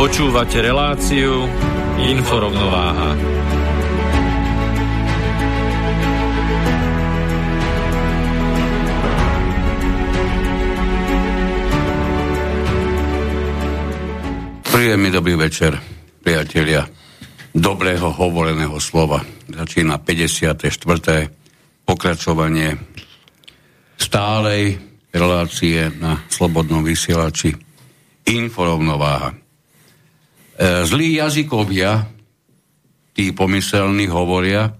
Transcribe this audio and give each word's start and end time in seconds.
Počúvate 0.00 0.64
reláciu 0.64 1.44
Inforovnováha. 2.00 3.20
Príjemný 14.72 15.12
dobrý 15.12 15.36
večer, 15.36 15.76
priatelia. 16.24 16.88
Dobrého 17.52 18.08
hovoreného 18.08 18.80
slova. 18.80 19.20
Začína 19.52 20.00
54. 20.00 20.64
pokračovanie 21.84 22.72
stálej 24.00 24.80
relácie 25.12 25.92
na 26.00 26.24
Slobodnom 26.32 26.80
vysielači 26.80 27.52
Inforovnováha. 28.24 29.39
E, 30.60 30.84
zlí 30.84 31.16
jazykovia, 31.16 32.04
tí 33.16 33.32
pomyselní, 33.32 34.12
hovoria, 34.12 34.76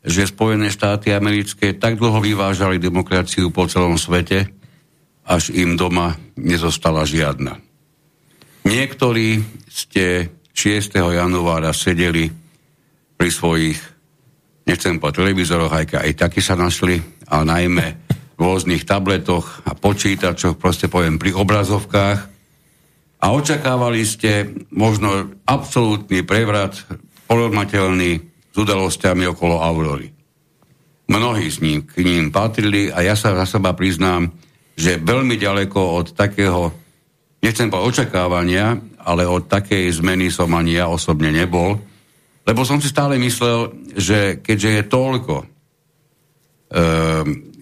že 0.00 0.24
Spojené 0.24 0.72
štáty 0.72 1.12
americké 1.12 1.76
tak 1.76 2.00
dlho 2.00 2.16
vyvážali 2.24 2.80
demokraciu 2.80 3.52
po 3.52 3.68
celom 3.68 4.00
svete, 4.00 4.48
až 5.28 5.52
im 5.52 5.76
doma 5.76 6.16
nezostala 6.40 7.04
žiadna. 7.04 7.60
Niektorí 8.64 9.44
ste 9.68 10.32
6. 10.56 10.96
januára 10.96 11.76
sedeli 11.76 12.32
pri 13.20 13.28
svojich, 13.28 13.76
nechcem 14.64 14.96
po 14.96 15.12
televízoroch, 15.12 15.76
aj, 15.76 15.92
aj 15.92 16.12
taky 16.16 16.40
sa 16.40 16.56
našli, 16.56 16.96
ale 17.28 17.44
najmä 17.44 17.86
v 18.08 18.40
rôznych 18.40 18.88
tabletoch 18.88 19.60
a 19.68 19.76
počítačoch, 19.76 20.56
proste 20.56 20.88
poviem 20.88 21.20
pri 21.20 21.36
obrazovkách 21.36 22.35
a 23.16 23.32
očakávali 23.32 24.04
ste 24.04 24.52
možno 24.72 25.32
absolútny 25.48 26.20
prevrat 26.22 26.84
porovnateľný 27.26 28.10
s 28.52 28.56
udalosťami 28.56 29.24
okolo 29.32 29.60
Aurory. 29.60 30.12
Mnohí 31.06 31.46
z 31.48 31.58
ním 31.62 31.78
k 31.86 32.02
ním 32.02 32.34
patrili 32.34 32.90
a 32.90 33.00
ja 33.00 33.14
sa 33.14 33.32
za 33.32 33.46
seba 33.46 33.72
priznám, 33.72 34.32
že 34.76 35.00
veľmi 35.00 35.38
ďaleko 35.38 35.80
od 36.02 36.06
takého, 36.12 36.74
nechcem 37.40 37.72
povedať 37.72 37.88
očakávania, 38.04 38.76
ale 39.06 39.22
od 39.24 39.46
takej 39.46 39.88
zmeny 40.02 40.28
som 40.28 40.50
ani 40.52 40.76
ja 40.76 40.90
osobne 40.90 41.30
nebol, 41.30 41.78
lebo 42.46 42.60
som 42.62 42.82
si 42.82 42.90
stále 42.90 43.16
myslel, 43.22 43.72
že 43.94 44.42
keďže 44.42 44.70
je 44.70 44.82
toľko 44.86 45.34
e, 45.42 45.46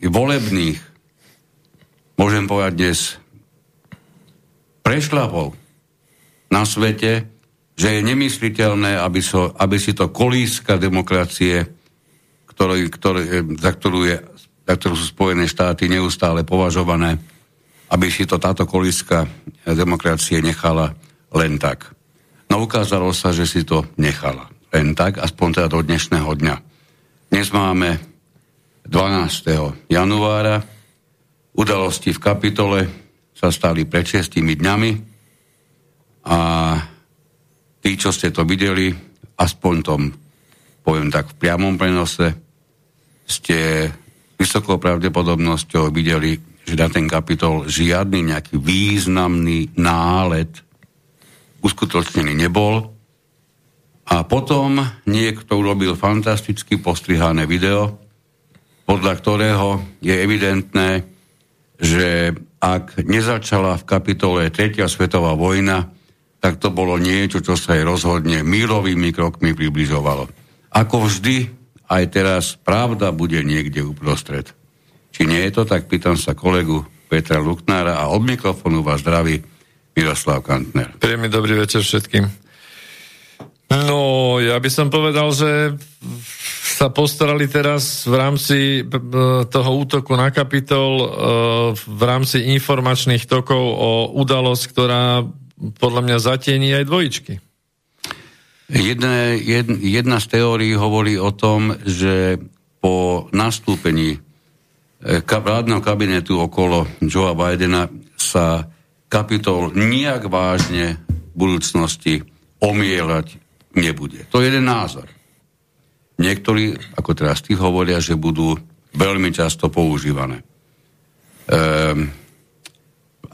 volebných, 0.09 0.81
môžem 2.17 2.45
povedať 2.49 2.73
dnes, 2.75 2.99
prešlapov 4.85 5.57
na 6.53 6.69
svete, 6.69 7.27
že 7.75 7.89
je 7.99 8.01
nemysliteľné, 8.05 9.01
aby, 9.01 9.19
so, 9.25 9.51
aby 9.57 9.81
si 9.81 9.97
to 9.97 10.13
kolíska 10.13 10.79
demokracie, 10.79 11.67
ktorý, 12.47 12.87
ktorý, 12.87 13.23
za, 13.59 13.71
ktorú 13.75 14.01
je, 14.07 14.17
za 14.63 14.75
ktorú 14.79 14.95
sú 14.95 15.07
Spojené 15.11 15.51
štáty 15.51 15.91
neustále 15.91 16.47
považované, 16.47 17.19
aby 17.91 18.07
si 18.13 18.29
to 18.29 18.39
táto 18.39 18.69
kolíska 18.69 19.27
demokracie 19.67 20.39
nechala 20.39 20.95
len 21.35 21.59
tak. 21.59 21.91
No 22.47 22.63
ukázalo 22.63 23.11
sa, 23.11 23.35
že 23.35 23.49
si 23.49 23.67
to 23.67 23.89
nechala 23.99 24.47
len 24.71 24.95
tak, 24.95 25.19
aspoň 25.19 25.49
teda 25.59 25.69
do 25.75 25.81
dnešného 25.83 26.31
dňa. 26.31 26.57
Dnes 27.35 27.51
máme 27.51 27.99
12. 28.87 29.91
januára, 29.91 30.63
udalosti 31.59 32.15
v 32.15 32.23
kapitole 32.23 32.81
sa 33.35 33.51
stali 33.51 33.85
pred 33.85 34.07
6 34.07 34.41
dňami 34.41 34.91
a 36.25 36.39
tí, 37.85 37.91
čo 38.01 38.15
ste 38.15 38.33
to 38.33 38.49
videli, 38.49 38.89
aspoň 39.37 39.75
tom, 39.85 40.09
poviem 40.81 41.13
tak, 41.13 41.35
v 41.35 41.39
priamom 41.43 41.77
prenose, 41.77 42.33
ste 43.27 43.91
vysokou 44.39 44.81
pravdepodobnosťou 44.81 45.93
videli, 45.93 46.39
že 46.65 46.81
na 46.81 46.89
ten 46.89 47.05
kapitol 47.05 47.69
žiadny 47.69 48.33
nejaký 48.33 48.57
významný 48.57 49.77
nálet 49.77 50.49
uskutočnený 51.61 52.33
nebol. 52.33 52.93
A 54.05 54.25
potom 54.29 54.81
niekto 55.09 55.57
urobil 55.57 55.97
fantasticky 55.97 56.77
postrihané 56.77 57.49
video, 57.49 57.97
podľa 58.85 59.13
ktorého 59.17 59.69
je 60.05 60.13
evidentné, 60.13 61.14
že 61.85 62.33
ak 62.65 63.05
nezačala 63.05 63.77
v 63.77 63.85
kapitole 63.85 64.49
3. 64.49 64.81
svetová 64.89 65.37
vojna, 65.37 65.93
tak 66.41 66.57
to 66.57 66.73
bolo 66.73 66.97
niečo, 66.97 67.45
čo 67.45 67.61
sa 67.61 67.77
jej 67.77 67.85
rozhodne 67.85 68.41
mírovými 68.41 69.13
krokmi 69.13 69.53
približovalo. 69.53 70.29
Ako 70.73 71.05
vždy, 71.05 71.53
aj 71.93 72.05
teraz 72.09 72.45
pravda 72.57 73.13
bude 73.13 73.45
niekde 73.45 73.85
uprostred. 73.85 74.49
Či 75.13 75.29
nie 75.29 75.45
je 75.47 75.61
to, 75.61 75.63
tak 75.69 75.87
pýtam 75.87 76.17
sa 76.17 76.33
kolegu 76.33 76.83
Petra 77.07 77.39
Luknára 77.39 78.01
a 78.01 78.11
od 78.11 78.25
mikrofónu 78.25 78.81
vás 78.81 79.05
zdraví 79.05 79.45
Miroslav 79.95 80.43
Kantner. 80.43 80.91
Príjemný 80.99 81.31
dobrý 81.31 81.55
večer 81.55 81.85
všetkým. 81.85 82.27
No, 83.71 84.37
ja 84.43 84.59
by 84.59 84.71
som 84.73 84.89
povedal, 84.93 85.31
že 85.33 85.79
sa 86.75 86.91
postarali 86.91 87.47
teraz 87.47 88.03
v 88.03 88.15
rámci 88.19 88.59
toho 89.47 89.71
útoku 89.79 90.19
na 90.19 90.35
kapitol 90.35 90.93
e, 90.99 91.07
v 91.79 92.03
rámci 92.03 92.51
informačných 92.51 93.31
tokov 93.31 93.63
o 93.63 94.11
udalosť, 94.19 94.65
ktorá 94.75 95.23
podľa 95.79 96.01
mňa 96.03 96.17
zatieni 96.19 96.75
aj 96.75 96.85
dvojičky. 96.91 97.35
Jedna, 98.75 99.39
jedna, 99.79 100.19
z 100.19 100.27
teórií 100.35 100.75
hovorí 100.75 101.15
o 101.15 101.31
tom, 101.31 101.79
že 101.87 102.43
po 102.83 103.31
nastúpení 103.31 104.19
e, 104.19 104.19
vládneho 105.23 105.79
kabinetu 105.79 106.43
okolo 106.43 106.91
Joea 106.99 107.39
Bidena 107.39 107.87
sa 108.19 108.67
kapitol 109.07 109.71
nijak 109.79 110.27
vážne 110.27 110.99
v 111.07 111.35
budúcnosti 111.39 112.27
omielať 112.59 113.39
nebude. 113.79 114.27
To 114.35 114.43
je 114.43 114.51
jeden 114.51 114.67
názor. 114.67 115.07
Niektorí, 116.15 116.95
ako 116.95 117.11
teraz 117.13 117.43
tí 117.43 117.59
hovoria, 117.59 117.99
že 117.99 118.15
budú 118.15 118.55
veľmi 118.95 119.35
často 119.35 119.67
používané. 119.67 120.47
Ehm, 121.51 122.09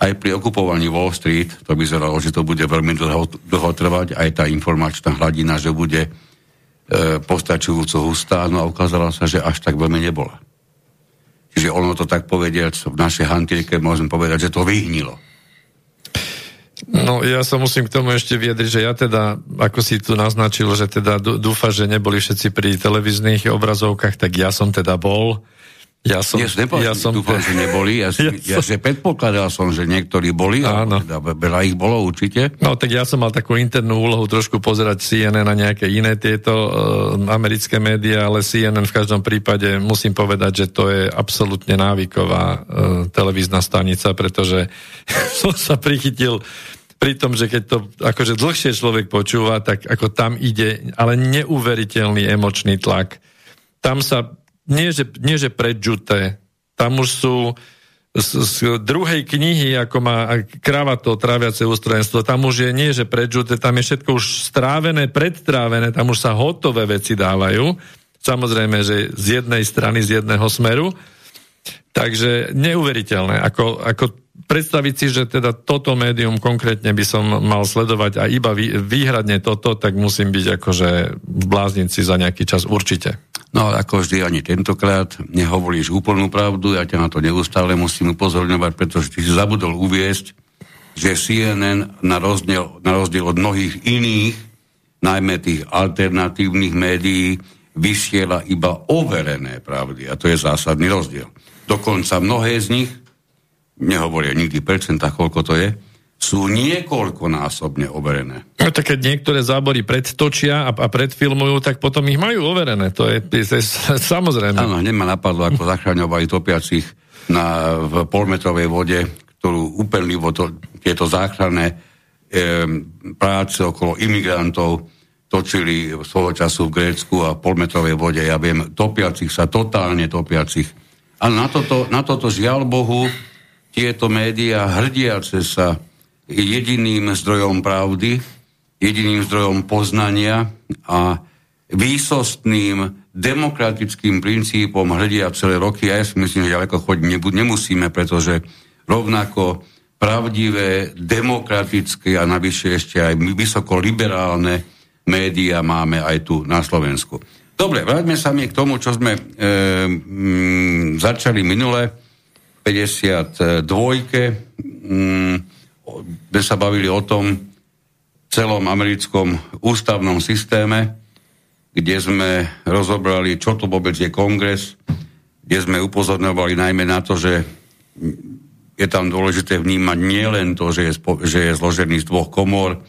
aj 0.01 0.17
pri 0.17 0.41
okupovaní 0.41 0.89
Wall 0.89 1.13
Street 1.13 1.61
to 1.61 1.77
vyzeralo, 1.77 2.17
že 2.17 2.33
to 2.33 2.41
bude 2.41 2.65
veľmi 2.65 2.97
dlho, 2.97 3.29
dlho 3.45 3.71
trvať, 3.77 4.17
aj 4.17 4.29
tá 4.33 4.45
informačná 4.49 5.13
hladina, 5.21 5.61
že 5.61 5.77
bude 5.77 6.09
e, 6.09 6.11
postačujúco 7.21 8.09
hustá, 8.09 8.49
no 8.49 8.65
a 8.65 8.71
ukázalo 8.73 9.13
sa, 9.13 9.29
že 9.29 9.45
až 9.45 9.61
tak 9.61 9.77
veľmi 9.77 10.01
nebola. 10.01 10.41
Čiže 11.53 11.69
ono 11.69 11.93
to 11.93 12.09
tak 12.09 12.25
povediať, 12.25 12.89
v 12.89 12.97
našej 12.97 13.29
hantilke 13.29 13.77
môžem 13.77 14.09
povedať, 14.09 14.49
že 14.49 14.55
to 14.57 14.65
vyhnilo. 14.65 15.21
No 16.89 17.21
ja 17.21 17.45
sa 17.45 17.61
musím 17.61 17.85
k 17.85 17.93
tomu 17.93 18.17
ešte 18.17 18.41
vyjadriť, 18.41 18.71
že 18.71 18.81
ja 18.81 18.93
teda, 18.97 19.37
ako 19.61 19.81
si 19.85 20.01
tu 20.01 20.17
naznačil, 20.17 20.73
že 20.73 20.89
teda 20.89 21.21
dúfa, 21.21 21.69
že 21.69 21.85
neboli 21.85 22.23
všetci 22.23 22.49
pri 22.55 22.81
televíznych 22.81 23.53
obrazovkách, 23.53 24.17
tak 24.17 24.33
ja 24.41 24.49
som 24.49 24.73
teda 24.73 24.97
bol. 24.97 25.45
Ja 26.01 26.25
som, 26.25 26.41
Dnes 26.41 26.57
nepovedal, 26.57 26.91
ja 26.91 26.95
som 26.97 27.13
dúfam, 27.13 27.37
že 27.45 27.53
neboli. 27.53 28.01
Ja, 28.01 28.09
ja, 28.17 28.33
ja 28.33 28.57
som... 28.57 28.73
že 28.73 28.81
predpokladal 28.81 29.53
som, 29.53 29.69
že 29.69 29.85
niektorí 29.85 30.33
boli, 30.33 30.65
Áno. 30.65 31.05
teda 31.05 31.21
veľa 31.21 31.61
ich 31.69 31.77
bolo 31.77 32.01
určite. 32.01 32.57
No 32.57 32.73
tak 32.73 32.89
ja 32.89 33.05
som 33.05 33.21
mal 33.21 33.29
takú 33.29 33.61
internú 33.61 34.01
úlohu 34.01 34.25
trošku 34.25 34.65
pozerať 34.65 35.05
CNN 35.05 35.45
a 35.45 35.53
nejaké 35.53 35.93
iné 35.93 36.17
tieto 36.17 36.57
uh, 36.57 36.73
americké 37.29 37.77
médiá, 37.77 38.33
ale 38.33 38.41
CNN 38.41 38.89
v 38.89 38.97
každom 38.97 39.21
prípade 39.21 39.77
musím 39.77 40.17
povedať, 40.17 40.65
že 40.65 40.67
to 40.73 40.89
je 40.89 41.05
absolútne 41.05 41.77
návyková 41.77 42.45
uh, 42.49 42.61
televízna 43.13 43.61
stanica, 43.61 44.17
pretože 44.17 44.73
som 45.45 45.53
sa 45.53 45.77
prichytil 45.77 46.41
pri 46.97 47.13
tom, 47.21 47.37
že 47.37 47.45
keď 47.53 47.63
to 47.69 47.77
akože 48.01 48.41
dlhšie 48.41 48.73
človek 48.73 49.13
počúva, 49.13 49.61
tak 49.61 49.85
ako 49.85 50.17
tam 50.17 50.41
ide, 50.41 50.97
ale 50.97 51.21
neuveriteľný 51.21 52.25
emočný 52.25 52.81
tlak. 52.81 53.21
Tam 53.81 54.05
sa 54.05 54.40
nie 54.69 54.91
že, 54.93 55.09
nie 55.23 55.37
že 55.41 55.49
predžuté, 55.49 56.43
tam 56.77 57.01
už 57.01 57.09
sú 57.09 57.37
z, 58.11 58.29
z 58.43 58.57
druhej 58.83 59.23
knihy, 59.23 59.79
ako 59.79 59.97
má 60.03 60.43
kráva 60.59 60.99
to 60.99 61.15
tráviace 61.15 61.63
ústrojenstvo, 61.63 62.27
tam 62.27 62.43
už 62.43 62.67
je 62.67 62.71
nie, 62.75 62.91
že 62.91 63.07
predžuté, 63.07 63.55
tam 63.55 63.79
je 63.79 63.87
všetko 63.87 64.11
už 64.19 64.51
strávené, 64.51 65.07
predtrávené, 65.07 65.95
tam 65.95 66.11
už 66.11 66.19
sa 66.19 66.35
hotové 66.35 66.91
veci 66.91 67.15
dávajú. 67.15 67.79
Samozrejme, 68.21 68.83
že 68.83 69.15
z 69.15 69.41
jednej 69.41 69.63
strany, 69.63 70.03
z 70.03 70.21
jedného 70.21 70.45
smeru. 70.51 70.91
Takže 71.91 72.51
neuveriteľné. 72.55 73.41
Ako, 73.47 73.83
ako 73.83 74.15
predstaviť 74.47 74.95
si, 74.95 75.07
že 75.11 75.31
teda 75.31 75.55
toto 75.55 75.95
médium 75.95 76.43
konkrétne 76.43 76.91
by 76.91 77.05
som 77.07 77.25
mal 77.43 77.63
sledovať 77.63 78.19
a 78.19 78.25
iba 78.27 78.55
výhradne 78.59 79.39
toto, 79.39 79.79
tak 79.79 79.95
musím 79.95 80.35
byť 80.35 80.47
akože 80.59 80.91
v 81.23 81.45
bláznici 81.47 82.03
za 82.03 82.19
nejaký 82.19 82.43
čas 82.43 82.67
určite. 82.67 83.23
No 83.51 83.75
ako 83.75 84.07
vždy 84.07 84.23
ani 84.23 84.41
tentokrát 84.47 85.19
nehovoríš 85.27 85.91
úplnú 85.91 86.31
pravdu, 86.31 86.79
ja 86.79 86.87
ťa 86.87 86.99
na 87.03 87.09
to 87.11 87.19
neustále 87.19 87.75
musím 87.75 88.15
upozorňovať, 88.15 88.73
pretože 88.79 89.11
ty 89.11 89.27
si 89.27 89.31
zabudol 89.35 89.75
uviesť, 89.75 90.39
že 90.95 91.19
CNN 91.19 91.99
na 92.03 92.17
rozdiel, 92.23 92.79
na 92.87 92.95
rozdiel 92.95 93.27
od 93.27 93.39
mnohých 93.39 93.83
iných, 93.83 94.37
najmä 95.03 95.43
tých 95.43 95.67
alternatívnych 95.67 96.75
médií, 96.77 97.43
vysiela 97.75 98.43
iba 98.47 98.87
overené 98.91 99.63
pravdy. 99.63 100.11
A 100.11 100.15
to 100.15 100.31
je 100.31 100.39
zásadný 100.39 100.91
rozdiel. 100.91 101.31
Dokonca 101.67 102.19
mnohé 102.23 102.59
z 102.59 102.67
nich, 102.71 102.91
nehovoria 103.81 104.35
nikdy 104.35 104.61
percentách, 104.61 105.15
koľko 105.17 105.41
to 105.43 105.55
je, 105.57 105.69
sú 106.21 106.51
niekoľkonásobne 106.53 107.89
overené. 107.89 108.45
No 108.61 108.69
tak 108.69 108.93
keď 108.93 108.99
niektoré 109.01 109.41
zábory 109.41 109.81
predtočia 109.81 110.69
a, 110.69 110.71
a 110.71 110.87
predfilmujú, 110.93 111.65
tak 111.65 111.81
potom 111.81 112.05
ich 112.13 112.21
majú 112.21 112.45
overené. 112.45 112.93
To 112.93 113.09
je, 113.09 113.25
to 113.25 113.41
je 113.41 113.61
samozrejme. 113.97 114.61
Áno, 114.61 114.85
hneď 114.85 114.93
ma 114.93 115.09
napadlo, 115.09 115.49
ako 115.49 115.65
zachraňovali 115.65 116.29
topiacich 116.29 116.85
na, 117.33 117.77
v 117.81 118.05
polmetrovej 118.05 118.69
vode, 118.69 119.01
ktorú 119.41 119.81
úplne 119.81 120.21
to, 120.37 120.61
tieto 120.85 121.09
záchranné 121.09 121.73
e, 121.73 121.75
práce 123.17 123.65
okolo 123.65 123.97
imigrantov 123.97 124.85
točili 125.31 125.95
svojho 125.95 126.35
času 126.35 126.69
v 126.69 126.75
Grécku 126.75 127.23
a 127.23 127.39
v 127.39 127.41
polmetrovej 127.41 127.95
vode. 127.95 128.21
Ja 128.21 128.37
viem, 128.37 128.75
topiacich 128.75 129.31
sa, 129.31 129.47
totálne 129.47 130.11
topiacich. 130.11 130.67
Ale 131.23 131.33
na 131.39 131.47
toto, 131.47 131.87
na 131.87 132.03
toto 132.03 132.27
žiaľ 132.27 132.67
Bohu, 132.67 133.07
tieto 133.71 134.11
médiá 134.11 134.67
hrdiace 134.67 135.47
sa 135.47 135.79
jediným 136.27 137.15
zdrojom 137.15 137.63
pravdy, 137.63 138.40
jediným 138.81 139.23
zdrojom 139.29 139.69
poznania 139.69 140.49
a 140.89 141.21
výsostným 141.71 143.07
demokratickým 143.13 144.19
princípom 144.25 144.89
hľadia 144.89 145.31
celé 145.37 145.61
roky. 145.61 145.93
A 145.93 146.01
ja 146.01 146.05
si 146.09 146.17
myslím, 146.19 146.49
že 146.49 146.57
ďaleko 146.57 146.83
chodiť 146.83 147.21
nemusíme, 147.21 147.93
pretože 147.93 148.41
rovnako 148.89 149.63
pravdivé, 150.01 150.97
demokratické 150.97 152.17
a 152.17 152.25
navyše 152.25 152.81
ešte 152.81 153.05
aj 153.05 153.15
vysoko 153.37 153.77
liberálne 153.77 154.65
médiá 155.05 155.61
máme 155.61 156.01
aj 156.01 156.25
tu 156.25 156.41
na 156.49 156.65
Slovensku. 156.65 157.21
Dobre, 157.53 157.85
vráťme 157.85 158.17
sa 158.17 158.33
mi 158.33 158.49
k 158.49 158.57
tomu, 158.57 158.81
čo 158.81 158.97
sme 158.97 159.13
e, 159.13 159.21
m, 159.93 160.97
začali 160.97 161.45
minule, 161.45 161.93
52. 162.65 163.69
M, 164.89 165.37
sme 166.33 166.41
sa 166.41 166.57
bavili 166.57 166.89
o 166.89 167.05
tom 167.05 167.50
celom 168.31 168.71
americkom 168.71 169.35
ústavnom 169.59 170.23
systéme, 170.23 170.95
kde 171.75 171.97
sme 171.99 172.31
rozobrali, 172.63 173.35
čo 173.43 173.59
to 173.59 173.67
vôbec 173.67 173.99
je 173.99 174.07
kongres, 174.07 174.79
kde 175.43 175.59
sme 175.59 175.83
upozorňovali 175.83 176.55
najmä 176.55 176.87
na 176.87 177.03
to, 177.03 177.19
že 177.19 177.43
je 178.79 178.87
tam 178.87 179.11
dôležité 179.11 179.59
vnímať 179.59 179.99
nielen 179.99 180.55
to, 180.55 180.71
že 180.71 180.89
je, 180.89 180.93
spo, 180.95 181.19
že 181.21 181.51
je 181.51 181.59
zložený 181.59 182.01
z 182.01 182.09
dvoch 182.09 182.31
komor, 182.31 182.81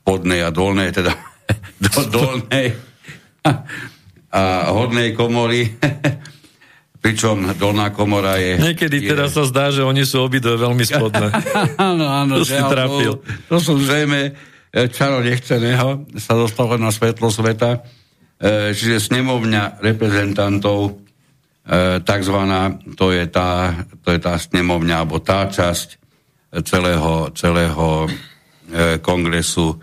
spodnej 0.00 0.46
a 0.46 0.54
dolnej, 0.54 0.94
teda 0.94 1.12
do 1.90 2.00
dolnej 2.06 2.78
a 4.30 4.42
hornej 4.70 5.18
komory, 5.18 5.66
Pričom 7.00 7.56
dolná 7.56 7.96
komora 7.96 8.36
je... 8.36 8.60
Niekedy 8.60 9.00
je... 9.00 9.08
teraz 9.08 9.32
sa 9.32 9.48
zdá, 9.48 9.72
že 9.72 9.80
oni 9.80 10.04
sú 10.04 10.20
obidve 10.20 10.52
veľmi 10.60 10.84
spodné. 10.84 11.32
áno, 11.80 12.04
áno. 12.04 12.36
To 12.36 12.44
si 12.44 12.60
trafil. 12.60 13.24
To, 13.48 13.56
sú 13.56 13.80
zrejme 13.80 14.36
čaro 14.70 15.18
nechceného, 15.20 16.06
sa 16.16 16.34
dostalo 16.38 16.78
na 16.78 16.94
svetlo 16.94 17.30
sveta. 17.30 17.78
E, 17.78 17.78
čiže 18.72 19.10
snemovňa 19.10 19.82
reprezentantov, 19.82 20.80
e, 20.86 20.92
takzvaná, 22.00 22.78
to 22.94 23.10
je 23.10 23.26
tá, 23.26 23.74
to 24.00 24.14
je 24.14 24.20
tá 24.22 24.38
snemovňa, 24.38 24.94
alebo 25.02 25.18
tá 25.18 25.50
časť 25.50 25.98
celého, 26.66 27.30
celého 27.38 28.10
kongresu, 29.06 29.78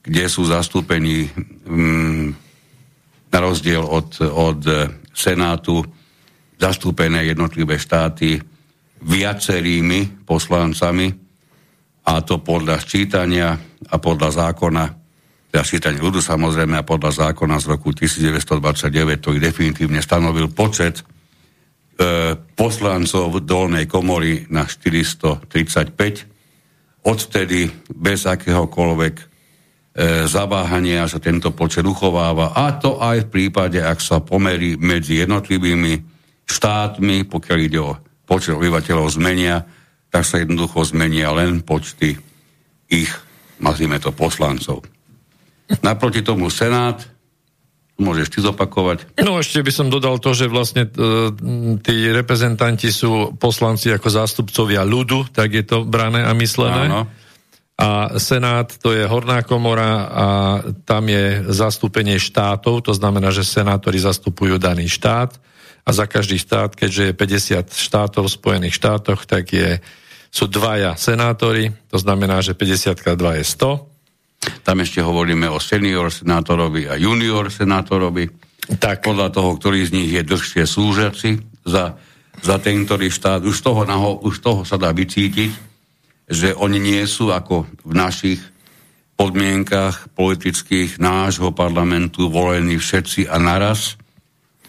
kde 0.00 0.24
sú 0.28 0.48
zastúpení 0.48 1.28
mm, 1.68 2.26
na 3.32 3.38
rozdiel 3.40 3.84
od, 3.84 4.16
od 4.20 4.60
Senátu 5.12 5.84
zastúpené 6.60 7.24
jednotlivé 7.24 7.80
štáty 7.80 8.36
viacerými 9.00 10.28
poslancami 10.28 11.29
a 12.10 12.26
to 12.26 12.42
podľa 12.42 12.82
sčítania 12.82 13.54
a 13.86 13.96
podľa 14.02 14.34
zákona, 14.34 14.84
teda 15.54 15.62
sčítania 15.62 16.02
ľudu 16.02 16.18
samozrejme 16.18 16.82
a 16.82 16.84
podľa 16.86 17.30
zákona 17.30 17.62
z 17.62 17.70
roku 17.70 17.94
1929, 17.94 19.22
ktorý 19.22 19.38
definitívne 19.38 20.02
stanovil 20.02 20.50
počet 20.50 20.98
e, 20.98 21.04
poslancov 22.34 23.46
dolnej 23.46 23.86
komory 23.86 24.50
na 24.50 24.66
435. 24.66 27.06
Odvtedy 27.06 27.70
bez 27.94 28.26
akéhokoľvek 28.26 29.14
e, 29.14 29.24
zaváhania 30.26 31.06
sa 31.06 31.22
tento 31.22 31.54
počet 31.54 31.86
uchováva 31.86 32.58
a 32.58 32.74
to 32.74 32.98
aj 32.98 33.30
v 33.30 33.38
prípade, 33.38 33.78
ak 33.78 34.02
sa 34.02 34.18
pomerí 34.18 34.74
medzi 34.74 35.22
jednotlivými 35.22 35.94
štátmi, 36.42 37.22
pokiaľ 37.30 37.58
ide 37.62 37.78
o 37.78 37.94
počet 38.26 38.58
obyvateľov 38.58 39.06
zmenia, 39.14 39.62
tak 40.10 40.26
sa 40.26 40.42
jednoducho 40.42 40.82
zmenia 40.82 41.30
len 41.30 41.62
počty 41.62 42.18
ich, 42.90 43.10
nazvime 43.62 44.02
to, 44.02 44.10
poslancov. 44.10 44.82
Naproti 45.86 46.26
tomu 46.26 46.50
Senát, 46.50 47.06
môžeš 48.00 48.26
ty 48.32 48.38
zopakovať. 48.42 49.20
No 49.22 49.38
ešte 49.38 49.62
by 49.62 49.70
som 49.70 49.86
dodal 49.92 50.18
to, 50.18 50.34
že 50.34 50.50
vlastne 50.50 50.88
uh, 50.88 51.30
tí 51.78 52.10
reprezentanti 52.10 52.90
sú 52.90 53.36
poslanci 53.36 53.92
ako 53.92 54.08
zástupcovia 54.10 54.82
ľudu, 54.82 55.30
tak 55.30 55.54
je 55.54 55.62
to 55.62 55.86
brané 55.86 56.26
a 56.26 56.32
myslené. 56.34 56.90
Áno. 56.90 57.06
A 57.80 58.20
Senát 58.20 58.68
to 58.76 58.92
je 58.92 59.08
horná 59.08 59.40
komora 59.40 60.04
a 60.04 60.26
tam 60.84 61.08
je 61.08 61.48
zastúpenie 61.48 62.20
štátov, 62.20 62.84
to 62.84 62.92
znamená, 62.92 63.32
že 63.32 63.40
senátori 63.40 63.96
zastupujú 63.96 64.60
daný 64.60 64.84
štát 64.84 65.40
a 65.84 65.90
za 65.96 66.04
každý 66.04 66.36
štát, 66.36 66.76
keďže 66.76 67.02
je 67.08 67.16
50 67.16 67.72
štátov 67.72 68.28
v 68.28 68.36
Spojených 68.36 68.76
štátoch, 68.76 69.24
tak 69.24 69.48
je, 69.56 69.80
sú 70.30 70.46
dvaja 70.46 70.94
senátori, 70.94 71.74
to 71.90 71.98
znamená, 71.98 72.38
že 72.38 72.54
50 72.54 72.94
krát 73.02 73.18
2 73.18 73.42
je 73.42 73.44
100. 73.44 74.62
Tam 74.64 74.76
ešte 74.78 75.02
hovoríme 75.02 75.50
o 75.50 75.58
senior 75.58 76.08
senátorovi 76.08 76.86
a 76.86 76.94
junior 76.96 77.50
senátorovi. 77.50 78.30
Tak. 78.70 79.02
Podľa 79.02 79.34
toho, 79.34 79.58
ktorý 79.58 79.82
z 79.82 79.90
nich 79.92 80.10
je 80.14 80.22
dlhšie 80.22 80.62
slúžiaci 80.64 81.30
za, 81.66 81.98
za 82.38 82.56
ten, 82.62 82.86
ktorý 82.86 83.10
štát. 83.10 83.42
Už 83.42 83.58
toho, 83.58 83.82
naho, 83.82 84.22
už 84.22 84.38
toho 84.38 84.62
sa 84.62 84.78
dá 84.78 84.94
vycítiť, 84.94 85.50
že 86.30 86.54
oni 86.54 86.78
nie 86.78 87.02
sú 87.10 87.34
ako 87.34 87.66
v 87.82 87.92
našich 87.92 88.40
podmienkach 89.18 90.14
politických 90.16 90.96
nášho 90.96 91.52
parlamentu 91.52 92.32
volení 92.32 92.80
všetci 92.80 93.28
a 93.28 93.36
naraz, 93.36 94.00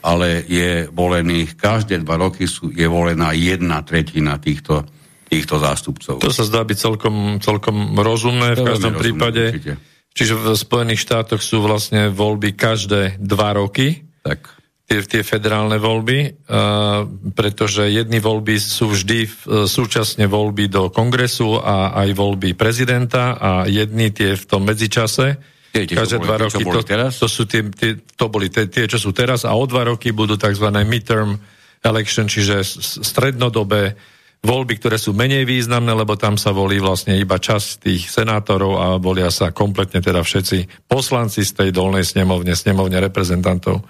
ale 0.01 0.43
je 0.49 0.89
volených, 0.91 1.55
každé 1.55 2.03
dva 2.03 2.17
roky 2.19 2.49
sú, 2.49 2.73
je 2.73 2.83
volená 2.89 3.31
jedna 3.37 3.85
tretina 3.85 4.35
týchto, 4.41 4.83
týchto 5.31 5.55
zástupcov. 5.63 6.19
To 6.19 6.27
sa 6.35 6.43
zdá 6.43 6.67
byť 6.67 6.77
celkom, 6.77 7.15
celkom 7.39 7.95
rozumné 7.95 8.59
v 8.59 8.67
každom 8.67 8.99
rozumné, 8.99 8.99
prípade. 8.99 9.43
Určite. 9.55 9.73
Čiže 10.11 10.33
v 10.35 10.45
Spojených 10.59 11.01
štátoch 11.07 11.39
sú 11.39 11.63
vlastne 11.63 12.11
voľby 12.11 12.51
každé 12.51 13.15
dva 13.15 13.55
roky. 13.55 14.03
Tak. 14.27 14.59
tie, 14.91 14.99
tie 15.07 15.23
federálne 15.23 15.79
voľby, 15.79 16.19
uh, 16.51 17.07
pretože 17.31 17.87
jedny 17.87 18.19
voľby 18.19 18.59
sú 18.59 18.91
vždy 18.91 19.19
uh, 19.23 19.31
súčasne 19.63 20.27
voľby 20.27 20.67
do 20.67 20.91
kongresu 20.91 21.55
a 21.55 21.95
aj 21.95 22.11
voľby 22.11 22.59
prezidenta 22.59 23.39
a 23.39 23.65
jedny 23.71 24.11
tie 24.11 24.35
v 24.35 24.45
tom 24.45 24.67
medzičase. 24.67 25.39
Tie, 25.71 25.87
tie, 25.87 25.95
každé 25.95 26.19
dva 26.19 26.43
roky. 26.43 26.59
To, 26.67 26.83
teraz? 26.83 27.15
to 27.23 27.31
sú 27.31 27.47
tie, 27.47 27.63
tie, 27.71 27.95
to 28.19 28.27
boli 28.27 28.51
tie, 28.51 28.67
tie, 28.67 28.91
čo 28.91 28.99
sú 28.99 29.15
teraz 29.15 29.47
a 29.47 29.55
o 29.55 29.63
dva 29.63 29.87
roky 29.87 30.11
budú 30.11 30.35
tzv. 30.35 30.67
midterm 30.83 31.39
election, 31.81 32.27
čiže 32.27 32.61
strednodobé 32.99 33.95
voľby, 34.41 34.81
ktoré 34.81 34.97
sú 34.97 35.13
menej 35.13 35.45
významné, 35.45 35.93
lebo 35.93 36.17
tam 36.17 36.33
sa 36.33 36.49
volí 36.49 36.81
vlastne 36.81 37.13
iba 37.13 37.37
čas 37.37 37.77
tých 37.77 38.09
senátorov 38.09 38.73
a 38.81 38.85
volia 38.97 39.29
sa 39.29 39.53
kompletne 39.53 40.01
teda 40.01 40.25
všetci 40.25 40.89
poslanci 40.89 41.45
z 41.45 41.51
tej 41.53 41.69
dolnej 41.69 42.01
snemovne, 42.01 42.57
snemovne 42.57 42.97
reprezentantov. 42.97 43.85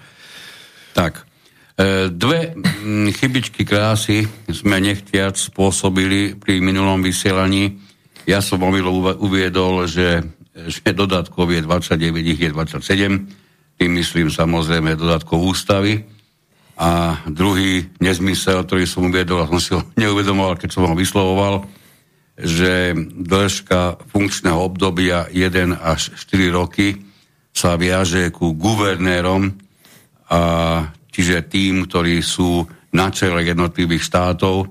Tak, 0.92 1.24
e, 1.80 2.12
dve 2.12 2.52
chybičky 3.16 3.64
krásy 3.64 4.28
sme 4.52 4.76
nechtiac 4.76 5.40
spôsobili 5.40 6.36
pri 6.36 6.60
minulom 6.60 7.00
vysielaní. 7.00 7.80
Ja 8.28 8.44
som 8.44 8.60
omilo 8.60 8.92
uviedol, 9.24 9.88
že, 9.88 10.20
že 10.52 10.92
dodatkov 10.92 11.48
je 11.48 11.64
29, 11.64 12.12
ich 12.28 12.40
je 12.44 12.52
27. 12.52 13.80
Tým 13.80 13.90
myslím 13.96 14.28
samozrejme 14.28 15.00
dodatkov 15.00 15.40
ústavy 15.40 16.11
a 16.82 17.22
druhý 17.30 17.86
nezmysel, 18.02 18.66
ktorý 18.66 18.90
som 18.90 19.06
uviedol, 19.06 19.46
a 19.46 19.50
som 19.50 19.62
si 19.62 19.70
ho 19.78 19.86
neuvedomoval, 20.02 20.58
keď 20.58 20.70
som 20.74 20.90
ho 20.90 20.94
vyslovoval, 20.98 21.62
že 22.34 22.96
dĺžka 23.22 24.10
funkčného 24.10 24.58
obdobia 24.58 25.30
1 25.30 25.78
až 25.78 26.10
4 26.18 26.50
roky 26.50 26.98
sa 27.54 27.78
viaže 27.78 28.34
ku 28.34 28.56
guvernérom, 28.58 29.54
a 30.32 30.40
čiže 31.12 31.44
tým, 31.44 31.84
ktorí 31.86 32.24
sú 32.24 32.64
na 32.96 33.12
čele 33.12 33.44
jednotlivých 33.44 34.08
štátov. 34.08 34.64
E, 34.64 34.68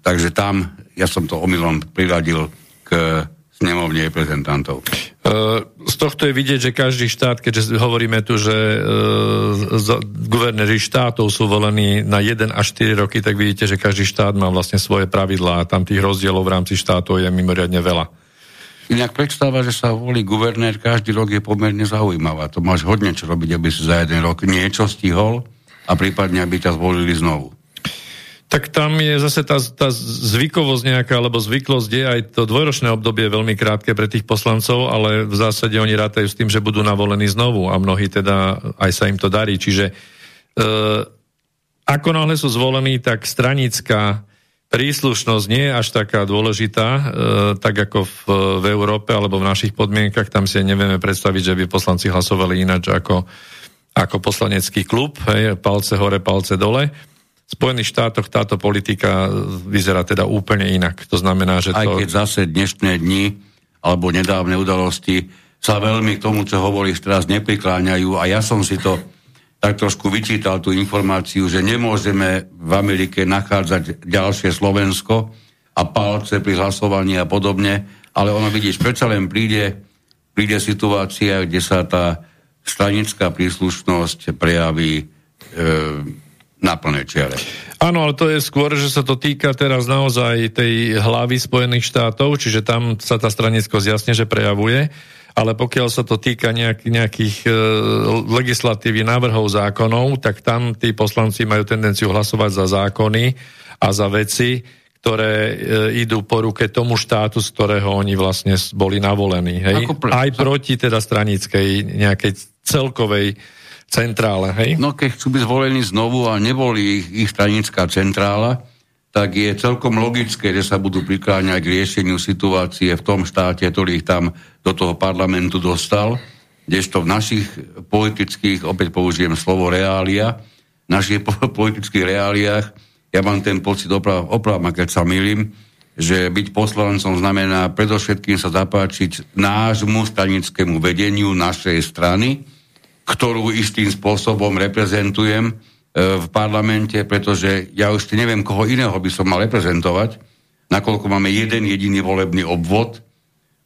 takže 0.00 0.32
tam 0.32 0.72
ja 0.96 1.04
som 1.04 1.28
to 1.28 1.36
omylom 1.36 1.84
priradil 1.92 2.48
k 2.80 3.20
snemovne 3.56 4.04
reprezentantov. 4.12 4.84
Uh, 5.24 5.64
z 5.88 5.96
tohto 5.96 6.28
je 6.28 6.36
vidieť, 6.36 6.60
že 6.68 6.76
každý 6.76 7.08
štát, 7.08 7.40
keďže 7.40 7.80
hovoríme 7.80 8.20
tu, 8.20 8.36
že 8.36 8.52
uh, 8.52 10.04
guvernéri 10.04 10.76
štátov 10.76 11.32
sú 11.32 11.48
volení 11.48 12.04
na 12.04 12.20
1 12.20 12.52
až 12.52 12.66
4 12.76 13.00
roky, 13.00 13.24
tak 13.24 13.40
vidíte, 13.40 13.64
že 13.64 13.80
každý 13.80 14.04
štát 14.04 14.36
má 14.36 14.52
vlastne 14.52 14.76
svoje 14.76 15.08
pravidlá 15.08 15.64
a 15.64 15.68
tam 15.68 15.88
tých 15.88 16.04
rozdielov 16.04 16.44
v 16.44 16.52
rámci 16.52 16.76
štátov 16.76 17.24
je 17.24 17.32
mimoriadne 17.32 17.80
veľa. 17.80 18.12
Inak 18.86 19.16
predstava, 19.16 19.66
že 19.66 19.74
sa 19.74 19.90
volí 19.90 20.22
guvernér 20.22 20.78
každý 20.78 21.10
rok 21.10 21.32
je 21.32 21.42
pomerne 21.42 21.82
zaujímavá. 21.82 22.46
To 22.54 22.62
máš 22.62 22.86
hodne 22.86 23.10
čo 23.16 23.26
robiť, 23.26 23.58
aby 23.58 23.68
si 23.72 23.82
za 23.82 24.04
jeden 24.04 24.22
rok 24.22 24.46
niečo 24.46 24.86
stihol 24.86 25.42
a 25.88 25.92
prípadne, 25.98 26.44
aby 26.44 26.60
ťa 26.60 26.76
zvolili 26.76 27.10
znovu. 27.16 27.55
Tak 28.46 28.70
tam 28.70 29.02
je 29.02 29.18
zase 29.18 29.42
tá, 29.42 29.58
tá 29.58 29.90
zvykovosť 30.30 30.86
nejaká, 30.86 31.18
alebo 31.18 31.42
zvyklosť 31.42 31.90
je 31.90 32.04
aj 32.06 32.20
to 32.30 32.46
dvojročné 32.46 32.94
obdobie 32.94 33.26
veľmi 33.26 33.58
krátke 33.58 33.90
pre 33.90 34.06
tých 34.06 34.22
poslancov, 34.22 34.86
ale 34.86 35.26
v 35.26 35.34
zásade 35.34 35.74
oni 35.74 35.98
rátajú 35.98 36.30
s 36.30 36.38
tým, 36.38 36.46
že 36.46 36.62
budú 36.62 36.86
navolení 36.86 37.26
znovu 37.26 37.66
a 37.66 37.74
mnohí 37.74 38.06
teda 38.06 38.62
aj 38.78 38.90
sa 38.94 39.10
im 39.10 39.18
to 39.18 39.26
darí. 39.26 39.58
Čiže 39.58 39.90
e, 39.90 39.92
ako 41.90 42.08
náhle 42.14 42.38
sú 42.38 42.46
zvolení, 42.46 43.02
tak 43.02 43.26
stranická 43.26 44.22
príslušnosť 44.70 45.46
nie 45.50 45.66
je 45.66 45.72
až 45.74 45.88
taká 45.90 46.22
dôležitá, 46.22 46.88
e, 46.94 47.02
tak 47.58 47.74
ako 47.90 48.06
v, 48.06 48.18
v 48.62 48.64
Európe 48.70 49.10
alebo 49.10 49.42
v 49.42 49.48
našich 49.50 49.74
podmienkach, 49.74 50.30
tam 50.30 50.46
si 50.46 50.62
nevieme 50.62 51.02
predstaviť, 51.02 51.42
že 51.42 51.56
by 51.58 51.64
poslanci 51.66 52.14
hlasovali 52.14 52.62
ináč 52.62 52.94
ako, 52.94 53.26
ako 53.90 54.16
poslanecký 54.22 54.86
klub, 54.86 55.18
hej, 55.34 55.58
palce 55.58 55.98
hore, 55.98 56.22
palce 56.22 56.54
dole 56.54 57.15
v 57.46 57.50
Spojených 57.54 57.94
štátoch 57.94 58.26
táto 58.26 58.58
politika 58.58 59.30
vyzerá 59.70 60.02
teda 60.02 60.26
úplne 60.26 60.66
inak. 60.66 61.06
To 61.06 61.14
znamená, 61.14 61.62
že 61.62 61.70
to... 61.70 61.78
Aj 61.78 61.86
keď 61.86 62.08
zase 62.10 62.50
dnešné 62.50 62.98
dni 62.98 63.38
alebo 63.86 64.10
nedávne 64.10 64.58
udalosti 64.58 65.30
sa 65.62 65.78
veľmi 65.78 66.18
k 66.18 66.22
tomu, 66.26 66.42
čo 66.42 66.58
hovoríš 66.58 67.06
teraz, 67.06 67.30
neprikláňajú 67.30 68.18
a 68.18 68.26
ja 68.26 68.42
som 68.42 68.66
si 68.66 68.74
to 68.82 68.98
tak 69.62 69.78
trošku 69.78 70.10
vyčítal 70.12 70.60
tú 70.60 70.74
informáciu, 70.74 71.46
že 71.48 71.64
nemôžeme 71.64 72.50
v 72.50 72.72
Amerike 72.76 73.24
nachádzať 73.24 74.04
ďalšie 74.04 74.52
Slovensko 74.52 75.32
a 75.78 75.82
palce 75.86 76.42
pri 76.42 76.60
hlasovaní 76.60 77.16
a 77.16 77.30
podobne, 77.30 77.86
ale 78.12 78.34
ono 78.34 78.52
vidíš, 78.52 78.82
predsa 78.82 79.08
len 79.08 79.30
príde, 79.30 79.80
príde 80.36 80.60
situácia, 80.60 81.46
kde 81.46 81.60
sa 81.62 81.86
tá 81.86 82.20
stranická 82.66 83.32
príslušnosť 83.32 84.34
prejaví 84.36 85.02
e, 85.02 85.04
na 86.60 86.74
plnej 86.80 87.04
čiare. 87.04 87.36
Áno, 87.76 88.08
ale 88.08 88.16
to 88.16 88.32
je 88.32 88.40
skôr, 88.40 88.72
že 88.72 88.88
sa 88.88 89.04
to 89.04 89.20
týka 89.20 89.52
teraz 89.52 89.84
naozaj 89.84 90.56
tej 90.56 90.96
hlavy 90.96 91.36
Spojených 91.36 91.84
štátov, 91.92 92.40
čiže 92.40 92.64
tam 92.64 92.96
sa 92.96 93.20
tá 93.20 93.28
stranickosť 93.28 93.86
jasne, 93.86 94.12
že 94.16 94.24
prejavuje, 94.24 94.88
ale 95.36 95.52
pokiaľ 95.52 95.88
sa 95.92 96.00
to 96.00 96.16
týka 96.16 96.56
nejak, 96.56 96.88
nejakých 96.88 97.44
e, 97.44 97.50
legislatívy, 98.24 99.04
návrhov 99.04 99.52
zákonov, 99.52 100.24
tak 100.24 100.40
tam 100.40 100.72
tí 100.72 100.96
poslanci 100.96 101.44
majú 101.44 101.68
tendenciu 101.68 102.08
hlasovať 102.08 102.50
za 102.56 102.66
zákony 102.80 103.36
a 103.76 103.88
za 103.92 104.08
veci, 104.08 104.64
ktoré 105.04 105.34
e, 105.36 105.54
idú 106.08 106.24
po 106.24 106.40
ruke 106.40 106.72
tomu 106.72 106.96
štátu, 106.96 107.44
z 107.44 107.52
ktorého 107.52 108.00
oni 108.00 108.16
vlastne 108.16 108.56
boli 108.72 108.96
navolení. 108.96 109.60
Hej? 109.60 109.92
Aj 110.08 110.30
proti 110.32 110.80
teda 110.80 111.04
stranickej 111.04 111.84
nejakej 112.00 112.32
celkovej 112.64 113.36
centrále, 113.86 114.52
hej? 114.52 114.70
No 114.76 114.92
keď 114.92 115.16
chcú 115.16 115.36
byť 115.38 115.42
zvolení 115.46 115.82
znovu 115.82 116.26
a 116.26 116.36
neboli 116.42 117.00
ich, 117.00 117.06
ich 117.26 117.28
stranická 117.30 117.86
centrála, 117.86 118.62
tak 119.16 119.32
je 119.32 119.48
celkom 119.56 119.96
logické, 119.96 120.52
že 120.52 120.60
sa 120.60 120.76
budú 120.76 121.00
prikláňať 121.00 121.64
k 121.64 121.72
riešeniu 121.80 122.20
situácie 122.20 122.92
v 122.92 123.06
tom 123.06 123.24
štáte, 123.24 123.64
ktorý 123.64 124.02
ich 124.02 124.04
tam 124.04 124.36
do 124.60 124.72
toho 124.76 124.92
parlamentu 124.92 125.56
dostal, 125.56 126.20
kdežto 126.68 127.00
v 127.00 127.08
našich 127.08 127.46
politických, 127.88 128.68
opäť 128.68 128.92
použijem 128.92 129.32
slovo 129.32 129.72
reália, 129.72 130.36
v 130.84 130.90
našich 130.92 131.24
politických 131.58 132.04
reáliách, 132.04 132.66
ja 133.14 133.20
mám 133.24 133.40
ten 133.40 133.64
pocit, 133.64 133.88
oprav, 133.88 134.28
oprav 134.28 134.60
keď 134.60 134.88
sa 134.92 135.02
milím, 135.08 135.56
že 135.96 136.28
byť 136.28 136.52
poslancom 136.52 137.16
znamená 137.16 137.72
predovšetkým 137.72 138.36
sa 138.36 138.52
zapáčiť 138.52 139.32
nášmu 139.32 140.04
stranickému 140.04 140.76
vedeniu 140.76 141.32
našej 141.32 141.80
strany, 141.80 142.44
ktorú 143.06 143.54
istým 143.54 143.86
spôsobom 143.86 144.58
reprezentujem 144.58 145.50
e, 145.50 145.52
v 146.18 146.26
parlamente, 146.34 146.98
pretože 147.06 147.70
ja 147.72 147.94
už 147.94 148.10
neviem, 148.18 148.42
koho 148.42 148.66
iného 148.66 148.94
by 148.98 149.10
som 149.10 149.30
mal 149.30 149.38
reprezentovať, 149.46 150.18
nakoľko 150.66 151.06
máme 151.06 151.30
jeden 151.30 151.70
jediný 151.70 152.02
volebný 152.02 152.42
obvod, 152.42 152.98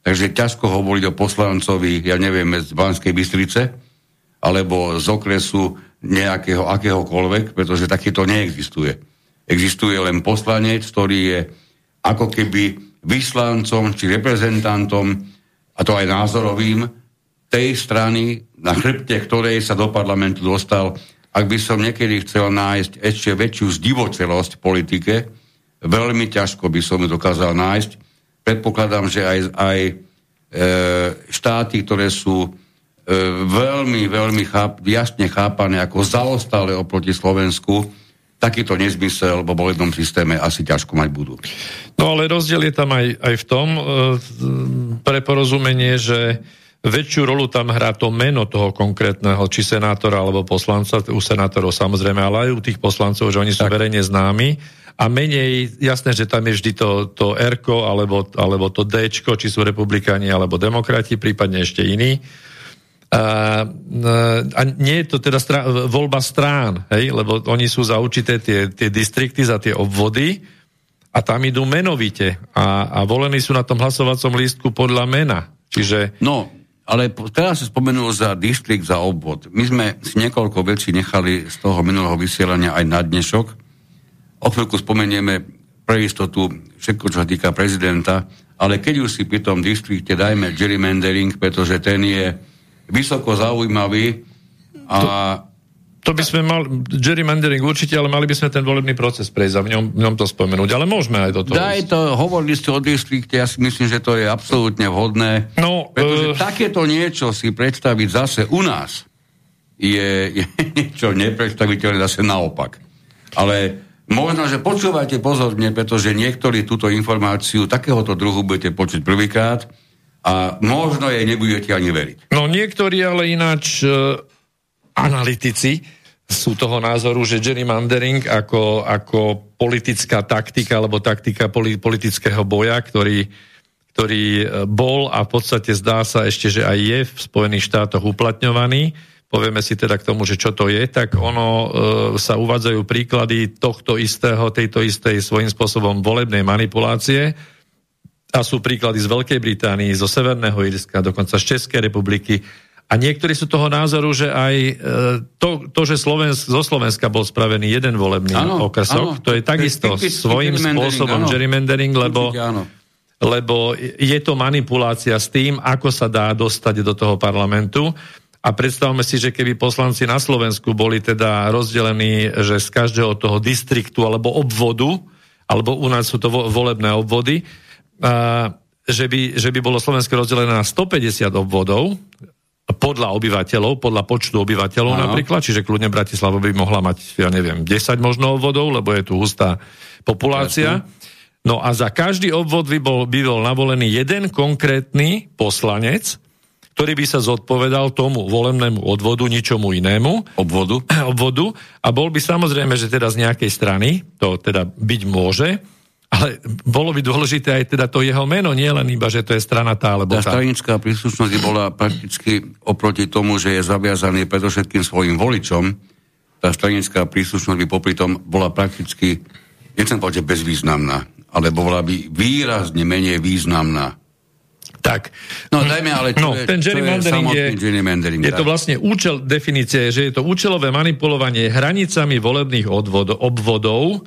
takže 0.05 0.37
ťažko 0.37 0.69
hovoriť 0.69 1.03
o 1.09 1.17
poslancovi, 1.17 2.05
ja 2.05 2.21
neviem, 2.21 2.53
z 2.61 2.71
Banskej 2.77 3.13
Bystrice, 3.17 3.73
alebo 4.41 4.97
z 5.01 5.05
okresu 5.09 5.77
nejakého 6.01 6.65
akéhokoľvek, 6.65 7.53
pretože 7.53 7.89
takýto 7.89 8.25
neexistuje. 8.25 8.97
Existuje 9.45 9.97
len 9.97 10.25
poslanec, 10.25 10.85
ktorý 10.85 11.19
je 11.33 11.39
ako 12.01 12.29
keby 12.29 12.77
vyslancom 13.05 13.93
či 13.93 14.09
reprezentantom, 14.09 15.17
a 15.77 15.81
to 15.81 15.93
aj 15.97 16.05
názorovým, 16.05 17.00
tej 17.51 17.75
strany, 17.75 18.47
na 18.63 18.71
chrbte 18.71 19.19
ktorej 19.27 19.59
sa 19.59 19.75
do 19.75 19.91
parlamentu 19.91 20.39
dostal, 20.39 20.95
ak 21.35 21.45
by 21.47 21.57
som 21.59 21.83
niekedy 21.83 22.23
chcel 22.23 22.47
nájsť 22.47 23.03
ešte 23.03 23.35
väčšiu 23.35 23.67
zdivočelosť 23.75 24.51
v 24.55 24.63
politike, 24.63 25.15
veľmi 25.83 26.31
ťažko 26.31 26.71
by 26.71 26.79
som 26.79 27.03
ju 27.03 27.11
dokázal 27.11 27.51
nájsť. 27.51 27.91
Predpokladám, 28.47 29.11
že 29.11 29.21
aj, 29.27 29.39
aj 29.51 29.79
e, 29.83 29.93
štáty, 31.27 31.83
ktoré 31.83 32.07
sú 32.07 32.47
e, 32.47 32.49
veľmi, 33.47 34.07
veľmi 34.07 34.43
cháp, 34.47 34.79
jasne 34.87 35.27
chápané 35.27 35.83
ako 35.83 36.07
zaostále 36.07 36.71
oproti 36.71 37.11
Slovensku, 37.11 37.87
takýto 38.41 38.73
nezmysel 38.73 39.45
vo 39.45 39.53
volebnom 39.53 39.93
systéme 39.93 40.33
asi 40.39 40.65
ťažko 40.65 40.97
mať 40.97 41.09
budú. 41.13 41.37
No 41.95 42.17
ale 42.17 42.25
rozdiel 42.25 42.65
je 42.65 42.73
tam 42.73 42.89
aj, 42.95 43.21
aj 43.21 43.35
v 43.37 43.45
tom 43.45 43.67
e, 43.75 43.81
pre 45.05 45.19
porozumenie, 45.21 45.99
že 45.99 46.41
väčšiu 46.81 47.29
rolu 47.29 47.45
tam 47.45 47.69
hrá 47.69 47.93
to 47.93 48.09
meno 48.09 48.49
toho 48.49 48.73
konkrétneho, 48.73 49.45
či 49.53 49.61
senátora 49.61 50.17
alebo 50.17 50.41
poslanca, 50.41 50.97
u 51.13 51.21
senátorov 51.21 51.69
samozrejme, 51.69 52.17
ale 52.17 52.49
aj 52.49 52.51
u 52.57 52.61
tých 52.61 52.81
poslancov, 52.81 53.29
že 53.29 53.37
oni 53.37 53.53
sú 53.53 53.69
tak. 53.69 53.73
verejne 53.77 54.01
známi 54.01 54.57
a 54.97 55.05
menej, 55.05 55.77
jasné, 55.77 56.17
že 56.17 56.25
tam 56.25 56.41
je 56.49 56.57
vždy 56.57 56.71
to, 56.73 56.89
to 57.13 57.37
r 57.37 57.55
alebo, 57.61 58.25
alebo 58.33 58.73
to 58.73 58.81
d 58.81 59.09
či 59.09 59.47
sú 59.49 59.61
republikáni 59.61 60.33
alebo 60.33 60.57
demokrati, 60.57 61.21
prípadne 61.21 61.61
ešte 61.61 61.85
iní. 61.85 62.17
A, 63.11 63.67
a 64.55 64.61
nie 64.79 65.03
je 65.03 65.07
to 65.11 65.17
teda 65.19 65.35
strá, 65.35 65.67
voľba 65.67 66.23
strán, 66.23 66.87
hej, 66.95 67.11
lebo 67.11 67.43
oni 67.43 67.67
sú 67.67 67.83
za 67.83 67.99
určité 67.99 68.39
tie, 68.39 68.71
tie 68.71 68.87
distrikty, 68.87 69.43
za 69.43 69.59
tie 69.59 69.75
obvody 69.75 70.39
a 71.11 71.19
tam 71.19 71.43
idú 71.43 71.67
menovite 71.67 72.39
a, 72.55 72.87
a 72.87 72.99
volení 73.03 73.43
sú 73.43 73.51
na 73.51 73.67
tom 73.67 73.83
hlasovacom 73.83 74.31
lístku 74.39 74.71
podľa 74.71 75.03
mena. 75.11 75.51
Čiže... 75.67 76.23
No, 76.23 76.60
ale 76.85 77.13
teraz 77.31 77.61
si 77.61 77.69
spomenul 77.69 78.09
za 78.11 78.33
distrikt, 78.33 78.89
za 78.89 78.99
obvod. 78.99 79.47
My 79.53 79.63
sme 79.63 79.85
si 80.01 80.17
niekoľko 80.17 80.65
vecí 80.65 80.89
nechali 80.91 81.47
z 81.47 81.55
toho 81.61 81.79
minulého 81.85 82.17
vysielania 82.17 82.73
aj 82.73 82.85
na 82.89 82.99
dnešok. 83.05 83.47
O 84.41 84.47
chvíľku 84.49 84.81
spomenieme 84.81 85.45
pre 85.85 86.01
istotu 86.01 86.49
všetko, 86.81 87.05
čo 87.13 87.17
sa 87.21 87.27
týka 87.29 87.53
prezidenta, 87.53 88.25
ale 88.61 88.81
keď 88.81 89.05
už 89.05 89.09
si 89.09 89.23
pri 89.25 89.41
tom 89.41 89.61
distrikte 89.61 90.17
dajme 90.17 90.53
gerrymandering, 90.53 91.37
pretože 91.37 91.81
ten 91.81 92.01
je 92.05 92.33
vysoko 92.89 93.33
zaujímavý 93.33 94.21
a 94.89 94.97
to 94.97 95.07
by 96.01 96.23
sme 96.25 96.41
mali, 96.41 96.65
gerrymandering 96.89 97.61
určite, 97.61 97.93
ale 97.93 98.09
mali 98.09 98.25
by 98.25 98.33
sme 98.33 98.49
ten 98.49 98.65
volebný 98.65 98.97
proces 98.97 99.29
prejsť 99.29 99.55
a 99.55 99.61
v 99.61 99.69
ňom, 99.69 99.83
v 99.93 99.99
ňom 100.01 100.15
to 100.17 100.25
spomenúť. 100.25 100.69
Ale 100.73 100.89
môžeme 100.89 101.21
aj 101.21 101.31
do 101.37 101.41
toho. 101.45 101.61
Daj 101.61 101.85
to, 101.85 102.17
hovorili 102.17 102.57
ste 102.57 102.73
o 102.73 102.81
distrikte, 102.81 103.37
ja 103.37 103.45
si 103.45 103.61
myslím, 103.61 103.85
že 103.85 104.01
to 104.01 104.17
je 104.17 104.25
absolútne 104.25 104.89
vhodné. 104.89 105.53
No, 105.61 105.93
pretože 105.93 106.33
uh... 106.33 106.37
takéto 106.41 106.89
niečo 106.89 107.29
si 107.29 107.53
predstaviť 107.53 108.07
zase 108.09 108.41
u 108.49 108.65
nás 108.65 109.05
je, 109.77 110.41
je 110.41 110.45
niečo 110.77 111.13
nepredstaviteľné 111.13 112.01
zase 112.01 112.25
naopak. 112.25 112.81
Ale 113.37 113.85
možno, 114.09 114.49
že 114.49 114.57
počúvajte 114.57 115.21
pozorne, 115.21 115.69
pretože 115.69 116.17
niektorí 116.17 116.65
túto 116.65 116.89
informáciu 116.89 117.69
takéhoto 117.69 118.17
druhu 118.17 118.41
budete 118.41 118.73
počuť 118.73 119.05
prvýkrát 119.05 119.69
a 120.25 120.57
možno 120.65 121.13
jej 121.13 121.29
nebudete 121.29 121.69
ani 121.77 121.93
veriť. 121.93 122.17
No 122.33 122.49
niektorí 122.49 122.97
ale 123.05 123.29
ináč 123.29 123.85
uh 123.85 124.40
analytici 124.95 125.81
sú 126.31 126.55
toho 126.55 126.79
názoru, 126.79 127.21
že 127.27 127.43
gerrymandering 127.43 128.23
ako, 128.23 128.87
ako 128.87 129.19
politická 129.59 130.23
taktika 130.23 130.79
alebo 130.79 131.03
taktika 131.03 131.51
politického 131.51 132.47
boja, 132.47 132.79
ktorý, 132.79 133.27
ktorý 133.91 134.25
e, 134.41 134.45
bol 134.65 135.11
a 135.11 135.27
v 135.27 135.29
podstate 135.29 135.75
zdá 135.75 136.07
sa 136.07 136.23
ešte, 136.23 136.47
že 136.47 136.63
aj 136.63 136.77
je 136.79 136.99
v 137.03 137.17
Spojených 137.19 137.67
štátoch 137.67 138.01
uplatňovaný, 138.07 138.95
povieme 139.27 139.59
si 139.59 139.75
teda 139.75 139.99
k 139.99 140.07
tomu, 140.07 140.23
že 140.23 140.39
čo 140.39 140.55
to 140.55 140.71
je, 140.71 140.87
tak 140.87 141.19
ono 141.19 141.47
e, 141.51 141.67
sa 142.15 142.39
uvádzajú 142.39 142.87
príklady 142.87 143.59
tohto 143.59 143.99
istého, 143.99 144.51
tejto 144.55 144.79
istej 144.79 145.19
svojím 145.19 145.51
spôsobom 145.51 145.99
volebnej 145.99 146.47
manipulácie 146.47 147.35
a 148.31 148.39
sú 148.47 148.63
príklady 148.63 149.03
z 149.03 149.11
Veľkej 149.11 149.39
Británii, 149.43 149.91
zo 149.91 150.07
Severného 150.07 150.55
Irska, 150.63 151.03
dokonca 151.03 151.35
z 151.35 151.59
Českej 151.59 151.91
republiky, 151.91 152.39
a 152.91 152.93
niektorí 152.99 153.31
sú 153.31 153.47
toho 153.47 153.71
názoru, 153.71 154.11
že 154.11 154.27
aj 154.27 154.55
e, 154.55 154.73
to, 155.39 155.71
to 155.71 155.81
že 155.87 155.95
Slovensk, 155.95 156.51
zo 156.51 156.59
Slovenska 156.59 157.07
bol 157.07 157.23
spravený 157.23 157.71
jeden 157.71 157.95
volebný 157.95 158.35
ano, 158.35 158.67
okresok, 158.67 159.15
ano, 159.15 159.23
to 159.23 159.31
je 159.31 159.41
takisto 159.43 159.95
svojím 159.95 160.59
spôsobom 160.59 161.23
ano. 161.23 161.29
gerrymandering, 161.31 161.95
lebo, 161.95 162.35
lebo 163.23 163.79
je 163.79 164.19
to 164.19 164.35
manipulácia 164.35 165.15
s 165.15 165.31
tým, 165.31 165.55
ako 165.63 165.87
sa 165.87 166.11
dá 166.11 166.35
dostať 166.35 166.83
do 166.83 166.91
toho 166.91 167.15
parlamentu. 167.15 167.95
A 168.41 168.57
predstavme 168.57 169.05
si, 169.05 169.21
že 169.21 169.29
keby 169.29 169.53
poslanci 169.53 170.09
na 170.09 170.17
Slovensku 170.17 170.73
boli 170.73 170.97
teda 170.97 171.53
rozdelení, 171.53 172.27
že 172.41 172.57
z 172.57 172.73
každého 172.73 173.13
toho 173.13 173.37
distriktu 173.37 174.01
alebo 174.01 174.33
obvodu, 174.33 174.97
alebo 175.45 175.77
u 175.77 175.87
nás 175.87 176.09
sú 176.09 176.17
to 176.17 176.27
volebné 176.27 176.89
obvody, 176.89 177.45
a, 178.01 178.49
že 178.89 179.05
by, 179.05 179.37
že 179.37 179.53
by 179.53 179.59
bolo 179.61 179.77
Slovensko 179.77 180.17
rozdelené 180.17 180.57
na 180.57 180.65
150 180.65 181.29
obvodov, 181.37 182.01
podľa 182.69 183.11
obyvateľov, 183.17 183.81
podľa 183.81 184.03
počtu 184.05 184.41
obyvateľov 184.41 184.93
Aha. 184.95 185.01
napríklad, 185.09 185.43
čiže 185.43 185.65
kľudne 185.65 185.91
Bratislava 185.91 186.37
by 186.37 186.51
mohla 186.55 186.79
mať, 186.79 187.19
ja 187.19 187.29
neviem, 187.33 187.65
10 187.65 187.99
možno 187.99 188.37
obvodov, 188.37 188.71
lebo 188.71 188.93
je 188.95 189.03
tu 189.03 189.17
hustá 189.17 189.59
populácia. 190.05 190.85
No 191.41 191.57
a 191.57 191.73
za 191.73 191.89
každý 191.89 192.29
obvod 192.29 192.69
by 192.69 192.77
bol, 192.77 193.09
by 193.09 193.19
bol 193.25 193.41
navolený 193.41 193.89
jeden 193.89 194.29
konkrétny 194.29 195.33
poslanec, 195.33 196.21
ktorý 196.77 196.95
by 196.95 197.05
sa 197.05 197.19
zodpovedal 197.19 197.91
tomu 197.91 198.29
volebnému 198.29 198.79
odvodu, 198.79 199.27
ničomu 199.27 199.75
inému. 199.75 200.37
Obvodu. 200.39 200.79
Obvodu. 201.11 201.51
A 201.83 201.89
bol 201.91 202.13
by 202.13 202.21
samozrejme, 202.21 202.77
že 202.77 202.87
teda 202.87 203.09
z 203.11 203.25
nejakej 203.27 203.51
strany, 203.51 203.89
to 204.21 204.37
teda 204.39 204.69
byť 204.69 205.01
môže, 205.09 205.49
ale 206.11 206.43
bolo 206.67 206.91
by 206.91 206.99
dôležité 206.99 207.55
aj 207.55 207.65
teda 207.71 207.87
to 207.87 208.03
jeho 208.03 208.27
meno, 208.27 208.51
nie 208.51 208.67
len 208.67 208.83
iba, 208.91 209.07
že 209.07 209.23
to 209.23 209.31
je 209.31 209.41
strana 209.41 209.79
tá 209.79 209.95
alebo 209.95 210.19
tá. 210.19 210.27
Tá 210.27 210.35
stranická 210.35 210.75
príslušnosť 210.75 211.33
bola 211.39 211.71
prakticky 211.71 212.43
oproti 212.67 213.07
tomu, 213.07 213.39
že 213.39 213.55
je 213.55 213.63
zaviazaný 213.63 214.27
predovšetkým 214.27 214.83
svojim 214.83 215.15
voličom, 215.15 215.71
tá 216.43 216.51
stranická 216.51 217.07
príslušnosť 217.07 217.59
by 217.63 217.67
popri 217.69 217.93
tom 217.95 218.19
bola 218.27 218.51
prakticky, 218.51 219.23
nechcem 219.79 220.03
povedať, 220.03 220.27
bezvýznamná, 220.27 221.07
ale 221.31 221.47
bola 221.49 221.79
by 221.79 222.11
výrazne 222.11 222.83
menej 222.83 223.23
významná. 223.23 223.95
Tak. 224.81 225.13
No 225.53 225.61
dajme 225.61 225.91
ale, 225.93 226.09
čo 226.17 226.25
no, 226.25 226.29
je, 226.33 226.49
ten 226.49 226.57
gerrymandering 226.57 227.27
je, 227.29 227.45
je, 227.53 227.59
gerrymandering, 227.61 228.19
je 228.25 228.33
to 228.33 228.41
vlastne 228.41 228.75
účel, 228.81 229.21
definície, 229.21 229.93
že 229.93 230.09
je 230.09 230.13
to 230.17 230.25
účelové 230.25 230.73
manipulovanie 230.73 231.53
hranicami 231.53 232.17
volebných 232.17 232.65
odvod, 232.65 233.13
obvodov, 233.13 234.01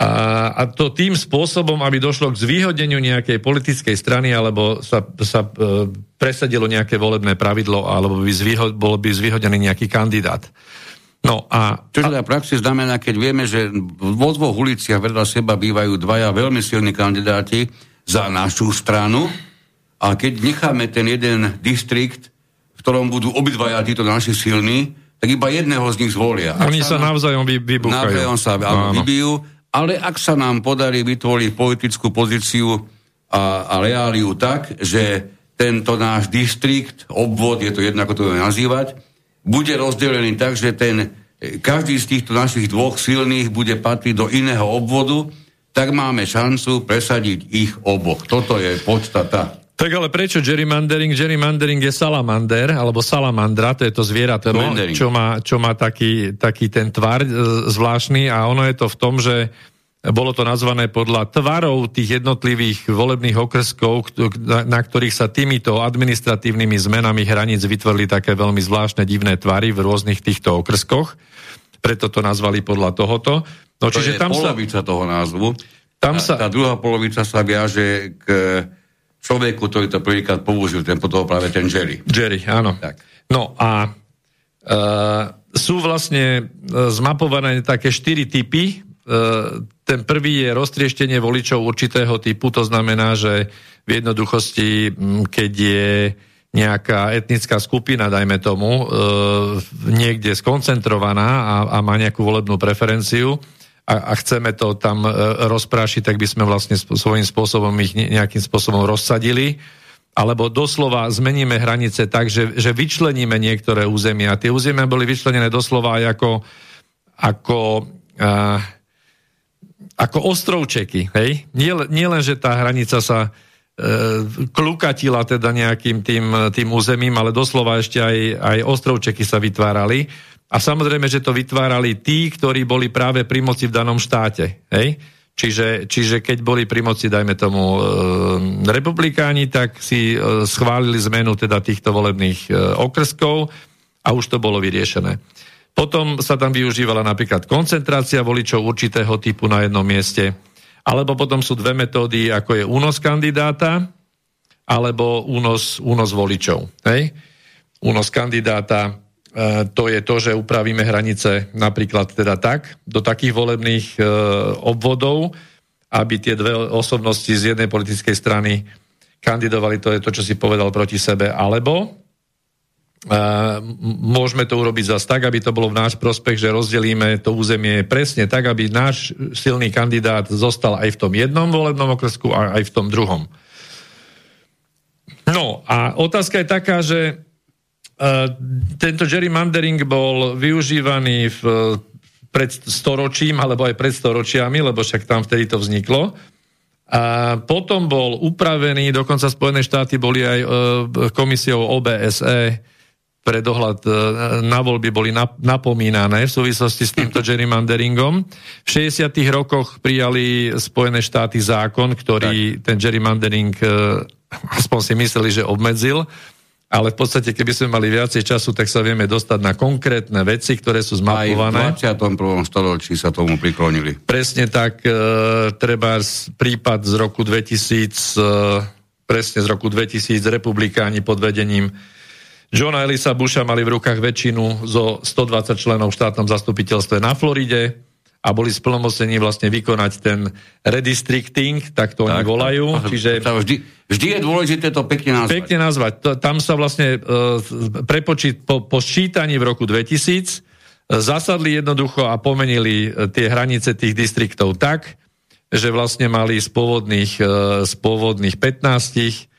a, 0.00 0.08
a 0.56 0.62
to 0.64 0.88
tým 0.96 1.12
spôsobom, 1.12 1.84
aby 1.84 2.00
došlo 2.00 2.32
k 2.32 2.40
zvýhodneniu 2.40 3.04
nejakej 3.04 3.36
politickej 3.44 3.92
strany, 4.00 4.32
alebo 4.32 4.80
sa, 4.80 5.04
sa 5.20 5.44
e, 5.44 5.92
presadilo 6.16 6.64
nejaké 6.64 6.96
volebné 6.96 7.36
pravidlo, 7.36 7.84
alebo 7.84 8.16
by 8.24 8.32
zvýho, 8.32 8.72
bol 8.72 8.96
by 8.96 9.12
zvýhodený 9.12 9.68
nejaký 9.68 9.92
kandidát. 9.92 10.40
No 11.20 11.44
a... 11.52 11.84
Čo 11.92 12.08
teda 12.08 12.24
praxi 12.24 12.56
znamená, 12.56 12.96
keď 12.96 13.14
vieme, 13.20 13.44
že 13.44 13.68
vo 14.00 14.32
dvoch 14.32 14.56
uliciach 14.56 15.04
vedľa 15.04 15.28
seba 15.28 15.60
bývajú 15.60 16.00
dvaja 16.00 16.32
veľmi 16.32 16.64
silní 16.64 16.96
kandidáti 16.96 17.68
za 18.08 18.32
našu 18.32 18.72
stranu 18.72 19.28
a 20.00 20.16
keď 20.16 20.32
necháme 20.40 20.88
ten 20.88 21.12
jeden 21.12 21.60
distrikt, 21.60 22.32
v 22.72 22.80
ktorom 22.80 23.12
budú 23.12 23.36
obidvaja 23.36 23.84
títo 23.84 24.00
naši 24.00 24.32
silní, 24.32 24.96
tak 25.20 25.28
iba 25.28 25.52
jedného 25.52 25.84
z 25.92 25.96
nich 26.00 26.16
zvolia. 26.16 26.56
Oni 26.56 26.80
sa, 26.80 26.96
navzájom 26.96 27.44
vybúchajú. 27.44 27.92
Navzájom 27.92 28.36
sa 28.40 28.56
áno. 28.56 28.96
vybijú 28.96 29.59
ale 29.70 29.98
ak 29.98 30.18
sa 30.18 30.34
nám 30.34 30.66
podarí 30.66 31.06
vytvoriť 31.06 31.50
politickú 31.54 32.10
pozíciu 32.10 32.74
a, 33.30 33.70
a 33.70 33.74
reáliu 33.78 34.34
tak, 34.34 34.74
že 34.82 35.30
tento 35.54 35.94
náš 35.94 36.26
distrikt, 36.32 37.06
obvod, 37.12 37.62
je 37.62 37.70
to 37.70 37.84
jedno, 37.84 38.02
ako 38.02 38.14
to 38.16 38.24
nazývať, 38.34 38.98
bude 39.44 39.70
rozdelený 39.76 40.34
tak, 40.40 40.56
že 40.56 40.74
ten, 40.74 41.14
každý 41.60 42.00
z 42.00 42.16
týchto 42.16 42.32
našich 42.32 42.66
dvoch 42.66 42.96
silných 42.96 43.52
bude 43.52 43.76
patriť 43.78 44.14
do 44.16 44.26
iného 44.32 44.64
obvodu, 44.64 45.28
tak 45.70 45.94
máme 45.94 46.26
šancu 46.26 46.82
presadiť 46.82 47.46
ich 47.52 47.72
oboch. 47.86 48.26
Toto 48.26 48.58
je 48.58 48.74
podstata. 48.82 49.59
Tak 49.80 49.88
ale 49.96 50.12
prečo 50.12 50.44
gerrymandering? 50.44 51.16
Gerrymandering 51.16 51.80
je 51.80 51.88
salamander, 51.88 52.76
alebo 52.76 53.00
salamandra, 53.00 53.72
to 53.72 53.88
je 53.88 53.92
to 53.96 54.04
zvieratelo, 54.04 54.76
čo 54.92 55.08
má, 55.08 55.40
čo 55.40 55.56
má 55.56 55.72
taký, 55.72 56.36
taký 56.36 56.68
ten 56.68 56.92
tvar 56.92 57.24
e, 57.24 57.28
zvláštny 57.72 58.28
a 58.28 58.44
ono 58.44 58.68
je 58.68 58.76
to 58.76 58.92
v 58.92 58.96
tom, 59.00 59.16
že 59.16 59.48
bolo 60.00 60.36
to 60.36 60.44
nazvané 60.44 60.88
podľa 60.88 61.32
tvarov 61.32 61.92
tých 61.92 62.20
jednotlivých 62.20 62.92
volebných 62.92 63.36
okrskov, 63.36 64.16
na 64.68 64.80
ktorých 64.80 65.12
sa 65.12 65.28
týmito 65.28 65.76
administratívnymi 65.80 66.76
zmenami 66.76 67.24
hraníc 67.24 67.64
vytvorili 67.64 68.08
také 68.08 68.32
veľmi 68.32 68.60
zvláštne 68.60 69.04
divné 69.04 69.36
tvary 69.36 69.76
v 69.76 69.80
rôznych 69.84 70.24
týchto 70.24 70.60
okrskoch. 70.64 71.16
Preto 71.84 72.08
to 72.08 72.20
nazvali 72.24 72.64
podľa 72.64 72.96
tohoto. 72.96 73.44
No, 73.80 73.88
to 73.92 74.00
čiže 74.00 74.16
je 74.16 74.20
tam 74.20 74.32
polovica 74.32 74.80
sa... 74.80 74.84
toho 74.84 75.04
názvu. 75.04 75.56
Tam 76.00 76.16
sa... 76.16 76.36
tá 76.36 76.48
druhá 76.48 76.80
polovica 76.80 77.20
sa 77.20 77.44
viaže 77.44 78.16
k 78.20 78.28
človeku, 79.20 79.68
ktorý 79.68 79.86
to 79.92 80.00
prvýkrát 80.00 80.40
použil, 80.40 80.82
ten 80.82 80.96
potom 80.96 81.28
práve 81.28 81.52
ten 81.52 81.68
Jerry. 81.68 82.00
Jerry, 82.08 82.40
áno. 82.48 82.76
Tak. 82.80 82.98
No 83.30 83.54
a 83.60 83.86
e, 83.86 83.88
sú 85.54 85.78
vlastne 85.78 86.24
e, 86.40 86.42
zmapované 86.90 87.60
také 87.60 87.92
štyri 87.92 88.26
typy. 88.26 88.64
E, 88.72 88.76
ten 89.84 90.02
prvý 90.08 90.48
je 90.48 90.56
roztrieštenie 90.56 91.20
voličov 91.20 91.62
určitého 91.62 92.18
typu, 92.18 92.48
to 92.50 92.64
znamená, 92.64 93.14
že 93.14 93.52
v 93.84 93.90
jednoduchosti, 94.00 94.94
keď 95.28 95.52
je 95.52 95.88
nejaká 96.50 97.14
etnická 97.14 97.62
skupina, 97.62 98.10
dajme 98.10 98.42
tomu, 98.42 98.82
e, 98.82 98.84
niekde 99.94 100.34
skoncentrovaná 100.34 101.28
a, 101.46 101.56
a 101.74 101.78
má 101.78 101.94
nejakú 101.94 102.26
volebnú 102.26 102.58
preferenciu, 102.58 103.38
a, 103.90 103.94
a 104.10 104.12
chceme 104.14 104.54
to 104.54 104.78
tam 104.78 105.02
e, 105.02 105.10
rozprášiť, 105.50 106.06
tak 106.06 106.16
by 106.22 106.26
sme 106.30 106.46
vlastne 106.46 106.78
svojím 106.78 107.26
spôsobom 107.26 107.74
ich 107.82 107.98
nejakým 107.98 108.38
spôsobom 108.38 108.86
rozsadili 108.86 109.58
alebo 110.14 110.50
doslova 110.50 111.06
zmeníme 111.06 111.58
hranice 111.58 112.10
tak, 112.10 112.26
že, 112.26 112.58
že 112.58 112.74
vyčleníme 112.74 113.38
niektoré 113.38 113.86
územia. 113.86 114.38
Tie 114.38 114.50
územia 114.50 114.90
boli 114.90 115.06
vyčlenené 115.06 115.46
doslova 115.46 116.02
ako, 116.02 116.42
ako, 117.14 117.86
uh, 118.18 118.58
ako 119.94 120.18
ostrovčeky. 120.26 121.14
Hej? 121.14 121.46
Nie, 121.54 121.78
nie 121.88 122.10
len, 122.10 122.26
že 122.26 122.42
tá 122.42 122.58
hranica 122.58 122.98
sa 122.98 123.30
uh, 123.30 124.26
klukatila 124.50 125.22
teda 125.22 125.54
nejakým 125.54 126.02
tým, 126.02 126.50
tým 126.50 126.68
územím, 126.74 127.14
ale 127.14 127.30
doslova 127.30 127.78
ešte 127.78 128.02
aj, 128.02 128.16
aj 128.34 128.58
ostrovčeky 128.66 129.22
sa 129.22 129.38
vytvárali. 129.38 130.10
A 130.50 130.56
samozrejme, 130.58 131.06
že 131.06 131.22
to 131.22 131.30
vytvárali 131.30 132.02
tí, 132.02 132.26
ktorí 132.26 132.66
boli 132.66 132.90
práve 132.90 133.22
pri 133.22 133.38
moci 133.38 133.70
v 133.70 133.74
danom 133.74 134.02
štáte. 134.02 134.66
Hej? 134.74 134.98
Čiže, 135.38 135.86
čiže 135.86 136.20
keď 136.20 136.42
boli 136.42 136.66
pri 136.66 136.82
moci, 136.82 137.06
dajme 137.06 137.38
tomu, 137.38 137.78
e, 137.78 137.80
republikáni, 138.66 139.46
tak 139.46 139.78
si 139.78 140.12
e, 140.12 140.44
schválili 140.44 140.98
zmenu 141.00 141.38
teda 141.38 141.62
týchto 141.62 141.94
volebných 141.94 142.50
e, 142.50 142.76
okrskov 142.76 143.48
a 144.02 144.08
už 144.10 144.26
to 144.26 144.42
bolo 144.42 144.58
vyriešené. 144.58 145.16
Potom 145.70 146.18
sa 146.18 146.34
tam 146.34 146.50
využívala 146.50 147.06
napríklad 147.06 147.46
koncentrácia 147.46 148.20
voličov 148.20 148.66
určitého 148.66 149.16
typu 149.22 149.46
na 149.46 149.64
jednom 149.64 149.86
mieste, 149.86 150.34
alebo 150.84 151.14
potom 151.14 151.40
sú 151.40 151.54
dve 151.54 151.78
metódy, 151.78 152.34
ako 152.34 152.50
je 152.60 152.64
únos 152.66 152.98
kandidáta, 152.98 153.86
alebo 154.66 155.24
únos, 155.30 155.78
únos 155.78 156.10
voličov. 156.10 156.68
Hej? 156.84 157.14
Únos 157.80 158.12
kandidáta 158.12 158.98
to 159.74 159.86
je 159.86 160.00
to, 160.02 160.14
že 160.18 160.34
upravíme 160.34 160.82
hranice 160.82 161.54
napríklad 161.54 162.10
teda 162.10 162.34
tak, 162.34 162.66
do 162.82 162.98
takých 162.98 163.30
volebných 163.30 163.86
e, 163.94 164.02
obvodov, 164.58 165.38
aby 165.90 166.18
tie 166.18 166.34
dve 166.34 166.54
osobnosti 166.74 167.30
z 167.30 167.54
jednej 167.54 167.70
politickej 167.70 168.14
strany 168.18 168.66
kandidovali, 169.22 169.78
to 169.78 169.94
je 169.94 170.02
to, 170.02 170.10
čo 170.10 170.22
si 170.26 170.34
povedal 170.34 170.74
proti 170.74 170.98
sebe, 170.98 171.30
alebo 171.30 171.74
e, 171.78 171.86
môžeme 174.02 174.50
to 174.50 174.58
urobiť 174.58 174.98
zase 174.98 175.06
tak, 175.06 175.22
aby 175.22 175.38
to 175.38 175.54
bolo 175.54 175.70
v 175.70 175.78
náš 175.78 175.94
prospech, 175.94 176.34
že 176.34 176.50
rozdelíme 176.50 177.22
to 177.22 177.30
územie 177.30 177.86
presne 177.86 178.26
tak, 178.26 178.50
aby 178.50 178.66
náš 178.66 179.14
silný 179.38 179.70
kandidát 179.70 180.26
zostal 180.26 180.74
aj 180.74 180.98
v 180.98 181.00
tom 181.06 181.12
jednom 181.14 181.54
volebnom 181.54 181.94
okresku 181.94 182.34
a 182.34 182.58
aj 182.58 182.66
v 182.66 182.74
tom 182.74 182.90
druhom. 182.90 183.30
No 185.30 185.62
a 185.70 185.94
otázka 185.94 186.42
je 186.42 186.46
taká, 186.50 186.82
že 186.82 187.29
tento 188.80 189.04
gerrymandering 189.04 189.84
bol 189.84 190.32
využívaný 190.32 191.28
v, 191.28 191.40
pred 192.32 192.48
storočím, 192.48 193.42
alebo 193.42 193.68
aj 193.68 193.76
pred 193.76 193.92
storočiami, 193.92 194.64
lebo 194.64 194.80
však 194.80 195.04
tam 195.04 195.20
vtedy 195.20 195.50
to 195.50 195.60
vzniklo. 195.60 196.16
A 196.90 197.36
potom 197.38 197.86
bol 197.86 198.18
upravený, 198.18 198.90
dokonca 198.90 199.30
Spojené 199.30 199.62
štáty 199.62 200.00
boli 200.00 200.26
aj 200.26 200.40
uh, 200.42 200.50
komisiou 201.14 201.62
OBSE 201.78 202.66
pre 203.20 203.38
dohľad 203.44 203.78
uh, 203.86 203.94
na 204.42 204.58
voľby 204.58 204.90
boli 204.90 205.14
nap- 205.14 205.38
napomínané 205.38 206.26
v 206.26 206.34
súvislosti 206.34 206.88
s 206.88 206.96
týmto 206.96 207.22
gerrymanderingom. 207.22 208.26
V 208.66 208.68
60. 208.90 209.06
rokoch 209.30 209.78
prijali 209.78 210.50
Spojené 210.58 210.98
štáty 210.98 211.38
zákon, 211.38 211.94
ktorý 211.94 212.58
tak. 212.58 212.74
ten 212.74 212.76
gerrymandering 212.80 213.54
uh, 213.62 214.02
aspoň 214.58 214.80
si 214.82 214.94
mysleli, 214.98 215.30
že 215.30 215.46
obmedzil 215.46 216.08
ale 216.70 216.94
v 216.94 216.96
podstate, 217.02 217.34
keby 217.34 217.50
sme 217.50 217.74
mali 217.74 217.90
viacej 217.90 218.22
času, 218.22 218.54
tak 218.54 218.70
sa 218.70 218.78
vieme 218.78 219.10
dostať 219.10 219.42
na 219.42 219.58
konkrétne 219.58 220.22
veci, 220.22 220.54
ktoré 220.54 220.86
sú 220.86 221.02
zmapované. 221.02 221.74
Aj 221.74 221.74
v 221.74 221.98
21. 221.98 222.46
storočí 222.46 222.94
sa 222.94 223.10
tomu 223.10 223.34
priklonili. 223.42 223.98
Presne 223.98 224.46
tak, 224.46 224.86
e, 224.86 224.94
treba 225.58 225.98
prípad 226.38 226.80
z 226.86 226.94
roku 226.94 227.26
2000, 227.26 228.14
e, 228.14 228.62
presne 229.02 229.42
z 229.42 229.46
roku 229.50 229.66
2000, 229.66 230.22
republikáni 230.30 231.02
pod 231.02 231.18
vedením 231.18 231.74
Johna 232.50 232.82
Elisa 232.82 233.14
Busha 233.14 233.46
mali 233.46 233.62
v 233.62 233.78
rukách 233.78 234.02
väčšinu 234.02 234.66
zo 234.66 234.98
120 235.02 235.54
členov 235.54 235.94
v 235.94 235.96
štátnom 236.02 236.26
zastupiteľstve 236.26 236.98
na 236.98 237.14
Floride 237.14 237.89
a 238.20 238.28
boli 238.36 238.52
splnomocnení 238.52 239.16
vlastne 239.16 239.48
vykonať 239.48 239.92
ten 240.04 240.28
redistricting, 240.60 241.72
tak 241.72 241.96
to 241.96 242.04
tak, 242.04 242.20
oni 242.20 242.22
volajú. 242.28 242.66
Tak, 242.76 242.92
čiže... 242.92 243.10
Vždy, 243.24 243.54
vždy 243.88 244.06
je 244.12 244.18
dôležité 244.20 244.68
to 244.68 244.84
pekne 244.84 245.24
nazvať. 245.24 245.32
Pekne 245.40 245.56
nazvať. 245.56 245.92
Tam 246.20 246.36
sa 246.36 246.52
vlastne 246.52 247.00
uh, 247.00 247.40
prepočít, 247.88 248.44
po, 248.44 248.60
po 248.60 248.84
sčítaní 248.84 249.40
v 249.40 249.48
roku 249.48 249.64
2000 249.64 249.96
uh, 249.96 250.20
e, 250.20 251.00
zasadli 251.00 251.56
jednoducho 251.64 252.04
a 252.04 252.20
pomenili 252.20 252.92
uh, 252.92 253.08
tie 253.08 253.32
hranice 253.32 253.72
tých 253.72 253.96
distriktov 253.96 254.60
tak, 254.60 255.00
že 255.48 255.72
vlastne 255.72 256.12
mali 256.12 256.36
z 256.36 256.48
pôvodných, 256.52 257.12
uh, 257.24 257.64
z 257.64 257.72
pôvodných 257.80 258.36
15 258.36 259.29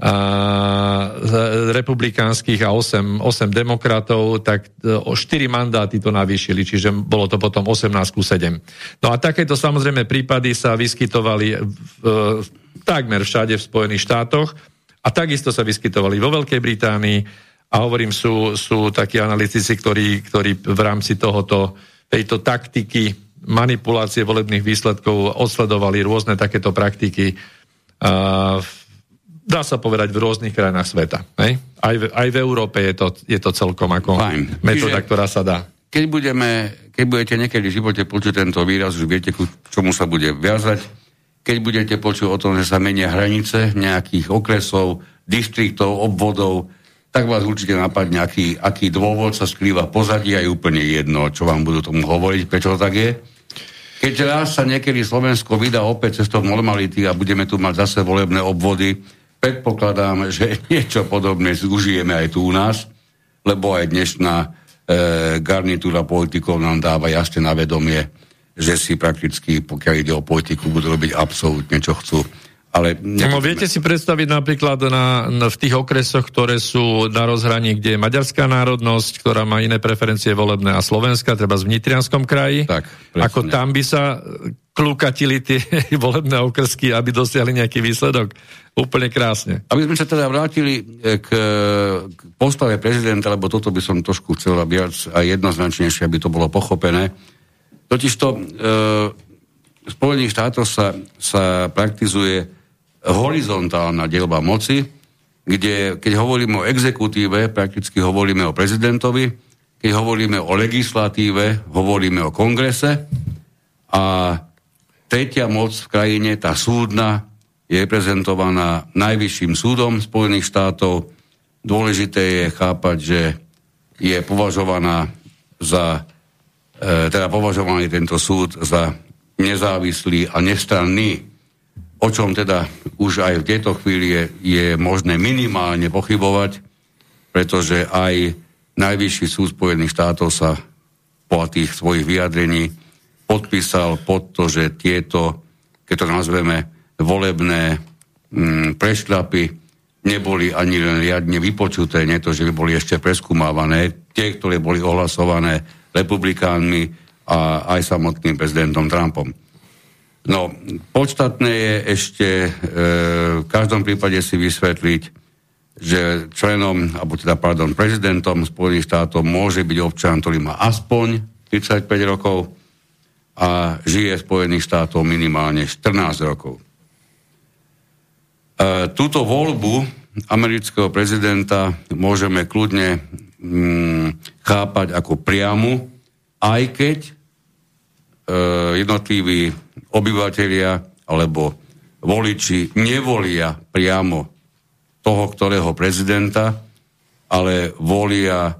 a 0.00 0.12
republikánskych 1.76 2.64
a 2.64 2.72
8, 2.72 3.20
8 3.20 3.52
demokratov, 3.52 4.40
tak 4.40 4.72
e, 4.80 4.96
o 4.96 5.12
4 5.12 5.44
mandáty 5.44 6.00
to 6.00 6.08
navýšili, 6.08 6.64
čiže 6.64 6.88
bolo 6.88 7.28
to 7.28 7.36
potom 7.36 7.68
18 7.68 7.92
ku 8.08 8.24
7. 8.24 8.56
No 9.04 9.12
a 9.12 9.20
takéto 9.20 9.52
samozrejme 9.60 10.08
prípady 10.08 10.56
sa 10.56 10.72
vyskytovali 10.72 11.52
v, 11.52 11.64
v, 12.00 12.08
takmer 12.80 13.20
všade 13.20 13.60
v 13.60 13.66
Spojených 13.68 14.08
štátoch 14.08 14.56
a 15.04 15.08
takisto 15.12 15.52
sa 15.52 15.60
vyskytovali 15.68 16.16
vo 16.16 16.32
Veľkej 16.32 16.60
Británii 16.64 17.18
a 17.68 17.84
hovorím, 17.84 18.08
sú, 18.08 18.56
sú 18.56 18.88
takí 18.88 19.20
analytici, 19.20 19.76
ktorí, 19.76 20.24
ktorí 20.24 20.64
v 20.64 20.80
rámci 20.80 21.20
tohoto, 21.20 21.76
tejto 22.08 22.40
taktiky 22.40 23.12
manipulácie 23.52 24.24
volebných 24.24 24.64
výsledkov 24.64 25.36
odsledovali 25.36 26.00
rôzne 26.00 26.40
takéto 26.40 26.72
praktiky 26.72 27.36
uh, 27.36 28.60
dá 29.50 29.66
sa 29.66 29.82
povedať, 29.82 30.14
v 30.14 30.22
rôznych 30.22 30.54
krajinách 30.54 30.86
sveta. 30.86 31.26
Hej? 31.42 31.58
Aj, 31.82 31.96
v, 31.98 32.06
aj 32.06 32.28
v 32.30 32.36
Európe 32.38 32.78
je 32.78 32.94
to, 32.94 33.10
je 33.26 33.38
to 33.42 33.50
celkom 33.50 33.90
ako 33.90 34.14
Fajn. 34.14 34.62
metóda, 34.62 35.02
Čiže, 35.02 35.06
ktorá 35.10 35.26
sa 35.26 35.42
dá. 35.42 35.66
Keď, 35.90 36.04
budeme, 36.06 36.70
keď 36.94 37.04
budete 37.10 37.34
niekedy 37.34 37.66
v 37.66 37.76
živote 37.82 38.02
počuť 38.06 38.46
tento 38.46 38.62
výraz, 38.62 38.94
už 38.94 39.10
viete, 39.10 39.34
k 39.34 39.42
čomu 39.74 39.90
sa 39.90 40.06
bude 40.06 40.30
viazať. 40.30 40.78
Keď 41.42 41.56
budete 41.58 41.94
počuť 41.98 42.30
o 42.30 42.38
tom, 42.38 42.54
že 42.54 42.68
sa 42.68 42.78
menia 42.78 43.10
hranice 43.10 43.74
nejakých 43.74 44.30
okresov, 44.30 45.02
distriktov, 45.26 45.98
obvodov, 45.98 46.70
tak 47.10 47.26
vás 47.26 47.42
určite 47.42 47.74
napadne, 47.74 48.22
aký, 48.22 48.54
aký 48.54 48.86
dôvod 48.86 49.34
sa 49.34 49.42
skrýva 49.42 49.90
pozadí 49.90 50.38
a 50.38 50.46
je 50.46 50.52
úplne 50.52 50.78
jedno, 50.78 51.26
čo 51.34 51.42
vám 51.42 51.66
budú 51.66 51.82
tomu 51.90 52.06
hovoriť, 52.06 52.46
prečo 52.46 52.78
to 52.78 52.78
tak 52.78 52.94
je. 52.94 53.10
Keď 54.00 54.14
raz 54.24 54.56
sa 54.56 54.62
niekedy 54.64 55.02
Slovensko 55.02 55.58
vydá 55.58 55.82
opäť 55.84 56.22
cestou 56.22 56.40
normality 56.40 57.04
a 57.04 57.12
budeme 57.12 57.44
tu 57.50 57.58
mať 57.58 57.84
zase 57.84 57.98
volebné 58.06 58.38
obvody, 58.40 58.96
predpokladám, 59.40 60.28
že 60.28 60.60
niečo 60.72 61.08
podobné 61.08 61.56
užijeme 61.56 62.14
aj 62.14 62.28
tu 62.36 62.46
u 62.46 62.52
nás, 62.52 62.86
lebo 63.42 63.72
aj 63.72 63.88
dnešná 63.88 64.34
e, 64.44 64.48
garnitúra 65.40 66.04
politikov 66.04 66.60
nám 66.60 66.78
dáva 66.78 67.08
jasne 67.08 67.40
na 67.42 67.56
vedomie, 67.56 68.04
že 68.52 68.76
si 68.76 69.00
prakticky, 69.00 69.64
pokiaľ 69.64 69.94
ide 69.96 70.12
o 70.12 70.20
politiku, 70.20 70.68
budú 70.68 70.92
robiť 70.92 71.16
absolútne, 71.16 71.80
čo 71.80 71.96
chcú. 71.96 72.20
Ale 72.70 72.94
no, 73.02 73.42
viete 73.42 73.66
si 73.66 73.82
predstaviť 73.82 74.30
napríklad 74.30 74.78
na, 74.86 75.26
na, 75.26 75.50
v 75.50 75.56
tých 75.58 75.74
okresoch, 75.74 76.22
ktoré 76.22 76.62
sú 76.62 77.10
na 77.10 77.26
rozhraní, 77.26 77.74
kde 77.74 77.98
je 77.98 78.02
maďarská 78.02 78.46
národnosť, 78.46 79.26
ktorá 79.26 79.42
má 79.42 79.58
iné 79.58 79.82
preferencie 79.82 80.30
volebné 80.38 80.78
a 80.78 80.78
Slovenska, 80.78 81.34
treba 81.34 81.58
v 81.58 81.66
Nitrianskom 81.66 82.22
kraji, 82.22 82.70
tak, 82.70 82.86
ako 83.18 83.50
tam 83.50 83.74
by 83.74 83.82
sa 83.82 84.22
klúkatili 84.70 85.42
tie 85.42 85.58
volebné 85.98 86.38
okrsky, 86.38 86.94
aby 86.94 87.10
dosiahli 87.10 87.58
nejaký 87.58 87.82
výsledok. 87.82 88.38
Úplne 88.78 89.10
krásne. 89.10 89.66
Aby 89.66 89.90
sme 89.90 89.98
sa 89.98 90.06
teda 90.06 90.30
vrátili 90.30 90.78
eh, 91.02 91.18
k, 91.18 91.28
k 92.06 92.20
postave 92.38 92.78
prezidenta, 92.78 93.34
lebo 93.34 93.50
toto 93.50 93.74
by 93.74 93.82
som 93.82 93.98
trošku 93.98 94.38
chcel 94.38 94.62
viac 94.70 94.94
a 95.10 95.26
jednoznačnejšie, 95.26 96.06
aby 96.06 96.22
to 96.22 96.30
bolo 96.30 96.46
pochopené. 96.46 97.10
Totižto 97.90 98.26
e, 98.30 98.38
v 99.82 99.90
Spojených 99.90 100.30
štátoch 100.30 100.62
sa, 100.62 100.94
sa 101.18 101.66
praktizuje 101.74 102.59
horizontálna 103.04 104.04
delba 104.06 104.44
moci, 104.44 104.84
kde 105.44 105.96
keď 105.96 106.12
hovoríme 106.20 106.62
o 106.62 106.68
exekutíve, 106.68 107.48
prakticky 107.48 107.98
hovoríme 107.98 108.44
o 108.44 108.56
prezidentovi, 108.56 109.32
keď 109.80 109.90
hovoríme 109.96 110.36
o 110.36 110.52
legislatíve, 110.52 111.64
hovoríme 111.72 112.20
o 112.28 112.34
kongrese 112.34 113.08
a 113.88 114.36
tretia 115.08 115.48
moc 115.48 115.72
v 115.72 115.90
krajine, 115.90 116.36
tá 116.36 116.52
súdna, 116.52 117.24
je 117.70 117.78
reprezentovaná 117.78 118.90
Najvyšším 118.98 119.54
súdom 119.54 120.02
Spojených 120.02 120.46
štátov. 120.50 121.06
Dôležité 121.62 122.22
je 122.22 122.46
chápať, 122.50 122.96
že 122.98 123.20
je 124.02 124.18
považovaná 124.26 125.06
za, 125.62 126.02
e, 126.82 127.06
teda 127.12 127.30
považovaný 127.30 127.86
tento 127.86 128.18
súd 128.18 128.58
za 128.58 128.90
nezávislý 129.38 130.26
a 130.34 130.42
nestranný, 130.42 131.29
o 132.00 132.08
čom 132.08 132.32
teda 132.32 132.64
už 132.96 133.20
aj 133.20 133.34
v 133.44 133.48
tejto 133.48 133.76
chvíli 133.76 134.06
je, 134.08 134.22
je 134.40 134.66
možné 134.80 135.20
minimálne 135.20 135.92
pochybovať, 135.92 136.60
pretože 137.30 137.86
aj 137.88 138.34
Najvyšší 138.80 139.26
súd 139.28 139.52
Spojených 139.52 139.92
štátov 139.92 140.32
sa 140.32 140.56
po 141.28 141.44
tých 141.52 141.76
svojich 141.76 142.08
vyjadrení 142.08 142.72
podpísal 143.28 144.00
pod 144.00 144.32
to, 144.32 144.48
že 144.48 144.74
tieto, 144.80 145.44
keď 145.84 145.96
to 146.00 146.06
nazveme, 146.08 146.56
volebné 146.96 147.76
mm, 148.32 148.80
prešľapy 148.80 149.42
neboli 150.08 150.50
ani 150.50 150.80
len 150.80 150.98
riadne 151.04 151.36
vypočuté, 151.36 152.08
nie 152.08 152.24
to, 152.24 152.32
že 152.32 152.48
by 152.48 152.52
boli 152.56 152.72
ešte 152.72 152.96
preskúmávané, 152.96 154.10
tie, 154.16 154.32
ktoré 154.40 154.56
boli 154.58 154.80
ohlasované 154.80 155.60
republikánmi 155.92 156.88
a 157.28 157.68
aj 157.76 157.84
samotným 157.84 158.34
prezidentom 158.34 158.88
Trumpom. 158.88 159.28
No, 160.28 160.52
podstatné 160.92 161.48
je 161.48 161.74
ešte 161.96 162.28
e, 162.28 162.50
v 163.40 163.46
každom 163.48 163.80
prípade 163.80 164.20
si 164.20 164.36
vysvetliť, 164.36 165.02
že 165.80 166.28
členom, 166.36 166.92
alebo 166.92 167.16
teda, 167.16 167.40
pardon, 167.40 167.72
prezidentom 167.72 168.44
Spojených 168.44 168.84
štátov 168.84 169.24
môže 169.24 169.64
byť 169.64 169.78
občan, 169.80 170.20
ktorý 170.20 170.44
má 170.44 170.60
aspoň 170.60 171.24
35 171.48 171.88
rokov, 172.04 172.52
a 173.40 173.80
žije 173.88 174.20
v 174.20 174.24
Spojených 174.28 174.68
štátov 174.68 175.00
minimálne 175.00 175.64
14 175.64 176.28
rokov. 176.28 176.60
E, 176.60 176.62
túto 178.92 179.24
voľbu 179.24 179.88
amerického 180.28 180.92
prezidenta 180.92 181.72
môžeme 181.96 182.44
kľudne 182.44 183.00
mm, 183.40 184.20
chápať 184.44 184.92
ako 184.92 185.24
priamu, 185.24 185.88
aj 186.44 186.62
keď 186.76 186.98
e, 187.08 187.12
jednotliví 188.84 189.56
obyvateľia 189.90 190.70
alebo 191.10 191.54
voliči 192.00 192.78
nevolia 192.78 193.52
priamo 193.52 194.18
toho, 195.00 195.24
ktorého 195.32 195.72
prezidenta, 195.72 196.56
ale 197.30 197.72
volia 197.80 198.52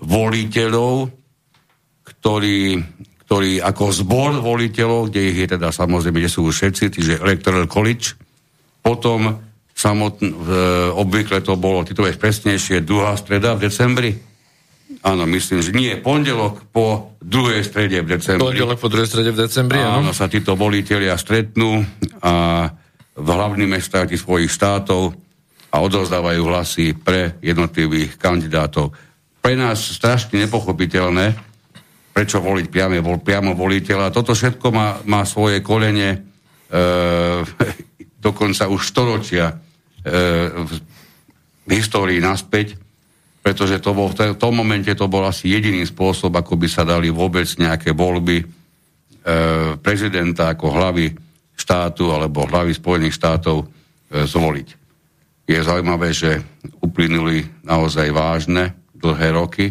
voliteľov, 0.00 1.08
ktorí, 2.04 2.60
ktorí 3.26 3.50
ako 3.62 3.84
zbor 3.90 4.32
voliteľov, 4.38 5.08
kde 5.08 5.20
ich 5.32 5.38
je 5.44 5.48
teda 5.56 5.72
samozrejme, 5.72 6.20
kde 6.20 6.30
sú 6.32 6.46
všetci, 6.46 6.84
čiže 6.92 7.22
Electoral 7.22 7.64
College, 7.66 8.14
potom 8.84 9.40
samotn, 9.76 10.24
e, 10.24 10.34
obvykle 10.94 11.44
to 11.44 11.56
bolo, 11.60 11.84
ty 11.84 11.92
to 11.92 12.04
vieš 12.04 12.20
presnejšie, 12.20 12.84
druhá 12.86 13.16
streda 13.16 13.56
v 13.56 13.68
decembri, 13.68 14.10
Áno, 15.04 15.28
myslím, 15.28 15.60
že 15.60 15.70
nie, 15.76 15.92
pondelok 16.00 16.68
po 16.72 17.16
druhej 17.20 17.62
strede 17.62 18.00
v 18.00 18.16
decembri. 18.16 18.42
Pondelok 18.42 18.78
po 18.80 18.88
druhej 18.88 19.08
strede 19.08 19.30
v 19.34 19.44
decembri, 19.44 19.78
áno. 19.82 20.06
Áno, 20.06 20.12
sa 20.16 20.30
títo 20.30 20.54
voliteľia 20.54 21.14
stretnú 21.18 21.84
a 22.22 22.66
v 23.16 23.28
hlavných 23.28 23.80
mestách 23.80 24.12
svojich 24.16 24.52
štátov 24.52 25.16
a 25.72 25.76
odozdávajú 25.80 26.42
hlasy 26.48 26.96
pre 26.96 27.36
jednotlivých 27.40 28.16
kandidátov. 28.16 28.92
Pre 29.40 29.54
nás 29.56 29.78
strašne 29.78 30.42
nepochopiteľné, 30.44 31.36
prečo 32.16 32.40
voliť 32.40 32.66
priame, 32.72 32.98
vol, 33.04 33.20
priamo 33.20 33.52
voliteľa. 33.52 34.12
Toto 34.12 34.32
všetko 34.32 34.66
má, 34.72 35.00
má 35.04 35.22
svoje 35.28 35.60
kolene 35.60 36.16
e, 36.16 36.18
dokonca 38.26 38.72
už 38.72 38.80
storočia 38.88 39.52
e, 39.52 39.54
v, 40.56 40.70
v 41.66 41.70
histórii 41.76 42.18
naspäť 42.18 42.85
pretože 43.46 43.78
to 43.78 43.94
bol, 43.94 44.10
v 44.10 44.34
tom 44.34 44.58
momente 44.58 44.90
to 44.98 45.06
bol 45.06 45.22
asi 45.22 45.54
jediný 45.54 45.86
spôsob, 45.86 46.34
ako 46.34 46.58
by 46.58 46.66
sa 46.66 46.82
dali 46.82 47.14
vôbec 47.14 47.46
nejaké 47.46 47.94
voľby 47.94 48.42
e, 48.42 48.46
prezidenta 49.78 50.50
ako 50.50 50.74
hlavy 50.74 51.14
štátu 51.54 52.10
alebo 52.10 52.50
hlavy 52.50 52.74
Spojených 52.74 53.14
štátov 53.14 53.62
e, 53.62 53.66
zvoliť. 54.26 54.68
Je 55.46 55.62
zaujímavé, 55.62 56.10
že 56.10 56.42
uplynuli 56.82 57.46
naozaj 57.62 58.10
vážne, 58.10 58.74
dlhé 58.98 59.38
roky. 59.38 59.70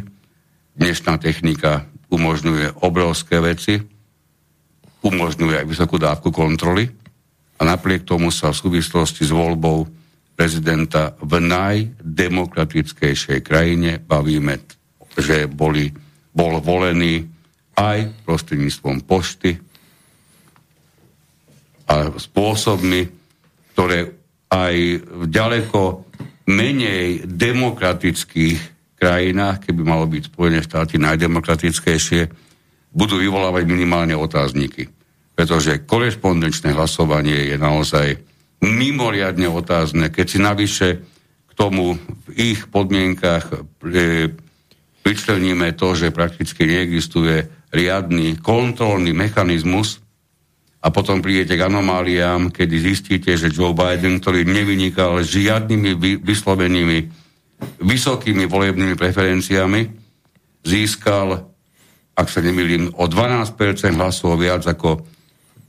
Dnešná 0.79 1.19
technika 1.19 1.83
umožňuje 2.07 2.79
obrovské 2.79 3.43
veci, 3.43 3.83
umožňuje 5.03 5.55
aj 5.59 5.67
vysokú 5.67 5.99
dávku 5.99 6.31
kontroly 6.31 6.87
a 7.59 7.67
napriek 7.67 8.07
tomu 8.07 8.31
sa 8.31 8.55
v 8.55 8.59
súvislosti 8.71 9.27
s 9.27 9.35
voľbou 9.35 10.04
prezidenta 10.35 11.15
v 11.23 11.39
najdemokratickejšej 11.39 13.39
krajine 13.39 14.03
bavíme, 14.03 14.59
že 15.15 15.47
boli, 15.47 15.87
bol 16.35 16.59
volený 16.59 17.23
aj 17.79 18.27
prostredníctvom 18.27 19.07
pošty 19.07 19.55
a 21.87 22.11
spôsobmi, 22.11 23.07
ktoré 23.75 24.11
aj 24.51 24.75
v 25.03 25.23
ďaleko 25.31 26.03
menej 26.51 27.23
demokratických 27.25 28.75
krajinách, 28.95 29.69
keby 29.69 29.81
malo 29.83 30.07
byť 30.07 30.23
Spojené 30.31 30.63
štáty 30.63 30.95
najdemokratickejšie, 31.01 32.31
budú 32.95 33.19
vyvolávať 33.19 33.67
minimálne 33.67 34.15
otázniky. 34.15 34.87
Pretože 35.35 35.83
korešpondenčné 35.83 36.71
hlasovanie 36.71 37.51
je 37.51 37.55
naozaj 37.59 38.07
mimoriadne 38.63 39.49
otázne, 39.49 40.11
keď 40.13 40.25
si 40.27 40.39
navyše 40.39 40.87
k 41.47 41.51
tomu 41.55 41.95
v 41.99 42.29
ich 42.35 42.67
podmienkach 42.67 43.51
e, 43.51 43.57
pričleníme 45.05 45.75
to, 45.77 45.93
že 45.93 46.15
prakticky 46.15 46.67
neexistuje 46.67 47.47
riadny 47.71 48.39
kontrolný 48.39 49.11
mechanizmus 49.11 49.99
a 50.85 50.93
potom 50.93 51.21
prídete 51.21 51.57
k 51.57 51.65
anomáliám, 51.65 52.53
kedy 52.53 52.75
zistíte, 52.77 53.33
že 53.33 53.49
Joe 53.49 53.73
Biden, 53.73 54.21
ktorý 54.21 54.45
nevynikal 54.45 55.25
žiadnymi 55.25 56.21
vyslovenými 56.21 57.25
vysokými 57.81 58.45
volebnými 58.45 58.99
preferenciami, 58.99 59.81
získal, 60.61 61.47
ak 62.15 62.27
sa 62.27 62.39
nemýlim, 62.43 62.91
o 62.99 63.05
12% 63.07 63.55
hlasov 63.95 64.37
viac 64.37 64.67
ako 64.67 65.01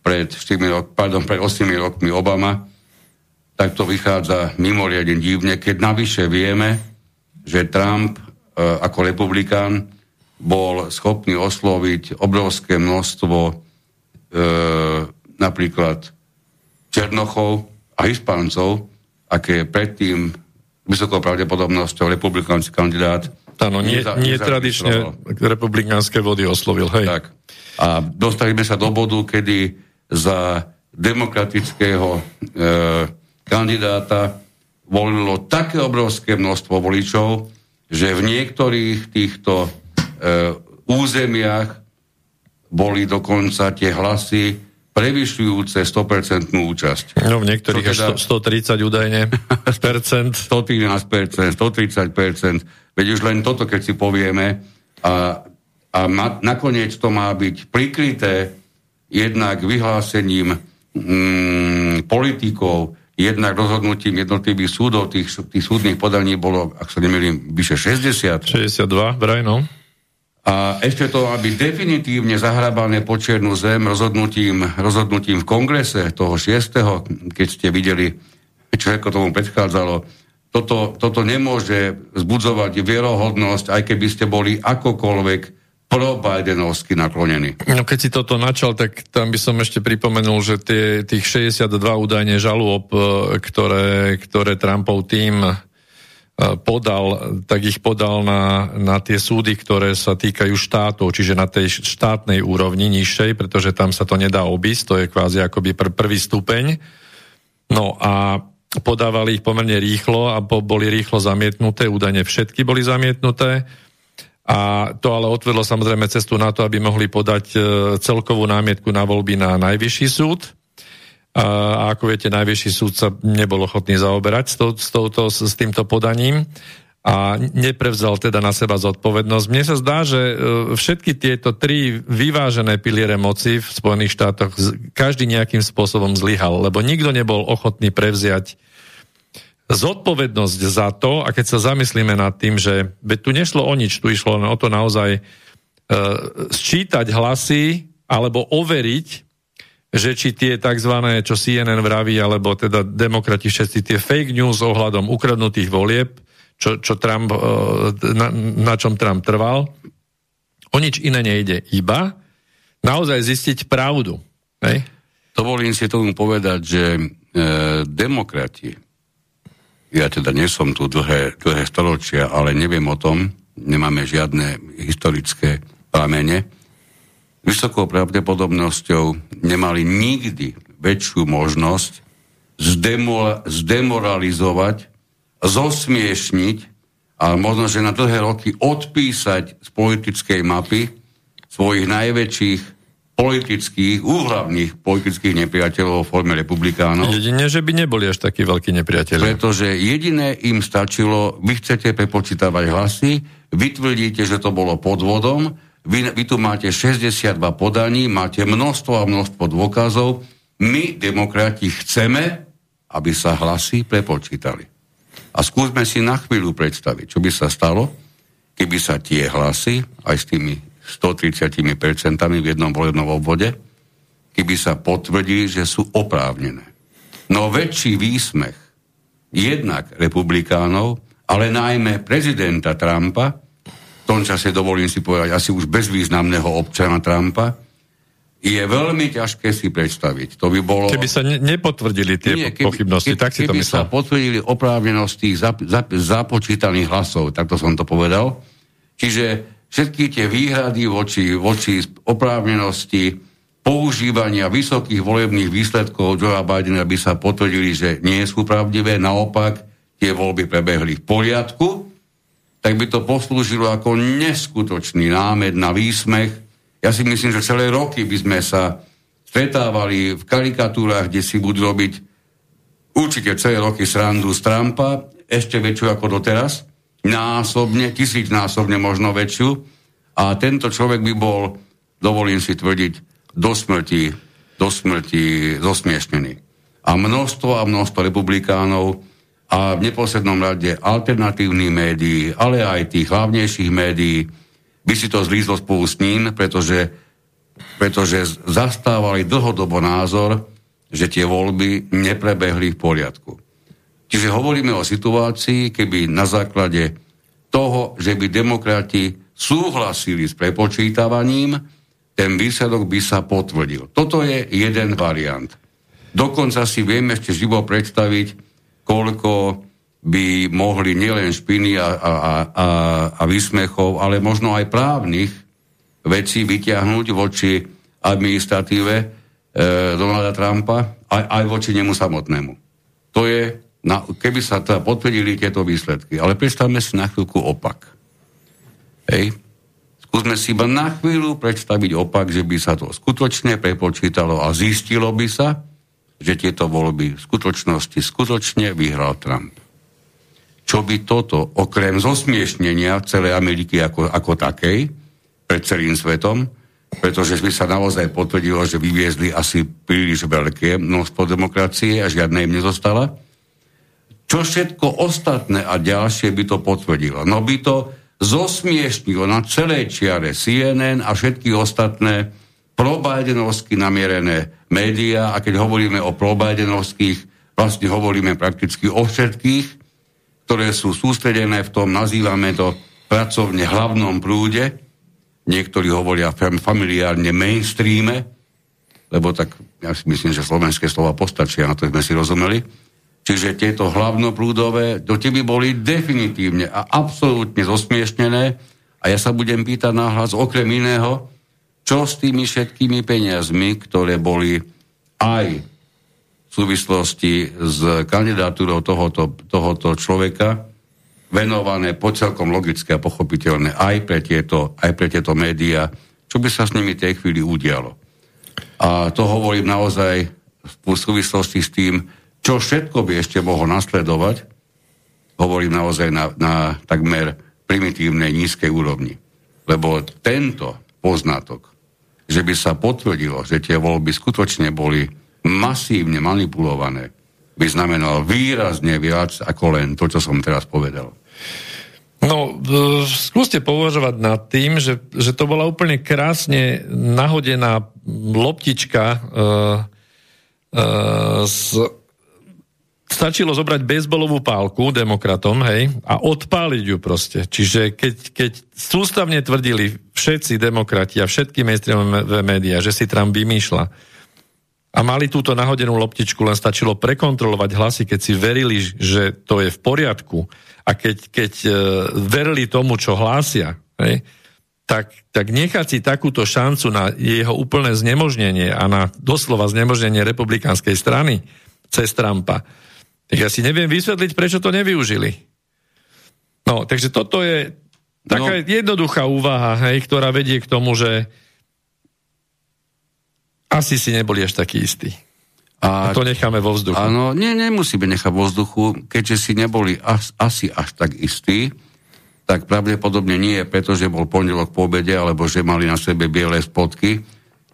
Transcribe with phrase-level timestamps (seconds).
[0.02, 2.66] pred, 4 rok, pardon, pred 8 rokmi Obama
[3.56, 6.76] tak to vychádza mimoriadne divne, keď navyše vieme,
[7.42, 8.22] že Trump e,
[8.60, 9.88] ako republikán
[10.36, 13.52] bol schopný osloviť obrovské množstvo e,
[15.40, 16.12] napríklad
[16.92, 17.64] Černochov
[17.96, 18.92] a Hispáncov,
[19.32, 20.36] aké predtým
[20.84, 27.08] vysokou pravdepodobnosťou republikánsky kandidát Áno, nie, neza, nie tradične republikánske vody oslovil, hej.
[27.08, 27.24] Tak.
[27.80, 29.72] A dostali sme sa do bodu, kedy
[30.12, 32.22] za demokratického e,
[33.46, 34.42] kandidáta
[34.90, 37.50] volilo také obrovské množstvo voličov,
[37.86, 39.68] že v niektorých týchto e,
[40.90, 41.86] územiach
[42.70, 44.58] boli dokonca tie hlasy
[44.96, 47.06] prevyšujúce 100% účasť.
[47.28, 49.20] No v niektorých teda, až 130 údajne
[49.78, 50.32] percent.
[50.50, 52.58] 113 percent, 130 percent.
[52.96, 54.64] Veď už len toto, keď si povieme.
[55.04, 55.44] A,
[55.92, 58.56] a ma, nakoniec to má byť prikryté
[59.12, 60.56] jednak vyhlásením
[60.96, 67.80] mm, politikov, jednak rozhodnutím jednotlivých súdov, tých, tých súdnych podaní bolo, ak sa nemýlim, vyše
[67.80, 68.44] 60.
[68.44, 69.64] 62, vraj, no.
[70.46, 77.34] A ešte to, aby definitívne zahrabané po čiernu zem rozhodnutím, rozhodnutím v kongrese toho 6.,
[77.34, 78.14] keď ste videli,
[78.70, 80.06] čo ako tomu predchádzalo,
[80.54, 85.42] toto, toto nemôže zbudzovať vierohodnosť, aj keby ste boli akokoľvek
[85.86, 87.62] pro-Bidenovsky naklonený.
[87.70, 91.70] No keď si toto načal, tak tam by som ešte pripomenul, že tie, tých 62
[91.78, 92.98] údajne žalôb, e,
[93.38, 95.54] ktoré, ktoré Trumpov tým e,
[96.66, 101.70] podal, tak ich podal na, na tie súdy, ktoré sa týkajú štátov, čiže na tej
[101.70, 106.18] štátnej úrovni nižšej, pretože tam sa to nedá obísť, to je kvázi akoby pr- prvý
[106.18, 106.82] stupeň.
[107.70, 108.42] No a
[108.82, 113.85] podávali ich pomerne rýchlo a boli rýchlo zamietnuté, údajne všetky boli zamietnuté
[114.46, 117.58] a to ale otvorilo samozrejme cestu na to, aby mohli podať e,
[117.98, 120.54] celkovú námietku na voľby na najvyšší súd.
[121.36, 125.84] A ako viete, najvyšší súd sa nebol ochotný zaoberať s, to, s, touto, s týmto
[125.84, 126.48] podaním
[127.06, 129.46] a neprevzal teda na seba zodpovednosť.
[129.46, 130.34] Mne sa zdá, že e,
[130.74, 134.54] všetky tieto tri vyvážené piliere moci v Spojených štátoch
[134.90, 138.58] každý nejakým spôsobom zlyhal, lebo nikto nebol ochotný prevziať
[139.66, 143.98] zodpovednosť za to, a keď sa zamyslíme nad tým, že veď tu nešlo o nič,
[143.98, 145.20] tu išlo o to naozaj e,
[146.54, 149.08] sčítať hlasy alebo overiť,
[149.90, 150.94] že či tie tzv.
[151.26, 156.14] čo CNN vraví, alebo teda demokrati všetci tie fake news ohľadom ukradnutých volieb,
[156.62, 157.38] čo, čo Trump, e,
[158.14, 158.30] na,
[158.70, 159.66] na čom Trump trval,
[160.70, 161.66] o nič iné nejde.
[161.74, 162.14] Iba
[162.86, 164.22] naozaj zistiť pravdu.
[164.62, 164.86] Hej?
[165.34, 167.02] Dovolím si tomu povedať, že e,
[167.82, 168.85] demokrati,
[169.94, 175.62] ja teda nie som tu dlhé, dlhé storočia, ale neviem o tom, nemáme žiadne historické
[175.94, 176.44] pramene,
[177.46, 182.02] vysokou pravdepodobnosťou nemali nikdy väčšiu možnosť
[182.58, 184.90] zdemol, zdemoralizovať,
[185.40, 186.58] zosmiešniť
[187.16, 190.92] a možno, že na dlhé roky odpísať z politickej mapy
[191.48, 192.62] svojich najväčších
[193.16, 197.08] politických, úhlavných politických nepriateľov v forme republikánov.
[197.08, 199.24] Jedine, že by neboli až takí veľkí nepriateľi.
[199.24, 203.12] Pretože jediné im stačilo, vy chcete prepočítavať hlasy,
[203.56, 205.56] vy tvrdíte, že to bolo podvodom,
[205.88, 210.20] vy, vy tu máte 62 podaní, máte množstvo a množstvo dôkazov,
[210.60, 212.44] my, demokrati, chceme,
[212.92, 214.68] aby sa hlasy prepočítali.
[215.36, 217.92] A skúsme si na chvíľu predstaviť, čo by sa stalo,
[218.56, 221.74] keby sa tie hlasy, aj s tými 130%
[222.40, 223.50] v jednom volebnom obvode,
[224.30, 226.62] keby sa potvrdí, že sú oprávnené.
[227.32, 228.54] No väčší výsmech
[229.34, 233.34] jednak republikánov, ale najmä prezidenta Trumpa,
[233.66, 237.58] v tom čase dovolím si povedať asi už bezvýznamného občana Trumpa,
[238.38, 240.38] je veľmi ťažké si predstaviť.
[240.38, 240.86] To by bolo...
[240.86, 243.82] Keby sa ne, nepotvrdili tie nie, keby, pochybnosti, keby, tak si keby to myslel.
[243.82, 248.38] sa potvrdili oprávnenosti zap, zap, započítaných hlasov, takto som to povedal.
[248.94, 253.18] Čiže všetky tie výhrady voči, voči oprávnenosti
[253.66, 259.58] používania vysokých volebných výsledkov Joea Bidena by sa potvrdili, že nie sú pravdivé, naopak
[259.98, 261.68] tie voľby prebehli v poriadku,
[262.62, 266.30] tak by to poslúžilo ako neskutočný námed na výsmech.
[266.78, 268.78] Ja si myslím, že celé roky by sme sa
[269.26, 271.92] stretávali v karikatúrach, kde si budú robiť
[272.94, 276.62] určite celé roky srandu z Trumpa, ešte väčšiu ako doteraz,
[277.06, 279.50] násobne, tisícnásobne možno väčšiu
[280.18, 281.54] a tento človek by bol,
[282.02, 282.94] dovolím si tvrdiť,
[283.36, 284.10] do smrti,
[284.56, 286.32] do smrti zosmiešnený.
[286.86, 289.04] A množstvo a množstvo republikánov
[289.46, 294.26] a v neposlednom rade alternatívnych médií, ale aj tých hlavnejších médií,
[294.86, 296.90] by si to zlízlo spolu s ním, pretože,
[297.78, 300.46] pretože zastávali dlhodobo názor,
[300.90, 303.45] že tie voľby neprebehli v poriadku.
[304.06, 306.94] Čiže hovoríme o situácii, keby na základe
[307.50, 311.58] toho, že by demokrati súhlasili s prepočítavaním,
[312.16, 313.92] ten výsledok by sa potvrdil.
[313.92, 315.52] Toto je jeden variant.
[316.16, 318.40] Dokonca si vieme ešte živo predstaviť,
[318.88, 319.60] koľko
[320.06, 322.12] by mohli nielen špiny a, a,
[322.54, 322.68] a,
[323.18, 325.34] a výsmechov, ale možno aj právnych
[326.06, 327.60] vecí vyťahnuť voči
[328.00, 329.04] administratíve e,
[329.98, 332.52] Donalda Trumpa, aj, aj voči nemu samotnému.
[333.12, 336.18] To je na, keby sa teda potvrdili tieto výsledky.
[336.18, 337.86] Ale predstavme si na chvíľku opak.
[339.06, 339.38] Hej.
[340.02, 345.14] Skúsme si iba na chvíľu predstaviť opak, že by sa to skutočne prepočítalo a zistilo
[345.14, 345.62] by sa,
[346.18, 349.54] že tieto voľby v skutočnosti skutočne vyhral Trump.
[350.66, 354.90] Čo by toto, okrem zosmiešnenia celej Ameriky ako, ako takej,
[355.46, 356.50] pred celým svetom,
[356.98, 362.56] pretože by sa naozaj potvrdilo, že vyviezli asi príliš veľké množstvo demokracie a žiadne im
[362.56, 363.14] nezostala,
[364.26, 367.22] čo všetko ostatné a ďalšie by to potvrdilo.
[367.22, 372.34] No by to zosmiešnilo na celej čiare CNN a všetky ostatné
[372.76, 375.32] probajdenovsky namierené médiá.
[375.32, 377.18] A keď hovoríme o probajdenovských,
[377.54, 379.66] vlastne hovoríme prakticky o všetkých,
[380.46, 382.74] ktoré sú sústredené v tom, nazývame to
[383.06, 384.74] pracovne hlavnom prúde,
[385.46, 388.26] niektorí hovoria familiárne mainstreame,
[389.10, 392.58] lebo tak ja si myslím, že slovenské slova postačia, na to sme si rozumeli,
[393.26, 398.44] Čiže tieto hlavnoprúdové do teby boli definitívne a absolútne zosmiešnené
[399.02, 401.26] a ja sa budem pýtať náhlas okrem iného,
[401.82, 404.62] čo s tými všetkými peniazmi, ktoré boli
[405.18, 410.62] aj v súvislosti s kandidatúrou tohoto, tohoto človeka
[411.26, 415.90] venované po celkom logické a pochopiteľné aj pre tieto, aj pre tieto médiá,
[416.30, 417.98] čo by sa s nimi tej chvíli udialo.
[418.78, 420.30] A to hovorím naozaj
[420.62, 422.06] v súvislosti s tým,
[422.46, 424.46] čo všetko by ešte mohlo nasledovať,
[425.42, 427.34] hovorím naozaj na, na takmer
[427.66, 429.18] primitívnej nízkej úrovni.
[429.66, 431.74] Lebo tento poznatok,
[432.30, 435.10] že by sa potvrdilo, že tie voľby skutočne boli
[435.42, 437.10] masívne manipulované,
[437.58, 441.10] by znamenal výrazne viac ako len to, čo som teraz povedal.
[442.22, 442.62] No,
[443.10, 449.18] skúste považovať nad tým, že, že to bola úplne krásne nahodená loptička uh,
[450.70, 451.90] uh, z
[453.06, 457.40] stačilo zobrať bezbolovú pálku demokratom, hej, a odpáliť ju proste.
[457.46, 463.84] Čiže keď, keď sústavne tvrdili všetci demokrati a všetky mainstreamové médiá, že si Trump vymýšľa
[464.96, 469.70] a mali túto nahodenú loptičku, len stačilo prekontrolovať hlasy, keď si verili, že to je
[469.70, 470.48] v poriadku
[470.82, 471.72] a keď, keď uh,
[472.16, 474.24] verili tomu, čo hlásia, hej,
[474.86, 480.94] tak, tak nechať si takúto šancu na jeho úplné znemožnenie a na doslova znemožnenie republikánskej
[480.94, 481.42] strany
[481.90, 482.62] cez Trumpa,
[483.26, 485.34] tak ja si neviem vysvetliť, prečo to nevyužili.
[486.66, 487.74] No, takže toto je
[488.26, 488.66] taká no.
[488.66, 491.30] jednoduchá úvaha, hej, ktorá vedie k tomu, že
[493.70, 495.14] asi si neboli až takí istí.
[495.82, 496.96] A, a to necháme vo vzduchu.
[496.96, 501.70] Áno, nie, nemusíme nechať vo vzduchu, keďže si neboli as, asi až tak istí,
[502.46, 507.20] tak pravdepodobne nie, pretože bol pondelok po obede, alebo že mali na sebe biele spodky.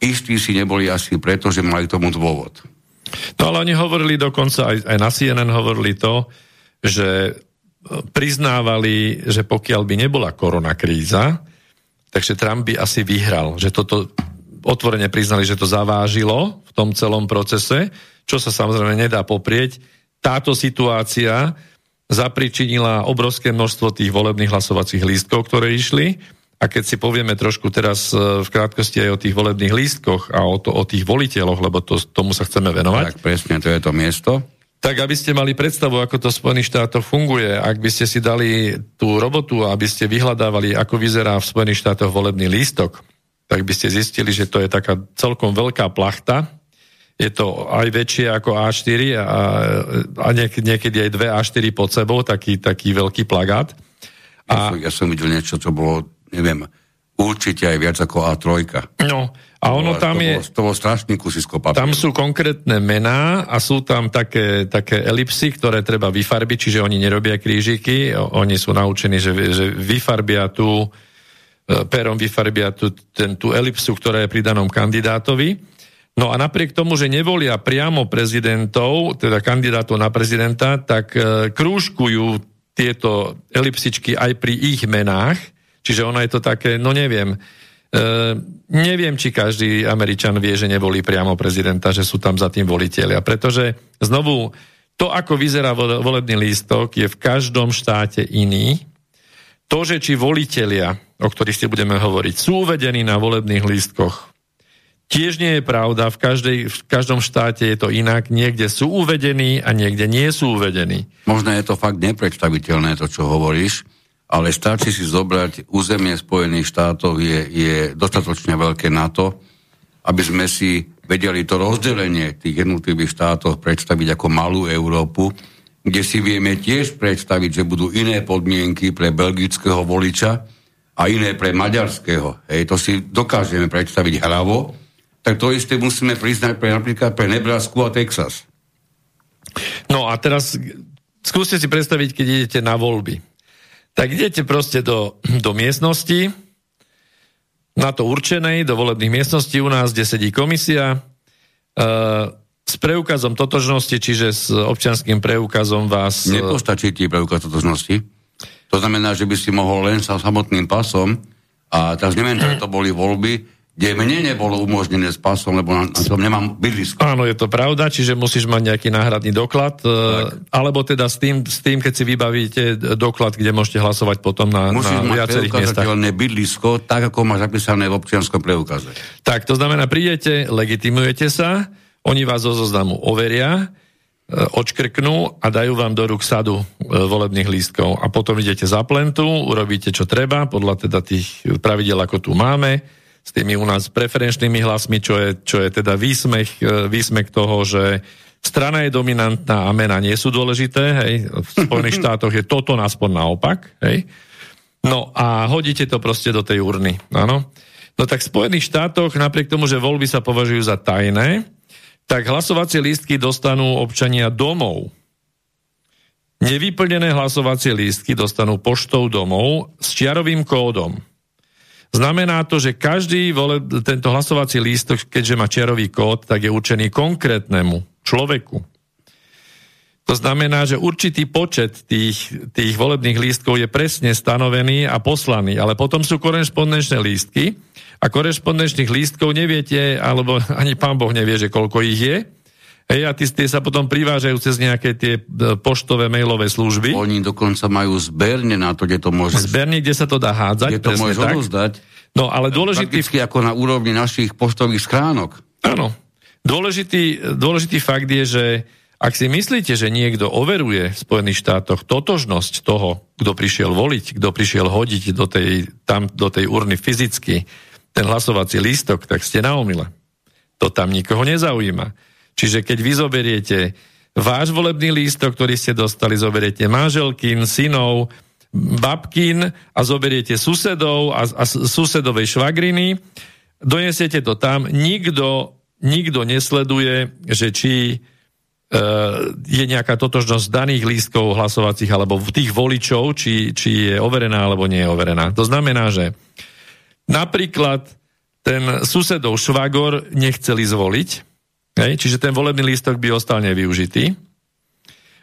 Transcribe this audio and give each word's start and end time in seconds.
Istí 0.03 0.35
si 0.41 0.57
neboli 0.57 0.91
asi 0.91 1.21
preto, 1.21 1.53
že 1.53 1.63
mali 1.63 1.87
tomu 1.87 2.11
dôvod. 2.11 2.72
No 3.41 3.53
ale 3.53 3.69
oni 3.69 3.75
hovorili 3.77 4.15
dokonca, 4.21 4.73
aj, 4.73 4.89
aj 4.89 4.99
na 4.99 5.11
CNN 5.11 5.51
hovorili 5.53 5.97
to, 5.97 6.27
že 6.83 7.09
e, 7.29 7.33
priznávali, 8.11 9.23
že 9.27 9.47
pokiaľ 9.47 9.83
by 9.87 9.95
nebola 9.97 10.35
koronakríza, 10.35 11.41
takže 12.13 12.37
Trump 12.37 12.69
by 12.69 12.81
asi 12.81 13.07
vyhral. 13.07 13.57
Že 13.57 13.71
toto 13.73 13.97
otvorene 14.63 15.11
priznali, 15.11 15.43
že 15.43 15.59
to 15.59 15.67
zavážilo 15.67 16.63
v 16.63 16.73
tom 16.73 16.95
celom 16.95 17.27
procese, 17.27 17.91
čo 18.29 18.39
sa 18.39 18.55
samozrejme 18.55 18.95
nedá 18.95 19.27
poprieť. 19.27 19.83
Táto 20.23 20.55
situácia 20.55 21.57
zapričinila 22.13 23.09
obrovské 23.09 23.51
množstvo 23.51 23.97
tých 23.97 24.13
volebných 24.13 24.53
hlasovacích 24.53 25.03
lístkov, 25.03 25.49
ktoré 25.49 25.73
išli 25.75 26.21
a 26.63 26.71
keď 26.71 26.85
si 26.87 26.95
povieme 26.95 27.35
trošku 27.35 27.75
teraz 27.75 28.15
e, 28.15 28.47
v 28.47 28.47
krátkosti 28.47 29.03
aj 29.03 29.11
o 29.11 29.19
tých 29.19 29.35
volebných 29.35 29.75
lístkoch 29.75 30.31
a 30.31 30.47
o, 30.47 30.63
to, 30.63 30.71
o 30.71 30.87
tých 30.87 31.03
voliteľoch, 31.03 31.59
lebo 31.59 31.83
to, 31.83 31.99
tomu 31.99 32.31
sa 32.31 32.47
chceme 32.47 32.71
venovať. 32.71 33.19
Tak 33.19 33.19
presne, 33.19 33.59
to 33.59 33.67
je 33.67 33.83
to 33.83 33.91
miesto. 33.91 34.47
Tak 34.79 34.99
aby 34.99 35.15
ste 35.19 35.35
mali 35.35 35.59
predstavu, 35.59 35.99
ako 35.99 36.23
to 36.23 36.29
v 36.31 36.39
Spojených 36.39 36.71
štátoch 36.71 37.03
funguje, 37.03 37.55
ak 37.55 37.83
by 37.83 37.91
ste 37.91 38.07
si 38.07 38.23
dali 38.23 38.79
tú 38.95 39.19
robotu, 39.19 39.67
aby 39.67 39.87
ste 39.91 40.07
vyhľadávali, 40.07 40.79
ako 40.79 41.03
vyzerá 41.03 41.35
v 41.39 41.51
Spojených 41.51 41.83
štátoch 41.83 42.11
volebný 42.15 42.47
lístok, 42.47 43.03
tak 43.51 43.67
by 43.67 43.73
ste 43.75 43.95
zistili, 43.95 44.31
že 44.31 44.47
to 44.47 44.63
je 44.63 44.71
taká 44.71 44.99
celkom 45.19 45.55
veľká 45.55 45.91
plachta. 45.91 46.47
Je 47.19 47.31
to 47.31 47.71
aj 47.71 47.91
väčšie 47.91 48.27
ako 48.31 48.59
A4 48.59 49.19
a, 49.19 49.41
a 50.19 50.29
niekedy, 50.35 50.67
niekedy 50.75 50.99
aj 51.07 51.11
dve 51.11 51.27
A4 51.31 51.65
pod 51.75 51.91
sebou, 51.91 52.23
taký, 52.27 52.59
taký 52.59 52.95
veľký 52.95 53.27
plagát. 53.27 53.75
A... 54.51 54.51
Ja, 54.51 54.59
som, 54.67 54.79
ja 54.79 54.91
som 54.91 55.07
videl 55.11 55.31
niečo, 55.31 55.63
čo 55.63 55.71
bolo 55.71 56.22
neviem, 56.33 56.67
určite 57.21 57.69
aj 57.69 57.79
viac 57.79 57.97
ako 58.01 58.17
A3. 58.25 58.49
No, 59.07 59.31
a 59.63 59.67
ono 59.71 59.95
tam 60.01 60.19
to 60.19 60.27
je... 60.27 60.35
Bolo, 60.41 60.51
to 60.51 60.61
bolo 60.67 60.75
strašný 60.75 61.15
kusisko 61.21 61.63
papieru. 61.63 61.79
Tam 61.79 61.93
sú 61.95 62.11
konkrétne 62.11 62.83
mená 62.83 63.47
a 63.47 63.63
sú 63.63 63.87
tam 63.87 64.11
také, 64.11 64.67
také 64.67 65.07
elipsy, 65.07 65.55
ktoré 65.55 65.87
treba 65.87 66.11
vyfarbiť, 66.11 66.59
čiže 66.59 66.83
oni 66.83 66.99
nerobia 66.99 67.39
krížiky, 67.39 68.17
oni 68.17 68.59
sú 68.59 68.75
naučení, 68.75 69.23
že, 69.23 69.31
že 69.55 69.71
vyfarbia 69.71 70.51
tú, 70.51 70.83
e, 70.83 71.85
perom 71.87 72.19
vyfarbia 72.19 72.75
tú, 72.75 72.91
ten, 73.15 73.39
tú 73.39 73.55
elipsu, 73.55 73.95
ktorá 73.95 74.27
je 74.27 74.33
pri 74.33 74.43
danom 74.43 74.67
kandidátovi. 74.67 75.71
No 76.13 76.29
a 76.29 76.37
napriek 76.37 76.77
tomu, 76.77 76.99
že 76.99 77.09
nevolia 77.09 77.57
priamo 77.57 78.05
prezidentov, 78.11 79.17
teda 79.17 79.41
kandidátov 79.41 79.97
na 79.97 80.11
prezidenta, 80.11 80.77
tak 80.77 81.15
e, 81.15 81.55
krúžkujú 81.55 82.51
tieto 82.73 83.37
elipsičky 83.53 84.17
aj 84.17 84.43
pri 84.43 84.57
ich 84.57 84.89
menách, 84.89 85.39
Čiže 85.83 86.07
ono 86.07 86.23
je 86.23 86.31
to 86.31 86.41
také, 86.41 86.79
no 86.79 86.95
neviem, 86.95 87.37
Uh, 87.93 88.41
neviem, 88.73 89.21
či 89.21 89.29
každý 89.29 89.85
Američan 89.85 90.41
vie, 90.41 90.57
že 90.57 90.65
nevolí 90.65 91.05
priamo 91.05 91.37
prezidenta, 91.37 91.93
že 91.93 92.09
sú 92.09 92.17
tam 92.17 92.41
za 92.41 92.49
tým 92.49 92.65
voliteľia. 92.65 93.21
Pretože 93.21 93.77
znovu, 94.01 94.49
to, 94.97 95.13
ako 95.13 95.37
vyzerá 95.37 95.77
volebný 95.77 96.41
lístok, 96.41 96.97
je 96.97 97.05
v 97.05 97.21
každom 97.21 97.69
štáte 97.69 98.25
iný. 98.25 98.81
To, 99.69 99.85
že 99.85 100.01
či 100.01 100.17
voliteľia, 100.17 101.21
o 101.21 101.29
ktorých 101.29 101.53
si 101.53 101.67
budeme 101.69 102.01
hovoriť, 102.01 102.33
sú 102.33 102.65
uvedení 102.65 103.05
na 103.05 103.21
volebných 103.21 103.69
lístkoch, 103.69 104.33
tiež 105.13 105.37
nie 105.37 105.61
je 105.61 105.63
pravda. 105.69 106.09
V, 106.09 106.17
každej, 106.17 106.59
v 106.73 106.81
každom 106.89 107.21
štáte 107.21 107.69
je 107.69 107.77
to 107.77 107.93
inak. 107.93 108.33
Niekde 108.33 108.73
sú 108.73 108.89
uvedení 108.89 109.61
a 109.61 109.77
niekde 109.77 110.09
nie 110.09 110.33
sú 110.33 110.57
uvedení. 110.57 111.13
Možno 111.29 111.53
je 111.53 111.61
to 111.61 111.77
fakt 111.77 112.01
nepredstaviteľné, 112.01 112.97
to, 112.97 113.05
čo 113.05 113.29
hovoríš 113.29 113.85
ale 114.33 114.49
stačí 114.49 114.89
si 114.89 115.05
zobrať 115.05 115.69
územie 115.69 116.17
Spojených 116.17 116.73
štátov 116.73 117.21
je, 117.21 117.41
je 117.53 117.77
dostatočne 117.93 118.57
veľké 118.57 118.89
na 118.89 119.13
to, 119.13 119.37
aby 120.09 120.23
sme 120.25 120.49
si 120.49 120.89
vedeli 121.05 121.45
to 121.45 121.61
rozdelenie 121.61 122.41
tých 122.41 122.65
jednotlivých 122.65 123.13
štátov 123.13 123.61
predstaviť 123.61 124.17
ako 124.17 124.27
malú 124.33 124.65
Európu, 124.65 125.29
kde 125.85 126.01
si 126.01 126.25
vieme 126.25 126.57
tiež 126.57 126.97
predstaviť, 126.97 127.61
že 127.61 127.69
budú 127.69 127.93
iné 127.93 128.25
podmienky 128.25 128.97
pre 128.97 129.13
belgického 129.13 129.85
voliča 129.85 130.49
a 130.97 131.03
iné 131.13 131.37
pre 131.37 131.53
maďarského. 131.53 132.49
Hej, 132.49 132.73
to 132.73 132.77
si 132.81 133.05
dokážeme 133.05 133.69
predstaviť 133.69 134.25
hravo, 134.25 134.73
tak 135.21 135.37
to 135.37 135.53
isté 135.53 135.77
musíme 135.77 136.17
priznať 136.17 136.57
pre 136.57 136.73
napríklad 136.73 137.13
pre 137.13 137.29
Nebrasku 137.29 137.85
a 137.85 137.93
Texas. 137.93 138.49
No 139.93 140.09
a 140.09 140.17
teraz 140.17 140.57
skúste 141.21 141.61
si 141.61 141.69
predstaviť, 141.69 142.17
keď 142.17 142.27
idete 142.27 142.59
na 142.65 142.81
voľby 142.81 143.32
tak 143.93 144.09
idete 144.13 144.43
proste 144.45 144.81
do, 144.81 145.21
do 145.23 145.53
miestnosti, 145.53 146.33
na 147.73 147.91
to 147.93 148.05
určenej, 148.05 148.69
do 148.69 148.77
volebných 148.77 149.23
miestností 149.23 149.61
u 149.61 149.69
nás, 149.73 149.97
kde 149.97 150.05
sedí 150.05 150.29
komisia, 150.29 151.01
e, 151.73 151.85
s 152.63 152.75
preukazom 152.77 153.33
totožnosti, 153.33 153.97
čiže 153.97 154.29
s 154.33 154.53
občianským 154.53 155.25
preukazom 155.25 155.89
vás... 155.89 156.29
E, 156.29 156.41
Nepostačí 156.41 156.93
ti 156.93 157.09
preukaz 157.09 157.45
totožnosti? 157.49 158.05
To 158.73 158.77
znamená, 158.81 159.13
že 159.13 159.29
by 159.29 159.37
si 159.37 159.53
mohol 159.53 159.89
len 159.89 160.01
sa 160.01 160.17
samotným 160.17 160.65
pasom 160.65 161.21
a 161.73 161.97
teraz 161.97 162.17
neviem, 162.17 162.41
či 162.41 162.61
to 162.61 162.69
boli 162.69 162.93
voľby, 162.93 163.45
kde 163.73 163.97
mne 163.97 164.21
nebolo 164.29 164.61
umožnené 164.61 165.09
s 165.09 165.17
pasom, 165.17 165.57
lebo 165.57 165.73
na, 165.73 165.89
na 165.89 166.03
tom 166.05 166.21
nemám 166.21 166.61
bydlisko. 166.61 167.01
Áno, 167.01 167.25
je 167.25 167.33
to 167.33 167.49
pravda, 167.49 167.89
čiže 167.89 168.13
musíš 168.13 168.45
mať 168.45 168.69
nejaký 168.69 168.93
náhradný 168.93 169.33
doklad, 169.33 169.81
e, 169.81 169.89
tak. 169.89 170.53
alebo 170.53 170.85
teda 170.85 171.09
s 171.09 171.17
tým, 171.17 171.41
s 171.41 171.65
tým, 171.65 171.81
keď 171.81 171.93
si 171.97 172.05
vybavíte 172.05 172.63
doklad, 173.01 173.33
kde 173.33 173.49
môžete 173.57 173.81
hlasovať 173.81 174.21
potom 174.21 174.53
na, 174.53 174.77
musíš 174.77 175.01
na 175.01 175.17
viacerých 175.17 175.53
miestach. 175.57 175.89
Musíš 175.89 176.13
bydlisko, 176.13 176.85
tak 176.85 177.09
ako 177.09 177.25
máš 177.25 177.49
zapísané 177.49 177.89
v 177.89 177.97
občianskom 177.97 178.45
preukaze. 178.45 178.93
Tak, 179.25 179.49
to 179.49 179.57
znamená, 179.57 179.89
prídete, 179.89 180.53
legitimujete 180.53 181.33
sa, 181.33 181.73
oni 182.05 182.29
vás 182.29 182.45
zo 182.45 182.53
zoznamu 182.53 183.01
overia, 183.09 183.73
e, 184.29 184.47
odškrknú 184.53 185.41
a 185.41 185.49
dajú 185.49 185.73
vám 185.81 185.97
do 185.97 186.05
rúk 186.13 186.21
sadu 186.21 186.61
e, 186.61 186.65
volebných 186.93 187.49
lístkov. 187.49 188.05
A 188.05 188.13
potom 188.13 188.37
idete 188.37 188.69
za 188.69 188.85
plentu, 188.85 189.25
urobíte 189.25 189.89
čo 189.97 190.05
treba, 190.05 190.45
podľa 190.45 190.85
teda 190.85 191.01
tých 191.01 191.41
pravidel, 191.65 192.05
ako 192.05 192.21
tu 192.21 192.37
máme, 192.37 193.01
s 193.23 193.31
tými 193.31 193.55
u 193.55 193.63
nás 193.63 193.87
preferenčnými 193.87 194.59
hlasmi, 194.61 194.99
čo 194.99 195.15
je, 195.17 195.31
čo 195.47 195.63
je 195.63 195.71
teda 195.71 195.95
výsmech, 195.95 196.59
e, 196.59 196.91
výsmech 196.91 197.31
toho, 197.31 197.63
že 197.63 198.03
strana 198.43 198.83
je 198.83 198.91
dominantná 198.91 199.71
a 199.71 199.75
mena 199.75 200.03
nie 200.03 200.15
sú 200.19 200.35
dôležité, 200.35 200.85
hej, 201.07 201.13
v 201.31 201.49
Spojených 201.49 201.99
štátoch 202.03 202.35
je 202.35 202.43
toto 202.43 202.75
aspoň 202.75 203.11
naopak, 203.15 203.79
hej. 203.87 204.11
No 204.83 205.15
a 205.15 205.47
hodíte 205.47 205.87
to 205.87 206.03
proste 206.03 206.35
do 206.35 206.43
tej 206.43 206.59
urny, 206.59 206.99
áno. 207.15 207.47
No 207.95 208.05
tak 208.09 208.19
v 208.19 208.31
Spojených 208.35 208.67
štátoch, 208.67 209.15
napriek 209.15 209.47
tomu, 209.47 209.71
že 209.71 209.79
voľby 209.79 210.11
sa 210.11 210.19
považujú 210.19 210.63
za 210.67 210.75
tajné, 210.75 211.47
tak 212.11 212.27
hlasovacie 212.27 212.83
lístky 212.83 213.15
dostanú 213.15 213.79
občania 213.79 214.27
domov. 214.27 214.91
Nevyplnené 216.43 217.15
hlasovacie 217.15 217.71
lístky 217.71 218.19
dostanú 218.19 218.59
poštou 218.59 219.07
domov 219.07 219.71
s 219.79 219.95
čiarovým 219.95 220.43
kódom. 220.43 220.99
Znamená 221.93 222.41
to, 222.49 222.57
že 222.57 222.81
každý 222.81 223.37
vole, 223.37 223.61
tento 223.85 224.09
hlasovací 224.09 224.57
lístok, 224.65 225.13
keďže 225.13 225.37
má 225.37 225.45
čiarový 225.45 225.93
kód, 225.93 226.25
tak 226.25 226.41
je 226.41 226.49
určený 226.49 226.89
konkrétnemu 226.89 227.85
človeku. 228.01 228.65
To 230.03 230.15
znamená, 230.19 230.67
že 230.67 230.81
určitý 230.81 231.31
počet 231.31 231.87
tých, 231.87 232.33
tých 232.51 232.75
volebných 232.75 233.21
lístkov 233.21 233.61
je 233.61 233.71
presne 233.71 234.11
stanovený 234.17 234.89
a 234.89 234.99
poslaný, 234.99 235.61
ale 235.61 235.79
potom 235.79 236.03
sú 236.03 236.19
korešpondenčné 236.19 236.99
lístky 236.99 237.55
a 238.03 238.11
korešpondenčných 238.11 238.91
lístkov 238.91 239.37
neviete, 239.37 240.01
alebo 240.01 240.43
ani 240.61 240.75
pán 240.75 240.99
Boh 240.99 241.13
nevie, 241.15 241.39
že 241.39 241.53
koľko 241.53 241.85
ich 241.87 242.01
je. 242.03 242.17
Hej, 242.91 243.03
a 243.09 243.13
tie 243.15 243.49
sa 243.49 243.63
potom 243.63 243.87
privážajú 243.87 244.37
cez 244.43 244.59
nejaké 244.59 244.95
tie 244.99 245.19
e, 245.19 245.23
poštové 245.59 246.11
mailové 246.11 246.51
služby. 246.51 246.93
Oni 246.93 247.23
dokonca 247.23 247.71
majú 247.71 247.97
zberne 247.97 248.59
na 248.59 248.75
to, 248.75 248.85
kde 248.85 248.99
to 248.99 249.11
môže... 249.15 249.39
Zberne, 249.43 249.79
kde 249.79 249.95
sa 249.95 250.05
to 250.05 250.19
dá 250.19 250.35
hádzať. 250.35 250.71
Kde 250.77 250.83
to 250.83 250.93
môže 250.99 251.19
odozdať. 251.19 251.73
No, 252.13 252.29
ale 252.29 252.53
dôležitý... 252.53 252.93
Prakticky 252.93 253.19
ako 253.23 253.39
na 253.41 253.53
úrovni 253.57 253.97
našich 253.97 254.37
poštových 254.37 254.85
schránok. 254.85 255.41
Áno. 255.65 255.95
Dôležitý, 256.43 257.35
dôležitý 257.39 257.79
fakt 257.79 258.11
je, 258.11 258.25
že 258.27 258.45
ak 259.03 259.19
si 259.19 259.27
myslíte, 259.27 259.75
že 259.75 259.91
niekto 259.91 260.31
overuje 260.31 260.95
v 260.95 260.99
Spojených 260.99 261.43
štátoch 261.43 261.83
totožnosť 261.83 262.63
toho, 262.63 263.03
kto 263.19 263.35
prišiel 263.35 263.75
voliť, 263.75 264.15
kto 264.15 264.29
prišiel 264.31 264.71
hodiť 264.71 265.11
do 265.11 265.27
tej, 265.27 265.71
tam, 265.83 266.07
do 266.07 266.31
tej 266.31 266.47
urny 266.47 266.79
fyzicky 266.79 267.43
ten 267.93 268.05
hlasovací 268.07 268.63
lístok, 268.63 269.11
tak 269.11 269.27
ste 269.27 269.43
na 269.43 269.59
omyle. 269.59 269.91
To 270.63 270.71
tam 270.71 270.95
nikoho 270.95 271.27
nezaujíma. 271.27 271.93
Čiže 272.37 272.65
keď 272.65 272.79
vy 272.81 272.93
zoberiete 272.97 273.59
váš 274.17 274.53
volebný 274.53 274.93
lístok, 274.93 275.33
ktorý 275.37 275.57
ste 275.57 275.73
dostali, 275.73 276.17
zoberiete 276.21 276.69
manželkin, 276.69 277.49
synov, 277.49 278.13
babkin 278.53 279.49
a 279.49 279.81
zoberiete 279.81 280.37
susedov 280.37 281.17
a, 281.17 281.25
a 281.25 281.45
susedovej 281.49 282.37
švagriny, 282.37 283.01
donesiete 283.57 284.21
to 284.21 284.37
tam, 284.37 284.69
nikto, 284.69 285.57
nikto 285.81 286.29
nesleduje, 286.29 287.17
že 287.25 287.49
či 287.49 287.75
e, 287.89 287.97
je 289.49 289.65
nejaká 289.65 289.97
totožnosť 289.97 290.53
daných 290.53 290.85
lístkov 290.85 291.33
hlasovacích 291.33 291.89
alebo 291.89 292.21
tých 292.21 292.53
voličov, 292.53 293.17
či, 293.17 293.57
či 293.57 293.93
je 293.93 293.97
overená 293.97 294.45
alebo 294.45 294.69
nie 294.69 294.85
je 294.85 294.93
overená. 294.93 295.33
To 295.33 295.49
znamená, 295.49 295.89
že 295.89 296.13
napríklad 297.09 297.89
ten 298.45 298.85
susedov 298.85 299.41
švagor 299.41 300.13
nechceli 300.13 300.69
zvoliť, 300.69 301.32
Hej, 301.73 301.97
čiže 301.97 302.21
ten 302.21 302.37
volebný 302.37 302.69
lístok 302.69 303.01
by 303.01 303.17
ostal 303.17 303.41
nevyužitý. 303.41 304.13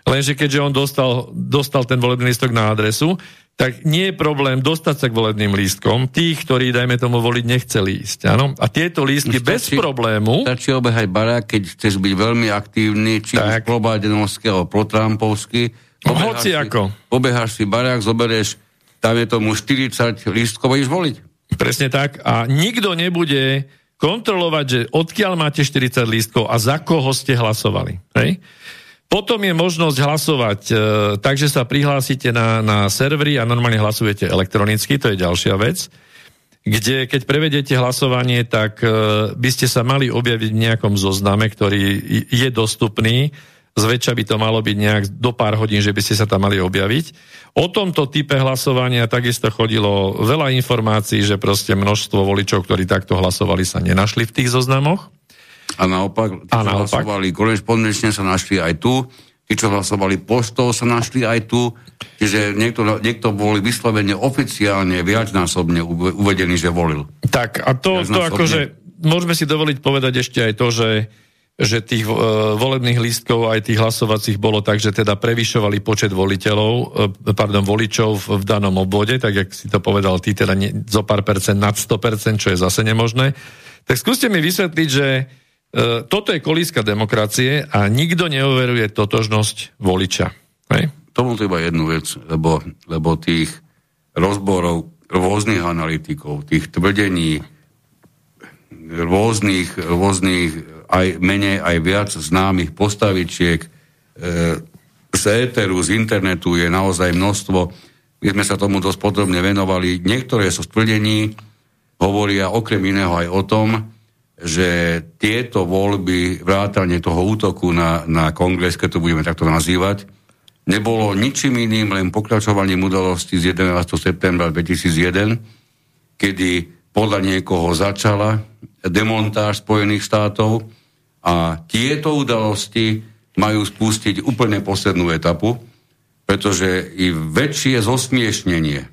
Lenže 0.10 0.34
keďže 0.34 0.60
on 0.66 0.74
dostal, 0.74 1.30
dostal 1.30 1.86
ten 1.86 2.02
volebný 2.02 2.34
lístok 2.34 2.50
na 2.50 2.74
adresu, 2.74 3.22
tak 3.60 3.84
nie 3.84 4.10
je 4.10 4.16
problém 4.16 4.64
dostať 4.64 4.96
sa 4.96 5.08
k 5.12 5.18
volebným 5.20 5.52
lístkom 5.52 6.08
tých, 6.08 6.48
ktorí, 6.48 6.72
dajme 6.72 6.96
tomu, 6.96 7.20
voliť 7.20 7.44
nechceli 7.44 8.00
ísť. 8.08 8.32
Áno? 8.32 8.56
A 8.56 8.72
tieto 8.72 9.04
lístky 9.04 9.44
stačí, 9.44 9.52
bez 9.52 9.64
problému... 9.76 10.48
Stačí 10.48 10.72
obehať 10.72 11.12
barák, 11.12 11.44
keď 11.44 11.76
chceš 11.76 12.00
byť 12.00 12.14
veľmi 12.16 12.48
aktívny, 12.56 13.20
či 13.20 13.36
tak. 13.36 13.68
už 13.68 13.68
probádenovský 13.68 14.48
alebo 14.48 14.72
protrampovský. 14.72 15.76
Hoci 16.08 16.50
si, 16.50 16.52
ako. 16.56 16.88
Obeháš 17.12 17.60
si 17.60 17.68
barák, 17.68 18.00
zoberieš, 18.00 18.56
tam 19.04 19.20
je 19.20 19.28
tomu 19.28 19.52
40 19.52 19.92
lístkov, 20.32 20.80
ideš 20.80 20.88
voliť. 20.88 21.16
Presne 21.60 21.92
tak. 21.92 22.24
A 22.24 22.48
nikto 22.48 22.96
nebude 22.96 23.68
kontrolovať, 24.00 24.66
že 24.66 24.80
odkiaľ 24.96 25.36
máte 25.36 25.62
40 25.62 26.08
lístkov 26.08 26.48
a 26.48 26.56
za 26.56 26.80
koho 26.80 27.12
ste 27.12 27.36
hlasovali. 27.36 28.00
Hej? 28.16 28.40
Potom 29.12 29.42
je 29.44 29.52
možnosť 29.52 29.98
hlasovať 30.00 30.62
e, 30.70 30.74
tak, 31.20 31.36
že 31.36 31.52
sa 31.52 31.68
prihlásite 31.68 32.32
na, 32.32 32.64
na 32.64 32.88
servery 32.88 33.36
a 33.36 33.44
normálne 33.44 33.82
hlasujete 33.82 34.30
elektronicky, 34.30 34.96
to 35.02 35.12
je 35.12 35.20
ďalšia 35.20 35.58
vec, 35.60 35.92
kde 36.64 37.10
keď 37.10 37.22
prevedete 37.26 37.74
hlasovanie, 37.76 38.46
tak 38.46 38.86
e, 38.86 38.90
by 39.34 39.50
ste 39.50 39.66
sa 39.66 39.82
mali 39.82 40.14
objaviť 40.14 40.52
v 40.54 40.62
nejakom 40.64 40.94
zozname, 40.96 41.50
ktorý 41.50 41.82
je 42.30 42.50
dostupný 42.54 43.34
Zväčša 43.78 44.18
by 44.18 44.24
to 44.26 44.36
malo 44.42 44.60
byť 44.60 44.78
nejak 44.78 45.04
do 45.20 45.32
pár 45.32 45.56
hodín, 45.60 45.80
že 45.80 45.94
by 45.94 46.02
ste 46.02 46.18
sa 46.18 46.26
tam 46.26 46.48
mali 46.48 46.58
objaviť. 46.58 47.06
O 47.58 47.70
tomto 47.70 48.10
type 48.10 48.38
hlasovania 48.38 49.10
takisto 49.10 49.50
chodilo 49.50 50.18
veľa 50.22 50.54
informácií, 50.54 51.26
že 51.26 51.42
proste 51.42 51.74
množstvo 51.74 52.22
voličov, 52.22 52.66
ktorí 52.66 52.86
takto 52.86 53.18
hlasovali, 53.18 53.66
sa 53.66 53.82
nenašli 53.82 54.26
v 54.26 54.36
tých 54.36 54.50
zoznamoch. 54.54 55.10
A 55.78 55.86
naopak, 55.86 56.50
tí, 56.50 56.54
a 56.54 56.62
čo 56.62 56.66
naopak. 56.66 57.04
hlasovali 57.06 57.28
korešpondenčne, 57.32 58.10
sa 58.12 58.26
našli 58.26 58.58
aj 58.58 58.82
tu. 58.82 59.06
Tí, 59.50 59.58
čo 59.58 59.74
hlasovali 59.74 60.22
poštou, 60.22 60.70
sa 60.70 60.86
našli 60.86 61.26
aj 61.26 61.50
tu. 61.50 61.74
Čiže 62.22 62.54
niekto, 62.54 62.86
niekto 63.02 63.34
boli 63.34 63.66
vyslovene 63.66 64.14
oficiálne 64.14 65.02
viacnásobne 65.02 65.82
uvedený, 66.22 66.54
že 66.54 66.70
volil. 66.70 67.10
Tak 67.34 67.66
a 67.66 67.74
to, 67.74 68.06
to 68.06 68.22
akože, 68.30 68.78
môžeme 69.02 69.34
si 69.34 69.50
dovoliť 69.50 69.78
povedať 69.82 70.22
ešte 70.22 70.46
aj 70.46 70.54
to, 70.54 70.68
že 70.70 70.90
že 71.60 71.84
tých 71.84 72.08
e, 72.08 72.16
volebných 72.56 73.04
lístkov 73.04 73.52
aj 73.52 73.68
tých 73.68 73.84
hlasovacích 73.84 74.40
bolo 74.40 74.64
tak, 74.64 74.80
že 74.80 74.96
teda 74.96 75.20
prevyšovali 75.20 75.84
počet 75.84 76.16
voliteľov, 76.16 76.74
e, 77.28 77.36
pardon, 77.36 77.68
voličov 77.68 78.40
v, 78.40 78.48
danom 78.48 78.80
obvode, 78.80 79.20
tak 79.20 79.36
jak 79.36 79.50
si 79.52 79.68
to 79.68 79.84
povedal 79.84 80.24
ty, 80.24 80.32
teda 80.32 80.56
nie, 80.56 80.72
zo 80.88 81.04
pár 81.04 81.28
percent 81.28 81.60
nad 81.60 81.76
100%, 81.76 82.40
čo 82.40 82.56
je 82.56 82.58
zase 82.58 82.88
nemožné. 82.88 83.36
Tak 83.84 84.00
skúste 84.00 84.32
mi 84.32 84.40
vysvetliť, 84.40 84.88
že 84.88 85.08
e, 85.20 85.24
toto 86.08 86.32
je 86.32 86.40
kolíska 86.40 86.80
demokracie 86.80 87.68
a 87.68 87.92
nikto 87.92 88.32
neoveruje 88.32 88.96
totožnosť 88.96 89.84
voliča. 89.84 90.32
Hej? 90.72 90.96
Tomu 91.12 91.36
treba 91.36 91.60
jednu 91.60 91.92
vec, 91.92 92.08
lebo, 92.32 92.64
lebo 92.88 93.20
tých 93.20 93.52
rozborov 94.16 94.96
rôznych 95.12 95.60
analytikov, 95.60 96.48
tých 96.48 96.72
tvrdení 96.72 97.44
rôznych, 98.90 99.76
rôznych 99.76 100.79
aj 100.90 101.22
menej, 101.22 101.62
aj 101.62 101.78
viac 101.86 102.10
známych 102.10 102.74
postavičiek. 102.74 103.62
E, 103.62 103.68
z 105.10 105.24
éteru, 105.46 105.78
z 105.86 105.94
internetu 105.94 106.58
je 106.58 106.66
naozaj 106.70 107.14
množstvo. 107.14 107.60
My 108.20 108.28
sme 108.34 108.44
sa 108.44 108.58
tomu 108.58 108.82
dosť 108.82 109.00
podrobne 109.00 109.40
venovali. 109.40 110.02
Niektoré 110.02 110.50
zo 110.50 110.66
so 110.66 110.74
hovoria 112.00 112.50
okrem 112.50 112.82
iného 112.90 113.14
aj 113.14 113.28
o 113.30 113.42
tom, 113.46 113.68
že 114.40 115.02
tieto 115.20 115.68
voľby, 115.68 116.40
vrátanie 116.42 117.04
toho 117.04 117.20
útoku 117.28 117.76
na, 117.76 118.08
na 118.08 118.32
kongres, 118.32 118.80
keď 118.80 118.96
to 118.96 119.04
budeme 119.04 119.20
takto 119.20 119.44
nazývať, 119.44 120.08
nebolo 120.64 121.12
ničím 121.12 121.60
iným, 121.60 121.92
len 121.92 122.08
pokračovaním 122.08 122.88
udalosti 122.88 123.36
z 123.36 123.52
11. 123.52 124.00
septembra 124.00 124.48
2001, 124.48 126.16
kedy 126.16 126.52
podľa 126.96 127.20
niekoho 127.20 127.76
začala 127.76 128.40
demontáž 128.80 129.60
Spojených 129.60 130.08
štátov 130.08 130.79
a 131.24 131.60
tieto 131.68 132.16
udalosti 132.16 133.04
majú 133.40 133.64
spustiť 133.64 134.24
úplne 134.24 134.60
poslednú 134.60 135.12
etapu, 135.12 135.60
pretože 136.28 136.94
i 137.00 137.10
väčšie 137.12 137.82
zosmiešnenie 137.82 138.86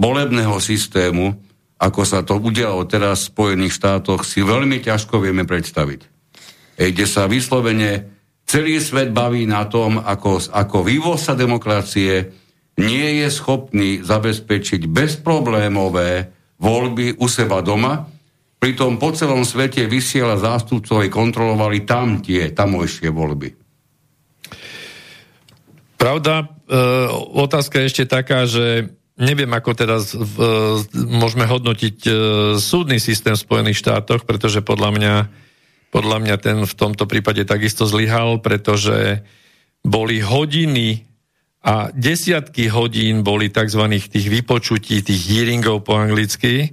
volebného 0.00 0.56
systému, 0.60 1.36
ako 1.80 2.02
sa 2.04 2.20
to 2.24 2.36
udialo 2.36 2.84
teraz 2.88 3.28
v 3.28 3.32
Spojených 3.32 3.76
štátoch, 3.76 4.24
si 4.24 4.44
veľmi 4.44 4.80
ťažko 4.84 5.20
vieme 5.20 5.48
predstaviť. 5.48 6.00
E, 6.76 6.88
sa 7.08 7.28
vyslovene 7.28 8.08
celý 8.44 8.80
svet 8.80 9.12
baví 9.12 9.48
na 9.48 9.68
tom, 9.68 10.00
ako, 10.00 10.52
ako 10.52 10.76
vývozca 10.84 11.36
demokracie 11.36 12.32
nie 12.80 13.24
je 13.24 13.28
schopný 13.28 14.00
zabezpečiť 14.00 14.88
bezproblémové 14.88 16.32
voľby 16.60 17.20
u 17.20 17.26
seba 17.28 17.60
doma, 17.64 18.09
Pritom 18.60 19.00
po 19.00 19.08
celom 19.16 19.40
svete 19.48 19.88
vysiela 19.88 20.36
zástupcov 20.36 21.00
kontrolovali 21.08 21.88
tam 21.88 22.20
tie 22.20 22.52
tamojšie 22.52 23.08
voľby. 23.08 23.56
Pravda, 25.96 26.44
e, 26.44 26.44
otázka 27.40 27.80
je 27.80 27.88
ešte 27.88 28.04
taká, 28.04 28.44
že 28.44 28.92
neviem, 29.16 29.48
ako 29.48 29.70
teraz 29.72 30.12
e, 30.12 30.20
môžeme 30.92 31.48
hodnotiť 31.48 31.96
e, 32.04 32.12
súdny 32.60 33.00
systém 33.00 33.32
v 33.32 33.44
Spojených 33.48 33.80
štátoch, 33.80 34.28
pretože 34.28 34.60
podľa 34.60 34.90
mňa, 34.92 35.14
podľa 35.88 36.18
mňa 36.20 36.36
ten 36.36 36.58
v 36.64 36.74
tomto 36.76 37.08
prípade 37.08 37.48
takisto 37.48 37.88
zlyhal, 37.88 38.44
pretože 38.44 39.24
boli 39.80 40.20
hodiny 40.20 41.08
a 41.60 41.92
desiatky 41.92 42.72
hodín 42.72 43.20
boli 43.20 43.52
tzv. 43.52 43.84
tých 43.88 44.28
vypočutí, 44.28 45.04
tých 45.04 45.22
hearingov 45.28 45.84
po 45.84 45.96
anglicky, 45.96 46.72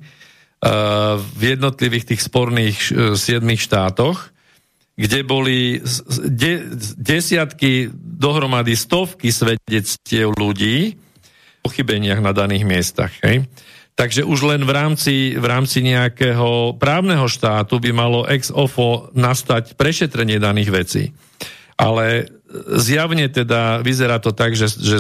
v 1.38 1.42
jednotlivých 1.42 2.14
tých 2.14 2.22
sporných 2.26 2.78
e, 2.90 2.92
siedmých 3.14 3.62
štátoch, 3.62 4.34
kde 4.98 5.22
boli 5.22 5.78
de, 6.26 6.66
desiatky, 6.98 7.94
dohromady 7.94 8.74
stovky 8.74 9.30
svedectiev 9.30 10.34
ľudí 10.34 10.98
o 11.62 11.70
chybeniach 11.70 12.18
na 12.26 12.34
daných 12.34 12.66
miestach. 12.66 13.14
Hej? 13.22 13.46
Takže 13.94 14.26
už 14.26 14.40
len 14.50 14.66
v 14.66 14.72
rámci, 14.74 15.16
v 15.38 15.46
rámci 15.46 15.86
nejakého 15.86 16.74
právneho 16.82 17.30
štátu 17.30 17.78
by 17.78 17.92
malo 17.94 18.26
ex 18.26 18.50
ofo 18.50 19.14
nastať 19.14 19.78
prešetrenie 19.78 20.42
daných 20.42 20.70
vecí. 20.74 21.04
Ale 21.78 22.34
zjavne 22.82 23.30
teda 23.30 23.86
vyzerá 23.86 24.18
to 24.18 24.34
tak, 24.34 24.58
že, 24.58 24.74
že 24.74 24.98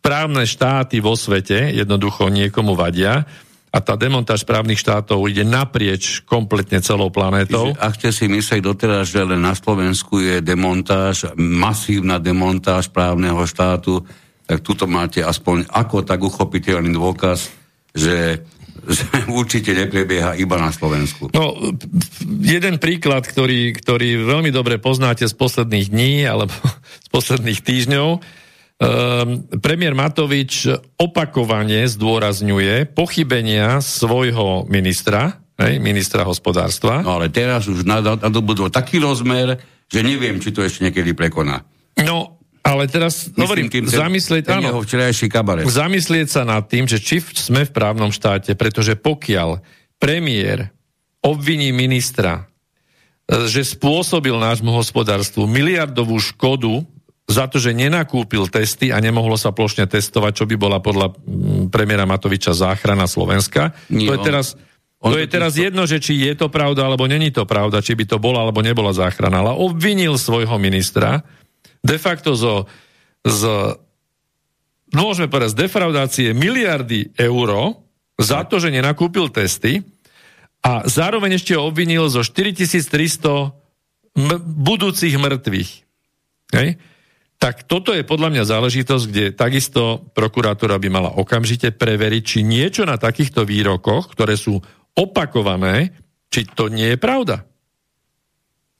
právne 0.00 0.48
štáty 0.48 1.04
vo 1.04 1.12
svete 1.12 1.76
jednoducho 1.76 2.32
niekomu 2.32 2.72
vadia 2.72 3.28
a 3.70 3.78
tá 3.78 3.94
demontáž 3.94 4.42
právnych 4.42 4.82
štátov 4.82 5.30
ide 5.30 5.46
naprieč 5.46 6.26
kompletne 6.26 6.82
celou 6.82 7.06
planétou. 7.14 7.70
Ak 7.78 8.02
ste 8.02 8.10
si 8.10 8.26
mysleli 8.26 8.58
doteraz, 8.58 9.14
že 9.14 9.22
len 9.22 9.38
na 9.38 9.54
Slovensku 9.54 10.18
je 10.18 10.42
demontáž, 10.42 11.30
masívna 11.38 12.18
demontáž 12.18 12.90
právneho 12.90 13.38
štátu, 13.46 14.02
tak 14.50 14.66
tuto 14.66 14.90
máte 14.90 15.22
aspoň 15.22 15.70
ako 15.70 16.02
tak 16.02 16.18
uchopiteľný 16.18 16.90
dôkaz, 16.90 17.54
že 17.94 18.42
že 18.80 19.04
určite 19.40 19.76
neprebieha 19.76 20.40
iba 20.40 20.56
na 20.56 20.72
Slovensku. 20.72 21.28
No, 21.36 21.52
jeden 22.40 22.80
príklad, 22.80 23.28
ktorý, 23.28 23.76
ktorý 23.76 24.24
veľmi 24.24 24.48
dobre 24.48 24.80
poznáte 24.80 25.28
z 25.28 25.34
posledných 25.36 25.86
dní 25.92 26.24
alebo 26.24 26.54
z 27.06 27.08
posledných 27.12 27.60
týždňov, 27.60 28.08
Um, 28.80 29.44
premiér 29.60 29.92
Matovič 29.92 30.64
opakovane 30.96 31.84
zdôrazňuje 31.84 32.88
pochybenia 32.96 33.84
svojho 33.84 34.64
ministra, 34.72 35.36
hej, 35.60 35.76
ministra 35.76 36.24
hospodárstva. 36.24 37.04
No 37.04 37.20
ale 37.20 37.28
teraz 37.28 37.68
už 37.68 37.84
nadobudol 37.84 38.72
taký 38.72 38.96
rozmer, 38.96 39.60
že 39.84 40.00
neviem, 40.00 40.40
či 40.40 40.56
to 40.56 40.64
ešte 40.64 40.88
niekedy 40.88 41.12
prekoná. 41.12 41.60
No, 42.00 42.40
ale 42.64 42.88
teraz 42.88 43.28
Myslím 43.28 43.44
hovorím, 43.44 43.68
tým, 43.68 43.84
zamyslieť, 43.84 44.42
ten 44.48 44.64
áno, 44.64 44.80
kabaret. 45.28 45.68
zamyslieť 45.68 46.28
sa 46.32 46.48
nad 46.48 46.64
tým, 46.64 46.88
že 46.88 47.04
či 47.04 47.20
sme 47.36 47.68
v 47.68 47.72
právnom 47.76 48.08
štáte, 48.08 48.56
pretože 48.56 48.96
pokiaľ 48.96 49.60
premiér 50.00 50.72
obviní 51.20 51.68
ministra, 51.68 52.48
e, 53.28 53.44
že 53.44 53.60
spôsobil 53.60 54.32
nášmu 54.32 54.72
hospodárstvu 54.72 55.44
miliardovú 55.44 56.16
škodu 56.16 56.80
za 57.30 57.46
to, 57.46 57.62
že 57.62 57.70
nenakúpil 57.70 58.50
testy 58.50 58.90
a 58.90 58.98
nemohlo 58.98 59.38
sa 59.38 59.54
plošne 59.54 59.86
testovať, 59.86 60.42
čo 60.42 60.44
by 60.50 60.56
bola 60.58 60.82
podľa 60.82 61.14
mm, 61.14 61.70
premiéra 61.70 62.02
Matoviča 62.02 62.50
záchrana 62.50 63.06
Slovenska. 63.06 63.70
Nie, 63.86 64.10
to 64.10 64.18
je 64.18 64.26
teraz, 64.26 64.46
on, 64.98 65.14
to 65.14 65.22
je 65.22 65.30
teraz 65.30 65.54
to... 65.54 65.62
jedno, 65.62 65.86
že 65.86 66.02
či 66.02 66.18
je 66.18 66.34
to 66.34 66.50
pravda, 66.50 66.90
alebo 66.90 67.06
není 67.06 67.30
to 67.30 67.46
pravda, 67.46 67.78
či 67.78 67.94
by 67.94 68.04
to 68.10 68.18
bola, 68.18 68.42
alebo 68.42 68.66
nebola 68.66 68.90
záchrana. 68.90 69.46
Ale 69.46 69.54
obvinil 69.54 70.18
svojho 70.18 70.58
ministra 70.58 71.22
de 71.80 71.96
facto 72.02 72.34
zo, 72.34 72.66
z, 73.22 73.42
môžeme 74.90 75.30
povedať, 75.30 75.54
z 75.54 75.60
defraudácie 75.70 76.28
miliardy 76.34 77.14
eur 77.14 77.78
za 78.20 78.44
to, 78.44 78.58
že 78.58 78.74
nenakúpil 78.74 79.30
testy 79.32 79.86
a 80.60 80.84
zároveň 80.84 81.40
ešte 81.40 81.56
ho 81.56 81.64
obvinil 81.64 82.10
zo 82.12 82.20
4300 82.20 83.54
m- 84.18 84.42
budúcich 84.44 85.16
mŕtvych. 85.16 85.70
Hej? 86.52 86.68
Tak 87.40 87.64
toto 87.64 87.96
je 87.96 88.04
podľa 88.04 88.36
mňa 88.36 88.44
záležitosť, 88.44 89.04
kde 89.08 89.24
takisto 89.32 90.12
prokurátora 90.12 90.76
by 90.76 90.88
mala 90.92 91.10
okamžite 91.16 91.72
preveriť, 91.72 92.22
či 92.22 92.38
niečo 92.44 92.84
na 92.84 93.00
takýchto 93.00 93.48
výrokoch, 93.48 94.12
ktoré 94.12 94.36
sú 94.36 94.60
opakované, 94.92 95.96
či 96.28 96.44
to 96.44 96.68
nie 96.68 96.92
je 96.92 96.98
pravda. 97.00 97.48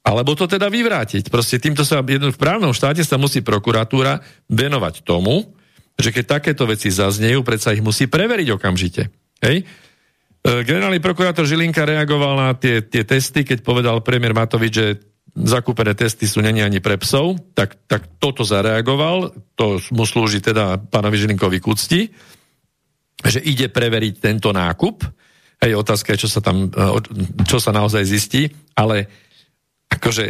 Alebo 0.04 0.36
to 0.36 0.44
teda 0.44 0.68
vyvrátiť. 0.68 1.32
Proste 1.32 1.56
týmto 1.56 1.88
sa 1.88 2.04
v 2.04 2.20
právnom 2.36 2.76
štáte 2.76 3.00
sa 3.00 3.16
musí 3.16 3.40
prokuratúra 3.40 4.20
venovať 4.52 5.08
tomu, 5.08 5.56
že 5.96 6.12
keď 6.12 6.40
takéto 6.40 6.68
veci 6.68 6.92
zaznejú, 6.92 7.40
predsa 7.40 7.72
ich 7.72 7.84
musí 7.84 8.12
preveriť 8.12 8.48
okamžite. 8.60 9.08
Hej? 9.40 9.64
E, 9.64 10.64
generálny 10.64 11.00
prokurátor 11.00 11.44
Žilinka 11.44 11.84
reagoval 11.84 12.36
na 12.36 12.48
tie, 12.56 12.84
tie 12.84 13.04
testy, 13.04 13.44
keď 13.44 13.64
povedal 13.64 14.00
premiér 14.00 14.32
Matovič, 14.32 14.72
že 14.72 14.86
zakúpené 15.34 15.94
testy 15.94 16.26
sú 16.26 16.42
není 16.42 16.62
ani 16.62 16.82
pre 16.82 16.98
psov, 16.98 17.38
tak, 17.54 17.78
tak 17.86 18.18
toto 18.18 18.42
zareagoval, 18.42 19.30
to 19.54 19.78
mu 19.94 20.04
slúži 20.04 20.42
teda 20.42 20.78
pánovi 20.78 21.16
Žilinkovi 21.20 21.58
k 21.62 21.66
úcti, 21.70 22.00
že 23.20 23.40
ide 23.40 23.68
preveriť 23.68 24.14
tento 24.18 24.50
nákup. 24.50 25.06
Hej, 25.60 25.76
otázka 25.76 26.16
je, 26.16 26.24
čo 26.24 26.30
sa 26.32 26.40
tam, 26.40 26.72
e, 26.72 26.98
čo 27.44 27.60
sa 27.60 27.70
naozaj 27.70 28.08
zistí, 28.08 28.48
ale 28.72 29.06
akože 29.92 30.24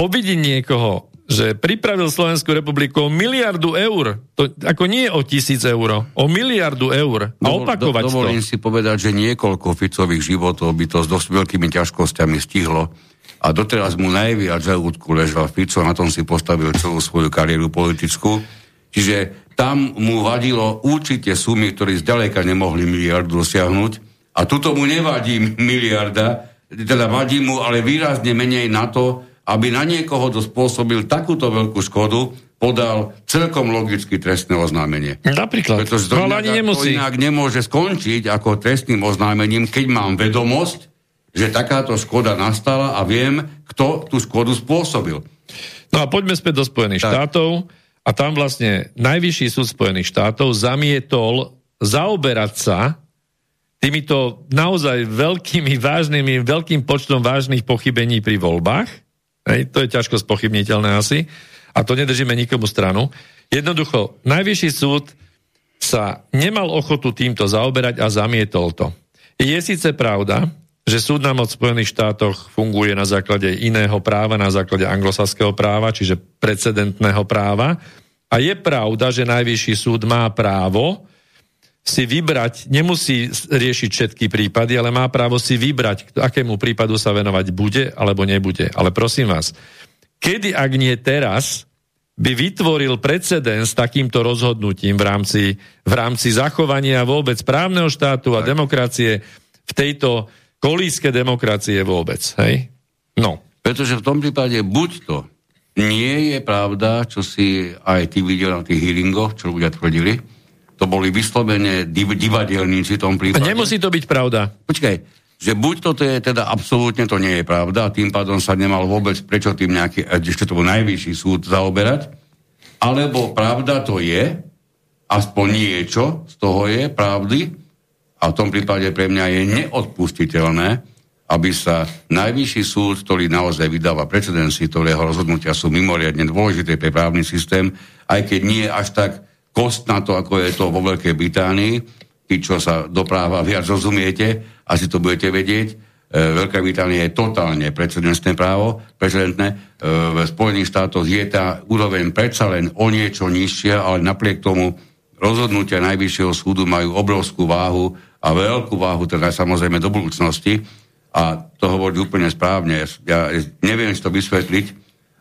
obvidiť 0.00 0.38
niekoho, 0.40 1.12
že 1.26 1.58
pripravil 1.58 2.06
Slovenskú 2.06 2.54
republiku 2.54 3.10
o 3.10 3.10
miliardu 3.10 3.74
eur, 3.74 4.22
to 4.38 4.46
ako 4.62 4.86
nie 4.86 5.10
o 5.10 5.26
tisíc 5.26 5.58
eur, 5.66 6.06
o 6.06 6.24
miliardu 6.30 6.94
eur 6.94 7.34
a 7.34 7.46
Dovol, 7.50 7.66
opakovať 7.66 8.02
do, 8.06 8.08
dovolím 8.08 8.42
to. 8.42 8.48
si 8.54 8.56
povedať, 8.62 9.10
že 9.10 9.10
niekoľko 9.10 9.74
Ficových 9.74 10.22
životov 10.22 10.70
by 10.70 10.86
to 10.86 10.98
s 11.02 11.10
dosť 11.10 11.28
veľkými 11.34 11.66
ťažkosťami 11.66 12.38
stihlo 12.38 12.94
a 13.40 13.52
doteraz 13.52 13.94
mu 14.00 14.08
najviac 14.08 14.64
žalúdku 14.64 15.12
ležal 15.12 15.46
Fico, 15.52 15.84
na 15.84 15.92
tom 15.92 16.08
si 16.08 16.24
postavil 16.24 16.72
celú 16.76 16.98
svoju 16.98 17.28
kariéru 17.28 17.68
politickú. 17.68 18.40
Čiže 18.90 19.48
tam 19.56 19.96
mu 19.96 20.24
vadilo 20.24 20.80
určite 20.84 21.32
sumy, 21.36 21.72
ktoré 21.72 21.96
zďaleka 22.00 22.44
nemohli 22.44 22.84
miliardu 22.84 23.40
dosiahnuť. 23.40 23.92
A 24.36 24.44
tuto 24.44 24.76
mu 24.76 24.84
nevadí 24.84 25.40
miliarda, 25.72 26.52
teda 26.68 27.08
vadí 27.08 27.40
mu 27.40 27.64
ale 27.64 27.80
výrazne 27.80 28.32
menej 28.36 28.68
na 28.68 28.88
to, 28.88 29.24
aby 29.46 29.70
na 29.70 29.86
niekoho, 29.86 30.28
kto 30.32 30.42
spôsobil 30.42 31.06
takúto 31.06 31.48
veľkú 31.54 31.78
škodu, 31.78 32.34
podal 32.56 33.12
celkom 33.28 33.68
logicky 33.68 34.16
trestné 34.16 34.56
oznámenie. 34.56 35.20
Napríklad. 35.22 35.84
Pretože 35.84 36.08
to, 36.08 36.16
no, 36.18 36.26
inak, 36.26 36.40
ani 36.40 36.50
nemusí. 36.64 36.90
to 36.90 36.96
inak 36.98 37.14
nemôže 37.20 37.60
skončiť 37.62 38.26
ako 38.32 38.56
trestným 38.58 39.04
oznámením, 39.04 39.68
keď 39.68 39.84
mám 39.92 40.16
vedomosť, 40.16 40.95
že 41.36 41.52
takáto 41.52 41.92
škoda 42.00 42.32
nastala 42.32 42.96
a 42.96 43.04
viem, 43.04 43.44
kto 43.68 44.08
tú 44.08 44.16
škodu 44.16 44.56
spôsobil. 44.56 45.20
No 45.92 45.98
a 46.00 46.08
poďme 46.08 46.32
späť 46.32 46.64
do 46.64 46.64
Spojených 46.64 47.04
tak. 47.04 47.12
štátov 47.12 47.68
a 48.00 48.10
tam 48.16 48.32
vlastne 48.32 48.88
Najvyšší 48.96 49.52
súd 49.52 49.68
Spojených 49.68 50.08
štátov 50.08 50.56
zamietol 50.56 51.60
zaoberať 51.76 52.52
sa 52.56 52.78
týmito 53.76 54.48
naozaj 54.48 55.04
veľkými, 55.04 55.76
vážnymi, 55.76 56.40
veľkým 56.40 56.88
počtom 56.88 57.20
vážnych 57.20 57.62
pochybení 57.68 58.24
pri 58.24 58.40
voľbách. 58.40 58.88
Hej, 59.46 59.70
to 59.70 59.84
je 59.84 59.92
ťažko 59.92 60.16
spochybniteľné 60.24 60.96
asi. 60.96 61.28
A 61.76 61.84
to 61.84 61.92
nedržíme 61.92 62.32
nikomu 62.32 62.64
stranu. 62.64 63.12
Jednoducho, 63.52 64.16
Najvyšší 64.24 64.70
súd 64.72 65.12
sa 65.76 66.24
nemal 66.32 66.72
ochotu 66.72 67.12
týmto 67.12 67.44
zaoberať 67.44 68.00
a 68.00 68.08
zamietol 68.08 68.72
to. 68.72 68.90
Je 69.36 69.54
síce 69.60 69.92
pravda, 69.92 70.48
že 70.86 71.02
súdna 71.02 71.34
moc 71.34 71.50
v 71.50 71.58
Spojených 71.58 71.90
štátoch 71.90 72.54
funguje 72.54 72.94
na 72.94 73.02
základe 73.02 73.50
iného 73.50 73.98
práva, 73.98 74.38
na 74.38 74.46
základe 74.54 74.86
anglosaského 74.86 75.50
práva, 75.50 75.90
čiže 75.90 76.14
precedentného 76.38 77.26
práva. 77.26 77.74
A 78.30 78.38
je 78.38 78.54
pravda, 78.54 79.10
že 79.10 79.26
najvyšší 79.26 79.74
súd 79.74 80.06
má 80.06 80.30
právo 80.30 81.02
si 81.86 82.02
vybrať, 82.02 82.66
nemusí 82.66 83.30
riešiť 83.30 83.90
všetky 83.90 84.26
prípady, 84.26 84.74
ale 84.74 84.90
má 84.90 85.06
právo 85.06 85.38
si 85.38 85.54
vybrať, 85.54 86.18
akému 86.18 86.58
prípadu 86.58 86.98
sa 86.98 87.14
venovať 87.14 87.46
bude 87.54 87.94
alebo 87.94 88.26
nebude. 88.26 88.70
Ale 88.74 88.90
prosím 88.90 89.30
vás, 89.30 89.54
kedy, 90.18 90.50
ak 90.50 90.70
nie 90.74 90.94
teraz, 90.98 91.66
by 92.18 92.32
vytvoril 92.34 92.98
precedens 92.98 93.76
takýmto 93.76 94.24
rozhodnutím 94.24 94.98
v 94.98 95.04
rámci, 95.04 95.42
v 95.86 95.92
rámci 95.94 96.34
zachovania 96.34 97.06
vôbec 97.06 97.38
právneho 97.46 97.86
štátu 97.86 98.34
a 98.34 98.42
demokracie 98.42 99.22
v 99.66 99.72
tejto 99.76 100.26
kolíske 100.60 101.12
demokracie 101.12 101.80
vôbec. 101.86 102.20
Hej? 102.42 102.70
No. 103.16 103.40
Pretože 103.60 103.98
v 103.98 104.04
tom 104.04 104.18
prípade 104.22 104.60
buď 104.62 104.90
to 105.04 105.18
nie 105.76 106.32
je 106.32 106.38
pravda, 106.40 107.04
čo 107.04 107.20
si 107.20 107.74
aj 107.84 108.08
ty 108.08 108.24
videl 108.24 108.56
na 108.56 108.64
tých 108.64 108.80
hearingoch, 108.80 109.36
čo 109.36 109.52
ľudia 109.52 109.68
tvrdili, 109.68 110.16
to 110.76 110.84
boli 110.88 111.12
vyslovene 111.12 111.88
div- 111.88 112.16
divadelníci 112.16 112.96
v 112.96 113.02
tom 113.02 113.16
prípade. 113.16 113.44
A 113.44 113.48
nemusí 113.48 113.76
to 113.80 113.92
byť 113.92 114.04
pravda. 114.08 114.52
Počkaj, 114.64 114.94
že 115.36 115.52
buď 115.52 115.76
toto 115.84 116.02
je 116.04 116.16
teda 116.20 116.48
absolútne 116.48 117.04
to 117.04 117.20
nie 117.20 117.40
je 117.40 117.44
pravda 117.44 117.88
a 117.88 117.92
tým 117.92 118.08
pádom 118.08 118.40
sa 118.40 118.56
nemal 118.56 118.88
vôbec 118.88 119.20
prečo 119.28 119.52
tým 119.52 119.76
nejaký, 119.76 120.08
ešte 120.08 120.48
to 120.48 120.56
bol 120.56 120.64
najvyšší 120.64 121.12
súd 121.12 121.44
zaoberať, 121.44 122.08
alebo 122.80 123.36
pravda 123.36 123.84
to 123.84 124.00
je, 124.00 124.40
aspoň 125.12 125.46
niečo 125.52 126.24
z 126.24 126.34
toho 126.40 126.64
je 126.68 126.88
pravdy, 126.88 127.52
a 128.16 128.32
v 128.32 128.36
tom 128.36 128.48
prípade 128.48 128.88
pre 128.96 129.12
mňa 129.12 129.24
je 129.28 129.42
neodpustiteľné, 129.44 130.68
aby 131.26 131.50
sa 131.50 131.84
najvyšší 132.06 132.62
súd, 132.62 133.02
ktorý 133.02 133.26
naozaj 133.26 133.66
vydáva 133.66 134.06
precedensy, 134.06 134.70
ktorého 134.70 135.02
rozhodnutia 135.02 135.52
sú 135.52 135.74
mimoriadne 135.74 136.22
dôležité 136.22 136.78
pre 136.78 136.94
právny 136.94 137.26
systém, 137.26 137.74
aj 138.06 138.30
keď 138.30 138.40
nie 138.46 138.64
až 138.70 138.94
tak 138.94 139.10
kost 139.50 139.90
na 139.90 140.00
to, 140.06 140.14
ako 140.14 140.38
je 140.38 140.54
to 140.54 140.70
vo 140.70 140.80
Veľkej 140.86 141.18
Británii, 141.18 141.74
tí, 142.30 142.38
čo 142.38 142.62
sa 142.62 142.86
do 142.86 143.02
práva 143.02 143.42
viac 143.42 143.66
rozumiete, 143.66 144.60
asi 144.66 144.86
to 144.86 145.02
budete 145.02 145.34
vedieť, 145.34 145.68
e, 145.72 145.74
Veľká 146.14 146.62
Británia 146.62 147.06
je 147.06 147.16
totálne 147.16 147.70
precedensné 147.74 148.38
právo, 148.38 148.82
precedentné. 148.94 149.48
E, 149.50 149.54
v 149.86 150.18
Spojených 150.26 150.70
štátoch 150.70 151.06
je 151.06 151.24
tá 151.26 151.62
úroveň 151.66 152.14
predsa 152.14 152.50
len 152.50 152.70
o 152.78 152.86
niečo 152.86 153.26
nižšia, 153.26 153.82
ale 153.82 153.98
napriek 154.02 154.38
tomu 154.42 154.78
rozhodnutia 155.16 155.80
Najvyššieho 155.80 156.32
súdu 156.36 156.68
majú 156.68 156.94
obrovskú 156.94 157.48
váhu 157.48 157.96
a 158.26 158.28
veľkú 158.34 158.74
váhu, 158.74 159.06
teda 159.06 159.30
samozrejme 159.30 159.78
do 159.78 159.94
budúcnosti. 159.94 160.58
A 161.14 161.38
to 161.38 161.70
hovorí 161.70 162.02
úplne 162.02 162.26
správne. 162.26 162.82
Ja 163.06 163.30
neviem 163.62 163.94
si 163.94 164.02
to 164.02 164.10
vysvetliť, 164.10 164.74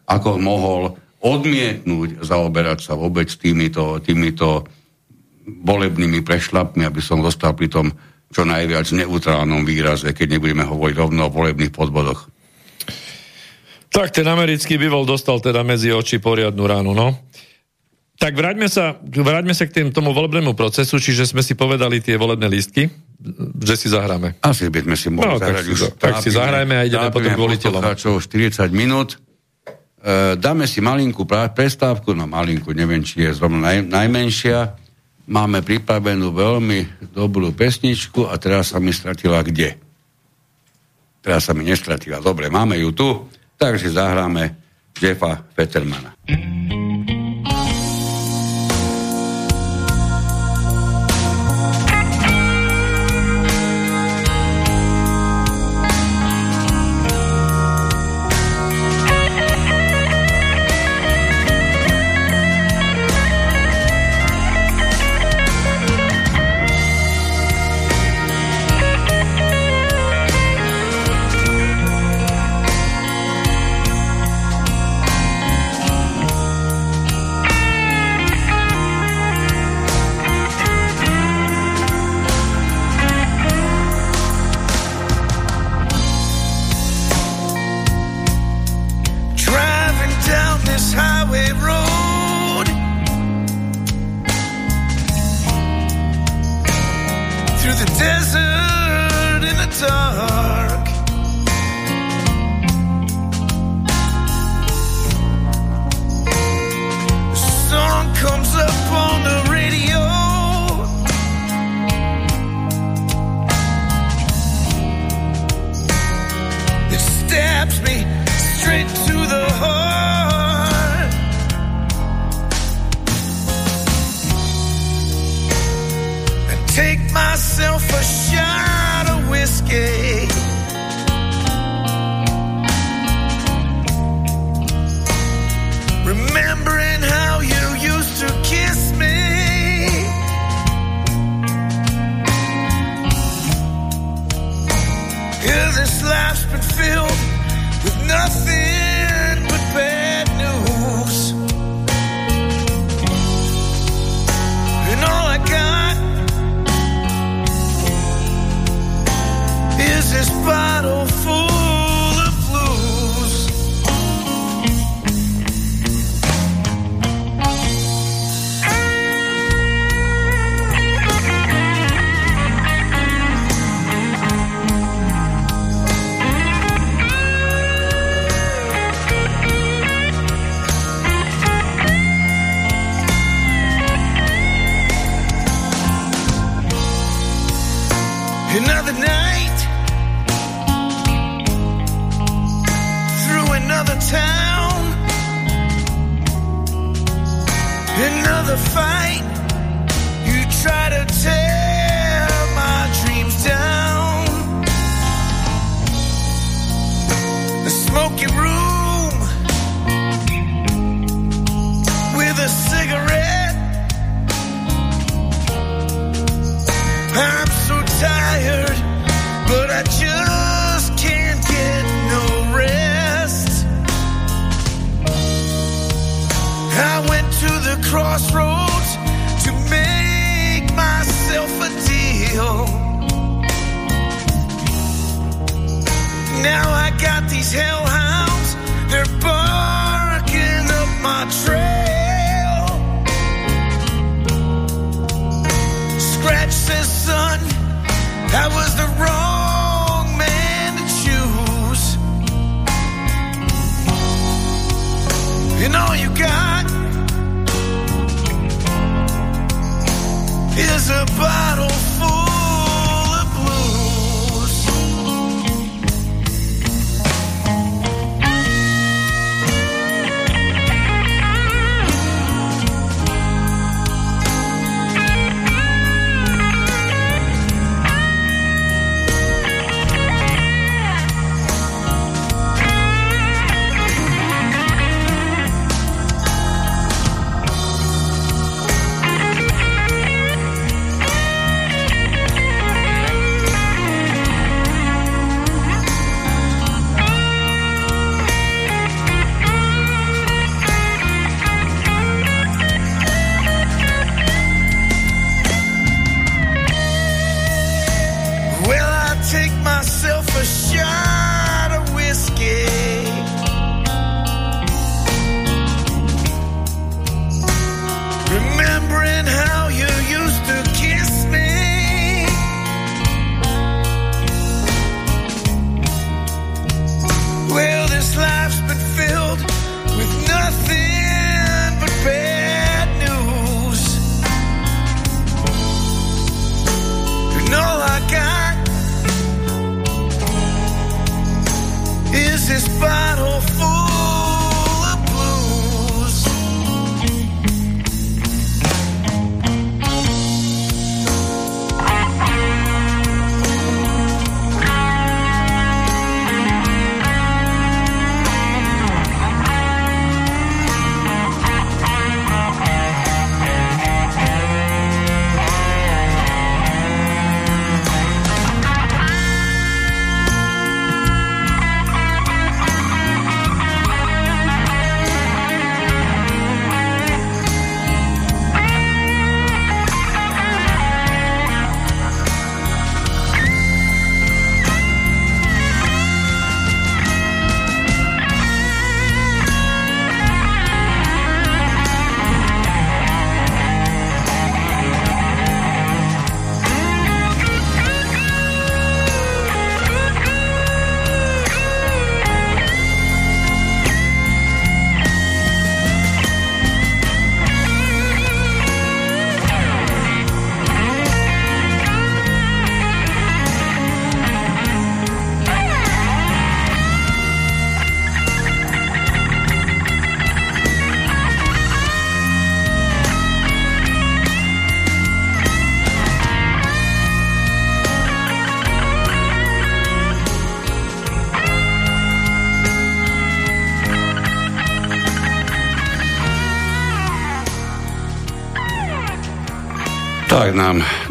ako 0.09 0.41
mohol 0.41 0.97
odmietnúť 1.21 2.25
zaoberať 2.25 2.89
sa 2.89 2.93
vôbec 2.97 3.29
týmito, 3.29 4.01
týmito 4.01 4.65
volebnými 5.45 6.25
prešlapmi, 6.25 6.83
aby 6.83 7.01
som 7.01 7.21
zostal 7.21 7.53
pri 7.53 7.69
tom 7.69 7.93
čo 8.33 8.43
najviac 8.43 8.89
neutrálnom 8.91 9.63
výraze, 9.63 10.11
keď 10.11 10.35
nebudeme 10.35 10.65
hovoriť 10.65 10.95
rovno 10.97 11.29
o 11.29 11.33
volebných 11.33 11.71
podbodoch. 11.71 12.27
Tak 13.93 14.11
ten 14.11 14.27
americký 14.27 14.75
býval 14.75 15.07
dostal 15.07 15.39
teda 15.39 15.63
medzi 15.63 15.93
oči 15.95 16.19
poriadnu 16.19 16.67
ránu, 16.67 16.91
no. 16.91 17.15
Tak 18.15 18.31
vráťme 18.31 18.71
sa, 18.71 18.95
vráťme 19.03 19.51
sa 19.51 19.67
k 19.67 19.75
tým, 19.75 19.87
tomu 19.91 20.15
volebnému 20.15 20.55
procesu, 20.55 21.03
čiže 21.03 21.27
sme 21.27 21.43
si 21.43 21.51
povedali 21.51 21.99
tie 21.99 22.15
volebné 22.15 22.47
lístky, 22.47 22.87
že 23.59 23.75
si 23.75 23.87
zahráme. 23.91 24.39
Asi 24.39 24.71
by 24.71 24.87
sme 24.87 24.95
si 24.95 25.07
mohli 25.11 25.35
no, 25.35 25.39
zahrať 25.39 25.65
tak 25.67 25.73
už. 25.75 25.79
Si, 25.79 25.91
tak 25.99 26.13
si 26.23 26.29
zahrajme 26.31 26.75
a 26.79 26.83
ideme 26.87 27.11
potom 27.11 27.31
k 27.35 27.39
voliteľom. 27.39 27.83
40 27.83 28.71
minút. 28.71 29.19
E, 29.99 30.39
dáme 30.39 30.63
si 30.63 30.79
malinkú 30.79 31.27
prestávku, 31.27 32.15
no 32.15 32.23
malinkú, 32.23 32.71
neviem, 32.71 33.03
či 33.03 33.27
je 33.27 33.35
zrovna 33.35 33.73
naj, 33.73 33.83
najmenšia. 33.83 34.79
Máme 35.27 35.59
pripravenú 35.65 36.31
veľmi 36.31 37.11
dobrú 37.11 37.51
pesničku 37.51 38.31
a 38.31 38.39
teraz 38.39 38.71
sa 38.71 38.79
mi 38.79 38.95
stratila 38.95 39.43
kde? 39.43 39.75
Teraz 41.19 41.49
sa 41.49 41.57
mi 41.57 41.67
nestratila. 41.67 42.21
Dobre, 42.21 42.47
máme 42.47 42.79
ju 42.79 42.93
tu. 42.93 43.09
Takže 43.57 43.91
zahráme 43.91 44.55
Jeffa 44.95 45.41
Fettermana. 45.57 46.13
Tak 46.29 46.74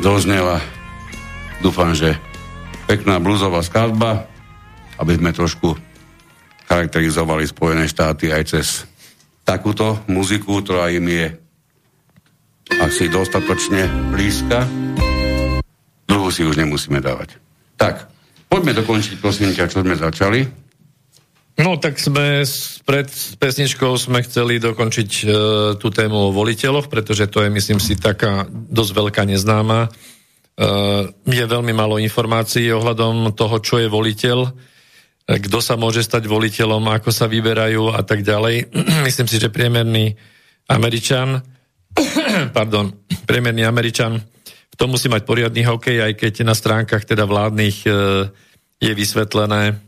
doznela, 0.04 0.60
dúfam, 1.64 1.96
že 1.96 2.12
pekná 2.84 3.16
bluzová 3.16 3.64
skladba, 3.64 4.28
aby 5.00 5.16
sme 5.16 5.32
trošku 5.32 5.72
charakterizovali 6.68 7.48
Spojené 7.48 7.88
štáty 7.88 8.28
aj 8.28 8.42
cez 8.44 8.84
takúto 9.48 9.96
muziku, 10.04 10.60
ktorá 10.60 10.92
im 10.92 11.08
je 11.08 11.26
asi 12.84 13.08
dostatočne 13.08 13.88
blízka. 14.12 14.68
Dlhu 16.04 16.28
si 16.28 16.44
už 16.44 16.60
nemusíme 16.60 17.00
dávať. 17.00 17.40
Tak, 17.80 18.04
poďme 18.52 18.76
dokončiť, 18.76 19.16
prosím 19.24 19.56
ťa, 19.56 19.72
čo 19.72 19.80
sme 19.80 19.96
začali. 19.96 20.63
No 21.54 21.78
tak 21.78 22.02
sme 22.02 22.42
pred 22.82 23.06
pesničkou 23.38 23.94
sme 23.94 24.26
chceli 24.26 24.58
dokončiť 24.58 25.10
e, 25.22 25.24
tú 25.78 25.86
tému 25.94 26.30
o 26.30 26.34
voliteľoch, 26.34 26.90
pretože 26.90 27.30
to 27.30 27.46
je, 27.46 27.48
myslím 27.54 27.78
si, 27.78 27.94
taká 27.94 28.50
dosť 28.50 28.90
veľká 28.90 29.22
neznáma. 29.22 29.86
E, 29.86 29.88
je 31.30 31.44
veľmi 31.46 31.70
málo 31.70 32.02
informácií 32.02 32.74
ohľadom 32.74 33.30
toho, 33.38 33.62
čo 33.62 33.78
je 33.78 33.86
voliteľ, 33.86 34.38
e, 34.44 34.50
kto 35.46 35.62
sa 35.62 35.78
môže 35.78 36.02
stať 36.02 36.26
voliteľom, 36.26 36.90
ako 36.90 37.14
sa 37.14 37.30
vyberajú 37.30 37.94
a 37.94 38.02
tak 38.02 38.26
ďalej. 38.26 38.74
myslím 39.06 39.30
si, 39.30 39.38
že 39.38 39.54
priemerný 39.54 40.18
Američan, 40.66 41.38
pardon, 42.58 42.90
priemerný 43.30 43.62
Američan 43.62 44.18
v 44.74 44.74
tom 44.74 44.90
musí 44.90 45.06
mať 45.06 45.22
poriadny 45.22 45.62
hokej, 45.62 46.02
aj 46.02 46.12
keď 46.18 46.42
na 46.42 46.58
stránkach 46.58 47.06
teda 47.06 47.30
vládnych 47.30 47.86
e, 47.86 47.90
je 48.82 48.90
vysvetlené, 48.90 49.78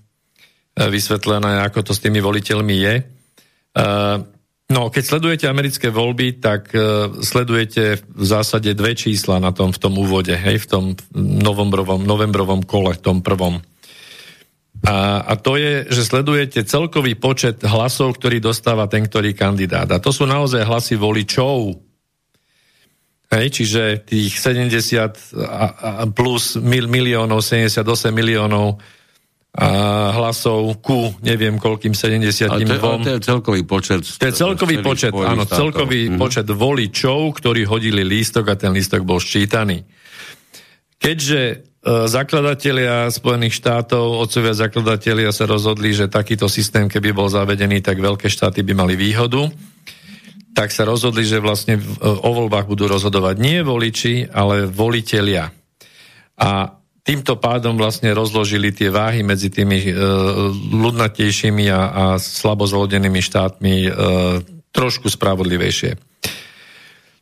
vysvetlené, 0.76 1.64
ako 1.64 1.80
to 1.80 1.92
s 1.96 2.04
tými 2.04 2.20
voliteľmi 2.20 2.76
je. 2.76 2.94
No, 4.66 4.90
keď 4.90 5.02
sledujete 5.06 5.46
americké 5.46 5.94
voľby, 5.94 6.42
tak 6.42 6.74
uh, 6.74 7.22
sledujete 7.22 8.02
v 8.02 8.24
zásade 8.26 8.74
dve 8.74 8.98
čísla 8.98 9.38
na 9.38 9.54
tom 9.54 9.70
v 9.70 9.78
tom 9.78 9.94
úvode, 9.94 10.34
hej, 10.34 10.58
v 10.58 10.66
tom 10.66 10.84
novembrovom, 11.14 12.02
novembrovom 12.02 12.66
kole, 12.66 12.98
v 12.98 13.02
tom 13.02 13.22
prvom. 13.22 13.62
A, 14.82 15.22
a 15.22 15.32
to 15.38 15.54
je, 15.54 15.86
že 15.86 16.02
sledujete 16.02 16.66
celkový 16.66 17.14
počet 17.14 17.62
hlasov, 17.62 18.18
ktorý 18.18 18.42
dostáva 18.42 18.90
ten, 18.90 19.06
ktorý 19.06 19.38
kandidát. 19.38 19.86
A 19.94 20.02
to 20.02 20.10
sú 20.10 20.26
naozaj 20.26 20.66
hlasy 20.66 20.98
voličov. 20.98 21.78
Hej, 23.30 23.46
čiže 23.62 24.02
tých 24.02 24.34
70 24.34 26.10
plus 26.14 26.58
mil, 26.58 26.86
miliónov, 26.90 27.38
78 27.38 27.86
miliónov 28.10 28.82
hlasov 30.12 30.84
ku 30.84 31.16
neviem 31.24 31.56
koľkým 31.56 31.96
70 31.96 32.52
a 32.52 32.60
to, 32.60 32.76
to 33.00 33.10
je 33.16 33.20
celkový 33.24 33.62
počet. 33.64 34.04
To 34.04 34.26
je 34.28 34.34
celkový 34.36 34.76
počet, 34.84 35.12
áno, 35.16 35.48
štátov. 35.48 35.56
celkový 35.56 36.00
mm-hmm. 36.06 36.20
počet 36.20 36.46
voličov, 36.52 37.40
ktorí 37.40 37.64
hodili 37.64 38.04
lístok 38.04 38.52
a 38.52 38.54
ten 38.60 38.76
lístok 38.76 39.08
bol 39.08 39.16
ščítaný. 39.16 39.80
Keďže 41.00 41.40
e, 41.48 41.56
zakladatelia 42.04 43.08
Spojených 43.08 43.56
štátov, 43.56 44.28
otcovia 44.28 44.52
zakladatelia 44.52 45.32
sa 45.32 45.48
rozhodli, 45.48 45.96
že 45.96 46.12
takýto 46.12 46.52
systém, 46.52 46.84
keby 46.84 47.16
bol 47.16 47.32
zavedený, 47.32 47.80
tak 47.80 47.96
veľké 47.96 48.28
štáty 48.28 48.60
by 48.60 48.76
mali 48.76 48.92
výhodu, 48.92 49.48
tak 50.52 50.68
sa 50.68 50.84
rozhodli, 50.84 51.24
že 51.24 51.40
vlastne 51.40 51.80
o 52.00 52.30
voľbách 52.32 52.68
budú 52.68 52.88
rozhodovať 52.88 53.40
nie 53.40 53.60
voliči, 53.60 54.28
ale 54.32 54.68
volitelia. 54.68 55.48
A 56.36 56.76
týmto 57.06 57.38
pádom 57.38 57.78
vlastne 57.78 58.10
rozložili 58.10 58.74
tie 58.74 58.90
váhy 58.90 59.22
medzi 59.22 59.46
tými 59.46 59.78
e, 59.78 59.92
ľudnatejšími 60.74 61.70
a, 61.70 61.80
a 61.86 62.04
slabo 62.18 62.66
zlodenými 62.66 63.22
štátmi 63.22 63.74
e, 63.86 63.90
trošku 64.74 65.06
spravodlivejšie. 65.06 65.94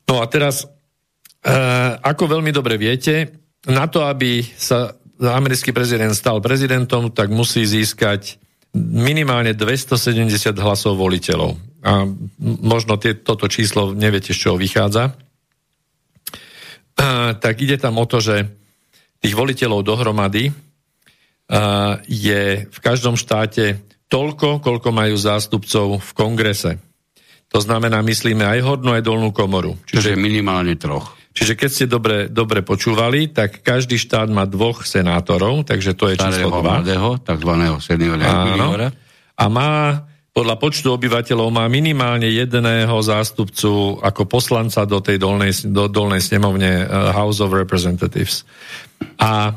No 0.09 0.24
a 0.24 0.26
teraz, 0.32 0.64
e, 0.64 1.53
ako 2.01 2.41
veľmi 2.41 2.49
dobre 2.49 2.80
viete, 2.80 3.45
na 3.68 3.85
to, 3.85 4.09
aby 4.09 4.41
sa 4.57 4.97
americký 5.20 5.76
prezident 5.76 6.16
stal 6.16 6.41
prezidentom, 6.41 7.12
tak 7.12 7.28
musí 7.28 7.68
získať 7.68 8.41
minimálne 8.74 9.53
270 9.53 10.32
hlasov 10.59 10.97
voliteľov. 10.99 11.61
A 11.85 12.09
možno 12.41 12.97
tie, 12.97 13.14
toto 13.14 13.47
číslo 13.53 13.93
neviete, 13.93 14.32
z 14.32 14.49
čoho 14.49 14.57
vychádza. 14.57 15.12
A, 16.97 17.37
tak 17.37 17.61
ide 17.61 17.76
tam 17.76 18.01
o 18.01 18.09
to, 18.09 18.18
že 18.18 18.64
tých 19.25 19.33
voliteľov 19.33 19.81
dohromady 19.81 20.53
je 22.05 22.43
v 22.68 22.79
každom 22.85 23.16
štáte 23.16 23.81
toľko, 24.12 24.61
koľko 24.61 24.89
majú 24.93 25.16
zástupcov 25.16 26.05
v 26.05 26.11
kongrese. 26.12 26.77
To 27.49 27.62
znamená, 27.64 28.05
myslíme 28.05 28.45
aj 28.45 28.61
hornú, 28.61 28.93
aj 28.93 29.01
dolnú 29.01 29.33
komoru. 29.33 29.81
Čiže, 29.89 30.12
čiže 30.12 30.20
minimálne 30.20 30.77
troch. 30.77 31.16
Čiže 31.35 31.59
keď 31.59 31.70
ste 31.70 31.87
dobre, 31.91 32.31
dobre 32.31 32.62
počúvali, 32.62 33.33
tak 33.33 33.64
každý 33.64 33.99
štát 33.99 34.31
má 34.31 34.47
dvoch 34.47 34.87
senátorov, 34.87 35.66
takže 35.66 35.97
to 35.97 36.12
je 36.12 36.20
Starého 36.20 36.47
číslo 36.47 36.62
2. 36.62 36.62
Mladého, 36.62 37.11
takzvaného 37.25 37.77
seniora. 37.83 38.93
A 39.35 39.45
má 39.51 40.05
podľa 40.35 40.59
počtu 40.59 40.91
obyvateľov 40.91 41.49
má 41.55 41.70
minimálne 41.70 42.26
jedného 42.26 42.99
zástupcu 42.99 44.03
ako 44.03 44.26
poslanca 44.26 44.82
do 44.82 44.99
tej 44.99 45.22
dolnej, 45.22 45.55
do 45.70 45.87
dolnej 45.87 46.18
snemovne 46.18 46.82
uh, 46.82 47.14
House 47.14 47.39
of 47.39 47.55
Representatives. 47.55 48.43
A 49.22 49.55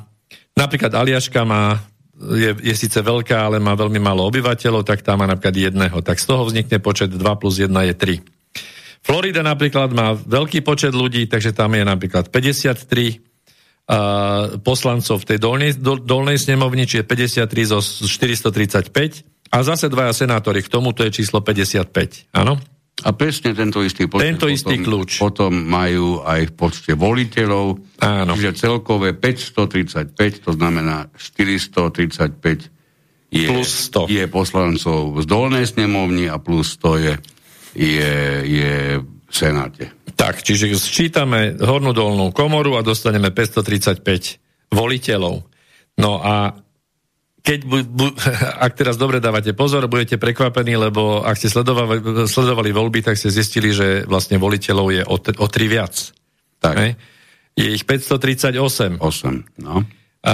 napríklad 0.53 0.93
Aliaška 0.93 1.41
má, 1.49 1.81
je, 2.13 2.53
je 2.61 2.75
síce 2.77 3.01
veľká, 3.01 3.49
ale 3.49 3.57
má 3.57 3.73
veľmi 3.73 3.97
málo 3.97 4.29
obyvateľov, 4.29 4.85
tak 4.85 5.01
tá 5.01 5.17
má 5.17 5.25
napríklad 5.25 5.73
jedného. 5.73 5.97
Tak 6.05 6.21
z 6.21 6.25
toho 6.29 6.45
vznikne 6.45 6.77
počet 6.77 7.09
2 7.09 7.25
plus 7.41 7.57
1 7.57 7.73
je 7.73 7.95
3. 7.97 8.21
V 9.01 9.05
Florida 9.05 9.41
napríklad 9.41 9.89
má 9.97 10.13
veľký 10.13 10.61
počet 10.61 10.93
ľudí, 10.93 11.25
takže 11.25 11.57
tam 11.57 11.73
je 11.73 11.89
napríklad 11.89 12.29
53 12.29 12.77
uh, 13.89 14.61
poslancov 14.61 15.25
v 15.25 15.25
tej 15.25 15.39
dolnej, 15.41 15.71
do, 15.73 15.97
dolnej 15.97 16.37
snemovni, 16.37 16.85
čiže 16.85 17.01
53 17.01 17.73
zo 17.73 17.81
435 17.81 19.36
a 19.51 19.57
zase 19.63 19.87
dvaja 19.87 20.13
senátori, 20.13 20.59
k 20.61 20.69
tomu 20.69 20.91
to 20.91 21.03
je 21.07 21.11
číslo 21.13 21.39
55, 21.41 22.31
áno? 22.35 22.57
A 23.05 23.13
presne 23.13 23.53
tento 23.53 23.85
istý 23.85 24.09
počet 24.09 24.33
tento 24.33 24.49
istý 24.49 24.81
potom, 24.81 24.85
kľúč. 25.05 25.11
potom 25.21 25.53
majú 25.53 26.25
aj 26.25 26.49
v 26.49 26.53
počte 26.57 26.91
voliteľov, 26.97 27.77
Áno. 28.01 28.33
čiže 28.33 28.57
celkové 28.57 29.13
535, 29.13 30.09
to 30.41 30.51
znamená 30.57 31.05
435 31.13 32.73
je, 33.29 33.45
Plus 33.45 33.69
100. 33.93 34.09
je 34.09 34.25
poslancov 34.25 35.19
z 35.21 35.25
dolnej 35.29 35.69
snemovni 35.69 36.25
a 36.25 36.41
plus 36.41 36.73
100 36.79 37.05
je, 37.05 37.13
je, 37.77 38.13
je 38.49 38.75
v 39.03 39.05
Senáte. 39.29 39.91
Tak, 40.17 40.41
čiže 40.41 40.71
sčítame 40.73 41.53
hornú 41.59 41.91
dolnú 41.93 42.31
komoru 42.33 42.79
a 42.79 42.81
dostaneme 42.81 43.29
535 43.29 44.71
voliteľov. 44.73 45.43
No 45.99 46.11
a 46.17 46.55
keď 47.47 47.59
bu, 47.63 47.77
bu, 47.87 48.11
ak 48.65 48.75
teraz 48.75 48.99
dobre 48.99 49.23
dávate 49.23 49.55
pozor, 49.55 49.87
budete 49.87 50.19
prekvapení, 50.19 50.75
lebo 50.75 51.23
ak 51.23 51.39
ste 51.39 51.47
sledovali, 51.47 52.27
sledovali 52.27 52.75
voľby, 52.75 52.99
tak 53.07 53.15
ste 53.15 53.31
zistili, 53.31 53.71
že 53.71 54.03
vlastne 54.03 54.35
voliteľov 54.35 54.87
je 54.91 55.01
o, 55.07 55.15
o 55.15 55.47
tri 55.47 55.71
viac. 55.71 55.95
Tak. 56.59 56.75
Hej? 56.75 56.91
Je 57.55 57.67
ich 57.71 57.87
538. 57.87 58.99
8, 58.99 59.63
no. 59.63 59.87
A 60.27 60.33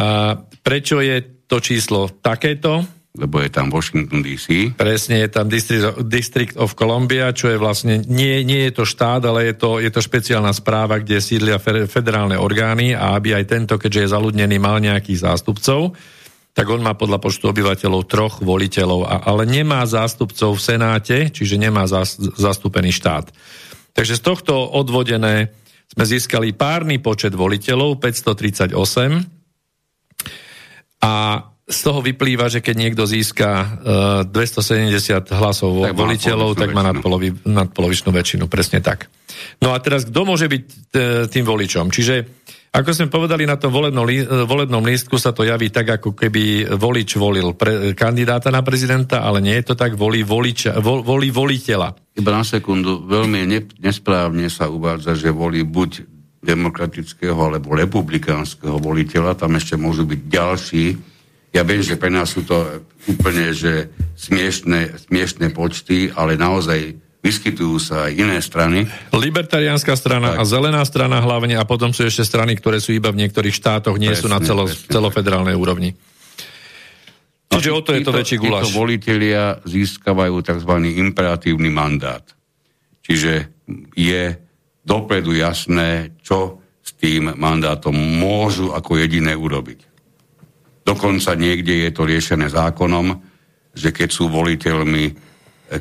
prečo 0.66 0.98
je 1.06 1.46
to 1.46 1.62
číslo 1.62 2.10
takéto? 2.10 2.82
Lebo 3.14 3.38
je 3.46 3.54
tam 3.54 3.70
Washington 3.70 4.26
DC. 4.26 4.74
Presne 4.74 5.22
je 5.22 5.30
tam 5.30 5.46
District, 5.46 6.02
District 6.02 6.58
of 6.58 6.74
Columbia, 6.74 7.30
čo 7.30 7.54
je 7.54 7.62
vlastne, 7.62 8.02
nie, 8.10 8.42
nie 8.42 8.66
je 8.66 8.74
to 8.74 8.90
štát, 8.90 9.22
ale 9.22 9.54
je 9.54 9.56
to, 9.62 9.78
je 9.78 9.94
to 9.94 10.02
špeciálna 10.02 10.50
správa, 10.50 10.98
kde 10.98 11.22
sídlia 11.22 11.62
federálne 11.86 12.42
orgány 12.42 12.98
a 12.98 13.14
aby 13.14 13.38
aj 13.38 13.46
tento, 13.46 13.78
keďže 13.78 14.10
je 14.10 14.14
zaludnený, 14.18 14.58
mal 14.58 14.82
nejakých 14.82 15.30
zástupcov, 15.30 15.94
tak 16.54 16.70
on 16.70 16.86
má 16.86 16.94
podľa 16.94 17.18
počtu 17.18 17.50
obyvateľov 17.50 18.06
troch 18.06 18.36
voliteľov, 18.46 19.10
a, 19.10 19.26
ale 19.26 19.50
nemá 19.50 19.82
zástupcov 19.90 20.54
v 20.54 20.62
Senáte, 20.62 21.18
čiže 21.34 21.58
nemá 21.58 21.90
zas, 21.90 22.18
zastúpený 22.18 22.94
štát. 22.94 23.34
Takže 23.94 24.18
z 24.18 24.22
tohto 24.22 24.54
odvodené 24.58 25.50
sme 25.90 26.06
získali 26.06 26.54
párny 26.54 26.98
počet 26.98 27.34
voliteľov, 27.34 28.02
538, 28.02 29.44
a 31.04 31.44
z 31.64 31.80
toho 31.80 32.00
vyplýva, 32.00 32.48
že 32.48 32.60
keď 32.64 32.76
niekto 32.76 33.04
získa 33.04 33.50
uh, 34.24 34.28
270 34.28 35.32
hlasov 35.32 35.92
Tak 35.92 35.96
voliteľov, 35.96 36.60
tak 36.60 36.72
má 36.76 36.84
nadpolovi, 36.84 37.44
nadpolovičnú 37.44 38.12
väčšinu, 38.12 38.48
presne 38.48 38.80
tak. 38.80 39.08
No 39.60 39.76
a 39.76 39.80
teraz, 39.80 40.08
kto 40.08 40.28
môže 40.28 40.48
byť 40.48 40.64
t- 40.92 41.26
tým 41.32 41.44
voličom? 41.44 41.92
Čiže, 41.92 42.16
ako 42.74 42.90
sme 42.90 43.14
povedali, 43.14 43.46
na 43.46 43.54
tom 43.54 43.70
lí- 44.02 44.26
volebnom 44.26 44.82
lístku 44.82 45.22
sa 45.22 45.30
to 45.30 45.46
javí 45.46 45.70
tak, 45.70 46.02
ako 46.02 46.18
keby 46.18 46.74
volič 46.74 47.22
volil 47.22 47.54
pre, 47.54 47.94
kandidáta 47.94 48.50
na 48.50 48.66
prezidenta, 48.66 49.22
ale 49.22 49.46
nie 49.46 49.54
je 49.62 49.70
to 49.70 49.76
tak, 49.78 49.94
volí, 49.94 50.26
voliča, 50.26 50.82
vol, 50.82 51.06
volí 51.06 51.30
voliteľa. 51.30 52.18
Iba 52.18 52.34
na 52.34 52.42
sekundu, 52.42 53.06
veľmi 53.06 53.46
ne, 53.46 53.62
nesprávne 53.78 54.50
sa 54.50 54.74
uvádza, 54.74 55.14
že 55.14 55.30
volí 55.30 55.62
buď 55.62 56.10
demokratického 56.42 57.38
alebo 57.38 57.78
republikánskeho 57.78 58.82
voliteľa, 58.82 59.38
tam 59.38 59.54
ešte 59.54 59.78
môžu 59.78 60.10
byť 60.10 60.22
ďalší. 60.26 60.86
Ja 61.54 61.62
viem, 61.62 61.86
že 61.86 62.02
pre 62.02 62.10
nás 62.10 62.34
sú 62.34 62.42
to 62.42 62.58
úplne 63.06 63.54
že 63.54 63.94
smiešné, 64.18 64.98
smiešné 65.08 65.54
počty, 65.54 66.10
ale 66.10 66.42
naozaj 66.42 66.98
vyskytujú 67.24 67.80
sa 67.80 68.12
aj 68.12 68.20
iné 68.20 68.38
strany. 68.44 68.84
Libertariánska 69.10 69.96
strana 69.96 70.36
Tak. 70.36 70.40
a 70.40 70.44
zelená 70.44 70.84
strana 70.84 71.24
hlavne 71.24 71.56
a 71.56 71.64
potom 71.64 71.96
sú 71.96 72.04
ešte 72.04 72.22
strany, 72.22 72.60
ktoré 72.60 72.84
sú 72.84 72.92
iba 72.92 73.10
v 73.10 73.24
niektorých 73.24 73.56
štátoch, 73.56 73.96
nie 73.96 74.12
sú 74.12 74.28
na 74.28 74.44
Presne, 74.44 74.48
celo, 74.52 74.64
presne. 74.68 74.92
celofederálnej 74.92 75.56
úrovni. 75.56 75.96
Čiže 77.48 77.70
o 77.72 77.80
to 77.80 77.94
je 77.94 78.02
to 78.02 78.12
Títo- 78.12 78.18
väčší 78.18 78.38
guláš. 78.38 78.66
Títo 78.68 78.76
voliteľia 78.76 79.44
získavajú 79.64 80.36
tzv. 80.42 80.72
imperatívny 81.00 81.70
mandát. 81.70 82.26
Čiže 83.00 83.32
je 83.94 84.36
dopredu 84.84 85.32
jasné, 85.32 86.12
čo 86.20 86.60
s 86.84 86.92
tým 87.00 87.32
mandátom 87.40 87.96
môžu 87.96 88.76
ako 88.76 89.00
jediné 89.00 89.32
urobiť. 89.32 89.80
Dokonca 90.84 91.32
niekde 91.40 91.88
je 91.88 91.92
to 91.96 92.04
riešené 92.04 92.52
zákonom, 92.52 93.16
že 93.72 93.96
keď 93.96 94.10
sú 94.12 94.28
voliteľmi 94.28 95.16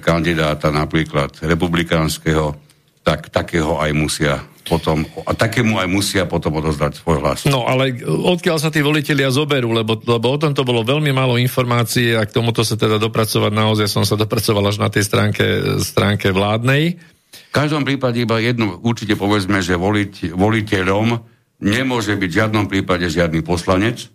kandidáta 0.00 0.72
napríklad 0.72 1.36
republikánskeho, 1.42 2.54
tak 3.02 3.28
takého 3.34 3.82
aj 3.82 3.90
musia 3.92 4.34
potom, 4.62 5.02
a 5.26 5.34
takému 5.34 5.74
aj 5.82 5.88
musia 5.90 6.22
potom 6.24 6.62
odozdať 6.62 7.02
svoj 7.02 7.18
hlas. 7.18 7.38
No 7.50 7.66
ale 7.66 7.98
odkiaľ 8.06 8.62
sa 8.62 8.70
tí 8.70 8.78
volitelia 8.78 9.28
zoberú, 9.34 9.74
lebo, 9.74 9.98
lebo 9.98 10.26
o 10.30 10.38
tomto 10.38 10.62
bolo 10.62 10.86
veľmi 10.86 11.10
málo 11.10 11.34
informácií 11.34 12.14
a 12.14 12.22
k 12.22 12.30
tomuto 12.30 12.62
sa 12.62 12.78
teda 12.78 12.96
dopracovať 13.02 13.52
naozaj 13.52 13.90
som 13.90 14.06
sa 14.06 14.14
dopracoval 14.14 14.70
až 14.70 14.78
na 14.78 14.86
tej 14.86 15.02
stránke, 15.02 15.44
stránke 15.82 16.30
vládnej. 16.30 16.94
V 17.52 17.52
každom 17.52 17.82
prípade 17.82 18.22
iba 18.22 18.38
jedno, 18.38 18.78
určite 18.80 19.18
povedzme, 19.18 19.60
že 19.60 19.76
voliť, 19.76 20.32
voliteľom 20.32 21.06
nemôže 21.60 22.14
byť 22.16 22.30
v 22.30 22.38
žiadnom 22.38 22.64
prípade 22.70 23.06
žiadny 23.10 23.42
poslanec, 23.42 24.08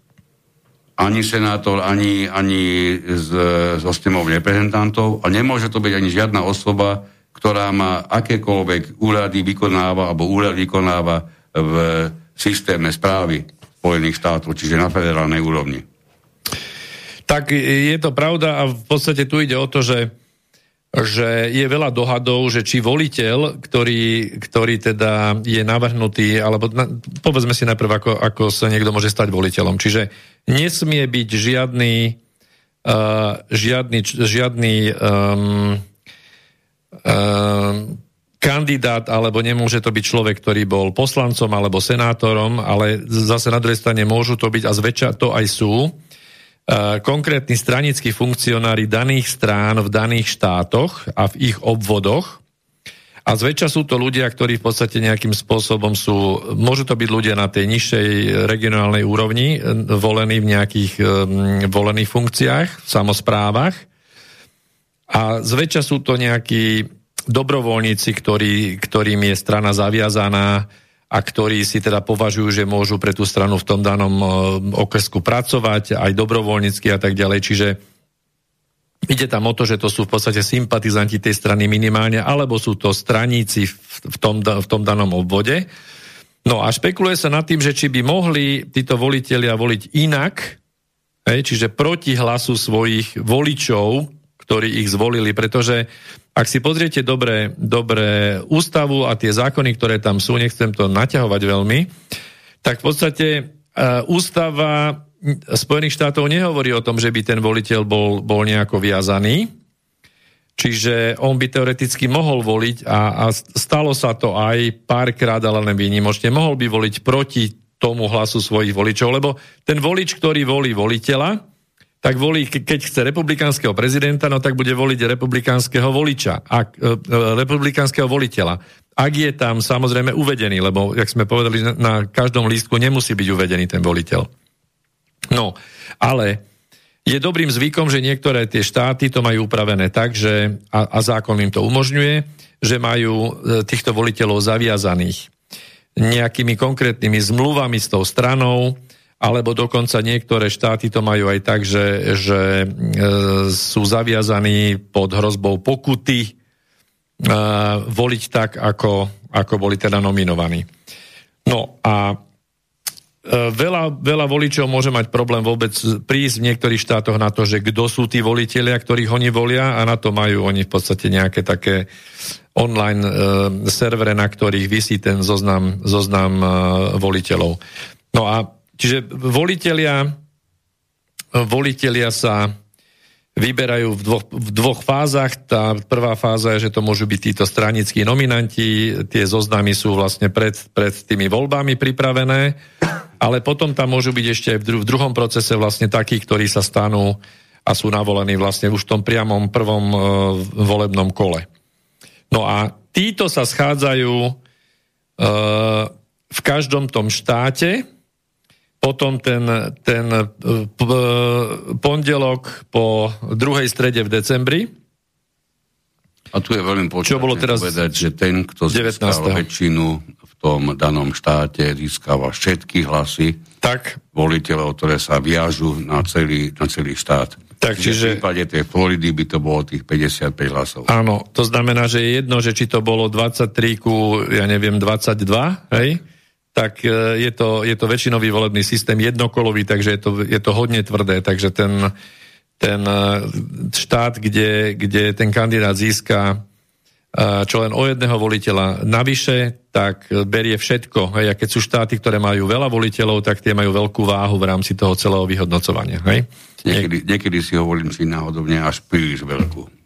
ani 0.98 1.22
senátor, 1.22 1.86
ani, 1.86 2.26
ani 2.26 2.98
z, 3.06 3.30
zo 3.78 3.92
snemov 3.94 4.26
reprezentantov 4.26 5.22
a 5.22 5.30
nemôže 5.30 5.70
to 5.70 5.78
byť 5.78 5.94
ani 5.94 6.10
žiadna 6.10 6.42
osoba, 6.42 7.06
ktorá 7.38 7.70
má 7.70 8.02
akékoľvek 8.10 8.98
úrady 8.98 9.46
vykonáva 9.46 10.10
alebo 10.10 10.26
úrad 10.26 10.58
vykonáva 10.58 11.30
v 11.54 11.74
systéme 12.34 12.90
správy 12.90 13.46
Spojených 13.78 14.18
štátov, 14.18 14.58
čiže 14.58 14.76
na 14.76 14.90
federálnej 14.90 15.40
úrovni. 15.40 15.80
Tak 17.30 17.54
je 17.54 17.98
to 18.02 18.12
pravda 18.12 18.60
a 18.60 18.68
v 18.68 18.84
podstate 18.90 19.30
tu 19.30 19.38
ide 19.40 19.54
o 19.54 19.70
to, 19.70 19.86
že 19.86 20.12
že 20.98 21.54
je 21.54 21.66
veľa 21.70 21.94
dohadov, 21.94 22.50
že 22.50 22.66
či 22.66 22.82
voliteľ, 22.82 23.62
ktorý, 23.62 24.38
ktorý 24.42 24.76
teda 24.82 25.38
je 25.46 25.62
navrhnutý, 25.62 26.42
alebo 26.42 26.74
na, 26.74 26.90
povedzme 27.22 27.54
si 27.54 27.70
najprv, 27.70 27.92
ako, 28.02 28.12
ako 28.18 28.44
sa 28.50 28.66
niekto 28.66 28.90
môže 28.90 29.14
stať 29.14 29.30
voliteľom. 29.30 29.78
Čiže 29.78 30.10
nesmie 30.50 31.06
byť 31.06 31.30
žiadny, 31.30 31.94
uh, 32.90 33.34
žiadny, 33.46 34.00
žiadny 34.10 34.76
um, 34.98 35.78
um, 37.06 38.02
kandidát, 38.42 39.06
alebo 39.10 39.42
nemôže 39.46 39.82
to 39.82 39.94
byť 39.94 40.04
človek, 40.06 40.42
ktorý 40.42 40.66
bol 40.66 40.94
poslancom 40.98 41.50
alebo 41.54 41.78
senátorom, 41.78 42.58
ale 42.58 43.06
zase 43.06 43.54
na 43.54 43.62
druhej 43.62 43.78
strane 43.78 44.02
môžu 44.02 44.34
to 44.34 44.50
byť, 44.50 44.64
a 44.66 44.72
zväčša 44.74 45.10
to 45.18 45.34
aj 45.34 45.46
sú, 45.46 45.94
konkrétni 47.00 47.56
stranickí 47.56 48.12
funkcionári 48.12 48.92
daných 48.92 49.40
strán 49.40 49.80
v 49.80 49.88
daných 49.88 50.36
štátoch 50.36 51.08
a 51.16 51.32
v 51.32 51.56
ich 51.56 51.58
obvodoch. 51.64 52.44
A 53.28 53.36
zväčša 53.36 53.68
sú 53.68 53.84
to 53.84 54.00
ľudia, 54.00 54.28
ktorí 54.28 54.60
v 54.60 54.72
podstate 54.72 55.04
nejakým 55.04 55.36
spôsobom 55.36 55.96
sú, 55.96 56.40
môžu 56.56 56.88
to 56.88 56.96
byť 56.96 57.10
ľudia 57.12 57.36
na 57.36 57.52
tej 57.52 57.68
nižšej 57.72 58.08
regionálnej 58.48 59.04
úrovni, 59.04 59.56
eh, 59.56 59.64
volení 59.96 60.44
v 60.44 60.50
nejakých 60.56 60.94
volených 61.68 62.10
funkciách, 62.12 62.70
v 62.84 62.88
samozprávach. 62.88 63.76
A 65.08 65.40
zväčša 65.40 65.82
sú 65.84 66.04
to 66.04 66.20
nejakí 66.20 66.84
dobrovoľníci, 67.28 68.12
ktorí, 68.12 68.80
ktorým 68.80 69.24
je 69.32 69.36
strana 69.36 69.72
zaviazaná 69.72 70.68
a 71.08 71.18
ktorí 71.24 71.64
si 71.64 71.80
teda 71.80 72.04
považujú, 72.04 72.52
že 72.52 72.68
môžu 72.68 73.00
pre 73.00 73.16
tú 73.16 73.24
stranu 73.24 73.56
v 73.56 73.68
tom 73.68 73.80
danom 73.80 74.16
e, 74.20 74.28
okresku 74.76 75.24
pracovať, 75.24 75.96
aj 75.96 76.12
dobrovoľnícky 76.12 76.92
a 76.92 77.00
tak 77.00 77.16
ďalej. 77.16 77.40
Čiže 77.40 77.68
ide 79.08 79.26
tam 79.32 79.48
o 79.48 79.56
to, 79.56 79.64
že 79.64 79.80
to 79.80 79.88
sú 79.88 80.04
v 80.04 80.12
podstate 80.12 80.44
sympatizanti 80.44 81.24
tej 81.24 81.32
strany 81.32 81.72
minimálne, 81.72 82.20
alebo 82.20 82.60
sú 82.60 82.76
to 82.76 82.92
straníci 82.92 83.64
v, 84.04 84.18
tom, 84.20 84.44
v 84.44 84.68
tom 84.68 84.84
danom 84.84 85.16
obvode. 85.16 85.64
No 86.44 86.60
a 86.60 86.72
špekuluje 86.76 87.16
sa 87.16 87.32
nad 87.32 87.48
tým, 87.48 87.64
že 87.64 87.72
či 87.72 87.88
by 87.88 88.04
mohli 88.04 88.68
títo 88.68 89.00
volitelia 89.00 89.56
voliť 89.56 89.96
inak, 89.96 90.36
čiže 91.24 91.72
proti 91.72 92.16
hlasu 92.16 92.56
svojich 92.56 93.20
voličov, 93.20 94.12
ktorí 94.48 94.80
ich 94.80 94.88
zvolili, 94.88 95.36
pretože 95.36 95.92
ak 96.38 96.46
si 96.46 96.62
pozriete 96.62 97.02
dobre, 97.02 97.58
dobre 97.58 98.38
ústavu 98.46 99.10
a 99.10 99.18
tie 99.18 99.34
zákony, 99.34 99.74
ktoré 99.74 99.98
tam 99.98 100.22
sú, 100.22 100.38
nechcem 100.38 100.70
to 100.70 100.86
naťahovať 100.86 101.42
veľmi, 101.42 101.80
tak 102.62 102.78
v 102.78 102.86
podstate 102.86 103.28
uh, 103.42 104.06
ústava 104.06 105.02
Spojených 105.50 105.98
štátov 105.98 106.30
nehovorí 106.30 106.70
o 106.78 106.86
tom, 106.86 107.02
že 107.02 107.10
by 107.10 107.22
ten 107.26 107.40
voliteľ 107.42 107.82
bol, 107.90 108.22
bol 108.22 108.46
nejako 108.46 108.78
viazaný, 108.78 109.50
čiže 110.54 111.18
on 111.18 111.42
by 111.42 111.50
teoreticky 111.50 112.06
mohol 112.06 112.46
voliť 112.46 112.86
a, 112.86 113.26
a 113.26 113.34
stalo 113.34 113.98
sa 113.98 114.14
to 114.14 114.38
aj 114.38 114.86
párkrát, 114.86 115.42
ale 115.42 115.66
len 115.66 115.74
výnimočne, 115.74 116.30
mohol 116.30 116.54
by 116.54 116.70
voliť 116.70 117.02
proti 117.02 117.50
tomu 117.82 118.06
hlasu 118.06 118.38
svojich 118.38 118.78
voličov, 118.78 119.10
lebo 119.10 119.42
ten 119.66 119.82
volič, 119.82 120.22
ktorý 120.22 120.46
volí 120.46 120.78
voliteľa, 120.78 121.57
tak 121.98 122.16
volí, 122.22 122.46
keď 122.46 122.80
chce 122.86 123.02
republikánskeho 123.02 123.74
prezidenta, 123.74 124.30
no 124.30 124.38
tak 124.38 124.54
bude 124.54 124.70
voliť 124.72 125.18
republikánskeho 125.18 125.90
voliča, 125.90 126.46
ak, 126.46 126.78
e, 126.78 126.94
republikánskeho 127.42 128.06
voliteľa. 128.06 128.62
Ak 128.98 129.14
je 129.14 129.30
tam 129.34 129.62
samozrejme 129.62 130.14
uvedený, 130.14 130.62
lebo, 130.62 130.94
jak 130.94 131.10
sme 131.10 131.30
povedali, 131.30 131.62
na 131.78 132.06
každom 132.06 132.50
lístku 132.50 132.78
nemusí 132.78 133.14
byť 133.14 133.28
uvedený 133.34 133.66
ten 133.70 133.82
voliteľ. 133.82 134.22
No, 135.34 135.58
ale 135.98 136.42
je 137.08 137.18
dobrým 137.18 137.50
zvykom, 137.50 137.90
že 137.90 138.04
niektoré 138.04 138.46
tie 138.46 138.62
štáty 138.62 139.10
to 139.10 139.26
majú 139.26 139.50
upravené 139.50 139.90
tak, 139.90 140.14
že, 140.14 140.62
a, 140.70 140.86
a 140.86 141.00
zákon 141.02 141.40
im 141.42 141.50
to 141.50 141.66
umožňuje, 141.66 142.16
že 142.62 142.78
majú 142.78 143.16
e, 143.16 143.32
týchto 143.66 143.94
voliteľov 143.94 144.38
zaviazaných 144.42 145.34
nejakými 145.98 146.54
konkrétnymi 146.54 147.18
zmluvami 147.18 147.82
s 147.82 147.90
tou 147.90 148.06
stranou, 148.06 148.78
alebo 149.18 149.58
dokonca 149.58 149.98
niektoré 150.06 150.46
štáty 150.46 150.94
to 150.94 151.02
majú 151.02 151.34
aj 151.34 151.40
tak, 151.42 151.66
že, 151.66 152.14
že 152.14 152.40
e, 152.64 152.68
sú 153.50 153.82
zaviazaní 153.82 154.78
pod 154.78 155.10
hrozbou 155.10 155.58
pokuty 155.58 156.22
e, 156.22 156.32
voliť 157.90 158.24
tak, 158.30 158.62
ako, 158.62 159.10
ako 159.34 159.54
boli 159.58 159.82
teda 159.82 159.98
nominovaní. 159.98 160.62
No 161.50 161.82
a 161.82 162.14
e, 162.14 162.16
veľa, 163.50 163.98
veľa 164.06 164.26
voličov 164.30 164.70
môže 164.70 164.94
mať 164.94 165.10
problém 165.10 165.42
vôbec 165.42 165.74
prísť 166.06 166.36
v 166.38 166.46
niektorých 166.54 166.84
štátoch 166.86 167.18
na 167.18 167.34
to, 167.34 167.42
že 167.42 167.66
kto 167.66 167.90
sú 167.90 168.06
tí 168.06 168.22
voliteľia, 168.22 168.78
ktorých 168.78 169.10
oni 169.18 169.34
volia 169.34 169.82
a 169.82 169.88
na 169.88 169.98
to 169.98 170.14
majú 170.14 170.46
oni 170.46 170.62
v 170.62 170.70
podstate 170.70 171.10
nejaké 171.10 171.42
také 171.42 171.90
online 172.54 173.02
e, 173.02 173.12
servere, 173.66 174.14
na 174.14 174.30
ktorých 174.30 174.70
vysí 174.70 175.02
ten 175.02 175.26
zoznam, 175.26 175.82
zoznam 175.82 176.38
e, 176.38 176.48
voliteľov. 177.02 177.58
No 178.14 178.30
a 178.30 178.57
Čiže 178.78 179.10
volitelia, 179.10 180.06
volitelia 181.34 182.14
sa 182.14 182.54
vyberajú 183.38 183.94
v 183.94 184.02
dvoch, 184.02 184.26
v 184.34 184.50
dvoch 184.50 184.82
fázach. 184.82 185.38
Tá 185.46 185.78
prvá 185.78 186.18
fáza 186.18 186.58
je, 186.58 186.68
že 186.68 186.74
to 186.74 186.82
môžu 186.82 187.06
byť 187.06 187.20
títo 187.22 187.46
stranickí 187.46 188.02
nominanti, 188.02 188.98
tie 189.06 189.24
zoznamy 189.30 189.78
sú 189.78 189.94
vlastne 189.94 190.34
pred, 190.34 190.58
pred 190.74 190.94
tými 190.94 191.30
voľbami 191.30 191.78
pripravené, 191.78 192.58
ale 193.22 193.38
potom 193.46 193.78
tam 193.78 193.94
môžu 193.94 194.10
byť 194.10 194.26
ešte 194.26 194.52
v, 194.58 194.64
dru- 194.66 194.82
v 194.82 194.90
druhom 194.90 195.14
procese 195.14 195.54
vlastne 195.54 195.86
takí, 195.86 196.18
ktorí 196.18 196.50
sa 196.50 196.66
stanú 196.66 197.22
a 197.62 197.72
sú 197.78 197.94
navolení 197.94 198.34
vlastne 198.42 198.74
už 198.74 198.90
v 198.90 198.92
tom 198.98 199.02
priamom 199.06 199.54
prvom 199.54 199.86
e, 199.94 199.98
volebnom 200.58 201.14
kole. 201.14 201.46
No 202.34 202.48
a 202.48 202.74
títo 202.90 203.30
sa 203.30 203.46
schádzajú 203.46 204.16
e, 204.18 204.32
v 206.28 206.40
každom 206.42 206.90
tom 206.90 207.14
štáte, 207.14 207.86
potom 208.88 209.20
ten, 209.20 209.44
ten 209.84 210.08
e, 210.08 210.24
e, 210.24 210.60
pondelok 211.76 212.72
po 212.72 213.12
druhej 213.36 213.68
strede 213.68 214.00
v 214.00 214.10
decembri. 214.16 214.62
A 216.32 216.40
tu 216.40 216.56
je 216.56 216.64
veľmi 216.64 216.88
čo 217.04 217.20
bolo 217.20 217.36
teraz 217.36 217.60
povedať, 217.60 217.92
že 217.92 218.10
ten, 218.16 218.48
kto 218.48 218.72
získal 218.72 219.12
19. 219.12 219.44
väčšinu 219.44 219.86
v 220.04 220.34
tom 220.40 220.72
danom 220.80 221.12
štáte, 221.12 221.76
získava 221.76 222.32
všetky 222.32 222.88
hlasy 222.88 223.36
tak. 223.60 224.00
voliteľov, 224.16 224.76
ktoré 224.76 225.00
sa 225.00 225.20
viažu 225.20 225.80
na 225.84 226.04
celý, 226.04 226.52
na 226.56 226.68
celý 226.68 226.96
štát. 226.96 227.36
Tak, 227.58 227.80
čiže... 227.80 228.16
V 228.16 228.22
prípade 228.22 228.44
tej 228.46 228.64
Floridy 228.68 229.10
by 229.16 229.26
to 229.28 229.38
bolo 229.40 229.66
tých 229.66 229.82
55 229.84 230.54
hlasov. 230.54 230.82
Áno, 230.92 231.26
to 231.32 231.42
znamená, 231.42 231.90
že 231.90 232.04
je 232.04 232.10
jedno, 232.22 232.38
že 232.38 232.54
či 232.54 232.70
to 232.70 232.86
bolo 232.86 233.10
23 233.10 233.52
ku, 233.82 234.22
ja 234.30 234.46
neviem, 234.46 234.78
22, 234.78 235.74
hej? 235.74 236.00
Tak 236.58 236.82
e, 236.82 237.22
je 237.22 237.32
to, 237.38 237.62
je 237.62 237.78
to 237.78 237.86
väčšinový 237.86 238.34
volebný 238.34 238.66
systém, 238.66 238.98
jednokolový, 238.98 239.62
takže 239.62 239.94
je 239.94 240.02
to, 240.02 240.12
je 240.26 240.40
to 240.42 240.52
hodne 240.58 240.82
tvrdé, 240.82 241.22
takže 241.22 241.54
ten, 241.54 241.94
ten 242.58 242.82
e, 242.82 243.02
štát, 243.70 244.18
kde, 244.18 244.74
kde 244.74 245.14
ten 245.14 245.30
kandidát 245.30 245.78
získa 245.78 246.42
e, 247.14 247.46
čo 247.46 247.62
len 247.62 247.78
o 247.78 247.86
jedného 247.86 248.18
voliteľa 248.18 248.90
navyše, 248.90 249.70
tak 249.70 250.10
berie 250.26 250.58
všetko. 250.58 251.14
Hej. 251.22 251.26
A 251.30 251.38
keď 251.38 251.50
sú 251.54 251.62
štáty, 251.62 252.02
ktoré 252.02 252.18
majú 252.18 252.50
veľa 252.50 252.74
voliteľov, 252.74 253.22
tak 253.22 253.46
tie 253.46 253.54
majú 253.54 253.70
veľkú 253.78 254.02
váhu 254.02 254.42
v 254.42 254.50
rámci 254.50 254.74
toho 254.74 254.98
celého 254.98 255.30
vyhodnocovania. 255.30 256.02
Hej. 256.10 256.26
Niekedy, 256.66 257.06
niekedy 257.06 257.38
si 257.46 257.54
hovorím 257.54 257.94
si 257.94 258.02
náhodovne 258.02 258.66
až 258.66 258.82
príliš 258.82 259.22
veľkú. 259.22 259.77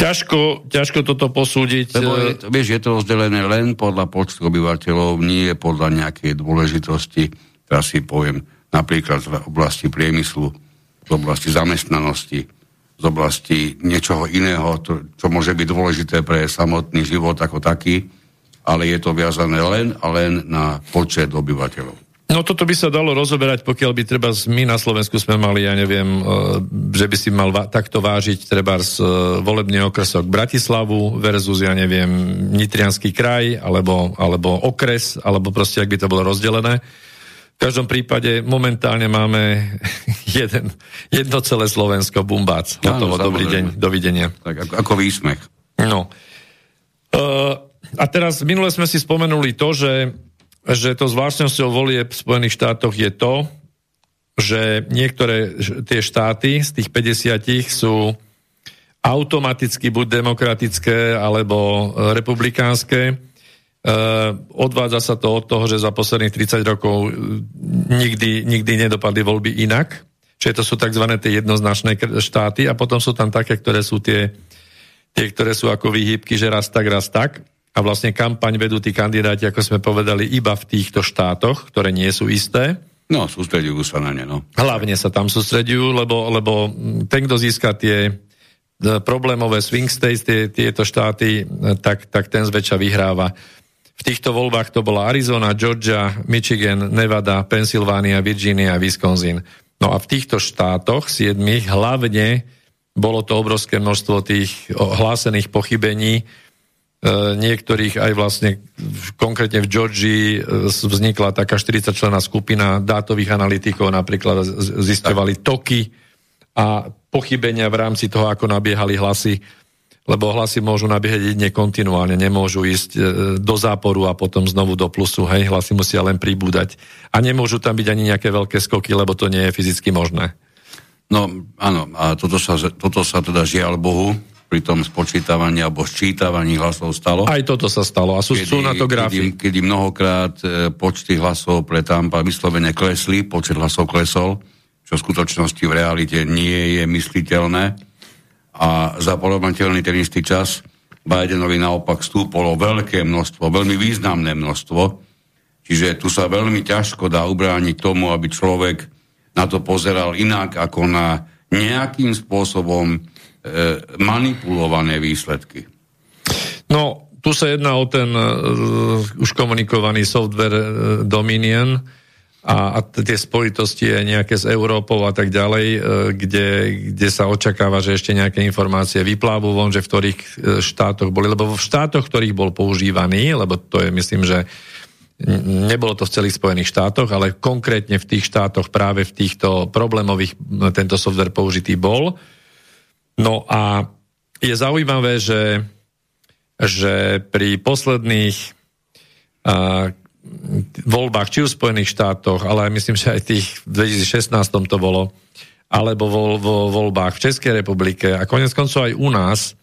Ťažko, 0.00 0.40
ťažko 0.72 0.98
toto 1.04 1.28
posúdiť. 1.28 2.00
Lebo 2.00 2.12
je, 2.16 2.32
vieš, 2.48 2.68
je 2.72 2.80
to 2.80 2.96
rozdelené 2.96 3.44
len 3.44 3.76
podľa 3.76 4.08
počtu 4.08 4.48
obyvateľov, 4.48 5.20
nie 5.20 5.52
podľa 5.52 5.92
nejakej 5.92 6.40
dôležitosti. 6.40 7.28
Teraz 7.68 7.92
si 7.92 8.00
poviem 8.00 8.40
napríklad 8.72 9.20
v 9.20 9.36
oblasti 9.44 9.92
priemyslu, 9.92 10.48
v 11.04 11.10
oblasti 11.12 11.52
zamestnanosti, 11.52 12.40
z 13.00 13.04
oblasti 13.04 13.76
niečoho 13.80 14.24
iného, 14.24 14.80
to, 14.80 15.12
čo 15.20 15.28
môže 15.28 15.52
byť 15.52 15.66
dôležité 15.68 16.16
pre 16.24 16.48
samotný 16.48 17.04
život 17.04 17.36
ako 17.36 17.60
taký, 17.60 18.08
ale 18.64 18.88
je 18.88 18.98
to 19.00 19.12
viazané 19.12 19.60
len 19.60 19.86
a 20.00 20.06
len 20.12 20.48
na 20.48 20.80
počet 20.92 21.32
obyvateľov. 21.32 22.09
No 22.30 22.46
toto 22.46 22.62
by 22.62 22.74
sa 22.78 22.94
dalo 22.94 23.10
rozoberať, 23.10 23.66
pokiaľ 23.66 23.90
by 23.90 24.02
treba 24.06 24.30
my 24.30 24.62
na 24.62 24.78
Slovensku 24.78 25.18
sme 25.18 25.34
mali, 25.34 25.66
ja 25.66 25.74
neviem, 25.74 26.06
e, 26.06 26.24
že 26.94 27.10
by 27.10 27.16
si 27.18 27.28
mal 27.34 27.50
takto 27.66 27.98
vážiť 27.98 28.46
treba 28.46 28.78
z 28.78 29.02
e, 29.02 29.06
volebný 29.42 29.82
okresok 29.90 30.30
Bratislavu 30.30 31.18
versus, 31.18 31.58
ja 31.58 31.74
neviem, 31.74 32.06
Nitrianský 32.54 33.10
kraj, 33.10 33.58
alebo, 33.58 34.14
alebo 34.14 34.62
okres, 34.62 35.18
alebo 35.18 35.50
proste, 35.50 35.82
ak 35.82 35.90
by 35.90 35.98
to 35.98 36.06
bolo 36.06 36.22
rozdelené. 36.22 36.78
V 36.78 37.58
každom 37.58 37.90
prípade 37.90 38.46
momentálne 38.46 39.10
máme 39.10 39.74
jeden, 40.38 40.70
jedno 41.10 41.42
celé 41.42 41.66
Slovensko, 41.66 42.22
bumbác. 42.22 42.78
Hotovo, 42.78 43.18
dobrý 43.18 43.50
deň, 43.50 43.64
dovidenia. 43.74 44.30
Tak 44.30 44.70
ako, 44.70 44.74
ako 44.78 44.92
výsmech. 45.02 45.40
No. 45.82 46.06
Uh, 47.10 47.58
a 47.98 48.06
teraz 48.06 48.46
minule 48.46 48.70
sme 48.70 48.86
si 48.86 49.02
spomenuli 49.02 49.58
to, 49.58 49.74
že 49.74 50.14
že 50.68 50.92
to 50.92 51.08
zvláštnosťou 51.08 51.68
volieb 51.72 52.12
v 52.12 52.20
Spojených 52.20 52.56
štátoch 52.56 52.92
je 52.92 53.08
to, 53.08 53.48
že 54.40 54.88
niektoré 54.88 55.60
tie 55.84 56.00
štáty 56.00 56.64
z 56.64 56.70
tých 56.80 56.88
50 56.92 57.68
sú 57.68 58.16
automaticky 59.00 59.88
buď 59.88 60.20
demokratické 60.20 61.16
alebo 61.16 61.56
e, 61.56 61.84
republikánske. 62.12 63.00
E, 63.08 63.14
odvádza 64.52 65.00
sa 65.00 65.14
to 65.16 65.40
od 65.40 65.48
toho, 65.48 65.64
že 65.64 65.80
za 65.80 65.88
posledných 65.88 66.32
30 66.32 66.60
rokov 66.68 67.08
e, 67.08 67.10
nikdy, 67.88 68.44
nikdy 68.44 68.72
nedopadli 68.76 69.24
voľby 69.24 69.64
inak. 69.64 70.04
Čiže 70.40 70.56
to 70.56 70.64
sú 70.64 70.74
tzv. 70.76 71.04
tie 71.20 71.40
jednoznačné 71.40 71.96
štáty 72.20 72.68
a 72.68 72.76
potom 72.76 73.00
sú 73.00 73.16
tam 73.16 73.32
také, 73.32 73.56
ktoré 73.56 73.80
sú 73.80 74.00
tie, 74.00 74.32
tie 75.12 75.24
ktoré 75.32 75.52
sú 75.52 75.72
ako 75.72 75.92
výhybky, 75.92 76.36
že 76.36 76.52
raz 76.52 76.68
tak, 76.68 76.88
raz 76.88 77.08
tak 77.08 77.44
a 77.70 77.78
vlastne 77.80 78.10
kampaň 78.10 78.58
vedú 78.58 78.82
tí 78.82 78.90
kandidáti, 78.90 79.46
ako 79.46 79.60
sme 79.62 79.78
povedali, 79.78 80.26
iba 80.26 80.58
v 80.58 80.66
týchto 80.66 81.06
štátoch, 81.06 81.70
ktoré 81.70 81.94
nie 81.94 82.10
sú 82.10 82.26
isté. 82.26 82.82
No, 83.10 83.26
sústredujú 83.26 83.82
sa 83.82 84.02
na 84.02 84.14
ne, 84.14 84.26
no. 84.26 84.46
Hlavne 84.54 84.94
sa 84.94 85.10
tam 85.10 85.30
sústredujú, 85.30 85.94
lebo, 85.94 86.30
lebo 86.30 86.70
ten, 87.10 87.26
kto 87.26 87.36
získa 87.38 87.74
tie 87.74 88.06
e, 88.06 88.12
problémové 89.02 89.62
swing 89.62 89.90
states, 89.90 90.22
tie, 90.22 90.50
tieto 90.50 90.86
štáty, 90.86 91.42
e, 91.42 91.74
tak, 91.78 92.10
tak 92.10 92.30
ten 92.30 92.46
zväčša 92.46 92.78
vyhráva. 92.78 93.34
V 93.98 94.02
týchto 94.02 94.30
voľbách 94.30 94.70
to 94.74 94.86
bola 94.86 95.10
Arizona, 95.10 95.54
Georgia, 95.58 96.14
Michigan, 96.26 96.90
Nevada, 96.90 97.42
Pennsylvania, 97.46 98.22
Virginia 98.22 98.78
a 98.78 98.82
Wisconsin. 98.82 99.42
No 99.82 99.90
a 99.90 99.98
v 99.98 100.06
týchto 100.06 100.38
štátoch, 100.38 101.10
siedmých, 101.10 101.66
hlavne 101.70 102.46
bolo 102.94 103.22
to 103.22 103.38
obrovské 103.38 103.78
množstvo 103.78 104.16
tých 104.22 104.70
hlásených 104.74 105.50
pochybení, 105.50 106.26
niektorých 107.40 107.96
aj 107.96 108.12
vlastne 108.12 108.60
konkrétne 109.16 109.64
v 109.64 109.70
Georgii 109.72 110.24
e, 110.36 110.40
vznikla 110.68 111.32
taká 111.32 111.56
40 111.56 111.96
člená 111.96 112.20
skupina 112.20 112.76
dátových 112.76 113.40
analytikov, 113.40 113.88
napríklad 113.88 114.44
zistovali 114.84 115.40
toky 115.40 115.88
a 116.52 116.92
pochybenia 117.08 117.72
v 117.72 117.80
rámci 117.80 118.12
toho, 118.12 118.28
ako 118.28 118.44
nabiehali 118.52 119.00
hlasy, 119.00 119.40
lebo 120.04 120.28
hlasy 120.36 120.60
môžu 120.60 120.92
nabiehať 120.92 121.32
jedine 121.32 121.48
kontinuálne, 121.48 122.20
nemôžu 122.20 122.68
ísť 122.68 122.90
e, 122.92 123.00
do 123.40 123.56
záporu 123.56 124.04
a 124.04 124.12
potom 124.12 124.44
znovu 124.44 124.76
do 124.76 124.92
plusu, 124.92 125.24
hej, 125.24 125.48
hlasy 125.48 125.72
musia 125.72 126.04
len 126.04 126.20
pribúdať. 126.20 126.76
A 127.16 127.24
nemôžu 127.24 127.64
tam 127.64 127.80
byť 127.80 127.88
ani 127.88 128.12
nejaké 128.12 128.28
veľké 128.28 128.60
skoky, 128.60 128.92
lebo 128.92 129.16
to 129.16 129.32
nie 129.32 129.48
je 129.48 129.56
fyzicky 129.56 129.88
možné. 129.88 130.36
No 131.08 131.48
áno, 131.56 131.88
a 131.96 132.12
toto 132.12 132.36
sa, 132.36 132.60
toto 132.60 133.08
sa 133.08 133.24
teda 133.24 133.48
žiaľ 133.48 133.80
Bohu 133.80 134.14
pri 134.50 134.66
tom 134.66 134.82
spočítavaní 134.82 135.62
alebo 135.62 135.86
sčítavaní 135.86 136.58
hlasov 136.58 136.90
stalo. 136.90 137.30
Aj 137.30 137.38
toto 137.46 137.70
sa 137.70 137.86
stalo 137.86 138.18
a 138.18 138.20
sú, 138.20 138.34
kedy, 138.34 138.50
sú 138.50 138.58
na 138.58 138.74
to 138.74 138.90
grafy. 138.90 139.30
Kedy, 139.30 139.38
kedy 139.38 139.58
mnohokrát 139.62 140.34
e, 140.42 140.74
počty 140.74 141.14
hlasov 141.22 141.62
pre 141.62 141.86
Tampa 141.86 142.26
vyslovene 142.26 142.74
klesli, 142.74 143.22
počet 143.22 143.54
hlasov 143.54 143.86
klesol, 143.86 144.42
čo 144.82 144.98
v 144.98 145.04
skutočnosti 145.06 145.62
v 145.62 145.70
realite 145.70 146.26
nie 146.26 146.82
je 146.82 146.84
mysliteľné. 146.90 147.78
A 148.58 148.98
za 148.98 149.14
porovnateľný 149.14 149.86
ten 149.86 149.94
istý 150.02 150.26
čas 150.26 150.66
Bidenovi 151.06 151.54
naopak 151.54 152.02
stúpolo 152.02 152.58
veľké 152.58 153.06
množstvo, 153.06 153.54
veľmi 153.54 153.78
významné 153.78 154.34
množstvo, 154.34 154.82
čiže 155.62 155.94
tu 155.94 156.10
sa 156.10 156.26
veľmi 156.26 156.66
ťažko 156.66 157.06
dá 157.06 157.22
ubrániť 157.30 157.78
tomu, 157.78 158.10
aby 158.10 158.26
človek 158.26 158.82
na 159.38 159.46
to 159.46 159.62
pozeral 159.62 160.18
inak 160.18 160.58
ako 160.58 160.90
na 160.90 161.22
nejakým 161.54 162.10
spôsobom 162.18 162.98
manipulované 163.96 165.00
výsledky. 165.00 165.64
No, 166.70 167.10
tu 167.20 167.36
sa 167.36 167.52
jedná 167.52 167.76
o 167.76 167.84
ten 167.84 168.08
uh, 168.16 169.02
už 169.20 169.36
komunikovaný 169.36 170.08
software 170.08 170.56
uh, 170.56 170.64
Dominion 171.04 171.76
a, 172.40 172.56
a 172.72 172.78
tie 172.80 173.20
spojitosti 173.20 173.92
je 173.92 174.00
nejaké 174.16 174.40
s 174.40 174.48
Európou 174.48 175.04
a 175.04 175.12
tak 175.12 175.28
ďalej, 175.28 175.66
uh, 175.76 175.80
kde, 176.16 176.48
kde 176.96 177.08
sa 177.12 177.28
očakáva, 177.28 177.84
že 177.84 178.00
ešte 178.00 178.16
nejaké 178.16 178.40
informácie 178.40 179.04
vyplávu 179.04 179.52
von, 179.52 179.68
že 179.68 179.84
v 179.84 179.88
ktorých 179.92 180.20
uh, 180.20 180.30
štátoch 180.64 181.12
boli, 181.12 181.28
lebo 181.28 181.52
v 181.52 181.60
štátoch, 181.60 182.08
ktorých 182.08 182.32
bol 182.32 182.56
používaný, 182.56 183.36
lebo 183.36 183.60
to 183.60 183.84
je 183.84 183.92
myslím, 183.92 184.24
že 184.24 184.48
nebolo 185.68 185.92
to 185.92 186.08
v 186.08 186.14
celých 186.16 186.40
Spojených 186.40 186.72
štátoch, 186.72 187.12
ale 187.12 187.36
konkrétne 187.36 188.00
v 188.00 188.08
tých 188.08 188.24
štátoch 188.32 188.72
práve 188.72 189.04
v 189.04 189.12
týchto 189.12 189.68
problémových 189.68 190.32
tento 190.72 190.96
software 190.96 191.28
použitý 191.28 191.76
bol. 191.76 192.16
No 193.20 193.44
a 193.44 193.84
je 194.40 194.56
zaujímavé, 194.56 195.20
že 195.20 195.68
že 196.60 197.24
pri 197.24 197.56
posledných 197.56 198.36
a, 199.48 199.88
voľbách, 200.84 201.32
či 201.32 201.48
už 201.48 201.56
v 201.56 201.58
Spojených 201.58 201.96
štátoch, 201.96 202.44
ale 202.44 202.68
myslím, 202.76 203.00
že 203.00 203.16
aj 203.16 203.20
tých 203.24 203.64
v 203.64 203.96
2016 203.96 204.68
to 204.68 204.76
bolo, 204.76 205.16
alebo 205.72 206.04
vo, 206.12 206.36
vo 206.36 206.56
voľbách 206.68 207.16
v 207.16 207.22
Českej 207.24 207.52
republike 207.64 208.12
a 208.12 208.28
konec 208.28 208.52
koncov 208.52 208.84
aj 208.84 208.92
u 208.92 209.08
nás 209.08 209.56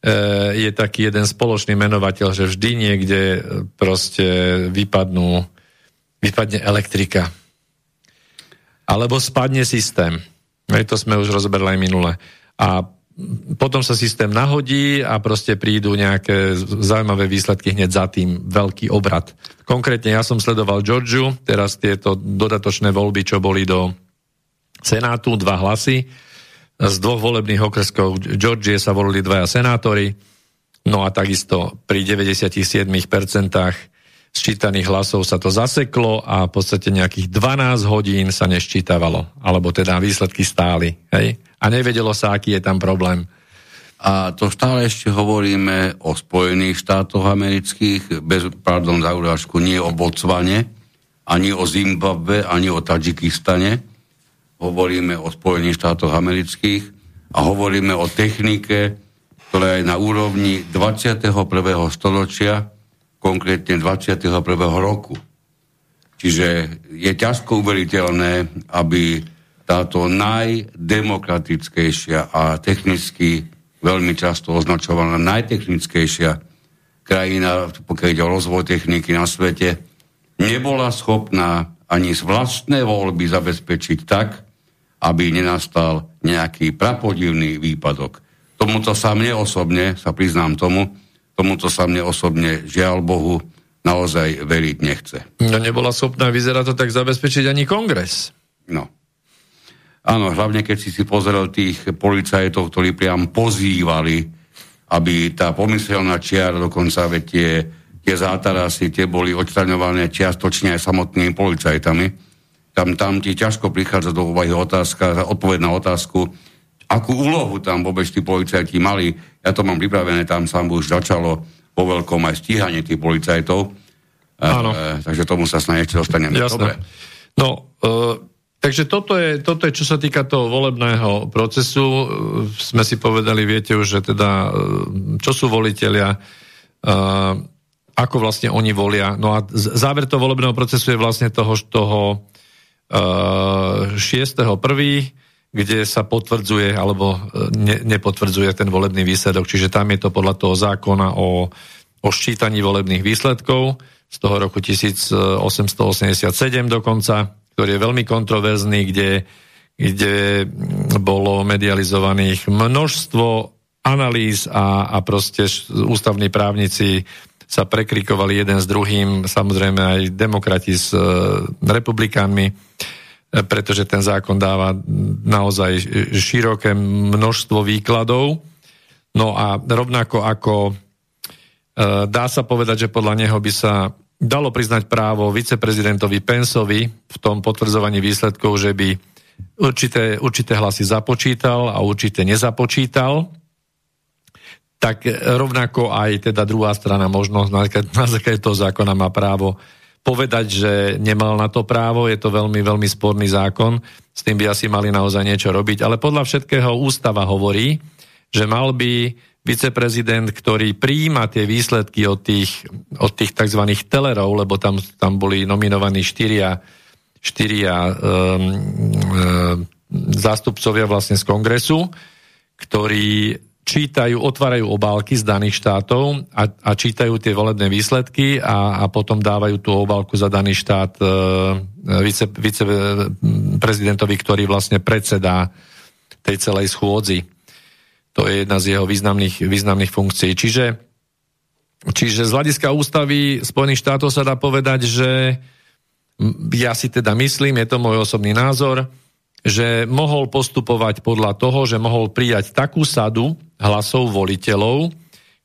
e, 0.00 0.64
je 0.64 0.70
taký 0.72 1.12
jeden 1.12 1.28
spoločný 1.28 1.76
menovateľ, 1.76 2.32
že 2.32 2.48
vždy 2.48 2.70
niekde 2.72 3.20
e, 3.20 3.40
proste 3.76 4.26
vypadnú, 4.72 5.44
vypadne 6.24 6.64
elektrika. 6.64 7.28
Alebo 8.88 9.20
spadne 9.20 9.68
systém. 9.68 10.16
Hej, 10.72 10.88
to 10.88 10.96
sme 10.96 11.20
už 11.20 11.28
rozberli 11.28 11.76
aj 11.76 11.78
minule. 11.84 12.16
A 12.56 12.80
potom 13.58 13.82
sa 13.82 13.98
systém 13.98 14.30
nahodí 14.30 15.02
a 15.02 15.18
proste 15.18 15.58
prídu 15.58 15.98
nejaké 15.98 16.54
zaujímavé 16.62 17.26
výsledky 17.26 17.74
hneď 17.74 17.90
za 17.90 18.06
tým, 18.06 18.46
veľký 18.46 18.94
obrad. 18.94 19.34
Konkrétne 19.66 20.14
ja 20.14 20.22
som 20.22 20.38
sledoval 20.38 20.86
Georgiu, 20.86 21.34
teraz 21.42 21.82
tieto 21.82 22.14
dodatočné 22.14 22.94
voľby, 22.94 23.26
čo 23.26 23.42
boli 23.42 23.66
do 23.66 23.90
Senátu, 24.78 25.34
dva 25.34 25.58
hlasy. 25.58 26.06
Z 26.78 26.96
dvoch 27.02 27.18
volebných 27.18 27.66
okreskov 27.66 28.22
Georgie 28.38 28.78
sa 28.78 28.94
volili 28.94 29.18
dvaja 29.18 29.50
senátori, 29.50 30.14
no 30.86 31.02
a 31.02 31.10
takisto 31.10 31.82
pri 31.90 32.06
97% 32.06 32.86
sčítaných 34.30 34.86
hlasov 34.86 35.26
sa 35.26 35.42
to 35.42 35.50
zaseklo 35.50 36.22
a 36.22 36.46
v 36.46 36.54
podstate 36.54 36.94
nejakých 36.94 37.26
12 37.34 37.82
hodín 37.90 38.30
sa 38.30 38.46
neščítavalo, 38.46 39.42
alebo 39.42 39.74
teda 39.74 39.98
výsledky 39.98 40.46
stáli. 40.46 40.94
Hej? 41.10 41.42
A 41.58 41.64
nevedelo 41.70 42.14
sa, 42.14 42.34
aký 42.34 42.58
je 42.58 42.62
tam 42.62 42.78
problém. 42.78 43.26
A 43.98 44.30
to 44.30 44.46
stále 44.46 44.86
ešte 44.86 45.10
hovoríme 45.10 45.98
o 46.06 46.14
Spojených 46.14 46.86
štátoch 46.86 47.26
amerických, 47.26 48.22
bez, 48.22 48.46
pardon 48.62 49.02
za 49.02 49.10
urážku, 49.10 49.58
nie 49.58 49.74
o 49.82 49.90
Botsvane, 49.90 50.70
ani 51.26 51.50
o 51.50 51.66
Zimbabve, 51.66 52.46
ani 52.46 52.70
o 52.70 52.78
Tadžikistane. 52.78 53.82
Hovoríme 54.62 55.18
o 55.18 55.28
Spojených 55.34 55.82
štátoch 55.82 56.14
amerických 56.14 56.84
a 57.34 57.38
hovoríme 57.42 57.90
o 57.98 58.06
technike, 58.06 58.94
ktorá 59.50 59.82
je 59.82 59.84
na 59.84 59.98
úrovni 59.98 60.62
21. 60.62 61.34
storočia, 61.90 62.70
konkrétne 63.18 63.82
21. 63.82 64.30
roku. 64.78 65.18
Čiže 66.18 66.46
je 66.90 67.12
ťažko 67.14 67.62
uveriteľné, 67.62 68.46
aby 68.74 69.22
táto 69.68 70.08
najdemokratickejšia 70.08 72.32
a 72.32 72.56
technicky 72.56 73.44
veľmi 73.84 74.16
často 74.16 74.56
označovaná 74.56 75.20
najtechnickejšia 75.20 76.40
krajina, 77.04 77.68
pokiaľ 77.84 78.08
ide 78.08 78.24
o 78.24 78.32
rozvoj 78.32 78.64
techniky 78.64 79.12
na 79.12 79.28
svete, 79.28 79.76
nebola 80.40 80.88
schopná 80.88 81.76
ani 81.84 82.16
z 82.16 82.24
vlastné 82.24 82.80
voľby 82.80 83.28
zabezpečiť 83.28 84.08
tak, 84.08 84.40
aby 85.04 85.36
nenastal 85.36 86.08
nejaký 86.24 86.72
prapodivný 86.72 87.60
výpadok. 87.60 88.24
Tomuto 88.56 88.96
sa 88.96 89.12
mne 89.14 89.36
osobne, 89.36 90.00
sa 90.00 90.16
priznám 90.16 90.56
tomu, 90.56 90.96
tomuto 91.38 91.70
sa 91.70 91.86
mne 91.86 92.02
osobne, 92.08 92.66
žiaľ 92.66 93.00
Bohu, 93.04 93.38
naozaj 93.86 94.42
veriť 94.42 94.76
nechce. 94.82 95.22
No 95.44 95.60
nebola 95.62 95.94
schopná, 95.94 96.34
vyzerá 96.34 96.66
to 96.66 96.74
tak, 96.74 96.90
zabezpečiť 96.90 97.46
ani 97.46 97.62
kongres. 97.64 98.34
No. 98.68 98.97
Áno, 100.06 100.30
hlavne 100.30 100.62
keď 100.62 100.76
si 100.78 100.90
si 100.94 101.02
pozrel 101.02 101.50
tých 101.50 101.90
policajtov, 101.96 102.70
ktorí 102.70 102.94
priam 102.94 103.28
pozývali, 103.34 104.24
aby 104.88 105.36
tá 105.36 105.52
pomyselná 105.52 106.16
čiara, 106.16 106.56
dokonca 106.56 107.10
veď 107.10 107.24
tie, 107.24 107.50
tie 108.00 108.14
zátarasy, 108.16 108.88
tie 108.88 109.04
boli 109.04 109.36
odstraňované 109.36 110.08
čiastočne 110.08 110.72
aj 110.76 110.80
samotnými 110.80 111.36
policajtami. 111.36 112.06
Tam, 112.72 112.94
tam 112.94 113.18
ti 113.20 113.34
ťažko 113.34 113.74
prichádza 113.74 114.14
do 114.14 114.32
úvahy 114.32 114.54
otázka, 114.54 115.28
odpoveď 115.28 115.58
na 115.60 115.74
otázku, 115.76 116.24
akú 116.88 117.12
úlohu 117.12 117.60
tam 117.60 117.84
vôbec 117.84 118.08
tí 118.08 118.24
policajti 118.24 118.80
mali. 118.80 119.12
Ja 119.44 119.52
to 119.52 119.60
mám 119.60 119.76
pripravené, 119.76 120.24
tam 120.24 120.48
sa 120.48 120.64
už 120.64 120.88
začalo 120.88 121.44
po 121.76 121.82
veľkom 121.84 122.24
aj 122.24 122.34
stíhanie 122.40 122.80
tých 122.80 122.96
policajtov. 122.96 123.70
Áno. 124.40 124.70
E, 124.72 125.02
takže 125.04 125.28
tomu 125.28 125.44
sa 125.44 125.60
snad 125.60 125.84
ešte 125.84 126.00
dostaneme. 126.00 126.38
Jasné. 126.38 126.54
Dobre. 126.56 126.74
No, 127.36 127.48
e, 127.82 127.90
Takže 128.68 128.84
toto 128.84 129.16
je, 129.16 129.40
toto 129.40 129.64
je, 129.64 129.72
čo 129.80 129.88
sa 129.88 129.96
týka 129.96 130.28
toho 130.28 130.52
volebného 130.52 131.32
procesu. 131.32 132.04
Sme 132.52 132.84
si 132.84 133.00
povedali, 133.00 133.48
viete 133.48 133.72
už, 133.72 133.96
že 133.96 134.12
teda, 134.12 134.52
čo 135.24 135.32
sú 135.32 135.48
voliteľia, 135.48 136.12
ako 137.96 138.16
vlastne 138.20 138.52
oni 138.52 138.76
volia. 138.76 139.16
No 139.16 139.32
a 139.32 139.48
záver 139.56 140.04
toho 140.04 140.20
volebného 140.20 140.52
procesu 140.52 140.92
je 140.92 141.00
vlastne 141.00 141.32
toho, 141.32 141.56
toho 141.64 142.28
6.1., 142.92 144.52
kde 145.48 145.88
sa 145.88 146.04
potvrdzuje 146.04 146.76
alebo 146.76 147.16
ne, 147.56 147.80
nepotvrdzuje 147.88 148.52
ten 148.52 148.68
volebný 148.68 149.00
výsledok. 149.00 149.48
Čiže 149.48 149.72
tam 149.72 149.96
je 149.96 150.04
to 150.04 150.12
podľa 150.12 150.44
toho 150.44 150.52
zákona 150.52 151.16
o, 151.16 151.48
o 152.04 152.08
ščítaní 152.12 152.60
volebných 152.60 153.00
výsledkov 153.00 153.80
z 154.12 154.16
toho 154.20 154.36
roku 154.36 154.60
1887 154.60 156.28
dokonca 156.68 157.47
ktorý 157.58 157.74
je 157.74 157.84
veľmi 157.90 158.06
kontroverzný, 158.06 158.94
kde, 158.94 159.26
kde 159.74 160.46
bolo 161.02 161.42
medializovaných 161.42 162.46
množstvo 162.46 163.26
analýz 163.82 164.46
a, 164.46 164.86
a 164.86 165.02
proste 165.02 165.50
ústavní 165.66 166.30
právnici 166.30 167.02
sa 167.50 167.66
prekrikovali 167.66 168.46
jeden 168.46 168.62
s 168.62 168.70
druhým, 168.70 169.26
samozrejme 169.26 169.80
aj 169.82 170.00
demokrati 170.14 170.78
s 170.78 170.94
e, 170.94 171.02
republikánmi, 171.58 172.46
e, 172.46 172.52
pretože 173.42 173.90
ten 173.90 174.06
zákon 174.06 174.38
dáva 174.38 174.78
naozaj 175.26 175.82
široké 176.14 176.78
množstvo 176.78 177.66
výkladov. 177.66 178.38
No 179.18 179.34
a 179.34 179.58
rovnako 179.58 180.22
ako 180.22 180.54
e, 180.70 180.72
dá 182.06 182.30
sa 182.30 182.46
povedať, 182.46 182.86
že 182.86 182.94
podľa 182.94 183.26
neho 183.26 183.38
by 183.42 183.50
sa 183.50 183.90
dalo 184.18 184.50
priznať 184.50 184.90
právo 184.90 185.30
viceprezidentovi 185.30 186.18
Pensovi 186.18 186.90
v 186.90 187.16
tom 187.22 187.38
potvrdzovaní 187.38 188.02
výsledkov, 188.02 188.58
že 188.58 188.74
by 188.74 188.98
určité, 189.62 190.18
určité 190.18 190.58
hlasy 190.58 190.82
započítal 190.82 191.70
a 191.70 191.78
určite 191.78 192.26
nezapočítal, 192.26 193.30
tak 194.78 195.06
rovnako 195.10 195.90
aj 195.90 196.30
teda 196.30 196.42
druhá 196.46 196.74
strana 196.74 197.06
možno 197.06 197.46
na, 197.46 197.66
na 197.98 198.06
základe 198.10 198.42
toho 198.42 198.58
zákona 198.58 198.94
má 198.94 199.10
právo 199.14 199.58
povedať, 200.02 200.46
že 200.48 200.72
nemal 201.02 201.36
na 201.36 201.50
to 201.50 201.66
právo, 201.66 202.08
je 202.08 202.16
to 202.16 202.32
veľmi, 202.32 202.64
veľmi 202.64 202.88
sporný 202.88 203.28
zákon, 203.28 203.82
s 204.14 204.24
tým 204.24 204.40
by 204.40 204.50
asi 204.50 204.66
mali 204.70 204.88
naozaj 204.88 205.22
niečo 205.22 205.52
robiť, 205.52 205.84
ale 205.84 206.00
podľa 206.00 206.24
všetkého 206.24 206.74
ústava 206.74 207.28
hovorí, 207.28 207.76
že 208.32 208.48
mal 208.48 208.72
by 208.72 209.14
viceprezident, 209.48 210.28
ktorý 210.28 210.76
prijíma 210.76 211.32
tie 211.32 211.48
výsledky 211.48 212.04
od 212.04 212.20
tých, 212.20 212.68
od 213.00 213.12
tých 213.16 213.32
tzv. 213.32 213.64
telerov, 213.88 214.36
lebo 214.36 214.60
tam, 214.60 214.76
tam 215.00 215.16
boli 215.16 215.48
nominovaní 215.48 216.04
štyria, 216.04 216.60
štyria 217.16 217.88
um, 217.88 217.96
um, 217.96 219.58
zástupcovia 220.12 220.84
vlastne 220.84 221.16
z 221.16 221.24
kongresu, 221.24 221.88
ktorí 222.60 223.40
čítajú, 223.64 224.16
otvárajú 224.20 224.64
obálky 224.68 225.16
z 225.16 225.24
daných 225.24 225.60
štátov 225.60 226.28
a, 226.32 226.48
a 226.48 226.70
čítajú 226.72 227.20
tie 227.20 227.36
volebné 227.36 227.68
výsledky 227.68 228.40
a, 228.40 228.80
a 228.80 228.84
potom 228.88 229.20
dávajú 229.20 229.60
tú 229.60 229.76
obálku 229.76 230.16
za 230.16 230.32
daný 230.32 230.56
štát 230.56 230.92
uh, 231.00 231.60
vice, 232.00 232.28
viceprezidentovi, 232.28 234.14
ktorý 234.16 234.44
vlastne 234.48 234.80
predsedá 234.80 235.52
tej 236.24 236.36
celej 236.40 236.72
schôdzi. 236.72 237.37
To 238.18 238.26
je 238.26 238.42
jedna 238.42 238.58
z 238.58 238.74
jeho 238.74 238.82
významných, 238.82 239.46
významných 239.46 239.94
funkcií. 239.94 240.34
Čiže, 240.34 240.74
čiže 241.94 242.26
z 242.26 242.34
hľadiska 242.34 242.74
ústavy 242.74 243.46
Spojených 243.46 243.78
štátov 243.78 244.10
sa 244.10 244.26
dá 244.26 244.34
povedať, 244.34 244.90
že 244.90 245.38
ja 246.50 246.74
si 246.74 246.90
teda 246.90 247.14
myslím, 247.14 247.62
je 247.62 247.68
to 247.70 247.78
môj 247.78 248.02
osobný 248.02 248.34
názor, 248.34 248.90
že 249.46 249.86
mohol 249.86 250.26
postupovať 250.26 251.06
podľa 251.06 251.38
toho, 251.38 251.62
že 251.62 251.78
mohol 251.78 252.10
prijať 252.10 252.50
takú 252.50 252.82
sadu 252.82 253.38
hlasov 253.54 254.10
voliteľov, 254.10 254.90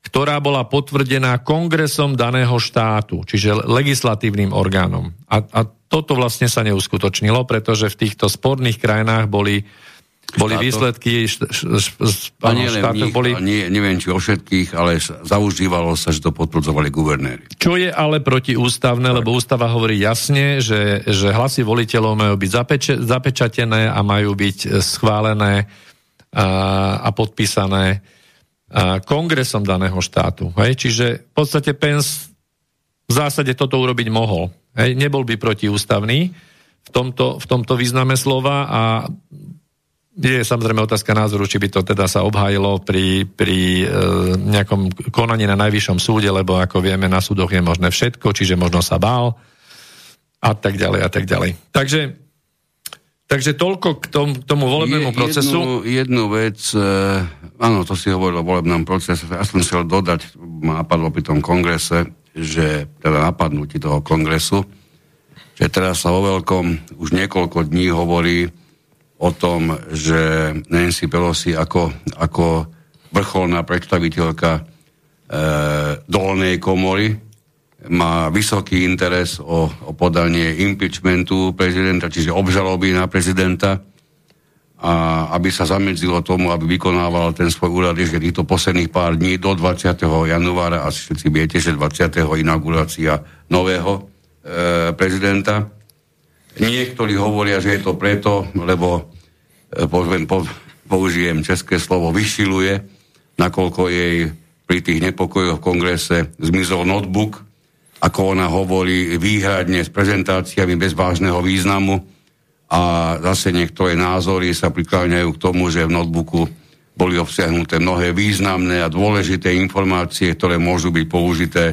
ktorá 0.02 0.42
bola 0.42 0.66
potvrdená 0.66 1.38
kongresom 1.46 2.18
daného 2.18 2.58
štátu, 2.58 3.22
čiže 3.22 3.64
legislatívnym 3.70 4.50
orgánom. 4.50 5.14
A, 5.30 5.46
a 5.46 5.60
toto 5.86 6.18
vlastne 6.18 6.50
sa 6.50 6.66
neuskutočnilo, 6.66 7.46
pretože 7.46 7.86
v 7.86 8.02
týchto 8.02 8.26
sporných 8.26 8.82
krajinách 8.82 9.30
boli 9.30 9.62
boli 10.34 10.58
výsledky 10.58 11.30
š, 11.30 11.46
š, 11.46 11.60
š, 11.94 12.16
a 12.42 12.50
nie 12.50 12.66
štátov, 12.66 13.06
nich, 13.06 13.14
boli... 13.14 13.30
Nie, 13.38 13.70
neviem, 13.70 14.02
či 14.02 14.10
o 14.10 14.18
všetkých, 14.18 14.74
ale 14.74 14.98
zaužívalo 15.02 15.94
sa, 15.94 16.10
že 16.10 16.24
to 16.24 16.34
potvrdzovali 16.34 16.90
guvernéri. 16.90 17.44
Čo 17.54 17.78
je 17.78 17.90
ale 17.92 18.18
protiústavné, 18.18 19.14
tak. 19.14 19.16
lebo 19.22 19.36
ústava 19.36 19.70
hovorí 19.70 20.02
jasne, 20.02 20.58
že, 20.58 21.06
že 21.06 21.30
hlasy 21.30 21.62
voliteľov 21.62 22.14
majú 22.18 22.34
byť 22.34 22.50
zapeče, 22.50 22.94
zapečatené 23.06 23.86
a 23.86 24.00
majú 24.02 24.34
byť 24.34 24.82
schválené 24.82 25.70
a, 26.34 26.46
a 26.98 27.08
podpísané 27.14 28.02
a, 28.74 28.98
kongresom 29.06 29.62
daného 29.62 30.02
štátu. 30.02 30.50
Hej? 30.58 30.82
Čiže 30.82 31.06
v 31.30 31.32
podstate 31.32 31.78
Pence 31.78 32.34
v 33.06 33.12
zásade 33.12 33.54
toto 33.54 33.78
urobiť 33.78 34.08
mohol. 34.10 34.50
Hej? 34.74 34.98
Nebol 34.98 35.22
by 35.22 35.38
protiústavný 35.38 36.34
v 36.84 36.90
tomto, 36.90 37.38
v 37.38 37.46
tomto 37.46 37.78
význame 37.78 38.18
slova 38.18 38.56
a 38.66 38.80
je 40.14 40.46
samozrejme 40.46 40.86
otázka 40.86 41.10
názoru, 41.10 41.42
či 41.50 41.58
by 41.58 41.68
to 41.74 41.80
teda 41.82 42.06
sa 42.06 42.22
obhájilo 42.22 42.78
pri, 42.78 43.26
pri 43.26 43.82
e, 43.82 43.86
nejakom 44.38 45.10
konaní 45.10 45.42
na 45.42 45.58
najvyššom 45.58 45.98
súde, 45.98 46.30
lebo 46.30 46.54
ako 46.54 46.78
vieme, 46.78 47.10
na 47.10 47.18
súdoch 47.18 47.50
je 47.50 47.58
možné 47.58 47.90
všetko, 47.90 48.30
čiže 48.30 48.54
možno 48.54 48.78
sa 48.78 49.02
bál 49.02 49.34
a 50.38 50.52
tak 50.54 50.78
ďalej 50.78 51.00
a 51.02 51.08
tak 51.10 51.26
ďalej. 51.26 51.58
Takže, 51.74 52.14
takže 53.26 53.58
toľko 53.58 53.88
k, 53.98 54.06
tom, 54.06 54.28
k 54.38 54.46
tomu 54.46 54.70
volebnému 54.70 55.10
je, 55.10 55.18
procesu. 55.18 55.82
Jednu, 55.82 56.22
jednu 56.22 56.24
vec, 56.30 56.58
e, 56.70 56.86
áno, 57.58 57.82
to 57.82 57.98
si 57.98 58.14
hovoril 58.14 58.38
o 58.38 58.46
volebnom 58.46 58.86
procese, 58.86 59.26
ja 59.26 59.42
som 59.42 59.66
chcel 59.66 59.82
dodať, 59.82 60.38
ma 60.38 60.86
napadlo 60.86 61.10
pri 61.10 61.26
tom 61.26 61.42
kongrese, 61.42 62.06
že 62.38 62.86
teda 63.02 63.34
napadnutí 63.34 63.82
toho 63.82 63.98
kongresu, 63.98 64.62
že 65.58 65.66
teraz 65.66 66.06
sa 66.06 66.14
vo 66.14 66.22
veľkom 66.22 66.98
už 67.02 67.14
niekoľko 67.14 67.66
dní 67.66 67.90
hovorí, 67.90 68.46
o 69.24 69.30
tom, 69.32 69.72
že 69.88 70.52
Nancy 70.68 71.08
Pelosi 71.08 71.56
ako, 71.56 72.12
ako 72.20 72.68
vrcholná 73.08 73.64
predstaviteľka 73.64 74.50
e, 74.52 74.62
dolnej 76.04 76.60
komory 76.60 77.16
má 77.88 78.28
vysoký 78.28 78.84
interes 78.84 79.40
o, 79.40 79.68
o 79.68 79.92
podanie 79.96 80.60
impeachmentu 80.60 81.56
prezidenta, 81.56 82.12
čiže 82.12 82.32
obžaloby 82.32 82.92
na 82.92 83.08
prezidenta 83.08 83.80
a 84.84 84.92
aby 85.32 85.48
sa 85.48 85.64
zamedzilo 85.64 86.20
tomu, 86.20 86.52
aby 86.52 86.76
vykonával 86.76 87.32
ten 87.32 87.48
svoj 87.48 87.72
úrad 87.72 87.96
že 87.96 88.20
týchto 88.20 88.44
posledných 88.44 88.92
pár 88.92 89.16
dní 89.16 89.40
do 89.40 89.56
20. 89.56 89.96
januára, 90.04 90.84
asi 90.84 91.08
všetci 91.08 91.26
viete, 91.32 91.56
že 91.56 91.72
20. 91.72 92.20
inaugurácia 92.36 93.24
nového 93.48 94.04
e, 94.44 94.92
prezidenta. 94.92 95.72
Niektorí 96.60 97.16
hovoria, 97.16 97.64
že 97.64 97.78
je 97.78 97.80
to 97.80 97.96
preto, 97.96 98.44
lebo 98.52 99.13
poviem, 99.90 100.24
po, 100.26 100.46
použijem 100.86 101.42
české 101.42 101.82
slovo, 101.82 102.14
vyšiluje, 102.14 102.80
nakoľko 103.38 103.90
jej 103.90 104.30
pri 104.64 104.78
tých 104.80 105.00
nepokojoch 105.10 105.60
v 105.60 105.66
kongrese 105.66 106.16
zmizol 106.40 106.88
notebook, 106.88 107.44
ako 108.00 108.36
ona 108.36 108.48
hovorí 108.48 109.16
výhradne 109.16 109.84
s 109.84 109.92
prezentáciami 109.92 110.76
bez 110.76 110.92
vážneho 110.92 111.40
významu. 111.40 112.04
A 112.68 113.14
zase 113.20 113.52
niektoré 113.52 113.94
názory 113.94 114.56
sa 114.56 114.72
prikláňajú 114.72 115.36
k 115.36 115.42
tomu, 115.42 115.68
že 115.68 115.84
v 115.84 115.94
notebooku 115.94 116.48
boli 116.94 117.18
obsiahnuté 117.18 117.82
mnohé 117.82 118.14
významné 118.14 118.80
a 118.80 118.92
dôležité 118.92 119.52
informácie, 119.58 120.32
ktoré 120.32 120.56
môžu 120.56 120.94
byť 120.94 121.06
použité 121.10 121.64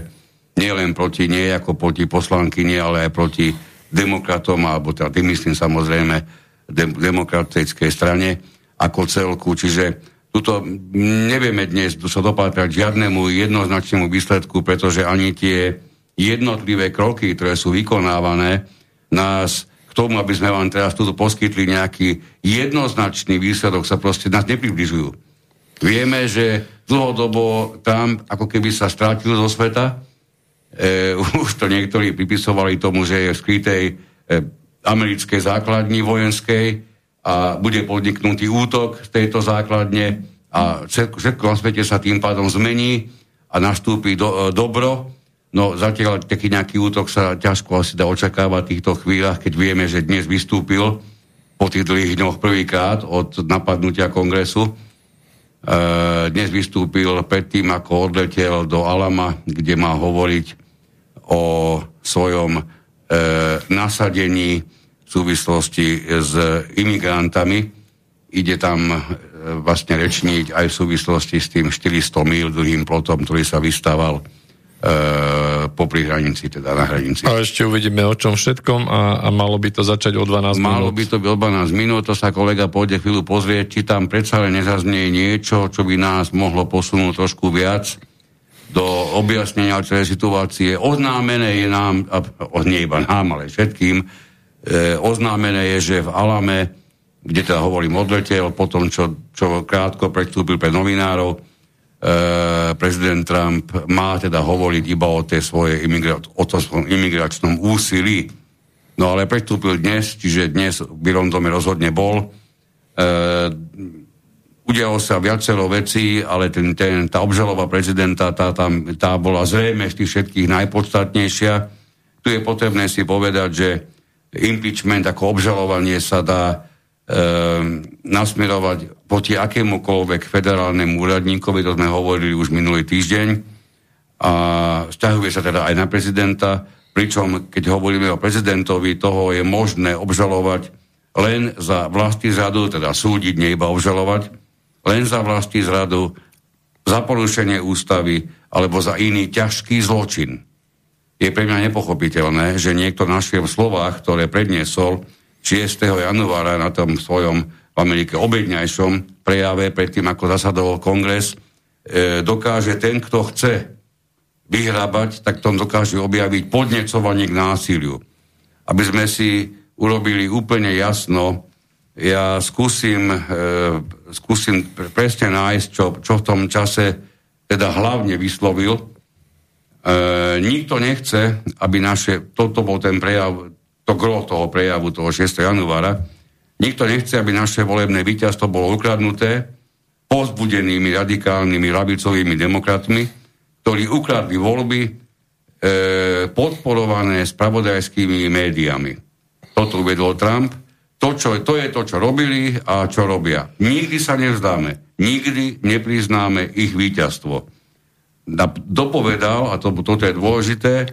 nielen 0.58 0.92
proti 0.92 1.32
nie 1.32 1.48
ako 1.54 1.78
proti 1.78 2.10
poslankyni, 2.10 2.76
ale 2.76 3.08
aj 3.08 3.12
proti 3.14 3.54
demokratom, 3.92 4.60
alebo 4.68 4.92
teda 4.92 5.14
tým 5.14 5.32
myslím 5.32 5.56
samozrejme 5.56 6.41
demokratickej 6.72 7.92
strane 7.92 8.40
ako 8.80 9.06
celku. 9.06 9.54
Čiže 9.54 10.02
tuto 10.32 10.64
nevieme 10.96 11.68
dnes 11.68 12.00
sa 12.00 12.24
dopátrať 12.24 12.72
žiadnemu 12.72 13.28
jednoznačnému 13.30 14.08
výsledku, 14.08 14.64
pretože 14.64 15.04
ani 15.04 15.36
tie 15.36 15.76
jednotlivé 16.16 16.90
kroky, 16.90 17.36
ktoré 17.36 17.60
sú 17.60 17.76
vykonávané, 17.76 18.66
nás 19.12 19.68
k 19.92 19.92
tomu, 19.92 20.16
aby 20.24 20.32
sme 20.32 20.56
vám 20.56 20.72
teraz 20.72 20.96
tuto 20.96 21.12
poskytli 21.12 21.68
nejaký 21.68 22.24
jednoznačný 22.48 23.36
výsledok, 23.36 23.84
sa 23.84 24.00
proste 24.00 24.32
nás 24.32 24.48
nepribližujú. 24.48 25.12
Vieme, 25.84 26.32
že 26.32 26.64
dlhodobo 26.88 27.76
Trump 27.84 28.24
ako 28.32 28.48
keby 28.48 28.72
sa 28.72 28.88
strátil 28.88 29.36
zo 29.36 29.52
sveta. 29.52 30.00
E, 30.72 31.12
už 31.44 31.60
to 31.60 31.68
niektorí 31.68 32.16
pripisovali 32.16 32.80
tomu, 32.80 33.04
že 33.04 33.20
je 33.20 33.32
v 33.36 33.42
skrytej 33.42 33.84
e, 33.84 33.94
americkej 34.82 35.42
základni 35.42 36.02
vojenskej 36.02 36.82
a 37.22 37.58
bude 37.62 37.86
podniknutý 37.86 38.50
útok 38.50 38.98
tejto 39.14 39.46
základne 39.46 40.26
a 40.52 40.84
všetko 40.90 41.44
na 41.48 41.56
svete 41.56 41.84
sa 41.86 42.02
tým 42.02 42.20
pádom 42.20 42.50
zmení 42.50 43.08
a 43.54 43.62
nastúpi 43.62 44.18
do, 44.18 44.50
e, 44.50 44.56
dobro. 44.56 45.14
No 45.52 45.76
zatiaľ 45.76 46.24
taký 46.24 46.52
nejaký 46.52 46.80
útok 46.80 47.08
sa 47.12 47.36
ťažko 47.36 47.84
asi 47.84 47.94
dá 47.96 48.08
očakávať 48.08 48.62
v 48.64 48.72
týchto 48.76 48.92
chvíľach, 49.00 49.40
keď 49.40 49.54
vieme, 49.56 49.86
že 49.88 50.04
dnes 50.04 50.28
vystúpil 50.28 51.00
po 51.56 51.66
tých 51.70 51.86
dlhých 51.86 52.18
dňoch 52.18 52.42
prvýkrát 52.42 53.06
od 53.06 53.46
napadnutia 53.46 54.10
kongresu. 54.10 54.68
E, 54.68 54.72
dnes 56.34 56.50
vystúpil 56.50 57.22
predtým, 57.24 57.70
ako 57.70 58.12
odletel 58.12 58.66
do 58.66 58.84
Alama, 58.84 59.38
kde 59.46 59.78
má 59.78 59.94
hovoriť 59.94 60.58
o 61.32 61.42
svojom 62.02 62.81
nasadení 63.68 64.64
v 64.64 65.10
súvislosti 65.10 66.08
s 66.08 66.32
imigrantami. 66.80 67.68
Ide 68.32 68.56
tam 68.56 68.88
e, 68.88 69.00
vlastne 69.60 70.00
rečniť 70.00 70.56
aj 70.56 70.66
v 70.72 70.74
súvislosti 70.74 71.36
s 71.36 71.52
tým 71.52 71.68
400 71.68 72.24
mil 72.24 72.48
dlhým 72.48 72.88
plotom, 72.88 73.28
ktorý 73.28 73.44
sa 73.44 73.60
vystával 73.60 74.24
e, 74.24 75.68
popri 75.68 76.08
hranici, 76.08 76.48
teda 76.48 76.72
na 76.72 76.88
hranici. 76.88 77.28
A 77.28 77.44
ešte 77.44 77.68
uvidíme 77.68 78.08
o 78.08 78.16
čom 78.16 78.40
všetkom 78.40 78.88
a, 78.88 79.20
a 79.20 79.28
malo 79.36 79.60
by 79.60 79.76
to 79.76 79.84
začať 79.84 80.16
o 80.16 80.24
12 80.24 80.56
minút. 80.56 80.64
Malo 80.64 80.96
by 80.96 81.04
to 81.04 81.20
byť 81.20 81.28
o 81.28 81.36
12 81.36 81.76
minút, 81.76 82.08
to 82.08 82.16
sa 82.16 82.32
kolega 82.32 82.72
pôjde 82.72 83.04
chvíľu 83.04 83.28
pozrieť, 83.28 83.66
či 83.68 83.80
tam 83.84 84.08
predsa 84.08 84.40
len 84.40 84.56
nezaznie 84.56 85.12
niečo, 85.12 85.68
čo 85.68 85.84
by 85.84 86.00
nás 86.00 86.32
mohlo 86.32 86.64
posunúť 86.72 87.20
trošku 87.20 87.52
viac 87.52 88.00
do 88.72 88.84
objasnenia 89.20 89.84
celej 89.84 90.08
situácie. 90.08 90.80
Oznámené 90.80 91.62
je 91.62 91.68
nám, 91.68 92.08
a, 92.08 92.24
nie 92.64 92.88
iba 92.88 93.04
nám, 93.04 93.38
ale 93.38 93.52
všetkým, 93.52 94.02
e, 94.02 94.06
oznámené 94.98 95.76
je, 95.78 95.78
že 95.80 96.06
v 96.08 96.10
Alame, 96.10 96.60
kde 97.22 97.42
teda 97.46 97.62
hovorím 97.62 98.00
odletel, 98.02 98.50
potom 98.56 98.90
čo, 98.90 99.30
čo 99.36 99.68
krátko 99.68 100.10
predstúpil 100.10 100.58
pre 100.58 100.74
novinárov, 100.74 101.36
e, 101.36 101.40
prezident 102.80 103.22
Trump 103.28 103.70
má 103.92 104.18
teda 104.18 104.42
hovoriť 104.42 104.84
iba 104.88 105.08
o, 105.12 105.22
tej 105.22 105.44
svoje 105.44 105.84
imigra- 105.86 106.24
o 106.24 106.44
tom 106.48 106.60
svojom 106.64 106.88
imigračnom 106.88 107.62
úsilí. 107.62 108.32
No 108.98 109.14
ale 109.14 109.30
predstúpil 109.30 109.78
dnes, 109.80 110.18
čiže 110.18 110.52
dnes 110.52 110.82
v 110.82 110.96
Bielom 110.96 111.30
rozhodne 111.30 111.94
bol. 111.94 112.34
E, 112.98 113.04
udialo 114.72 114.98
sa 115.04 115.20
viacero 115.20 115.68
vecí, 115.68 116.24
ale 116.24 116.48
ten, 116.48 116.72
ten, 116.72 117.12
tá 117.12 117.20
obžaloba 117.20 117.68
prezidenta, 117.68 118.32
tá, 118.32 118.56
tam, 118.56 118.96
tá 118.96 119.20
bola 119.20 119.44
zrejme 119.44 119.92
z 119.92 120.00
tých 120.00 120.10
všetkých 120.16 120.48
najpodstatnejšia. 120.48 121.54
Tu 122.24 122.28
je 122.32 122.40
potrebné 122.40 122.88
si 122.88 123.04
povedať, 123.04 123.50
že 123.52 123.70
impeachment 124.32 125.04
ako 125.04 125.36
obžalovanie 125.36 126.00
sa 126.00 126.24
dá 126.24 126.44
e, 126.56 126.58
nasmerovať 128.08 129.08
proti 129.12 129.36
akémukoľvek 129.36 130.24
federálnemu 130.24 130.96
úradníkovi, 130.96 131.68
to 131.68 131.76
sme 131.76 131.92
hovorili 131.92 132.32
už 132.32 132.56
minulý 132.56 132.88
týždeň, 132.88 133.60
a 134.22 134.32
vzťahuje 134.88 135.30
sa 135.34 135.42
teda 135.42 135.68
aj 135.68 135.74
na 135.76 135.90
prezidenta, 135.90 136.64
pričom 136.94 137.50
keď 137.50 137.74
hovoríme 137.74 138.08
o 138.14 138.22
prezidentovi, 138.22 138.96
toho 139.02 139.34
je 139.34 139.42
možné 139.42 139.98
obžalovať 139.98 140.70
len 141.18 141.52
za 141.60 141.92
vlastný 141.92 142.32
zradu, 142.32 142.72
teda 142.72 142.96
súdiť, 142.96 143.36
nie 143.36 143.58
iba 143.58 143.68
obžalovať, 143.68 144.41
len 144.86 145.02
za 145.06 145.22
vlasti 145.22 145.62
zradu, 145.62 146.14
za 146.82 147.06
porušenie 147.06 147.62
ústavy 147.62 148.26
alebo 148.50 148.82
za 148.82 148.98
iný 148.98 149.30
ťažký 149.30 149.80
zločin. 149.80 150.42
Je 151.22 151.30
pre 151.30 151.46
mňa 151.46 151.70
nepochopiteľné, 151.70 152.58
že 152.58 152.74
niekto 152.74 153.06
našiel 153.06 153.46
v 153.46 153.54
slovách, 153.54 154.02
ktoré 154.02 154.26
predniesol 154.26 155.06
6. 155.46 155.86
januára 155.86 156.58
na 156.58 156.74
tom 156.74 156.98
svojom 156.98 157.46
v 157.72 157.78
Amerike 157.78 158.18
obedňajšom 158.18 159.24
prejave 159.24 159.70
predtým, 159.72 160.10
ako 160.10 160.34
zasadoval 160.34 160.78
kongres, 160.82 161.38
e, 161.86 162.26
dokáže 162.26 162.76
ten, 162.82 163.00
kto 163.00 163.32
chce 163.32 163.54
vyhrábať, 164.52 165.24
tak 165.24 165.40
tom 165.40 165.56
dokáže 165.56 165.96
objaviť 165.96 166.52
podnecovanie 166.52 167.32
k 167.32 167.38
násiliu. 167.38 168.04
Aby 168.68 168.84
sme 168.84 169.06
si 169.08 169.56
urobili 169.80 170.28
úplne 170.28 170.76
jasno, 170.76 171.48
ja 171.98 172.40
skúsim, 172.40 173.12
e, 173.12 173.20
skúsim 174.16 174.64
presne 174.96 175.28
nájsť, 175.28 175.68
čo, 175.68 175.86
čo 176.00 176.24
v 176.24 176.26
tom 176.26 176.40
čase 176.48 176.96
teda 177.52 177.76
hlavne 177.76 178.16
vyslovil. 178.16 178.80
E, 178.80 178.84
nikto 180.40 180.80
nechce, 180.80 181.44
aby 181.60 181.78
naše, 181.84 182.32
toto 182.32 182.64
bol 182.64 182.80
ten 182.80 182.96
prejav, 183.04 183.52
to 183.84 183.94
gro 184.00 184.24
toho 184.24 184.48
prejavu 184.48 184.96
toho 184.96 185.12
6. 185.12 185.28
januára, 185.44 186.00
nikto 186.64 186.88
nechce, 186.88 187.20
aby 187.20 187.36
naše 187.36 187.68
volebné 187.68 188.08
víťazstvo 188.08 188.48
bolo 188.48 188.80
ukradnuté 188.80 189.52
pozbudenými 190.08 190.96
radikálnymi 190.96 191.68
lavicovými 191.72 192.36
demokratmi, 192.40 193.04
ktorí 193.64 193.84
ukradli 193.92 194.40
voľby 194.40 194.82
e, 194.88 194.90
podporované 196.32 197.28
spravodajskými 197.28 198.32
médiami. 198.32 198.92
Toto 199.52 199.84
uvedol 199.84 200.16
Trump 200.16 200.61
to, 201.02 201.18
čo, 201.18 201.42
to 201.42 201.58
je 201.58 201.74
to, 201.74 201.82
čo 201.82 201.98
robili 201.98 202.54
a 202.54 202.86
čo 202.86 203.10
robia. 203.10 203.50
Nikdy 203.58 203.98
sa 203.98 204.14
nevzdáme. 204.14 205.02
Nikdy 205.02 205.66
nepriznáme 205.66 206.46
ich 206.54 206.78
víťazstvo. 206.78 207.50
Dopovedal, 208.70 209.50
a 209.50 209.58
to, 209.58 209.74
toto 209.82 210.06
je 210.06 210.14
dôležité, 210.14 210.74
e, 210.86 210.88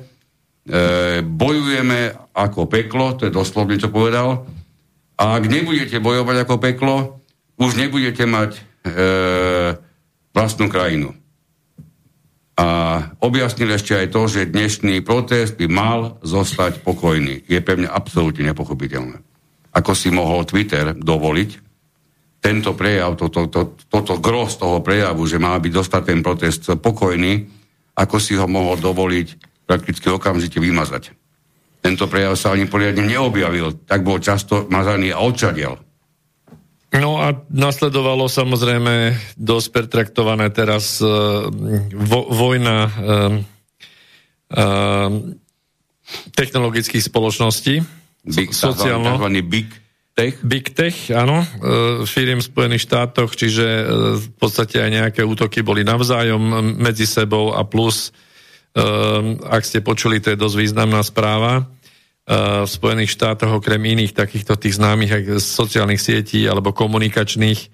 bojujeme 1.21 2.33
ako 2.33 2.65
peklo, 2.73 3.21
to 3.21 3.29
je 3.29 3.37
doslovne, 3.37 3.77
čo 3.77 3.93
povedal, 3.93 4.49
a 5.21 5.37
ak 5.37 5.45
nebudete 5.45 6.01
bojovať 6.01 6.37
ako 6.49 6.57
peklo, 6.57 6.97
už 7.61 7.77
nebudete 7.77 8.25
mať 8.25 8.57
e, 8.57 8.61
vlastnú 10.33 10.73
krajinu. 10.73 11.13
A 12.57 12.67
objasnil 13.21 13.77
ešte 13.77 13.93
aj 13.93 14.09
to, 14.09 14.25
že 14.25 14.51
dnešný 14.51 15.05
protest 15.05 15.61
by 15.61 15.69
mal 15.69 16.17
zostať 16.25 16.81
pokojný. 16.81 17.45
Je 17.45 17.61
mňa 17.61 17.93
absolútne 17.93 18.49
nepochopiteľné 18.51 19.28
ako 19.79 19.95
si 19.95 20.11
mohol 20.11 20.43
Twitter 20.43 20.99
dovoliť 20.99 21.51
tento 22.39 22.75
prejav, 22.75 23.19
toto, 23.19 23.51
to, 23.51 23.75
to, 23.75 23.87
toto 23.91 24.15
gros 24.23 24.59
toho 24.59 24.79
prejavu, 24.79 25.27
že 25.27 25.43
má 25.43 25.59
byť 25.59 25.73
dostať 25.75 26.03
ten 26.07 26.21
protest 26.23 26.63
pokojný, 26.79 27.51
ako 27.99 28.17
si 28.23 28.39
ho 28.39 28.47
mohol 28.47 28.79
dovoliť 28.79 29.29
prakticky 29.67 30.07
okamžite 30.07 30.63
vymazať. 30.63 31.15
Tento 31.83 32.07
prejav 32.07 32.39
sa 32.39 32.55
ani 32.55 32.71
poriadne 32.71 33.07
neobjavil, 33.07 33.87
tak 33.87 34.07
bol 34.07 34.23
často 34.23 34.71
mazaný 34.71 35.15
a 35.15 35.23
odčadiel. 35.23 35.79
No 36.89 37.21
a 37.21 37.37
nasledovalo 37.53 38.33
samozrejme 38.33 39.13
dosť 39.37 39.69
pertraktované 39.75 40.49
teraz 40.49 41.05
uh, 41.05 41.53
vo, 41.93 42.21
vojna 42.33 42.79
uh, 42.87 42.91
uh, 44.57 45.11
technologických 46.33 47.05
spoločností, 47.05 47.98
Big, 48.29 48.53
sociálno. 48.53 49.17
Tzv. 49.17 49.27
Big 49.45 49.69
Tech. 50.19 50.35
Big 50.43 50.75
Tech, 50.75 51.15
áno, 51.15 51.47
e, 51.47 51.47
firiem 52.03 52.43
v 52.43 52.49
Spojených 52.51 52.91
štátoch, 52.91 53.39
čiže 53.39 53.63
e, 53.63 53.85
v 54.19 54.29
podstate 54.35 54.83
aj 54.83 54.91
nejaké 54.91 55.23
útoky 55.23 55.63
boli 55.63 55.87
navzájom 55.87 56.75
medzi 56.75 57.07
sebou 57.07 57.55
a 57.55 57.63
plus, 57.63 58.11
e, 58.75 58.83
ak 59.47 59.63
ste 59.63 59.79
počuli, 59.79 60.19
to 60.19 60.35
je 60.35 60.39
dosť 60.43 60.57
významná 60.59 61.01
správa, 61.07 61.71
v 62.29 62.69
Spojených 62.69 63.17
štátoch 63.17 63.57
okrem 63.57 63.81
iných 63.81 64.13
takýchto 64.13 64.61
tých 64.61 64.77
známych 64.77 65.41
sociálnych 65.41 65.97
sietí 65.97 66.45
alebo 66.45 66.77
komunikačných, 66.77 67.73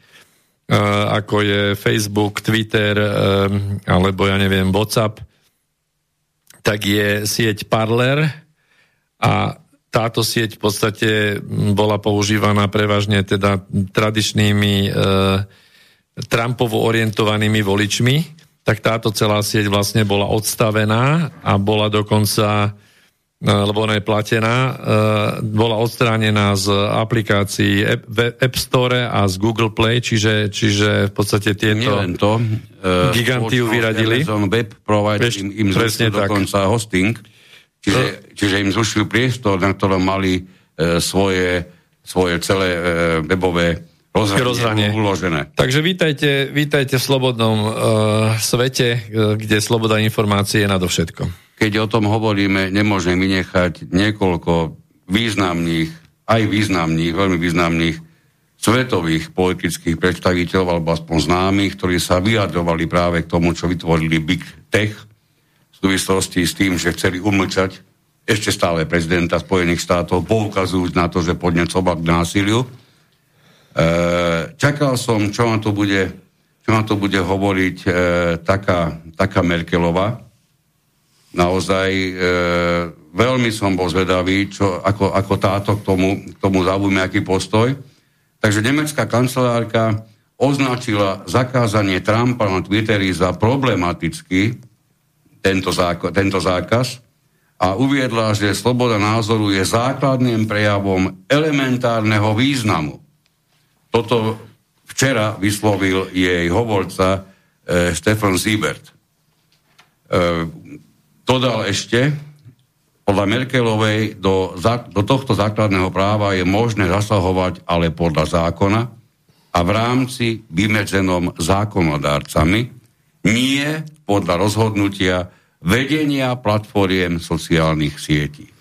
ako 1.10 1.42
je 1.42 1.62
Facebook, 1.74 2.38
Twitter 2.38 2.94
alebo 3.82 4.30
ja 4.30 4.38
neviem, 4.38 4.70
WhatsApp, 4.70 5.18
tak 6.62 6.86
je 6.86 7.26
sieť 7.26 7.66
Parler 7.66 8.30
a 9.18 9.58
táto 9.94 10.26
sieť 10.26 10.58
v 10.58 10.60
podstate 10.60 11.10
bola 11.70 12.02
používaná 12.02 12.66
prevažne 12.66 13.22
teda 13.22 13.62
tradičnými 13.70 14.74
e, 14.82 14.98
Trumpovo 16.26 16.82
orientovanými 16.82 17.62
voličmi, 17.62 18.16
tak 18.66 18.82
táto 18.82 19.14
celá 19.14 19.38
sieť 19.46 19.70
vlastne 19.70 20.02
bola 20.02 20.26
odstavená 20.34 21.30
a 21.46 21.52
bola 21.62 21.86
dokonca, 21.86 22.74
e, 23.38 23.46
lebo 23.46 23.86
ona 23.86 24.02
je 24.02 24.02
platená, 24.02 24.56
e, 24.58 24.72
bola 25.46 25.78
odstránená 25.78 26.58
z 26.58 26.74
aplikácií 26.74 27.86
App, 27.86 28.02
App 28.34 28.54
Store 28.58 29.06
a 29.06 29.30
z 29.30 29.38
Google 29.38 29.70
Play, 29.70 30.02
čiže, 30.02 30.50
čiže 30.50 31.06
v 31.06 31.12
podstate 31.14 31.54
tieto 31.54 32.02
to, 32.18 32.42
e, 32.82 33.14
giganty 33.14 33.62
ju 33.62 33.70
vyradili. 33.70 34.26
Amazon 34.26 34.50
Web 34.50 34.74
provider 34.82 35.30
im, 35.38 35.70
im 35.70 35.70
dokonca 36.10 36.66
hosting 36.66 37.33
Čiže, 37.84 38.32
čiže 38.32 38.60
im 38.64 38.72
zrušili 38.72 39.04
priestor, 39.04 39.60
na 39.60 39.76
ktorom 39.76 40.00
mali 40.00 40.40
e, 40.40 40.42
svoje, 41.04 41.68
svoje 42.00 42.40
celé 42.40 42.68
e, 42.72 42.80
webové 43.28 43.84
rozhranie, 44.14 44.94
uložené. 44.94 45.52
Takže 45.58 45.82
vítajte, 45.82 46.48
vítajte 46.54 46.96
v 46.96 47.04
slobodnom 47.04 47.58
e, 47.60 47.70
svete, 48.38 48.88
e, 48.94 48.98
kde 49.36 49.58
sloboda 49.58 49.98
informácie 49.98 50.62
je 50.62 50.68
nadovšetko. 50.70 51.22
Keď 51.58 51.72
o 51.82 51.90
tom 51.90 52.06
hovoríme, 52.06 52.70
nemôžeme 52.70 53.18
vynechať 53.20 53.90
niekoľko 53.90 54.78
významných, 55.10 55.90
aj 56.30 56.42
významných, 56.46 57.12
veľmi 57.12 57.38
významných 57.42 57.96
svetových 58.56 59.36
politických 59.36 60.00
predstaviteľov, 60.00 60.68
alebo 60.80 60.88
aspoň 60.96 61.16
známych, 61.28 61.76
ktorí 61.76 62.00
sa 62.00 62.22
vyjadrovali 62.22 62.88
práve 62.88 63.26
k 63.26 63.28
tomu, 63.28 63.52
čo 63.52 63.68
vytvorili 63.68 64.24
Big 64.24 64.40
Tech, 64.72 64.94
súvislosti 65.84 66.48
s 66.48 66.56
tým, 66.56 66.80
že 66.80 66.96
chceli 66.96 67.20
umlčať 67.20 67.84
ešte 68.24 68.48
stále 68.48 68.88
prezidenta 68.88 69.36
Spojených 69.36 69.84
štátov, 69.84 70.24
poukazujúc 70.24 70.96
na 70.96 71.12
to, 71.12 71.20
že 71.20 71.36
podnecoval 71.36 72.00
k 72.00 72.08
násiliu. 72.08 72.64
E, 72.64 72.68
čakal 74.56 74.96
som, 74.96 75.28
čo 75.28 75.44
ma 75.44 75.60
to 75.60 75.76
bude, 75.76 76.08
čo 76.64 76.70
ma 76.72 76.80
to 76.88 76.96
bude 76.96 77.20
hovoriť 77.20 77.76
e, 77.84 77.88
taká, 78.40 78.96
taká 79.12 79.44
Merkelová. 79.44 80.24
Naozaj 81.36 81.90
e, 81.92 82.12
veľmi 83.12 83.52
som 83.52 83.76
bol 83.76 83.92
zvedavý, 83.92 84.48
čo, 84.48 84.80
ako, 84.80 85.12
ako 85.12 85.34
táto 85.36 85.70
k 85.76 85.84
tomu, 85.84 86.24
k 86.24 86.36
tomu 86.40 86.64
zaujme 86.64 87.04
aký 87.04 87.20
postoj. 87.20 87.76
Takže 88.40 88.64
nemecká 88.64 89.04
kancelárka 89.04 90.00
označila 90.40 91.28
zakázanie 91.28 92.00
Trumpa 92.00 92.48
na 92.48 92.64
Twitteri 92.64 93.12
za 93.12 93.36
problematický 93.36 94.72
tento, 95.44 95.68
záko, 95.68 96.08
tento 96.08 96.40
zákaz 96.40 97.04
a 97.60 97.76
uviedla, 97.76 98.32
že 98.32 98.56
sloboda 98.56 98.96
názoru 98.96 99.52
je 99.52 99.60
základným 99.60 100.48
prejavom 100.48 101.12
elementárneho 101.28 102.32
významu. 102.32 102.96
Toto 103.92 104.40
včera 104.88 105.36
vyslovil 105.36 106.08
jej 106.10 106.48
hovorca 106.48 107.20
e, 107.20 107.92
Stefan 107.92 108.40
Siebert. 108.40 108.88
E, 108.88 108.92
dodal 111.22 111.68
ešte, 111.68 112.10
podľa 113.04 113.24
Merkelovej 113.28 114.16
do, 114.16 114.56
do 114.90 115.02
tohto 115.04 115.36
základného 115.36 115.92
práva 115.92 116.32
je 116.32 116.42
možné 116.42 116.88
zasahovať 116.88 117.60
ale 117.68 117.92
podľa 117.92 118.48
zákona 118.48 118.82
a 119.54 119.58
v 119.60 119.70
rámci 119.70 120.40
vymedzenom 120.48 121.36
zákonodárcami, 121.36 122.83
nie 123.24 123.64
podľa 124.04 124.34
rozhodnutia 124.36 125.32
vedenia 125.64 126.36
platformiem 126.36 127.16
sociálnych 127.18 127.96
sietí. 127.96 128.52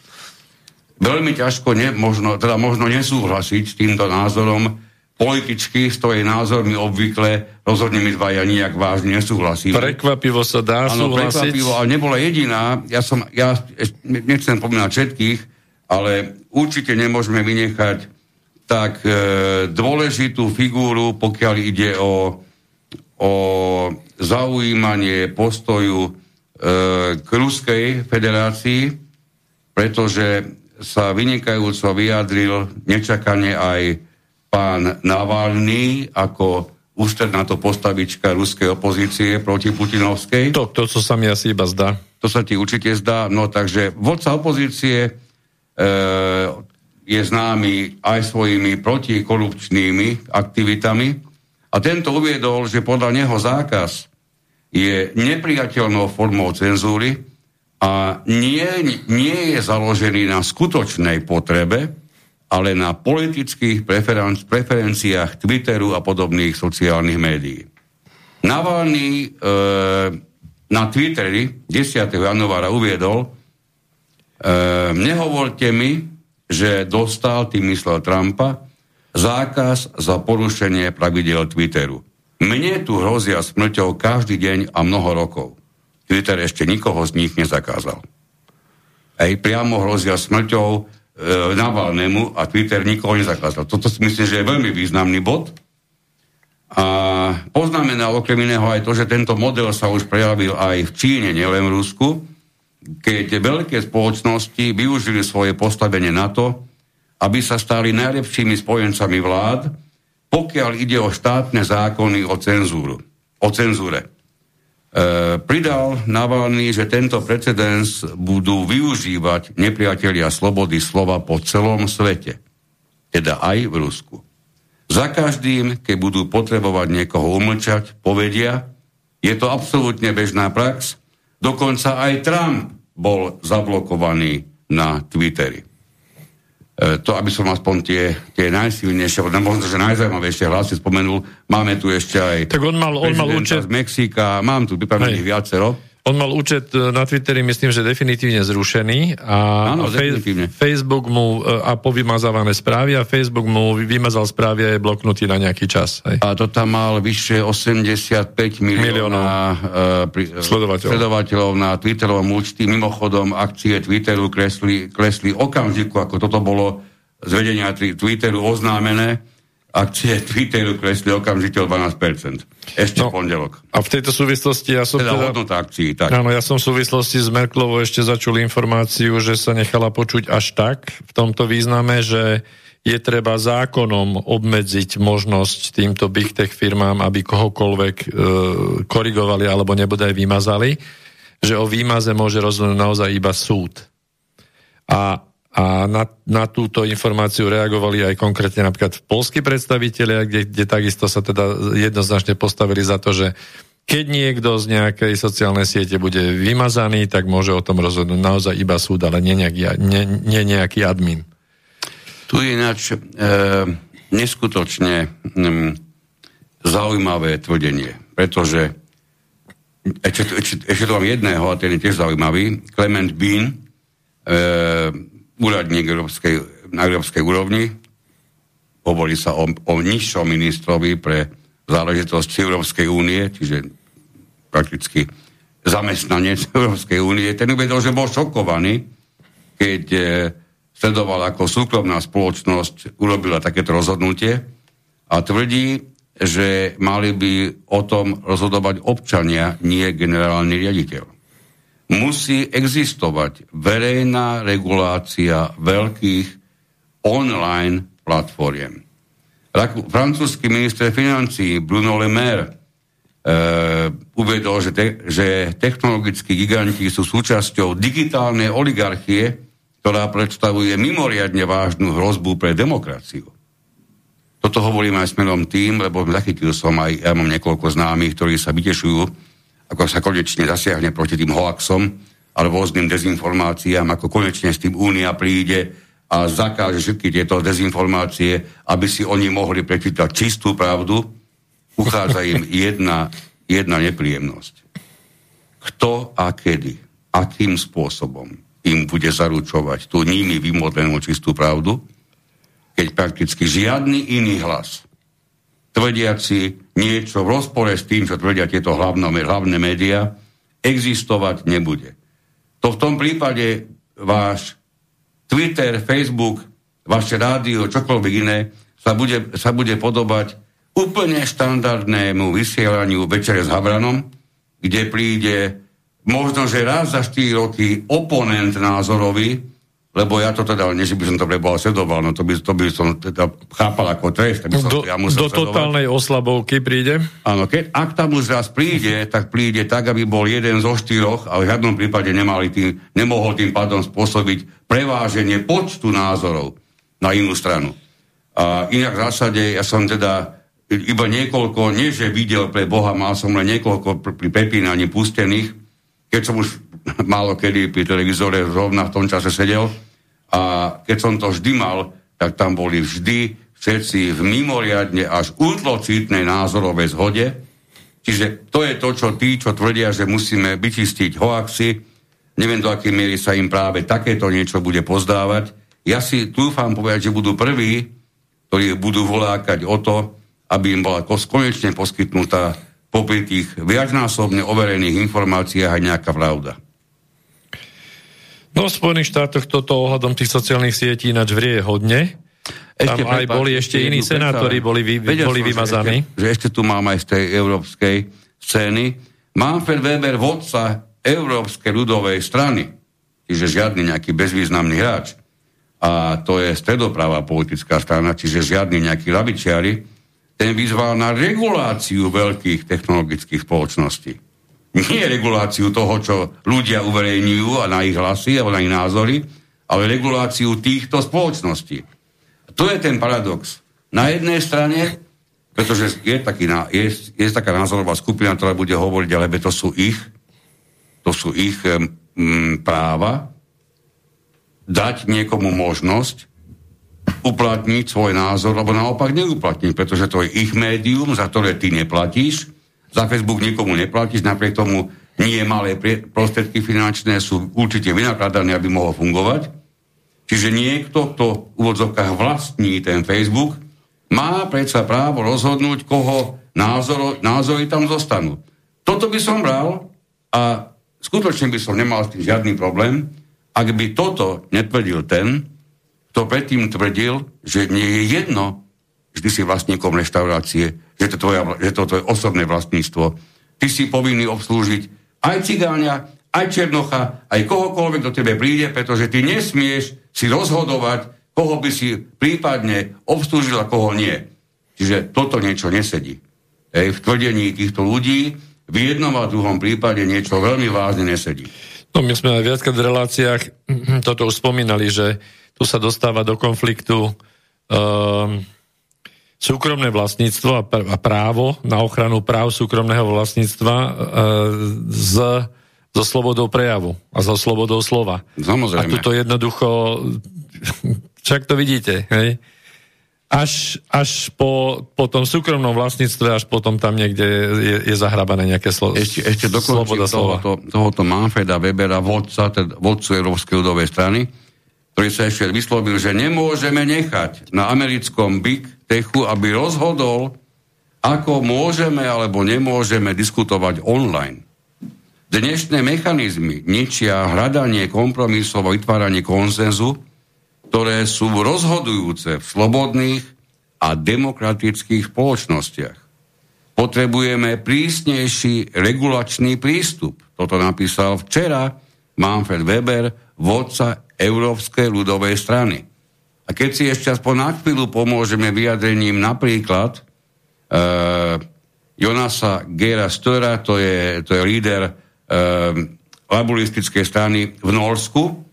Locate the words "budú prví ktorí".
377.15-378.77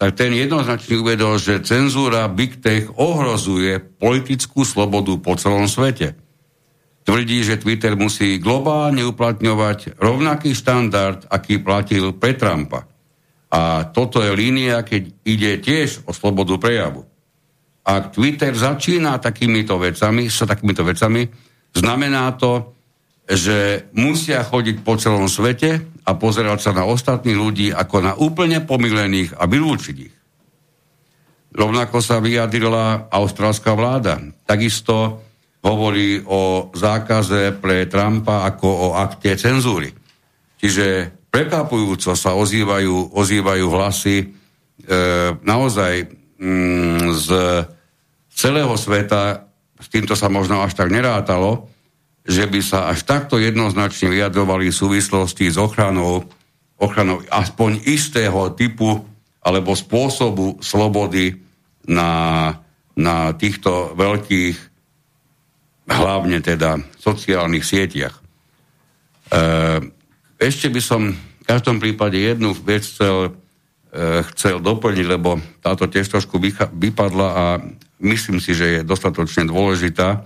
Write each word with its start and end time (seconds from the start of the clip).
tak 0.00 0.16
ten 0.16 0.32
jednoznačne 0.32 0.96
uvedol, 0.96 1.36
že 1.36 1.60
cenzúra 1.60 2.24
Big 2.32 2.64
Tech 2.64 2.88
ohrozuje 2.96 3.76
politickú 4.00 4.64
slobodu 4.64 5.12
po 5.20 5.36
celom 5.36 5.68
svete. 5.68 6.16
Tvrdí, 7.04 7.44
že 7.44 7.60
Twitter 7.60 8.00
musí 8.00 8.40
globálne 8.40 9.04
uplatňovať 9.04 10.00
rovnaký 10.00 10.56
štandard, 10.56 11.28
aký 11.28 11.60
platil 11.60 12.16
pre 12.16 12.32
Trumpa. 12.32 12.89
A 13.50 13.90
toto 13.90 14.22
je 14.22 14.30
línia, 14.30 14.86
keď 14.86 15.02
ide 15.26 15.52
tiež 15.58 16.06
o 16.06 16.14
slobodu 16.14 16.54
prejavu. 16.56 17.02
Ak 17.82 18.14
Twitter 18.14 18.54
začína 18.54 19.18
takýmito 19.18 19.74
vecami, 19.74 20.30
sa 20.30 20.46
takýmito 20.46 20.86
vecami, 20.86 21.26
znamená 21.74 22.30
to, 22.38 22.78
že 23.26 23.90
musia 23.94 24.42
chodiť 24.42 24.82
po 24.82 24.98
celom 24.98 25.26
svete 25.26 25.82
a 26.06 26.10
pozerať 26.14 26.58
sa 26.62 26.72
na 26.74 26.86
ostatných 26.86 27.38
ľudí 27.38 27.66
ako 27.70 27.96
na 28.02 28.12
úplne 28.14 28.62
pomylených 28.62 29.38
a 29.38 29.46
vylúčiť 29.46 29.96
ich. 29.98 30.14
Rovnako 31.50 31.98
sa 31.98 32.22
vyjadrila 32.22 33.10
austrálska 33.10 33.74
vláda. 33.74 34.22
Takisto 34.46 35.26
hovorí 35.66 36.22
o 36.22 36.70
zákaze 36.70 37.58
pre 37.58 37.90
Trumpa 37.90 38.46
ako 38.46 38.66
o 38.66 38.88
akte 38.94 39.34
cenzúry. 39.34 39.90
Čiže 40.62 40.86
prekvapujúco 41.30 42.12
sa 42.18 42.34
ozývajú, 42.34 43.14
ozývajú 43.14 43.66
hlasy 43.70 44.16
e, 44.20 44.26
naozaj 45.40 46.10
mm, 46.36 47.14
z 47.14 47.28
celého 48.34 48.74
sveta, 48.74 49.46
s 49.78 49.86
týmto 49.88 50.18
sa 50.18 50.26
možno 50.28 50.60
až 50.60 50.74
tak 50.74 50.90
nerátalo, 50.90 51.70
že 52.26 52.44
by 52.44 52.60
sa 52.60 52.90
až 52.92 53.06
takto 53.06 53.40
jednoznačne 53.40 54.12
vyjadrovali 54.12 54.68
v 54.68 54.76
súvislosti 54.76 55.48
s 55.48 55.56
ochranou, 55.56 56.26
ochranou 56.76 57.24
aspoň 57.30 57.86
istého 57.88 58.52
typu 58.52 59.06
alebo 59.40 59.72
spôsobu 59.72 60.60
slobody 60.60 61.32
na, 61.88 62.52
na 62.92 63.32
týchto 63.32 63.96
veľkých, 63.96 64.56
hlavne 65.88 66.38
teda 66.44 66.76
sociálnych 67.00 67.64
sieťach. 67.64 68.14
E, 68.14 68.22
ešte 70.40 70.72
by 70.72 70.80
som 70.80 71.12
v 71.12 71.44
každom 71.44 71.76
prípade 71.76 72.16
jednu 72.16 72.56
vec 72.64 72.80
chcel, 72.82 73.36
e, 73.92 74.24
chcel 74.32 74.58
doplniť, 74.64 75.06
lebo 75.06 75.36
táto 75.60 75.84
tiež 75.84 76.08
trošku 76.08 76.40
vypadla 76.72 77.28
a 77.28 77.44
myslím 78.00 78.40
si, 78.40 78.56
že 78.56 78.80
je 78.80 78.88
dostatočne 78.88 79.44
dôležitá. 79.44 80.24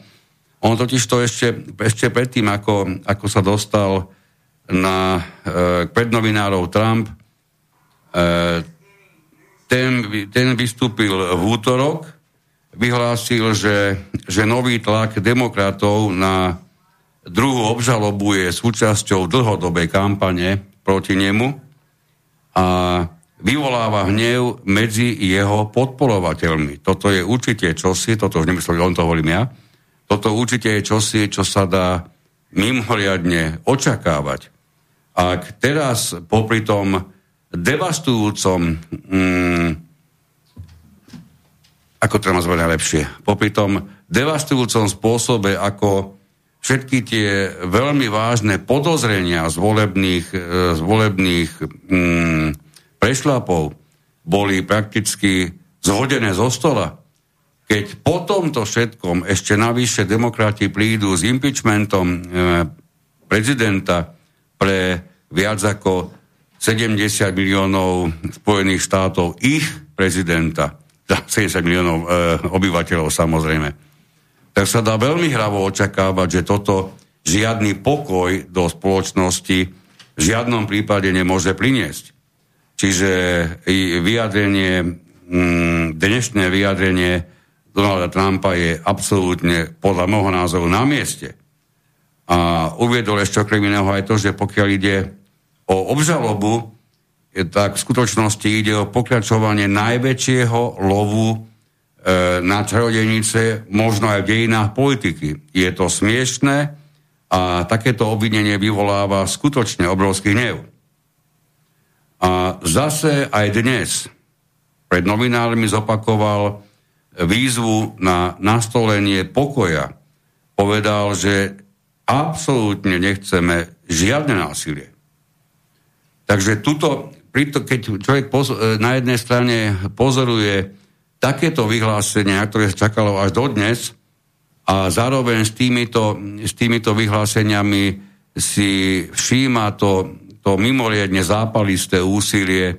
On 0.63 0.79
totiž 0.79 1.03
to 1.05 1.21
ešte, 1.21 1.75
ešte 1.83 2.09
predtým, 2.09 2.47
ako, 2.49 3.05
ako 3.05 3.27
sa 3.27 3.43
dostal 3.43 4.09
na 4.71 5.21
e, 5.21 5.23
prednovinárov 5.91 6.71
Trump, 6.71 7.11
e, 7.11 7.15
ten, 9.69 9.91
ten 10.31 10.55
vystúpil 10.55 11.11
v 11.11 11.43
útorok 11.43 12.07
vyhlásil, 12.75 13.55
že, 13.55 13.99
že 14.27 14.43
nový 14.47 14.83
tlak 14.83 15.19
demokratov 15.23 16.11
na 16.11 16.59
druhú 17.25 17.73
obžalobu 17.73 18.37
je 18.37 18.53
súčasťou 18.53 19.29
dlhodobej 19.29 19.89
kampane 19.89 20.61
proti 20.85 21.17
nemu 21.17 21.57
a 22.55 22.67
vyvoláva 23.45 24.09
hnev 24.09 24.65
medzi 24.65 25.13
jeho 25.17 25.69
podporovateľmi. 25.69 26.81
Toto 26.81 27.13
je 27.13 27.25
určite 27.25 27.73
čosi, 27.77 28.17
toto 28.17 28.41
už 28.41 28.49
nemyslím, 28.49 28.85
on 28.85 28.97
to 28.97 29.05
hovorím 29.05 29.31
ja, 29.33 29.43
toto 30.05 30.37
určite 30.37 30.81
je 30.81 30.87
čosi, 30.87 31.33
čo 31.33 31.43
sa 31.43 31.65
dá 31.65 32.05
mimoriadne 32.55 33.65
očakávať. 33.65 34.53
Ak 35.17 35.59
teraz 35.59 36.15
popri 36.29 36.63
tom 36.63 37.09
devastujúcom 37.51 38.61
mm, 38.91 39.71
ako 42.05 42.17
to 42.21 42.37
nazvať 42.37 42.59
najlepšie, 42.61 43.03
popri 43.25 43.49
tom 43.49 43.89
devastujúcom 44.13 44.93
spôsobe, 44.93 45.57
ako 45.57 46.21
všetky 46.65 46.99
tie 47.05 47.29
veľmi 47.69 48.09
vážne 48.09 48.57
podozrenia 48.57 49.53
z 49.53 49.57
volebných, 49.61 50.27
e, 50.33 50.39
z 50.73 50.81
volebných 50.81 51.51
mm, 51.93 52.49
prešlapov 52.97 53.77
boli 54.25 54.65
prakticky 54.65 55.53
zhodené 55.85 56.33
zo 56.33 56.49
stola, 56.49 56.97
keď 57.69 58.01
po 58.01 58.25
tomto 58.25 58.65
všetkom 58.65 59.29
ešte 59.29 59.61
navyše 59.61 60.09
demokrati 60.09 60.73
prídu 60.73 61.13
s 61.13 61.29
impeachmentom 61.29 62.07
e, 62.09 62.19
prezidenta 63.29 64.17
pre 64.57 65.05
viac 65.29 65.61
ako 65.61 66.17
70 66.57 66.97
miliónov 67.37 68.09
Spojených 68.41 68.81
štátov 68.81 69.37
ich 69.45 69.69
prezidenta, 69.93 70.81
za 71.05 71.21
70 71.29 71.61
miliónov 71.61 71.99
e, 72.01 72.07
obyvateľov 72.49 73.13
samozrejme, 73.13 73.84
tak 74.55 74.71
sa 74.71 74.81
dá 74.81 74.95
veľmi 74.95 75.29
hravo 75.35 75.67
očakávať, 75.67 76.41
že 76.41 76.47
toto 76.47 76.95
žiadny 77.27 77.75
pokoj 77.83 78.47
do 78.47 78.71
spoločnosti 78.71 79.59
v 80.15 80.21
žiadnom 80.23 80.71
prípade 80.71 81.11
nemôže 81.11 81.59
priniesť. 81.59 82.15
Čiže 82.79 83.11
vyjadrenie, 83.99 85.03
mm, 85.27 85.99
dnešné 85.99 86.47
vyjadrenie 86.51 87.27
Donalda 87.75 88.07
Trumpa 88.07 88.55
je 88.55 88.79
absolútne 88.79 89.75
podľa 89.83 90.07
môjho 90.07 90.31
názoru 90.31 90.67
na 90.71 90.87
mieste. 90.87 91.35
A 92.31 92.71
uviedol 92.79 93.19
ešte 93.19 93.43
okrem 93.43 93.67
iného 93.67 93.91
aj 93.91 94.07
to, 94.07 94.15
že 94.15 94.39
pokiaľ 94.39 94.69
ide 94.71 94.97
o 95.67 95.91
obžalobu, 95.91 96.71
tak 97.35 97.75
v 97.75 97.83
skutočnosti 97.83 98.47
ide 98.47 98.79
o 98.79 98.87
pokračovanie 98.87 99.67
najväčšieho 99.67 100.79
lovu 100.87 101.51
na 102.45 102.61
čarodejnice, 102.69 103.65
možno 103.73 104.13
aj 104.13 104.25
v 104.25 104.29
dejinách 104.29 104.77
politiky. 104.77 105.41
Je 105.57 105.71
to 105.73 105.89
smiešné 105.89 106.77
a 107.33 107.65
takéto 107.65 108.05
obvinenie 108.13 108.61
vyvoláva 108.61 109.25
skutočne 109.25 109.89
obrovský 109.89 110.37
hnev. 110.37 110.69
A 112.21 112.61
zase 112.61 113.29
aj 113.33 113.47
dnes 113.57 113.89
pred 114.93 115.09
novinármi 115.09 115.65
zopakoval 115.65 116.61
výzvu 117.17 117.97
na 117.99 118.37
nastolenie 118.37 119.25
pokoja. 119.25 119.97
Povedal, 120.55 121.17
že 121.17 121.57
absolútne 122.05 123.01
nechceme 123.01 123.73
žiadne 123.89 124.35
násilie. 124.37 124.93
Takže 126.29 126.61
tuto 126.61 127.15
keď 127.35 127.99
človek 127.99 128.31
e, 128.31 128.79
na 128.79 128.95
jednej 128.95 129.19
strane 129.19 129.57
pozoruje 129.99 130.71
takéto 131.25 131.65
vyhlásenia, 131.65 132.45
ktoré 132.45 132.69
sa 132.69 132.89
čakalo 132.89 133.17
až 133.17 133.33
dodnes, 133.33 133.97
a 134.65 134.89
zároveň 134.89 135.45
s 135.45 135.53
týmito, 135.53 136.17
s 136.41 136.53
týmito 136.57 136.97
vyhláseniami 136.97 137.85
si 138.33 139.05
všíma 139.09 139.77
to, 139.77 140.21
to 140.41 140.57
mimoriadne 140.57 141.21
zápalisté 141.21 142.01
úsilie 142.01 142.73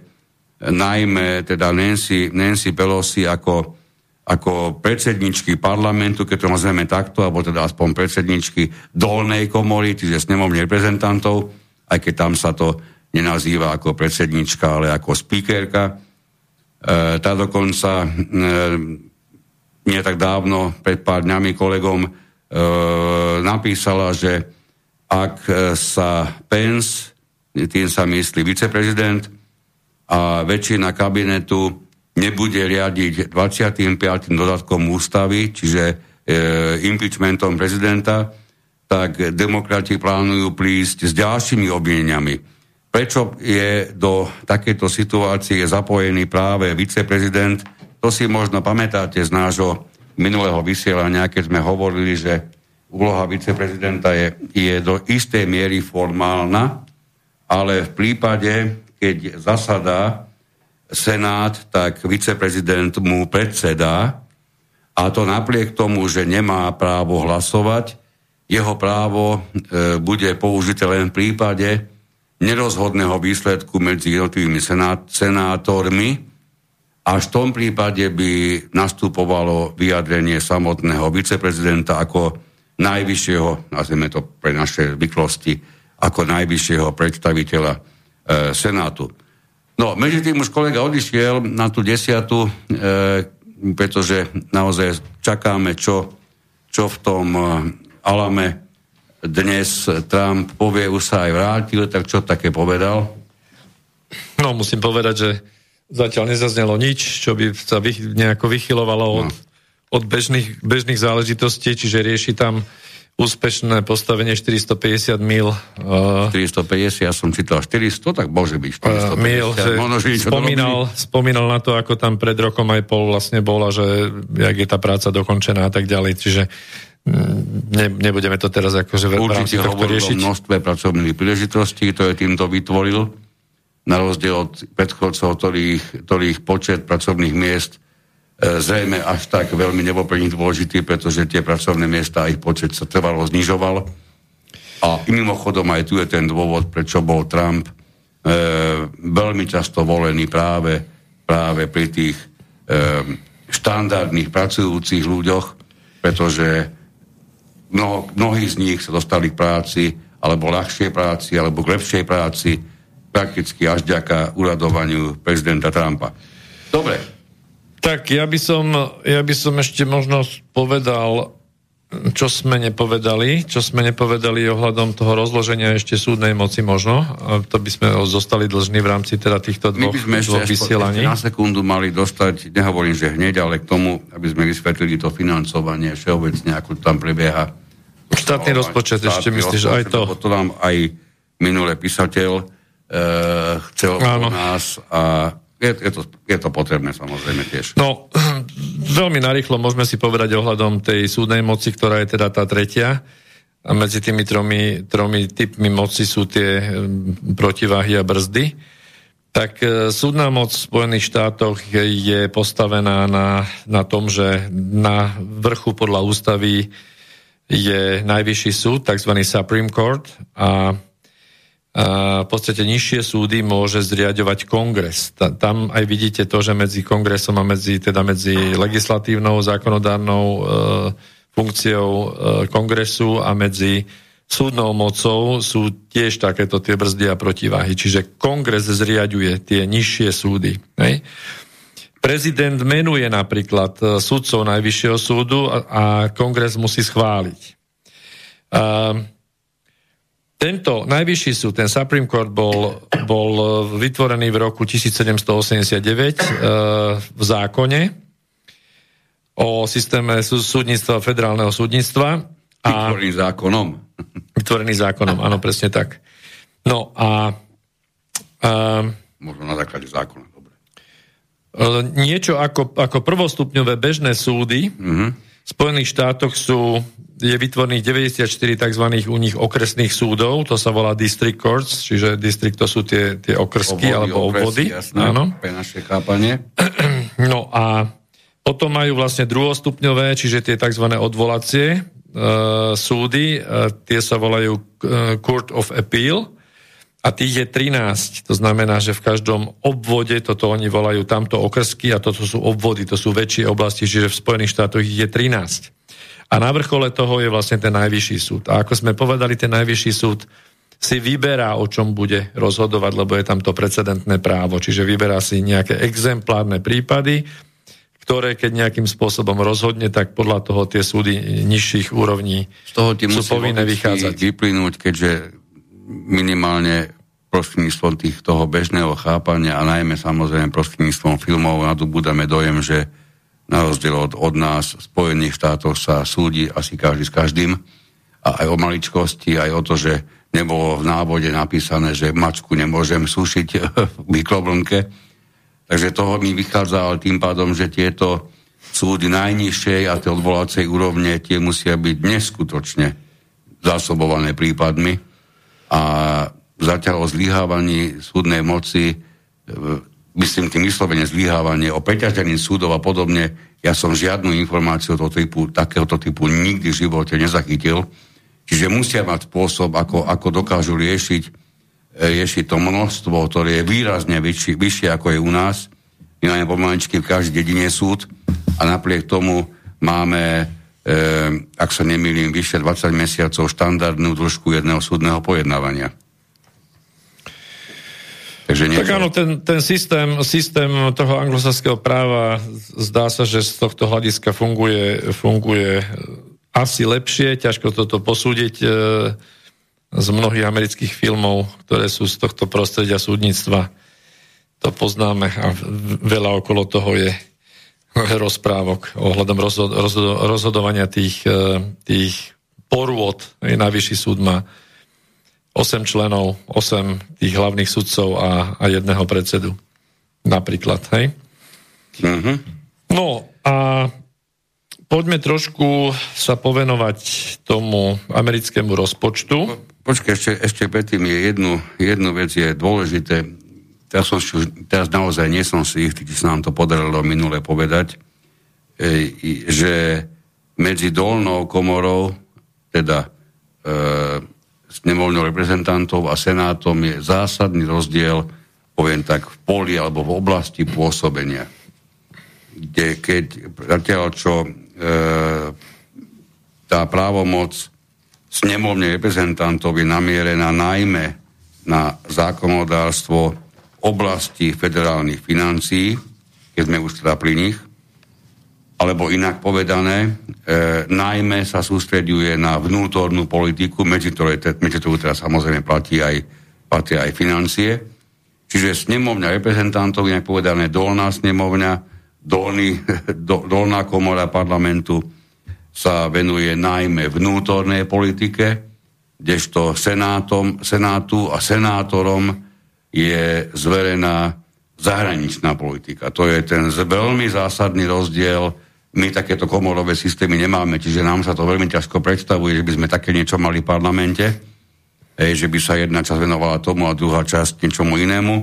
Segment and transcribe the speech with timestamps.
[0.61, 3.77] najmä teda Nancy, Nancy Pelosi ako,
[4.25, 10.65] ako predsedničky parlamentu, keď to nazveme takto, alebo teda aspoň predsedničky dolnej komory, čiže snemovne
[10.65, 11.53] reprezentantov,
[11.85, 12.81] aj keď tam sa to
[13.13, 16.04] nenazýva ako predsednička, ale ako speakerka.
[16.85, 18.07] E, tá dokonca e,
[19.89, 22.09] nie tak dávno, pred pár dňami kolegom e,
[23.41, 24.45] napísala, že
[25.09, 27.13] ak sa Pence,
[27.53, 29.29] tým sa myslí viceprezident,
[30.05, 31.73] a väčšina kabinetu
[32.15, 34.29] nebude riadiť 25.
[34.29, 35.95] dodatkom ústavy, čiže e,
[36.85, 38.29] impeachmentom prezidenta,
[38.85, 42.54] tak demokrati plánujú prísť s ďalšími obvineniami
[42.95, 47.59] Prečo je do takéto situácie zapojený práve viceprezident?
[47.99, 52.47] To si možno pamätáte z nášho minulého vysielania, keď sme hovorili, že
[52.95, 56.87] úloha viceprezidenta je, je do istej miery formálna,
[57.51, 60.31] ale v prípade, keď zasadá
[60.87, 64.23] Senát, tak viceprezident mu predsedá
[64.95, 67.99] a to napriek tomu, že nemá právo hlasovať,
[68.47, 69.39] jeho právo e,
[69.99, 71.94] bude použité len v prípade,
[72.39, 76.35] nerozhodného výsledku medzi jednotlivými senát, senátormi,
[77.05, 82.33] až v tom prípade by nastupovalo vyjadrenie samotného viceprezidenta ako
[82.81, 85.53] najvyššieho, nazveme to pre naše zvyklosti,
[86.01, 87.79] ako najvyššieho predstaviteľa e,
[88.51, 89.07] Senátu.
[89.79, 92.49] No, medzi tým už kolega odišiel na tú desiatu, e,
[93.77, 96.09] pretože naozaj čakáme, čo,
[96.67, 97.41] čo v tom e,
[98.01, 98.64] Alame
[99.23, 103.09] dnes Trump povie, už sa aj vrátil, tak čo také povedal?
[104.39, 105.29] No, musím povedať, že
[105.89, 109.33] zatiaľ nezaznelo nič, čo by sa vy, nejako vychylovalo od, no.
[109.93, 112.65] od bežných, bežných záležitostí, čiže rieši tam
[113.15, 115.55] úspešné postavenie 450 mil.
[115.79, 118.83] Uh, 450, ja som čítal 400, tak môže byť 450.
[118.83, 123.07] Uh, mil, že Možno, že spomínal, spomínal na to, ako tam pred rokom aj pol
[123.07, 126.11] vlastne bola, že jak je tá práca dokončená a tak ďalej.
[126.19, 126.43] Čiže
[127.05, 130.17] ne, nebudeme to teraz akože v rámci tohto riešiť.
[130.17, 133.13] množstve pracovných príležitostí, ktoré týmto vytvoril,
[133.85, 137.77] na rozdiel od predchodcov, ktorých, ktorých počet pracovných miest
[138.41, 142.41] e, zrejme až tak veľmi nebol pre nich dôležitý, pretože tie pracovné miesta a ich
[142.41, 143.85] počet sa trvalo znižoval.
[144.81, 147.73] A mimochodom aj tu je ten dôvod, prečo bol Trump e,
[148.97, 150.81] veľmi často volený práve,
[151.21, 152.25] práve pri tých e,
[153.53, 155.45] štandardných pracujúcich ľuďoch,
[156.01, 156.74] pretože
[157.69, 159.83] mnoho, mnohí z nich sa dostali k práci,
[160.23, 162.57] alebo ľahšej práci, alebo k lepšej práci,
[163.13, 166.11] prakticky až ďaká uradovaniu prezidenta Trumpa.
[166.73, 166.99] Dobre.
[167.79, 168.65] Tak ja by som,
[169.05, 171.34] ja by som ešte možno povedal,
[172.11, 177.03] čo sme nepovedali, čo sme nepovedali ohľadom toho rozloženia ešte súdnej moci možno.
[177.47, 180.53] To by sme zostali dlžní v rámci teda týchto dvoch, My by sme dvoch ešte,
[180.55, 181.01] vysielaní.
[181.03, 185.95] na sekundu mali dostať, nehovorím, že hneď, ale k tomu, aby sme vysvetlili to financovanie
[185.95, 187.51] všeobecne, ako tam prebieha.
[188.11, 190.01] Štátny No, rozpočet štátny ešte myslíš, rozpočet, aj to.
[190.21, 190.75] To nám aj
[191.39, 192.43] minulý písateľ e,
[193.73, 194.29] chcel Áno.
[194.29, 197.79] od nás a je, je, to, je to potrebné samozrejme tiež.
[197.79, 198.11] No,
[198.99, 203.03] veľmi narýchlo môžeme si povedať ohľadom tej súdnej moci, ktorá je teda tá tretia.
[203.65, 206.69] A medzi tými tromi, tromi typmi moci sú tie
[207.33, 208.53] protiváhy a brzdy.
[209.35, 215.73] Tak e, súdna moc v Spojených štátoch je, postavená na, na tom, že na vrchu
[215.73, 216.69] podľa ústavy
[217.49, 219.11] je najvyšší súd, tzv.
[219.25, 220.07] Supreme Court
[220.37, 220.77] a
[221.75, 225.11] v podstate nižšie súdy môže zriadovať kongres.
[225.11, 230.41] Ta, tam aj vidíte to, že medzi kongresom a medzi, teda medzi legislatívnou, zákonodárnou e,
[231.35, 232.07] funkciou e,
[232.47, 233.83] kongresu a medzi
[234.23, 237.75] súdnou mocou sú tiež takéto tie brzdy a protiváhy.
[237.75, 240.55] Čiže kongres zriaďuje tie nižšie súdy.
[240.79, 241.03] Hej?
[241.99, 245.83] Prezident menuje napríklad e, sudcov Najvyššieho súdu a, a
[246.15, 247.41] kongres musí schváliť.
[248.55, 248.95] A,
[250.35, 252.75] tento najvyšší súd, ten Supreme Court, bol,
[253.05, 253.33] bol
[253.73, 256.25] vytvorený v roku 1789 e,
[256.99, 257.81] v zákone
[259.35, 262.23] o systéme sú- súdnictva, federálneho súdnictva.
[262.61, 263.67] A, Vytvorený zákonom.
[264.33, 265.99] vytvorený zákonom, áno, presne tak.
[266.63, 267.31] No a,
[268.41, 268.51] a
[269.17, 270.25] Možno na základe zákona.
[270.29, 270.53] Dobre.
[271.53, 275.05] e, niečo ako, ako prvostupňové bežné súdy Mhm.
[275.15, 276.79] v Spojených štátoch sú,
[277.15, 277.83] je vytvorených
[278.19, 278.27] 94
[278.59, 278.85] tzv.
[279.07, 283.39] u nich okresných súdov, to sa volá district courts, čiže district to sú tie, tie
[283.39, 284.67] okrsky alebo obvody.
[284.67, 285.31] Jasné, Áno.
[285.39, 286.43] pre naše chápanie.
[287.15, 287.87] No a
[288.43, 290.85] potom majú vlastne druhostupňové, čiže tie tzv.
[290.99, 291.81] odvolacie e,
[292.75, 294.61] súdy, e, tie sa volajú e,
[295.23, 296.35] Court of Appeal
[297.05, 298.27] a tých je 13.
[298.27, 302.83] To znamená, že v každom obvode, toto oni volajú tamto okrsky a toto sú obvody,
[302.83, 305.71] to sú väčšie oblasti, čiže v Spojených štátoch ich je 13.
[306.35, 308.43] A na vrchole toho je vlastne ten najvyšší súd.
[308.51, 310.27] A ako sme povedali, ten najvyšší súd
[310.75, 314.59] si vyberá, o čom bude rozhodovať, lebo je tam to precedentné právo.
[314.59, 317.23] Čiže vyberá si nejaké exemplárne prípady,
[318.03, 323.07] ktoré keď nejakým spôsobom rozhodne, tak podľa toho tie súdy nižších úrovní Z toho ti
[323.07, 324.13] sú povinné vychádzať.
[324.13, 325.33] vyplynúť, keďže
[325.89, 326.93] minimálne
[327.33, 332.85] prostredníctvom tých toho bežného chápania a najmä samozrejme prostredníctvom filmov nadobúdame dojem, že
[333.45, 337.51] na rozdiel od, od nás v Spojených štátoch sa súdi asi každý s každým
[338.25, 339.93] a aj o maličkosti, aj o to, že
[340.33, 343.49] nebolo v návode napísané, že mačku nemôžem sušiť
[344.01, 344.79] v mikrovlnke.
[345.65, 348.33] Takže toho mi vychádza ale tým pádom, že tieto
[348.75, 352.87] súdy najnižšej a tie odvolacej úrovne tie musia byť neskutočne
[353.63, 354.93] zásobované prípadmi
[355.71, 355.81] a
[356.59, 358.95] zatiaľ o zlyhávaní súdnej moci, e,
[360.15, 365.51] myslím tým vyslovene zlyhávanie, o preťažení súdov a podobne, ja som žiadnu informáciu toho typu,
[365.51, 367.83] takéhoto typu nikdy v živote nezachytil.
[368.45, 371.23] Čiže musia mať spôsob, ako, ako dokážu riešiť,
[371.97, 375.67] e, riešiť to množstvo, ktoré je výrazne vyššie, vyššie ako je u nás.
[376.21, 378.05] My máme pomaličky v každej dedine súd
[378.61, 379.49] a napriek tomu
[379.81, 380.45] máme,
[380.85, 380.93] e,
[381.57, 385.89] ak sa nemýlim, vyššie 20 mesiacov štandardnú dĺžku jedného súdneho pojednávania.
[388.45, 392.37] Takže nie, Tak áno, ten, ten systém, systém toho anglosaského práva
[392.77, 395.81] zdá sa, že z tohto hľadiska funguje, funguje
[396.53, 398.67] asi lepšie, ťažko toto posúdiť e,
[399.91, 403.73] z mnohých amerických filmov, ktoré sú z tohto prostredia súdnictva.
[404.61, 405.51] To poznáme a
[406.05, 407.11] veľa okolo toho je
[407.95, 412.37] rozprávok ohľadom rozhod, rozhod, rozhodovania tých, e, tých
[412.69, 413.25] porôd.
[413.41, 414.45] Najvyšší súd má
[415.55, 419.55] 8 členov, 8 tých hlavných sudcov a, a jedného predsedu.
[420.27, 421.15] Napríklad, hej?
[422.03, 422.33] Mhm.
[422.91, 423.87] No a
[424.91, 426.99] poďme trošku sa povenovať
[427.47, 429.57] tomu americkému rozpočtu.
[429.85, 433.23] Počkaj, ešte, ešte predtým je jednu, jednu vec je dôležité.
[433.87, 434.19] Teraz, som,
[434.67, 437.95] teraz naozaj nie som si istý, či sa nám to podarilo minule povedať,
[438.75, 439.13] e,
[439.47, 440.03] že
[440.57, 442.11] medzi dolnou komorou,
[442.73, 443.07] teda e,
[444.75, 448.27] snemovňou reprezentantov a senátom je zásadný rozdiel,
[448.75, 451.47] poviem tak, v poli alebo v oblasti pôsobenia.
[452.55, 453.25] Kde keď
[453.55, 454.47] zatiaľ čo e,
[456.67, 457.55] tá právomoc
[458.27, 461.05] snemovne reprezentantov je namierená najmä
[461.63, 463.31] na zákonodárstvo
[463.79, 465.95] oblasti federálnych financií,
[466.51, 467.57] keď sme už teda pri nich,
[468.85, 470.09] alebo inak povedané, e,
[470.85, 476.21] najmä sa sústreďuje na vnútornú politiku, medzi ktorou, teraz samozrejme platí aj,
[476.69, 477.71] platí aj financie.
[478.45, 481.71] Čiže snemovňa reprezentantov, inak povedané dolná snemovňa,
[482.21, 482.77] dolný,
[483.29, 485.01] do, dolná komora parlamentu
[485.73, 488.47] sa venuje najmä vnútornej politike,
[489.17, 492.31] kdežto senátom, senátu a senátorom
[492.93, 494.45] je zverená
[494.79, 496.11] zahraničná politika.
[496.11, 498.55] To je ten veľmi zásadný rozdiel.
[498.95, 502.87] My takéto komorové systémy nemáme, čiže nám sa to veľmi ťažko predstavuje, že by sme
[502.87, 504.25] také niečo mali v parlamente,
[505.19, 508.33] že by sa jedna časť venovala tomu a druhá časť niečomu inému.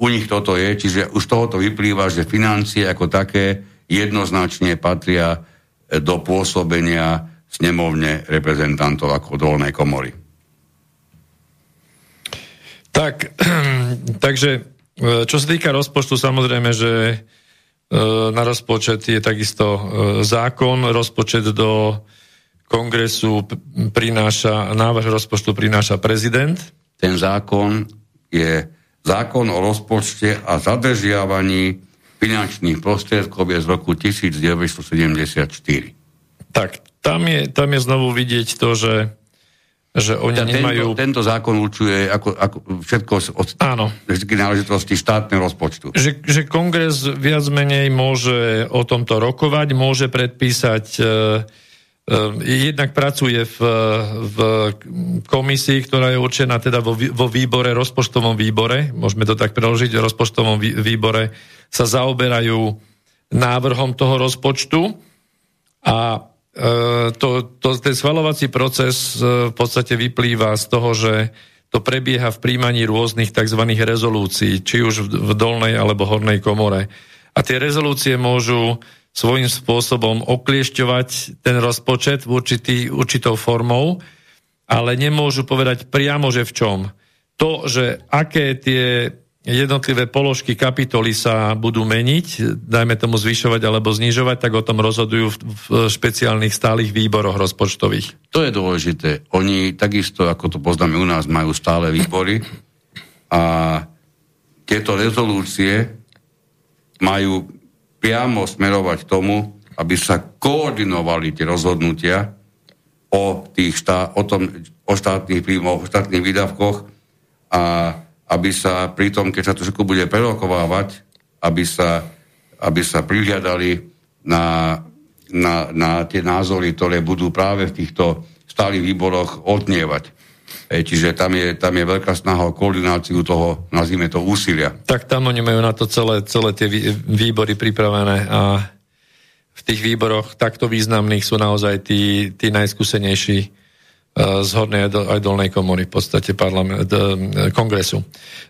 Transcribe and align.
U 0.00 0.06
nich 0.08 0.24
toto 0.24 0.56
je, 0.56 0.80
čiže 0.80 1.12
už 1.12 1.24
tohoto 1.28 1.60
vyplýva, 1.60 2.08
že 2.08 2.24
financie 2.24 2.88
ako 2.88 3.12
také 3.12 3.60
jednoznačne 3.84 4.80
patria 4.80 5.44
do 5.88 6.20
pôsobenia 6.20 7.28
snemovne 7.48 8.28
reprezentantov 8.28 9.12
ako 9.12 9.40
dolnej 9.40 9.72
komory. 9.72 10.12
Tak, 12.92 13.40
takže 14.24 14.50
e, 14.52 14.60
čo 15.24 15.36
sa 15.40 15.46
týka 15.48 15.72
rozpočtu, 15.72 16.20
samozrejme, 16.20 16.70
že 16.76 16.92
e, 16.92 17.16
na 18.30 18.42
rozpočet 18.44 19.08
je 19.08 19.20
takisto 19.20 19.64
e, 19.64 19.80
zákon, 20.24 20.92
rozpočet 20.92 21.44
do 21.56 21.96
kongresu 22.68 23.48
prináša, 23.96 24.76
návrh 24.76 25.08
rozpočtu 25.08 25.56
prináša 25.56 25.96
prezident. 25.96 26.60
Ten 27.00 27.16
zákon 27.16 27.88
je 28.28 28.68
zákon 29.08 29.48
o 29.48 29.58
rozpočte 29.64 30.36
a 30.36 30.60
zadržiavaní 30.60 31.80
finančných 32.20 32.84
prostriedkov 32.84 33.48
je 33.48 33.64
z 33.64 33.66
roku 33.72 33.96
1974. 33.96 35.48
Tak, 36.52 36.70
tam 37.00 37.24
je, 37.24 37.48
tam 37.48 37.72
je 37.72 37.80
znovu 37.80 38.12
vidieť 38.12 38.48
to, 38.60 38.76
že 38.76 39.16
že 40.00 40.14
oni 40.16 40.38
tento, 40.38 40.54
nemajú... 40.54 40.86
Tento 40.94 41.22
zákon 41.22 41.54
určuje 41.58 42.08
ako, 42.08 42.28
ako 42.34 42.56
všetko 42.82 43.12
od 43.34 43.48
Áno. 43.62 43.86
náležitosti 44.08 44.94
štátneho 44.94 45.42
rozpočtu. 45.42 45.92
Že, 45.92 46.22
že 46.24 46.40
kongres 46.46 47.04
viac 47.04 47.44
menej 47.50 47.90
môže 47.90 48.66
o 48.70 48.82
tomto 48.86 49.18
rokovať, 49.18 49.68
môže 49.74 50.06
predpísať... 50.08 50.86
E, 50.98 51.04
e, 51.04 52.66
jednak 52.70 52.96
pracuje 52.96 53.44
v, 53.44 53.58
v 54.32 54.38
komisii, 55.26 55.84
ktorá 55.84 56.14
je 56.14 56.18
určená 56.22 56.62
teda 56.62 56.80
vo, 56.80 56.96
vo 56.96 57.26
výbore, 57.26 57.74
rozpočtovom 57.74 58.38
výbore, 58.38 58.94
môžeme 58.94 59.26
to 59.28 59.36
tak 59.36 59.52
preložiť, 59.52 59.92
v 59.92 60.04
rozpočtovom 60.06 60.56
výbore 60.60 61.34
sa 61.68 61.84
zaoberajú 61.84 62.88
návrhom 63.28 63.92
toho 63.92 64.16
rozpočtu 64.16 64.96
a 65.84 66.24
to, 67.14 67.28
to, 67.60 67.68
ten 67.78 67.94
schvalovací 67.94 68.48
proces 68.48 69.20
e, 69.20 69.52
v 69.52 69.54
podstate 69.54 69.94
vyplýva 69.94 70.56
z 70.56 70.64
toho, 70.66 70.90
že 70.96 71.14
to 71.68 71.84
prebieha 71.84 72.32
v 72.32 72.40
príjmaní 72.40 72.88
rôznych 72.88 73.30
tzv. 73.30 73.60
rezolúcií, 73.76 74.64
či 74.64 74.80
už 74.80 75.12
v 75.12 75.32
dolnej 75.36 75.76
alebo 75.76 76.08
hornej 76.08 76.40
komore. 76.40 76.88
A 77.36 77.44
tie 77.44 77.60
rezolúcie 77.60 78.16
môžu 78.16 78.80
svojím 79.12 79.52
spôsobom 79.52 80.24
okliešťovať 80.24 81.40
ten 81.44 81.56
rozpočet 81.60 82.24
v 82.24 82.30
určitý, 82.32 82.76
určitou 82.88 83.36
formou, 83.36 84.00
ale 84.68 84.96
nemôžu 84.96 85.44
povedať 85.44 85.92
priamo, 85.92 86.32
že 86.32 86.48
v 86.48 86.52
čom. 86.56 86.78
To, 87.38 87.68
že 87.68 88.02
aké 88.08 88.56
tie 88.58 89.12
jednotlivé 89.48 90.04
položky 90.04 90.52
kapitoly 90.52 91.16
sa 91.16 91.56
budú 91.56 91.88
meniť, 91.88 92.60
dajme 92.68 93.00
tomu 93.00 93.16
zvyšovať 93.16 93.64
alebo 93.64 93.88
znižovať, 93.88 94.36
tak 94.44 94.52
o 94.52 94.62
tom 94.62 94.84
rozhodujú 94.84 95.26
v, 95.32 95.36
v 95.40 95.66
špeciálnych 95.88 96.52
stálych 96.52 96.92
výboroch 96.92 97.40
rozpočtových. 97.40 98.28
To 98.36 98.44
je 98.44 98.52
dôležité. 98.52 99.24
Oni 99.32 99.72
takisto, 99.72 100.28
ako 100.28 100.52
to 100.52 100.58
poznáme 100.60 101.00
u 101.00 101.06
nás, 101.08 101.24
majú 101.24 101.56
stále 101.56 101.88
výbory 101.88 102.44
a 103.32 103.42
tieto 104.68 105.00
rezolúcie 105.00 105.96
majú 107.00 107.48
priamo 108.04 108.44
smerovať 108.44 109.08
tomu, 109.08 109.56
aby 109.80 109.94
sa 109.96 110.20
koordinovali 110.20 111.32
tie 111.32 111.48
rozhodnutia 111.48 112.36
o, 113.08 113.48
tých 113.48 113.80
štá, 113.80 114.12
o, 114.12 114.22
tom, 114.28 114.50
o 114.84 114.92
štátnych 114.92 115.40
príjmoch, 115.40 115.86
o 115.86 115.88
štátnych 115.88 116.20
výdavkoch 116.20 116.76
a 117.48 117.62
aby 118.28 118.50
sa 118.52 118.92
pri 118.92 119.08
tom, 119.08 119.32
keď 119.32 119.42
sa 119.52 119.54
to 119.56 119.64
všetko 119.64 119.88
bude 119.88 120.04
prerokovávať, 120.06 121.00
aby 121.40 121.64
sa, 121.64 122.04
aby 122.60 122.82
sa 122.84 123.02
prihľadali 123.02 123.88
na, 124.28 124.76
na, 125.32 125.72
na 125.72 125.90
tie 126.04 126.20
názory, 126.20 126.76
ktoré 126.76 127.00
budú 127.00 127.32
práve 127.32 127.68
v 127.68 127.76
týchto 127.84 128.28
stálych 128.44 128.84
výboroch 128.84 129.48
odnievať. 129.48 130.12
E, 130.68 130.84
čiže 130.84 131.16
tam 131.16 131.32
je, 131.32 131.56
tam 131.56 131.72
je 131.72 131.84
veľká 131.88 132.12
snaha 132.12 132.52
o 132.52 132.56
koordináciu 132.56 133.24
toho, 133.24 133.68
nazvime 133.72 134.12
to, 134.12 134.20
úsilia. 134.20 134.76
Tak 134.84 135.08
tam 135.08 135.28
oni 135.32 135.40
majú 135.40 135.60
na 135.64 135.72
to 135.72 135.88
celé, 135.88 136.20
celé 136.28 136.52
tie 136.52 136.68
výbory 137.08 137.56
pripravené 137.56 138.28
a 138.28 138.40
v 139.58 139.62
tých 139.64 139.80
výboroch 139.82 140.38
takto 140.38 140.70
významných 140.70 141.24
sú 141.24 141.40
naozaj 141.40 141.82
tí, 141.82 142.30
tí 142.36 142.52
najskúsenejší 142.52 143.38
z 144.18 144.50
hornej 144.50 144.90
aj 144.90 145.20
dolnej 145.22 145.50
komory 145.52 145.86
v 145.86 145.92
podstate 145.94 146.34
parlament, 146.34 146.90
e, 146.90 147.54
kongresu. 147.54 148.02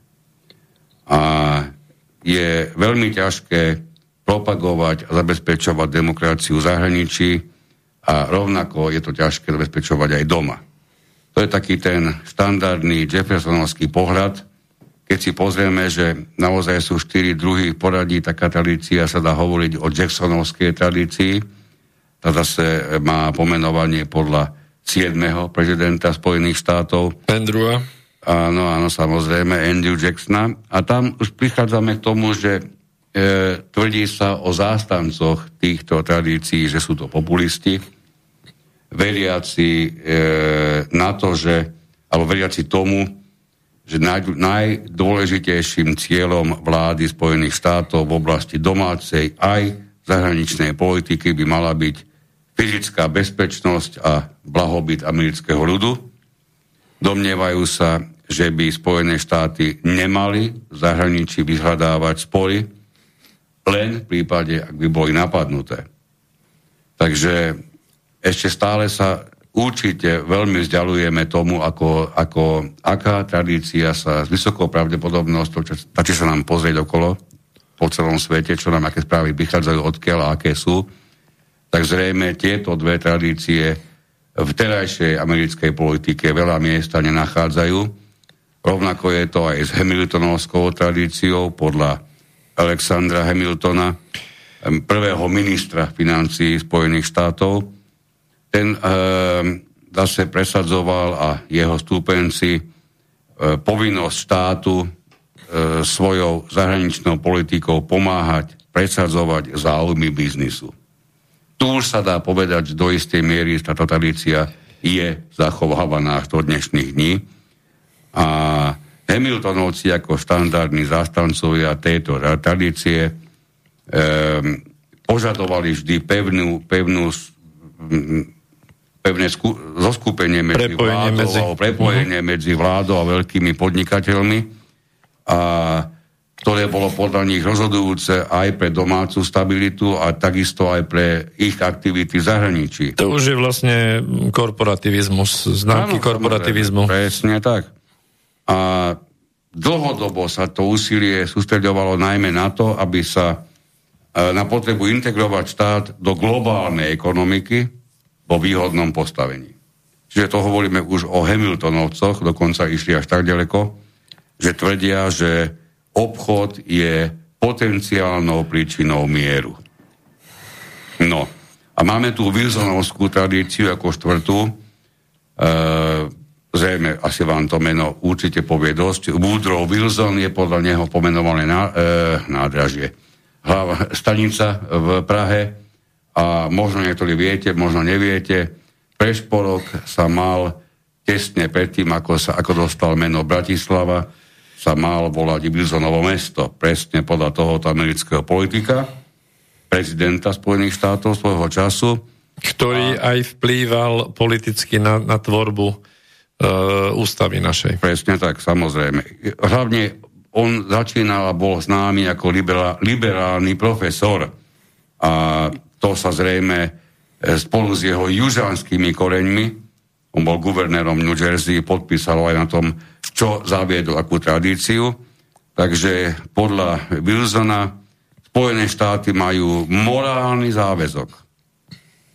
A 1.06 1.20
je 2.26 2.74
veľmi 2.74 3.14
ťažké 3.14 3.86
propagovať 4.26 5.06
a 5.06 5.10
zabezpečovať 5.14 5.88
demokraciu 5.94 6.58
v 6.58 6.66
zahraničí, 6.66 7.30
a 8.06 8.30
rovnako 8.30 8.94
je 8.94 9.02
to 9.02 9.10
ťažké 9.10 9.50
zabezpečovať 9.50 10.22
aj 10.22 10.24
doma. 10.30 10.62
To 11.36 11.44
je 11.44 11.52
taký 11.52 11.76
ten 11.76 12.16
štandardný 12.24 13.04
Jeffersonovský 13.04 13.92
pohľad. 13.92 14.40
Keď 15.04 15.18
si 15.20 15.30
pozrieme, 15.36 15.92
že 15.92 16.16
naozaj 16.40 16.80
sú 16.80 16.96
štyri 16.96 17.36
druhy 17.36 17.76
poradí, 17.76 18.24
taká 18.24 18.48
tradícia 18.48 19.04
sa 19.04 19.20
dá 19.20 19.36
hovoriť 19.36 19.76
o 19.76 19.86
Jacksonovskej 19.92 20.72
tradícii. 20.72 21.34
Tá 22.18 22.32
zase 22.32 22.98
má 23.04 23.28
pomenovanie 23.36 24.08
podľa 24.08 24.56
7. 24.80 25.12
prezidenta 25.52 26.14
Spojených 26.14 26.62
štátov. 26.62 27.28
Andrewa. 27.28 27.82
Áno, 28.26 28.66
áno, 28.66 28.88
samozrejme, 28.90 29.54
Andrew 29.54 29.94
Jacksona. 29.94 30.50
A 30.72 30.82
tam 30.82 31.14
už 31.18 31.36
prichádzame 31.38 31.98
k 31.98 32.04
tomu, 32.06 32.34
že 32.34 32.58
e, 32.58 32.62
tvrdí 33.70 34.08
sa 34.10 34.40
o 34.42 34.50
zástancoch 34.50 35.46
týchto 35.62 36.02
tradícií, 36.02 36.66
že 36.66 36.82
sú 36.82 36.98
to 36.98 37.06
populisti, 37.06 37.78
veriaci 38.92 39.70
e, 39.84 39.88
na 40.94 41.10
to, 41.18 41.34
že, 41.34 41.66
alebo 42.10 42.24
veriaci 42.26 42.66
tomu, 42.70 43.06
že 43.86 44.02
naj, 44.02 44.34
najdôležitejším 44.34 45.94
cieľom 45.94 46.66
vlády 46.66 47.06
Spojených 47.06 47.54
štátov 47.54 48.02
v 48.06 48.16
oblasti 48.18 48.58
domácej 48.58 49.38
aj 49.38 49.78
zahraničnej 50.06 50.74
politiky 50.74 51.34
by 51.34 51.44
mala 51.46 51.70
byť 51.74 51.96
fyzická 52.58 53.06
bezpečnosť 53.06 53.92
a 54.02 54.26
blahobyt 54.42 55.06
amerického 55.06 55.62
ľudu. 55.62 55.92
Domnievajú 56.98 57.62
sa, 57.68 58.00
že 58.26 58.50
by 58.50 58.66
Spojené 58.74 59.22
štáty 59.22 59.78
nemali 59.86 60.50
v 60.50 60.74
zahraničí 60.74 61.46
vyhľadávať 61.46 62.16
spory, 62.26 62.66
len 63.66 64.02
v 64.02 64.04
prípade, 64.06 64.62
ak 64.62 64.74
by 64.74 64.88
boli 64.90 65.12
napadnuté. 65.14 65.86
Takže 66.96 67.65
ešte 68.26 68.50
stále 68.50 68.90
sa 68.90 69.22
určite 69.54 70.26
veľmi 70.26 70.66
vzdialujeme 70.66 71.30
tomu, 71.30 71.62
ako, 71.62 72.10
ako, 72.12 72.74
aká 72.82 73.22
tradícia 73.22 73.94
sa 73.94 74.26
s 74.26 74.28
vysokou 74.28 74.66
pravdepodobnosťou, 74.66 75.94
stačí 75.94 76.12
sa 76.12 76.26
nám 76.26 76.42
pozrieť 76.42 76.82
okolo 76.82 77.14
po 77.78 77.86
celom 77.86 78.18
svete, 78.18 78.58
čo 78.58 78.74
nám 78.74 78.90
aké 78.90 79.06
správy 79.06 79.30
vychádzajú 79.32 79.80
odkiaľ 79.80 80.18
a 80.26 80.32
aké 80.34 80.58
sú, 80.58 80.82
tak 81.70 81.86
zrejme 81.86 82.34
tieto 82.34 82.74
dve 82.74 82.98
tradície 82.98 83.72
v 84.36 84.50
terajšej 84.52 85.16
americkej 85.16 85.72
politike 85.72 86.34
veľa 86.34 86.60
miesta 86.60 87.00
nenachádzajú. 87.00 87.80
Rovnako 88.60 89.06
je 89.14 89.24
to 89.30 89.40
aj 89.48 89.58
s 89.62 89.70
Hamiltonovskou 89.78 90.68
tradíciou 90.74 91.54
podľa 91.54 92.02
Alexandra 92.56 93.24
Hamiltona, 93.28 93.96
prvého 94.84 95.24
ministra 95.28 95.88
financií 95.92 96.58
Spojených 96.60 97.06
štátov, 97.12 97.75
ten 98.56 98.72
e, 98.72 98.78
zase 99.92 100.32
presadzoval 100.32 101.10
a 101.12 101.28
jeho 101.52 101.76
stúpenci 101.76 102.56
e, 102.56 102.62
povinnosť 103.60 104.16
štátu 104.16 104.76
e, 104.80 104.86
svojou 105.84 106.48
zahraničnou 106.48 107.20
politikou 107.20 107.84
pomáhať 107.84 108.56
presadzovať 108.72 109.60
záujmy 109.60 110.08
biznisu. 110.08 110.72
Tu 111.56 111.64
už 111.64 111.84
sa 111.84 112.00
dá 112.00 112.16
povedať, 112.20 112.72
že 112.72 112.80
do 112.80 112.88
istej 112.92 113.20
miery 113.20 113.60
táto 113.60 113.84
tradícia 113.84 114.48
je 114.80 115.20
zachovávaná 115.36 116.24
až 116.24 116.32
do 116.32 116.40
dnešných 116.44 116.90
dní. 116.96 117.12
A 118.16 118.26
Hamiltonovci 119.08 119.92
ako 119.92 120.16
štandardní 120.16 120.88
zastancovia 120.88 121.76
tejto 121.76 122.20
tradície 122.40 123.08
e, 123.08 123.12
požadovali 125.04 125.76
vždy 125.76 125.96
pevnú, 126.04 126.60
pevnú 126.64 127.12
pevné 129.06 129.30
sku- 129.30 129.54
zoskupenie 129.78 130.42
medzi 130.42 130.74
prepojenie 130.74 131.14
vládou, 131.14 131.22
medzi... 131.22 131.40
prepojenie 131.54 132.18
uh-huh. 132.18 132.30
medzi 132.34 132.52
vládou 132.58 132.96
a 132.98 133.04
veľkými 133.06 133.52
podnikateľmi, 133.54 134.38
a 135.30 135.38
ktoré 136.36 136.70
bolo 136.70 136.92
podľa 136.94 137.26
nich 137.26 137.42
rozhodujúce 137.42 138.28
aj 138.28 138.60
pre 138.60 138.68
domácu 138.70 139.24
stabilitu 139.24 139.98
a 139.98 140.14
takisto 140.14 140.70
aj 140.70 140.82
pre 140.86 141.34
ich 141.40 141.58
aktivity 141.58 142.20
v 142.20 142.24
zahraničí. 142.24 142.84
To 143.00 143.18
už 143.18 143.34
je 143.34 143.36
vlastne 143.38 143.76
korporativizmus, 144.30 145.50
známky 145.58 145.98
korporativizmu. 145.98 146.86
Presne 146.86 147.42
tak. 147.42 147.66
A 148.46 148.58
dlhodobo 149.50 150.30
sa 150.30 150.46
to 150.46 150.70
úsilie 150.70 151.26
sústredovalo 151.26 151.98
najmä 151.98 152.30
na 152.30 152.52
to, 152.54 152.78
aby 152.78 153.02
sa 153.02 153.42
e, 154.12 154.30
na 154.30 154.46
potrebu 154.46 154.86
integrovať 154.86 155.44
štát 155.50 155.84
do 155.98 156.14
globálnej 156.14 156.94
ekonomiky, 156.94 157.85
vo 158.26 158.36
výhodnom 158.42 158.90
postavení. 158.90 159.54
Čiže 160.10 160.30
to 160.30 160.38
hovoríme 160.42 160.82
už 160.82 161.06
o 161.06 161.22
Hamiltonovcoch, 161.22 162.22
dokonca 162.22 162.70
išli 162.70 162.94
až 162.94 163.06
tak 163.06 163.26
ďaleko, 163.26 163.74
že 164.38 164.50
tvrdia, 164.54 165.10
že 165.10 165.54
obchod 165.96 166.62
je 166.66 167.10
potenciálnou 167.40 168.44
príčinou 168.48 169.04
mieru. 169.08 169.56
No, 171.04 171.28
A 171.76 171.84
máme 171.84 172.16
tu 172.16 172.32
Wilsonovskú 172.32 173.12
tradíciu 173.12 173.68
ako 173.68 173.92
štvrtú. 173.92 174.38
E, 174.48 174.50
zrejme, 176.56 176.96
asi 177.04 177.20
vám 177.20 177.52
to 177.52 177.60
meno 177.60 178.00
určite 178.00 178.40
povie 178.40 178.72
dosť. 178.72 179.12
Woodrow 179.12 179.68
Wilson 179.68 180.16
je 180.16 180.32
podľa 180.32 180.64
neho 180.64 180.88
pomenované 180.88 181.44
na, 181.44 181.68
e, 181.68 181.72
nádražie. 182.32 182.96
Hlava, 183.44 183.92
stanica 183.92 184.56
v 184.64 185.04
Prahe 185.04 185.65
a 186.16 186.48
možno 186.48 186.80
niektorí 186.80 187.12
viete, 187.12 187.52
možno 187.52 187.84
neviete, 187.84 188.56
Prešporok 188.96 189.84
sa 189.84 190.08
mal 190.08 190.64
tesne 191.04 191.52
predtým, 191.52 191.92
ako, 191.92 192.16
sa, 192.16 192.40
ako 192.40 192.66
dostal 192.66 192.96
meno 192.96 193.20
Bratislava, 193.22 194.08
sa 194.56 194.72
mal 194.72 195.12
volať 195.12 195.52
Wilsonovo 195.52 196.00
mesto. 196.00 196.48
Presne 196.48 197.04
podľa 197.04 197.36
tohoto 197.36 197.68
amerického 197.68 198.24
politika, 198.24 198.88
prezidenta 199.68 200.32
Spojených 200.32 200.80
štátov 200.80 201.12
svojho 201.12 201.46
času. 201.52 201.90
Ktorý 202.40 202.96
a, 202.96 203.12
aj 203.12 203.36
vplýval 203.36 204.16
politicky 204.16 204.80
na, 204.80 204.96
na 204.96 205.20
tvorbu 205.20 205.68
e, 205.68 205.76
ústavy 206.96 207.44
našej. 207.44 207.76
Presne 207.76 208.16
tak, 208.16 208.40
samozrejme. 208.40 209.36
Hlavne 209.44 210.00
on 210.32 210.64
začínal 210.72 211.28
a 211.28 211.36
bol 211.36 211.60
známy 211.60 212.08
ako 212.08 212.32
liberál, 212.32 212.80
liberálny 212.80 213.52
profesor. 213.60 214.32
A 215.04 215.12
to 215.80 215.92
sa 215.94 216.10
zrejme 216.12 216.58
e, 216.66 216.70
spolu 217.36 217.72
s 217.76 217.84
jeho 217.84 218.08
južanskými 218.08 218.92
koreňmi, 218.92 219.44
on 220.16 220.24
bol 220.24 220.40
guvernérom 220.40 220.96
New 220.96 221.12
Jersey, 221.12 221.60
podpísal 221.60 222.16
aj 222.32 222.36
na 222.36 222.46
tom, 222.48 222.72
čo 223.12 223.44
zaviedol 223.44 224.00
akú 224.00 224.16
tradíciu. 224.16 224.88
Takže 225.52 226.16
podľa 226.32 227.00
Wilsona 227.04 227.84
Spojené 228.24 228.68
štáty 228.68 229.16
majú 229.16 229.64
morálny 229.68 230.52
záväzok 230.52 231.08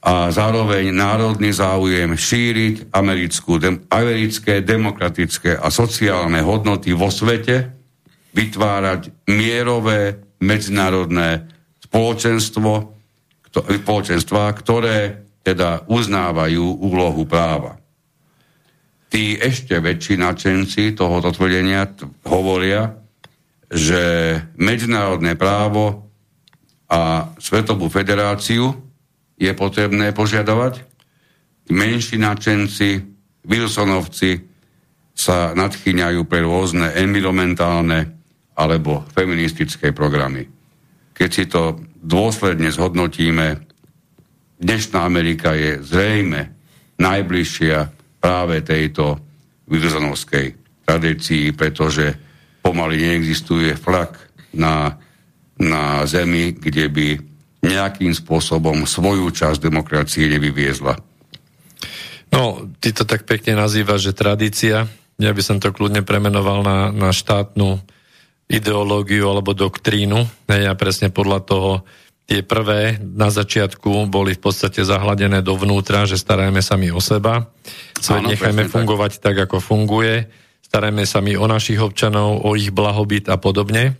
a 0.02 0.34
zároveň 0.34 0.90
národný 0.94 1.54
záujem 1.54 2.14
šíriť 2.18 2.94
americkú, 2.94 3.62
dem, 3.62 3.86
americké 3.90 4.66
demokratické 4.66 5.58
a 5.58 5.70
sociálne 5.70 6.42
hodnoty 6.42 6.94
vo 6.94 7.10
svete, 7.14 7.74
vytvárať 8.34 9.30
mierové 9.30 10.22
medzinárodné 10.42 11.46
spoločenstvo, 11.86 13.01
spoločenstva, 13.52 14.56
ktoré 14.56 15.28
teda 15.44 15.84
uznávajú 15.90 16.80
úlohu 16.80 17.28
práva. 17.28 17.78
Tí 19.11 19.36
ešte 19.36 19.76
väčší 19.84 20.15
nadšenci 20.15 20.95
tohoto 20.95 21.36
tvrdenia 21.36 21.84
hovoria, 22.23 22.95
že 23.68 24.36
medzinárodné 24.56 25.36
právo 25.36 26.07
a 26.88 27.32
Svetovú 27.36 27.91
federáciu 27.91 28.72
je 29.36 29.52
potrebné 29.52 30.15
požiadovať. 30.15 30.88
Menší 31.72 32.19
nadšenci, 32.19 32.90
Wilsonovci 33.48 34.44
sa 35.11 35.52
nadchýňajú 35.56 36.22
pre 36.28 36.44
rôzne 36.44 36.95
environmentálne 36.95 38.15
alebo 38.56 39.07
feministické 39.11 39.91
programy. 39.91 40.48
Keď 41.15 41.30
si 41.32 41.45
to 41.48 41.90
dôsledne 42.02 42.73
zhodnotíme, 42.73 43.61
dnešná 44.57 45.06
Amerika 45.06 45.53
je 45.53 45.80
zrejme 45.86 46.52
najbližšia 46.98 47.78
práve 48.22 48.65
tejto 48.65 49.18
Wilsonovskej 49.69 50.57
tradícii, 50.86 51.53
pretože 51.53 52.18
pomaly 52.65 52.98
neexistuje 52.99 53.73
flak 53.78 54.18
na 54.57 54.99
na 55.61 56.03
zemi, 56.10 56.57
kde 56.57 56.90
by 56.90 57.07
nejakým 57.61 58.18
spôsobom 58.18 58.90
svoju 58.90 59.30
časť 59.30 59.61
demokracie 59.61 60.26
nevyviezla. 60.26 60.98
No, 62.34 62.65
ty 62.82 62.90
to 62.90 63.06
tak 63.06 63.30
pekne 63.30 63.53
nazývaš, 63.53 64.10
že 64.10 64.18
tradícia. 64.18 64.90
Ja 65.22 65.32
by 65.32 65.41
som 65.45 65.61
to 65.61 65.69
kľudne 65.69 66.02
premenoval 66.02 66.65
na, 66.65 66.90
na 66.90 67.14
štátnu 67.14 67.78
ideológiu 68.52 69.32
alebo 69.32 69.56
doktrínu. 69.56 70.48
Ja 70.52 70.76
presne 70.76 71.07
podľa 71.07 71.40
toho 71.48 71.72
tie 72.28 72.44
prvé 72.44 72.99
na 72.99 73.32
začiatku 73.32 74.11
boli 74.11 74.36
v 74.36 74.41
podstate 74.44 74.84
zahladené 74.84 75.40
dovnútra, 75.40 76.03
že 76.03 76.19
starajme 76.19 76.60
sa 76.60 76.76
my 76.76 76.91
o 76.91 76.99
seba. 76.99 77.49
Svet 77.98 78.28
nechajme 78.28 78.68
fungovať 78.68 79.23
tak. 79.23 79.40
tak, 79.40 79.49
ako 79.49 79.57
funguje. 79.64 80.28
Starajme 80.64 81.03
sa 81.03 81.19
my 81.19 81.36
o 81.36 81.45
našich 81.48 81.80
občanov, 81.80 82.44
o 82.44 82.56
ich 82.56 82.72
blahobyt 82.72 83.28
a 83.28 83.40
podobne 83.40 83.95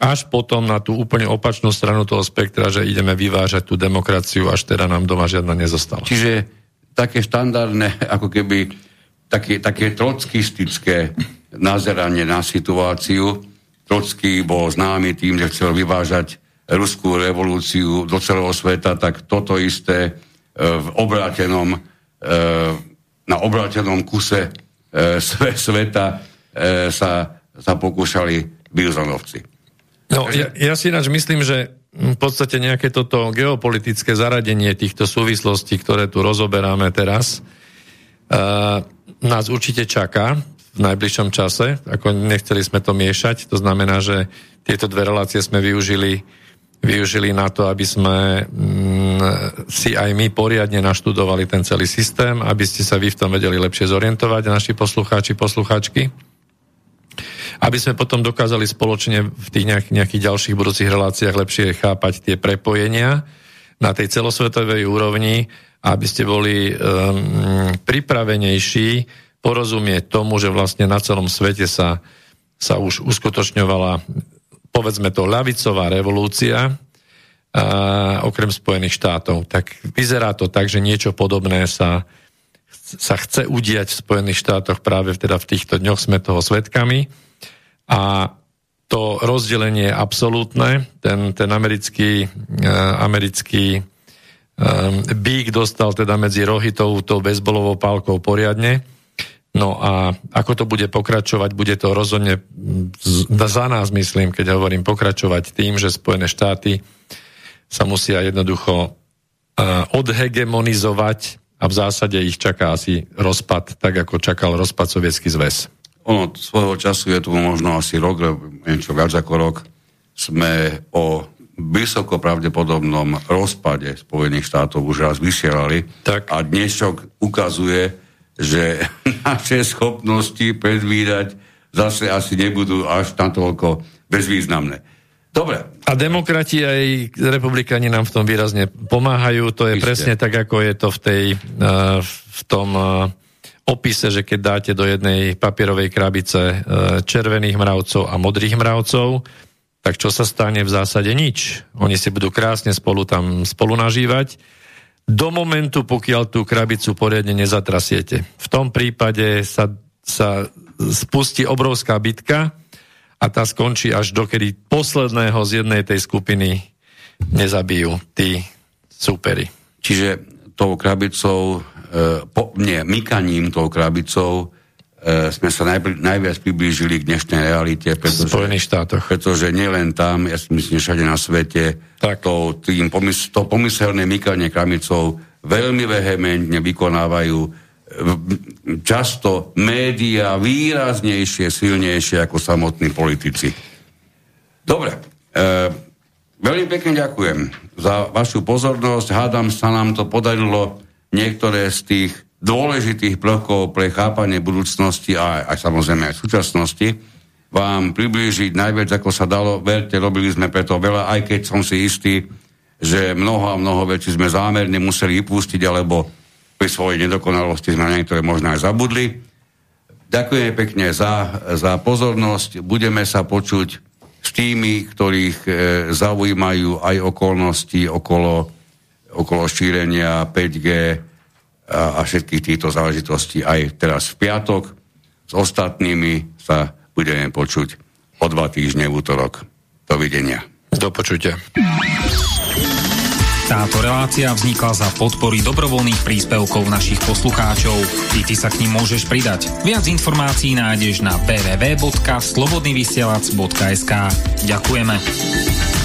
až 0.00 0.32
potom 0.32 0.64
na 0.64 0.80
tú 0.80 0.96
úplne 0.96 1.28
opačnú 1.28 1.68
stranu 1.76 2.08
toho 2.08 2.24
spektra, 2.24 2.72
že 2.72 2.88
ideme 2.88 3.12
vyvážať 3.12 3.68
tú 3.68 3.74
demokraciu, 3.76 4.48
až 4.48 4.64
teda 4.64 4.88
nám 4.88 5.04
doma 5.04 5.28
žiadna 5.28 5.52
nezostala. 5.52 6.08
Čiže 6.08 6.48
také 6.96 7.20
štandardné, 7.20 8.08
ako 8.08 8.32
keby 8.32 8.72
také, 9.28 9.60
také 9.60 9.92
trockistické 9.92 11.12
nazeranie 11.52 12.24
na 12.24 12.40
situáciu. 12.40 13.44
Trocký 13.90 14.46
bol 14.46 14.70
známy 14.70 15.18
tým, 15.18 15.34
že 15.34 15.50
chcel 15.50 15.74
vyvážať 15.74 16.38
ruskú 16.70 17.18
revolúciu 17.18 18.06
do 18.06 18.22
celého 18.22 18.54
sveta, 18.54 18.94
tak 18.94 19.26
toto 19.26 19.58
isté 19.58 19.98
e, 20.06 20.10
v 20.62 20.88
obrátenom, 20.94 21.74
e, 21.74 21.78
na 23.26 23.36
obrátenom 23.42 24.06
kuse 24.06 24.46
e, 24.46 25.18
sveta 25.58 26.22
sa, 26.90 27.38
sa 27.54 27.72
pokúšali 27.78 28.42
Wilsonovci. 28.74 29.38
No, 30.10 30.26
ja, 30.34 30.50
ja 30.50 30.74
si 30.74 30.90
ináč 30.90 31.06
myslím, 31.06 31.46
že 31.46 31.78
v 31.94 32.18
podstate 32.18 32.58
nejaké 32.58 32.90
toto 32.90 33.30
geopolitické 33.30 34.18
zaradenie 34.18 34.74
týchto 34.74 35.06
súvislostí, 35.06 35.78
ktoré 35.78 36.10
tu 36.10 36.26
rozoberáme 36.26 36.90
teraz, 36.90 37.38
nás 39.22 39.44
určite 39.46 39.86
čaká 39.86 40.42
v 40.74 40.80
najbližšom 40.80 41.28
čase. 41.34 41.82
Ako 41.86 42.14
nechceli 42.14 42.62
sme 42.62 42.78
to 42.78 42.94
miešať, 42.94 43.50
to 43.50 43.56
znamená, 43.58 43.98
že 43.98 44.30
tieto 44.62 44.86
dve 44.86 45.08
relácie 45.08 45.42
sme 45.42 45.58
využili, 45.58 46.22
využili 46.78 47.34
na 47.34 47.50
to, 47.50 47.66
aby 47.66 47.82
sme 47.82 48.46
mm, 48.46 49.20
si 49.66 49.98
aj 49.98 50.14
my 50.14 50.30
poriadne 50.30 50.78
naštudovali 50.78 51.50
ten 51.50 51.66
celý 51.66 51.90
systém, 51.90 52.38
aby 52.38 52.62
ste 52.62 52.86
sa 52.86 53.00
vy 53.00 53.10
v 53.10 53.18
tom 53.18 53.34
vedeli 53.34 53.58
lepšie 53.58 53.90
zorientovať, 53.90 54.42
naši 54.46 54.72
poslucháči, 54.76 55.34
poslucháčky 55.34 56.30
aby 57.60 57.76
sme 57.76 57.92
potom 57.92 58.24
dokázali 58.24 58.64
spoločne 58.64 59.28
v 59.28 59.48
tých 59.52 59.68
nejak, 59.68 59.86
nejakých 59.92 60.32
ďalších 60.32 60.56
budúcich 60.56 60.88
reláciách 60.88 61.36
lepšie 61.36 61.76
chápať 61.76 62.24
tie 62.24 62.36
prepojenia 62.40 63.28
na 63.80 63.90
tej 63.92 64.08
celosvetovej 64.08 64.88
úrovni, 64.88 65.44
aby 65.84 66.06
ste 66.08 66.24
boli 66.24 66.72
um, 66.72 66.76
pripravenejší 67.84 69.04
porozumieť 69.40 70.08
tomu, 70.08 70.36
že 70.36 70.52
vlastne 70.52 70.84
na 70.84 71.00
celom 71.00 71.28
svete 71.28 71.64
sa, 71.64 72.04
sa 72.60 72.76
už 72.76 73.04
uskutočňovala 73.04 74.04
povedzme 74.70 75.10
to 75.10 75.26
ľavicová 75.26 75.90
revolúcia, 75.90 76.70
a, 76.70 76.74
okrem 78.22 78.50
Spojených 78.54 78.94
štátov. 78.94 79.50
Tak 79.50 79.74
vyzerá 79.96 80.32
to 80.38 80.46
tak, 80.46 80.70
že 80.70 80.78
niečo 80.78 81.10
podobné 81.10 81.66
sa, 81.66 82.06
sa 82.80 83.18
chce 83.18 83.50
udiať 83.50 83.90
v 83.90 84.00
Spojených 84.06 84.40
štátoch 84.40 84.78
práve 84.80 85.18
teda 85.18 85.36
v 85.36 85.48
týchto 85.50 85.82
dňoch 85.82 85.98
sme 85.98 86.22
toho 86.22 86.38
svetkami. 86.38 87.10
A 87.90 88.30
to 88.90 89.22
rozdelenie 89.22 89.90
je 89.90 89.94
absolútne. 89.94 90.86
Ten, 90.98 91.30
ten 91.30 91.50
americký, 91.50 92.26
uh, 92.26 92.98
americký 93.02 93.78
um, 93.78 93.84
bík 95.14 95.54
dostal 95.54 95.94
teda 95.94 96.18
medzi 96.18 96.42
rohy 96.42 96.74
tou, 96.74 96.98
tou 96.98 97.22
bezbolovou 97.22 97.78
pálkou 97.78 98.18
poriadne. 98.18 98.82
No 99.50 99.82
a 99.82 100.14
ako 100.30 100.62
to 100.62 100.64
bude 100.64 100.86
pokračovať, 100.86 101.58
bude 101.58 101.74
to 101.74 101.90
rozhodne 101.90 102.38
za 103.30 103.66
nás, 103.66 103.90
myslím, 103.90 104.30
keď 104.30 104.54
hovorím 104.54 104.86
pokračovať 104.86 105.50
tým, 105.50 105.74
že 105.74 105.90
Spojené 105.90 106.30
štáty 106.30 106.86
sa 107.66 107.82
musia 107.82 108.22
jednoducho 108.22 108.74
uh, 108.86 109.90
odhegemonizovať 109.90 111.42
a 111.58 111.66
v 111.66 111.76
zásade 111.76 112.18
ich 112.22 112.38
čaká 112.38 112.78
asi 112.78 113.10
rozpad, 113.18 113.74
tak 113.82 114.06
ako 114.06 114.22
čakal 114.22 114.54
rozpad 114.54 114.86
Sovietský 114.86 115.34
zväz 115.34 115.66
ono 116.10 116.32
svojho 116.34 116.74
času 116.80 117.14
je 117.14 117.20
tu 117.20 117.30
možno 117.30 117.76
asi 117.76 118.00
rok, 118.00 118.18
niečo 118.66 118.96
viac 118.96 119.12
ako 119.12 119.32
rok, 119.36 119.56
sme 120.16 120.82
o 120.90 121.28
vysoko 121.60 122.16
pravdepodobnom 122.16 123.20
rozpade 123.28 123.92
Spojených 124.00 124.48
štátov 124.48 124.80
už 124.80 124.96
raz 125.04 125.16
vysielali. 125.20 125.84
Tak. 126.08 126.32
A 126.32 126.40
dnešok 126.40 127.20
ukazuje, 127.20 127.99
že 128.40 128.80
naše 129.28 129.60
schopnosti 129.62 130.56
predvídať 130.56 131.36
zase 131.70 132.08
asi 132.08 132.34
nebudú 132.34 132.88
až 132.88 133.12
natoľko 133.14 133.84
bezvýznamné. 134.10 134.82
Dobre. 135.30 135.62
A 135.86 135.94
demokrati 135.94 136.66
aj 136.66 137.14
republikáni 137.14 137.86
nám 137.86 138.02
v 138.02 138.14
tom 138.18 138.24
výrazne 138.26 138.66
pomáhajú. 138.66 139.54
To 139.54 139.70
je 139.70 139.78
Isté. 139.78 139.84
presne 139.86 140.14
tak, 140.18 140.34
ako 140.34 140.58
je 140.58 140.74
to 140.74 140.88
v, 140.90 140.98
tej, 140.98 141.24
uh, 141.38 142.02
v 142.02 142.40
tom 142.50 142.68
uh, 142.74 143.06
opise, 143.70 144.10
že 144.10 144.26
keď 144.26 144.38
dáte 144.42 144.72
do 144.74 144.82
jednej 144.82 145.38
papierovej 145.38 145.94
krabice 145.94 146.40
e, 146.40 146.54
červených 147.06 147.54
mravcov 147.54 148.10
a 148.10 148.18
modrých 148.18 148.58
mravcov, 148.58 149.22
tak 149.80 149.94
čo 149.96 150.10
sa 150.10 150.26
stane 150.26 150.66
v 150.66 150.70
zásade 150.70 151.14
nič. 151.14 151.62
Oni 151.78 151.94
si 151.94 152.10
budú 152.10 152.34
krásne 152.34 152.74
spolu 152.74 153.06
tam 153.06 153.46
spolu 153.46 153.78
nažívať. 153.78 154.36
Do 155.10 155.28
momentu, 155.34 155.82
pokiaľ 155.82 156.22
tú 156.30 156.46
krabicu 156.46 156.94
poriadne 156.94 157.34
nezatrasiete. 157.34 158.22
V 158.22 158.46
tom 158.46 158.70
prípade 158.70 159.42
sa, 159.42 159.66
sa 160.00 160.46
spustí 160.78 161.42
obrovská 161.42 161.98
bitka 161.98 162.54
a 163.20 163.26
tá 163.28 163.42
skončí 163.42 163.90
až 163.90 164.14
dokedy 164.14 164.54
posledného 164.70 165.40
z 165.42 165.50
jednej 165.60 165.82
tej 165.82 166.00
skupiny 166.00 166.62
nezabijú 167.20 168.00
tí 168.16 168.40
súperi. 168.88 169.44
Čiže 169.82 170.08
tou 170.56 170.76
krabicou, 170.78 171.60
e, 171.60 172.24
po, 172.24 172.56
nie, 172.56 172.80
mykaním 172.86 173.52
tou 173.52 173.68
krabicou 173.68 174.52
sme 175.08 175.48
sa 175.48 175.64
najbr- 175.64 175.96
najviac 175.96 176.44
priblížili 176.44 177.00
k 177.00 177.08
dnešnej 177.08 177.40
realite. 177.48 177.96
Pretože, 177.96 178.28
v 178.28 178.36
Spojených 178.36 178.64
štátoch. 178.68 179.04
Pretože 179.08 179.48
nielen 179.48 179.96
tam, 179.96 180.28
ja 180.28 180.36
si 180.36 180.52
myslím, 180.52 180.76
všade 180.76 181.04
na 181.08 181.16
svete, 181.16 181.80
tak. 181.96 182.20
To, 182.20 182.52
tým 182.60 182.92
pomys- 182.92 183.32
to 183.32 183.48
pomyselné 183.48 184.04
mykanie 184.04 184.52
kramicou 184.52 185.16
veľmi 185.40 185.84
vehementne 185.88 186.60
vykonávajú 186.60 187.38
e, 187.40 187.50
často 188.84 189.56
média 189.56 190.36
výraznejšie, 190.36 191.48
silnejšie 191.48 192.20
ako 192.20 192.36
samotní 192.36 192.92
politici. 192.92 193.48
Dobre. 194.60 195.00
E, 195.32 195.40
veľmi 196.44 196.66
pekne 196.68 196.92
ďakujem 196.92 197.38
za 197.80 198.12
vašu 198.12 198.44
pozornosť. 198.44 199.08
Hádam 199.16 199.48
sa 199.48 199.72
nám 199.72 199.96
to 199.96 200.04
podarilo 200.04 200.76
niektoré 201.16 201.72
z 201.72 201.80
tých 201.88 202.12
dôležitých 202.40 203.20
prvkov 203.20 203.76
pre 203.76 203.92
chápanie 203.92 204.40
budúcnosti 204.40 205.12
a 205.14 205.44
aj 205.44 205.60
samozrejme 205.60 206.08
aj 206.08 206.16
súčasnosti 206.16 206.88
vám 207.50 207.92
priblížiť 207.92 208.54
najviac, 208.54 208.96
ako 208.96 209.10
sa 209.10 209.26
dalo. 209.26 209.58
Verte, 209.60 209.98
robili 209.98 210.30
sme 210.30 210.48
preto 210.48 210.78
veľa, 210.78 211.10
aj 211.10 211.20
keď 211.26 211.40
som 211.42 211.60
si 211.66 211.84
istý, 211.84 212.22
že 212.80 213.12
mnoho 213.12 213.52
a 213.52 213.60
mnoho 213.60 213.84
vecí 213.90 214.08
sme 214.14 214.30
zámerne 214.30 214.78
museli 214.78 215.20
vypustiť, 215.20 215.60
alebo 215.66 216.08
pri 216.56 216.68
svojej 216.70 217.04
nedokonalosti 217.04 217.74
sme 217.74 217.90
na 217.90 217.94
niektoré 217.98 218.22
možno 218.22 218.54
aj 218.54 218.64
zabudli. 218.64 219.18
Ďakujem 220.10 220.52
pekne 220.54 220.86
za, 220.94 221.42
za 221.58 221.76
pozornosť. 221.82 222.62
Budeme 222.62 223.02
sa 223.02 223.26
počuť 223.26 223.68
s 224.20 224.30
tými, 224.30 224.86
ktorých 224.86 225.38
e, 225.46 225.50
zaujímajú 225.90 226.82
aj 226.82 226.96
okolnosti 227.02 227.88
okolo, 227.88 228.50
okolo 229.16 229.42
šírenia 229.46 230.26
5G, 230.28 230.68
a, 231.70 231.96
a 231.96 232.00
všetkých 232.02 232.42
týchto 232.42 232.68
záležitostí 232.74 233.46
aj 233.46 233.78
teraz 233.78 234.10
v 234.12 234.26
piatok. 234.26 234.74
S 235.30 235.32
ostatnými 235.32 236.36
sa 236.36 236.74
budeme 236.90 237.30
počuť 237.30 237.78
o 238.20 238.26
dva 238.26 238.50
týždne 238.50 238.90
v 238.90 238.98
útorok. 238.98 239.46
Dovidenia. 239.86 240.42
Do 240.74 240.90
počutia. 240.90 241.38
Táto 243.50 243.82
relácia 243.82 244.30
vznikla 244.30 244.78
za 244.78 244.86
podpory 244.94 245.42
dobrovoľných 245.42 246.06
príspevkov 246.06 246.70
našich 246.70 247.02
poslucháčov. 247.02 247.74
I 248.14 248.22
ty 248.22 248.38
sa 248.38 248.46
k 248.46 248.62
ním 248.62 248.78
môžeš 248.78 249.10
pridať. 249.10 249.50
Viac 249.66 249.90
informácií 249.90 250.54
nájdeš 250.54 251.02
na 251.02 251.18
www.slobodnyvysielac.sk 251.26 253.92
Ďakujeme. 254.46 255.79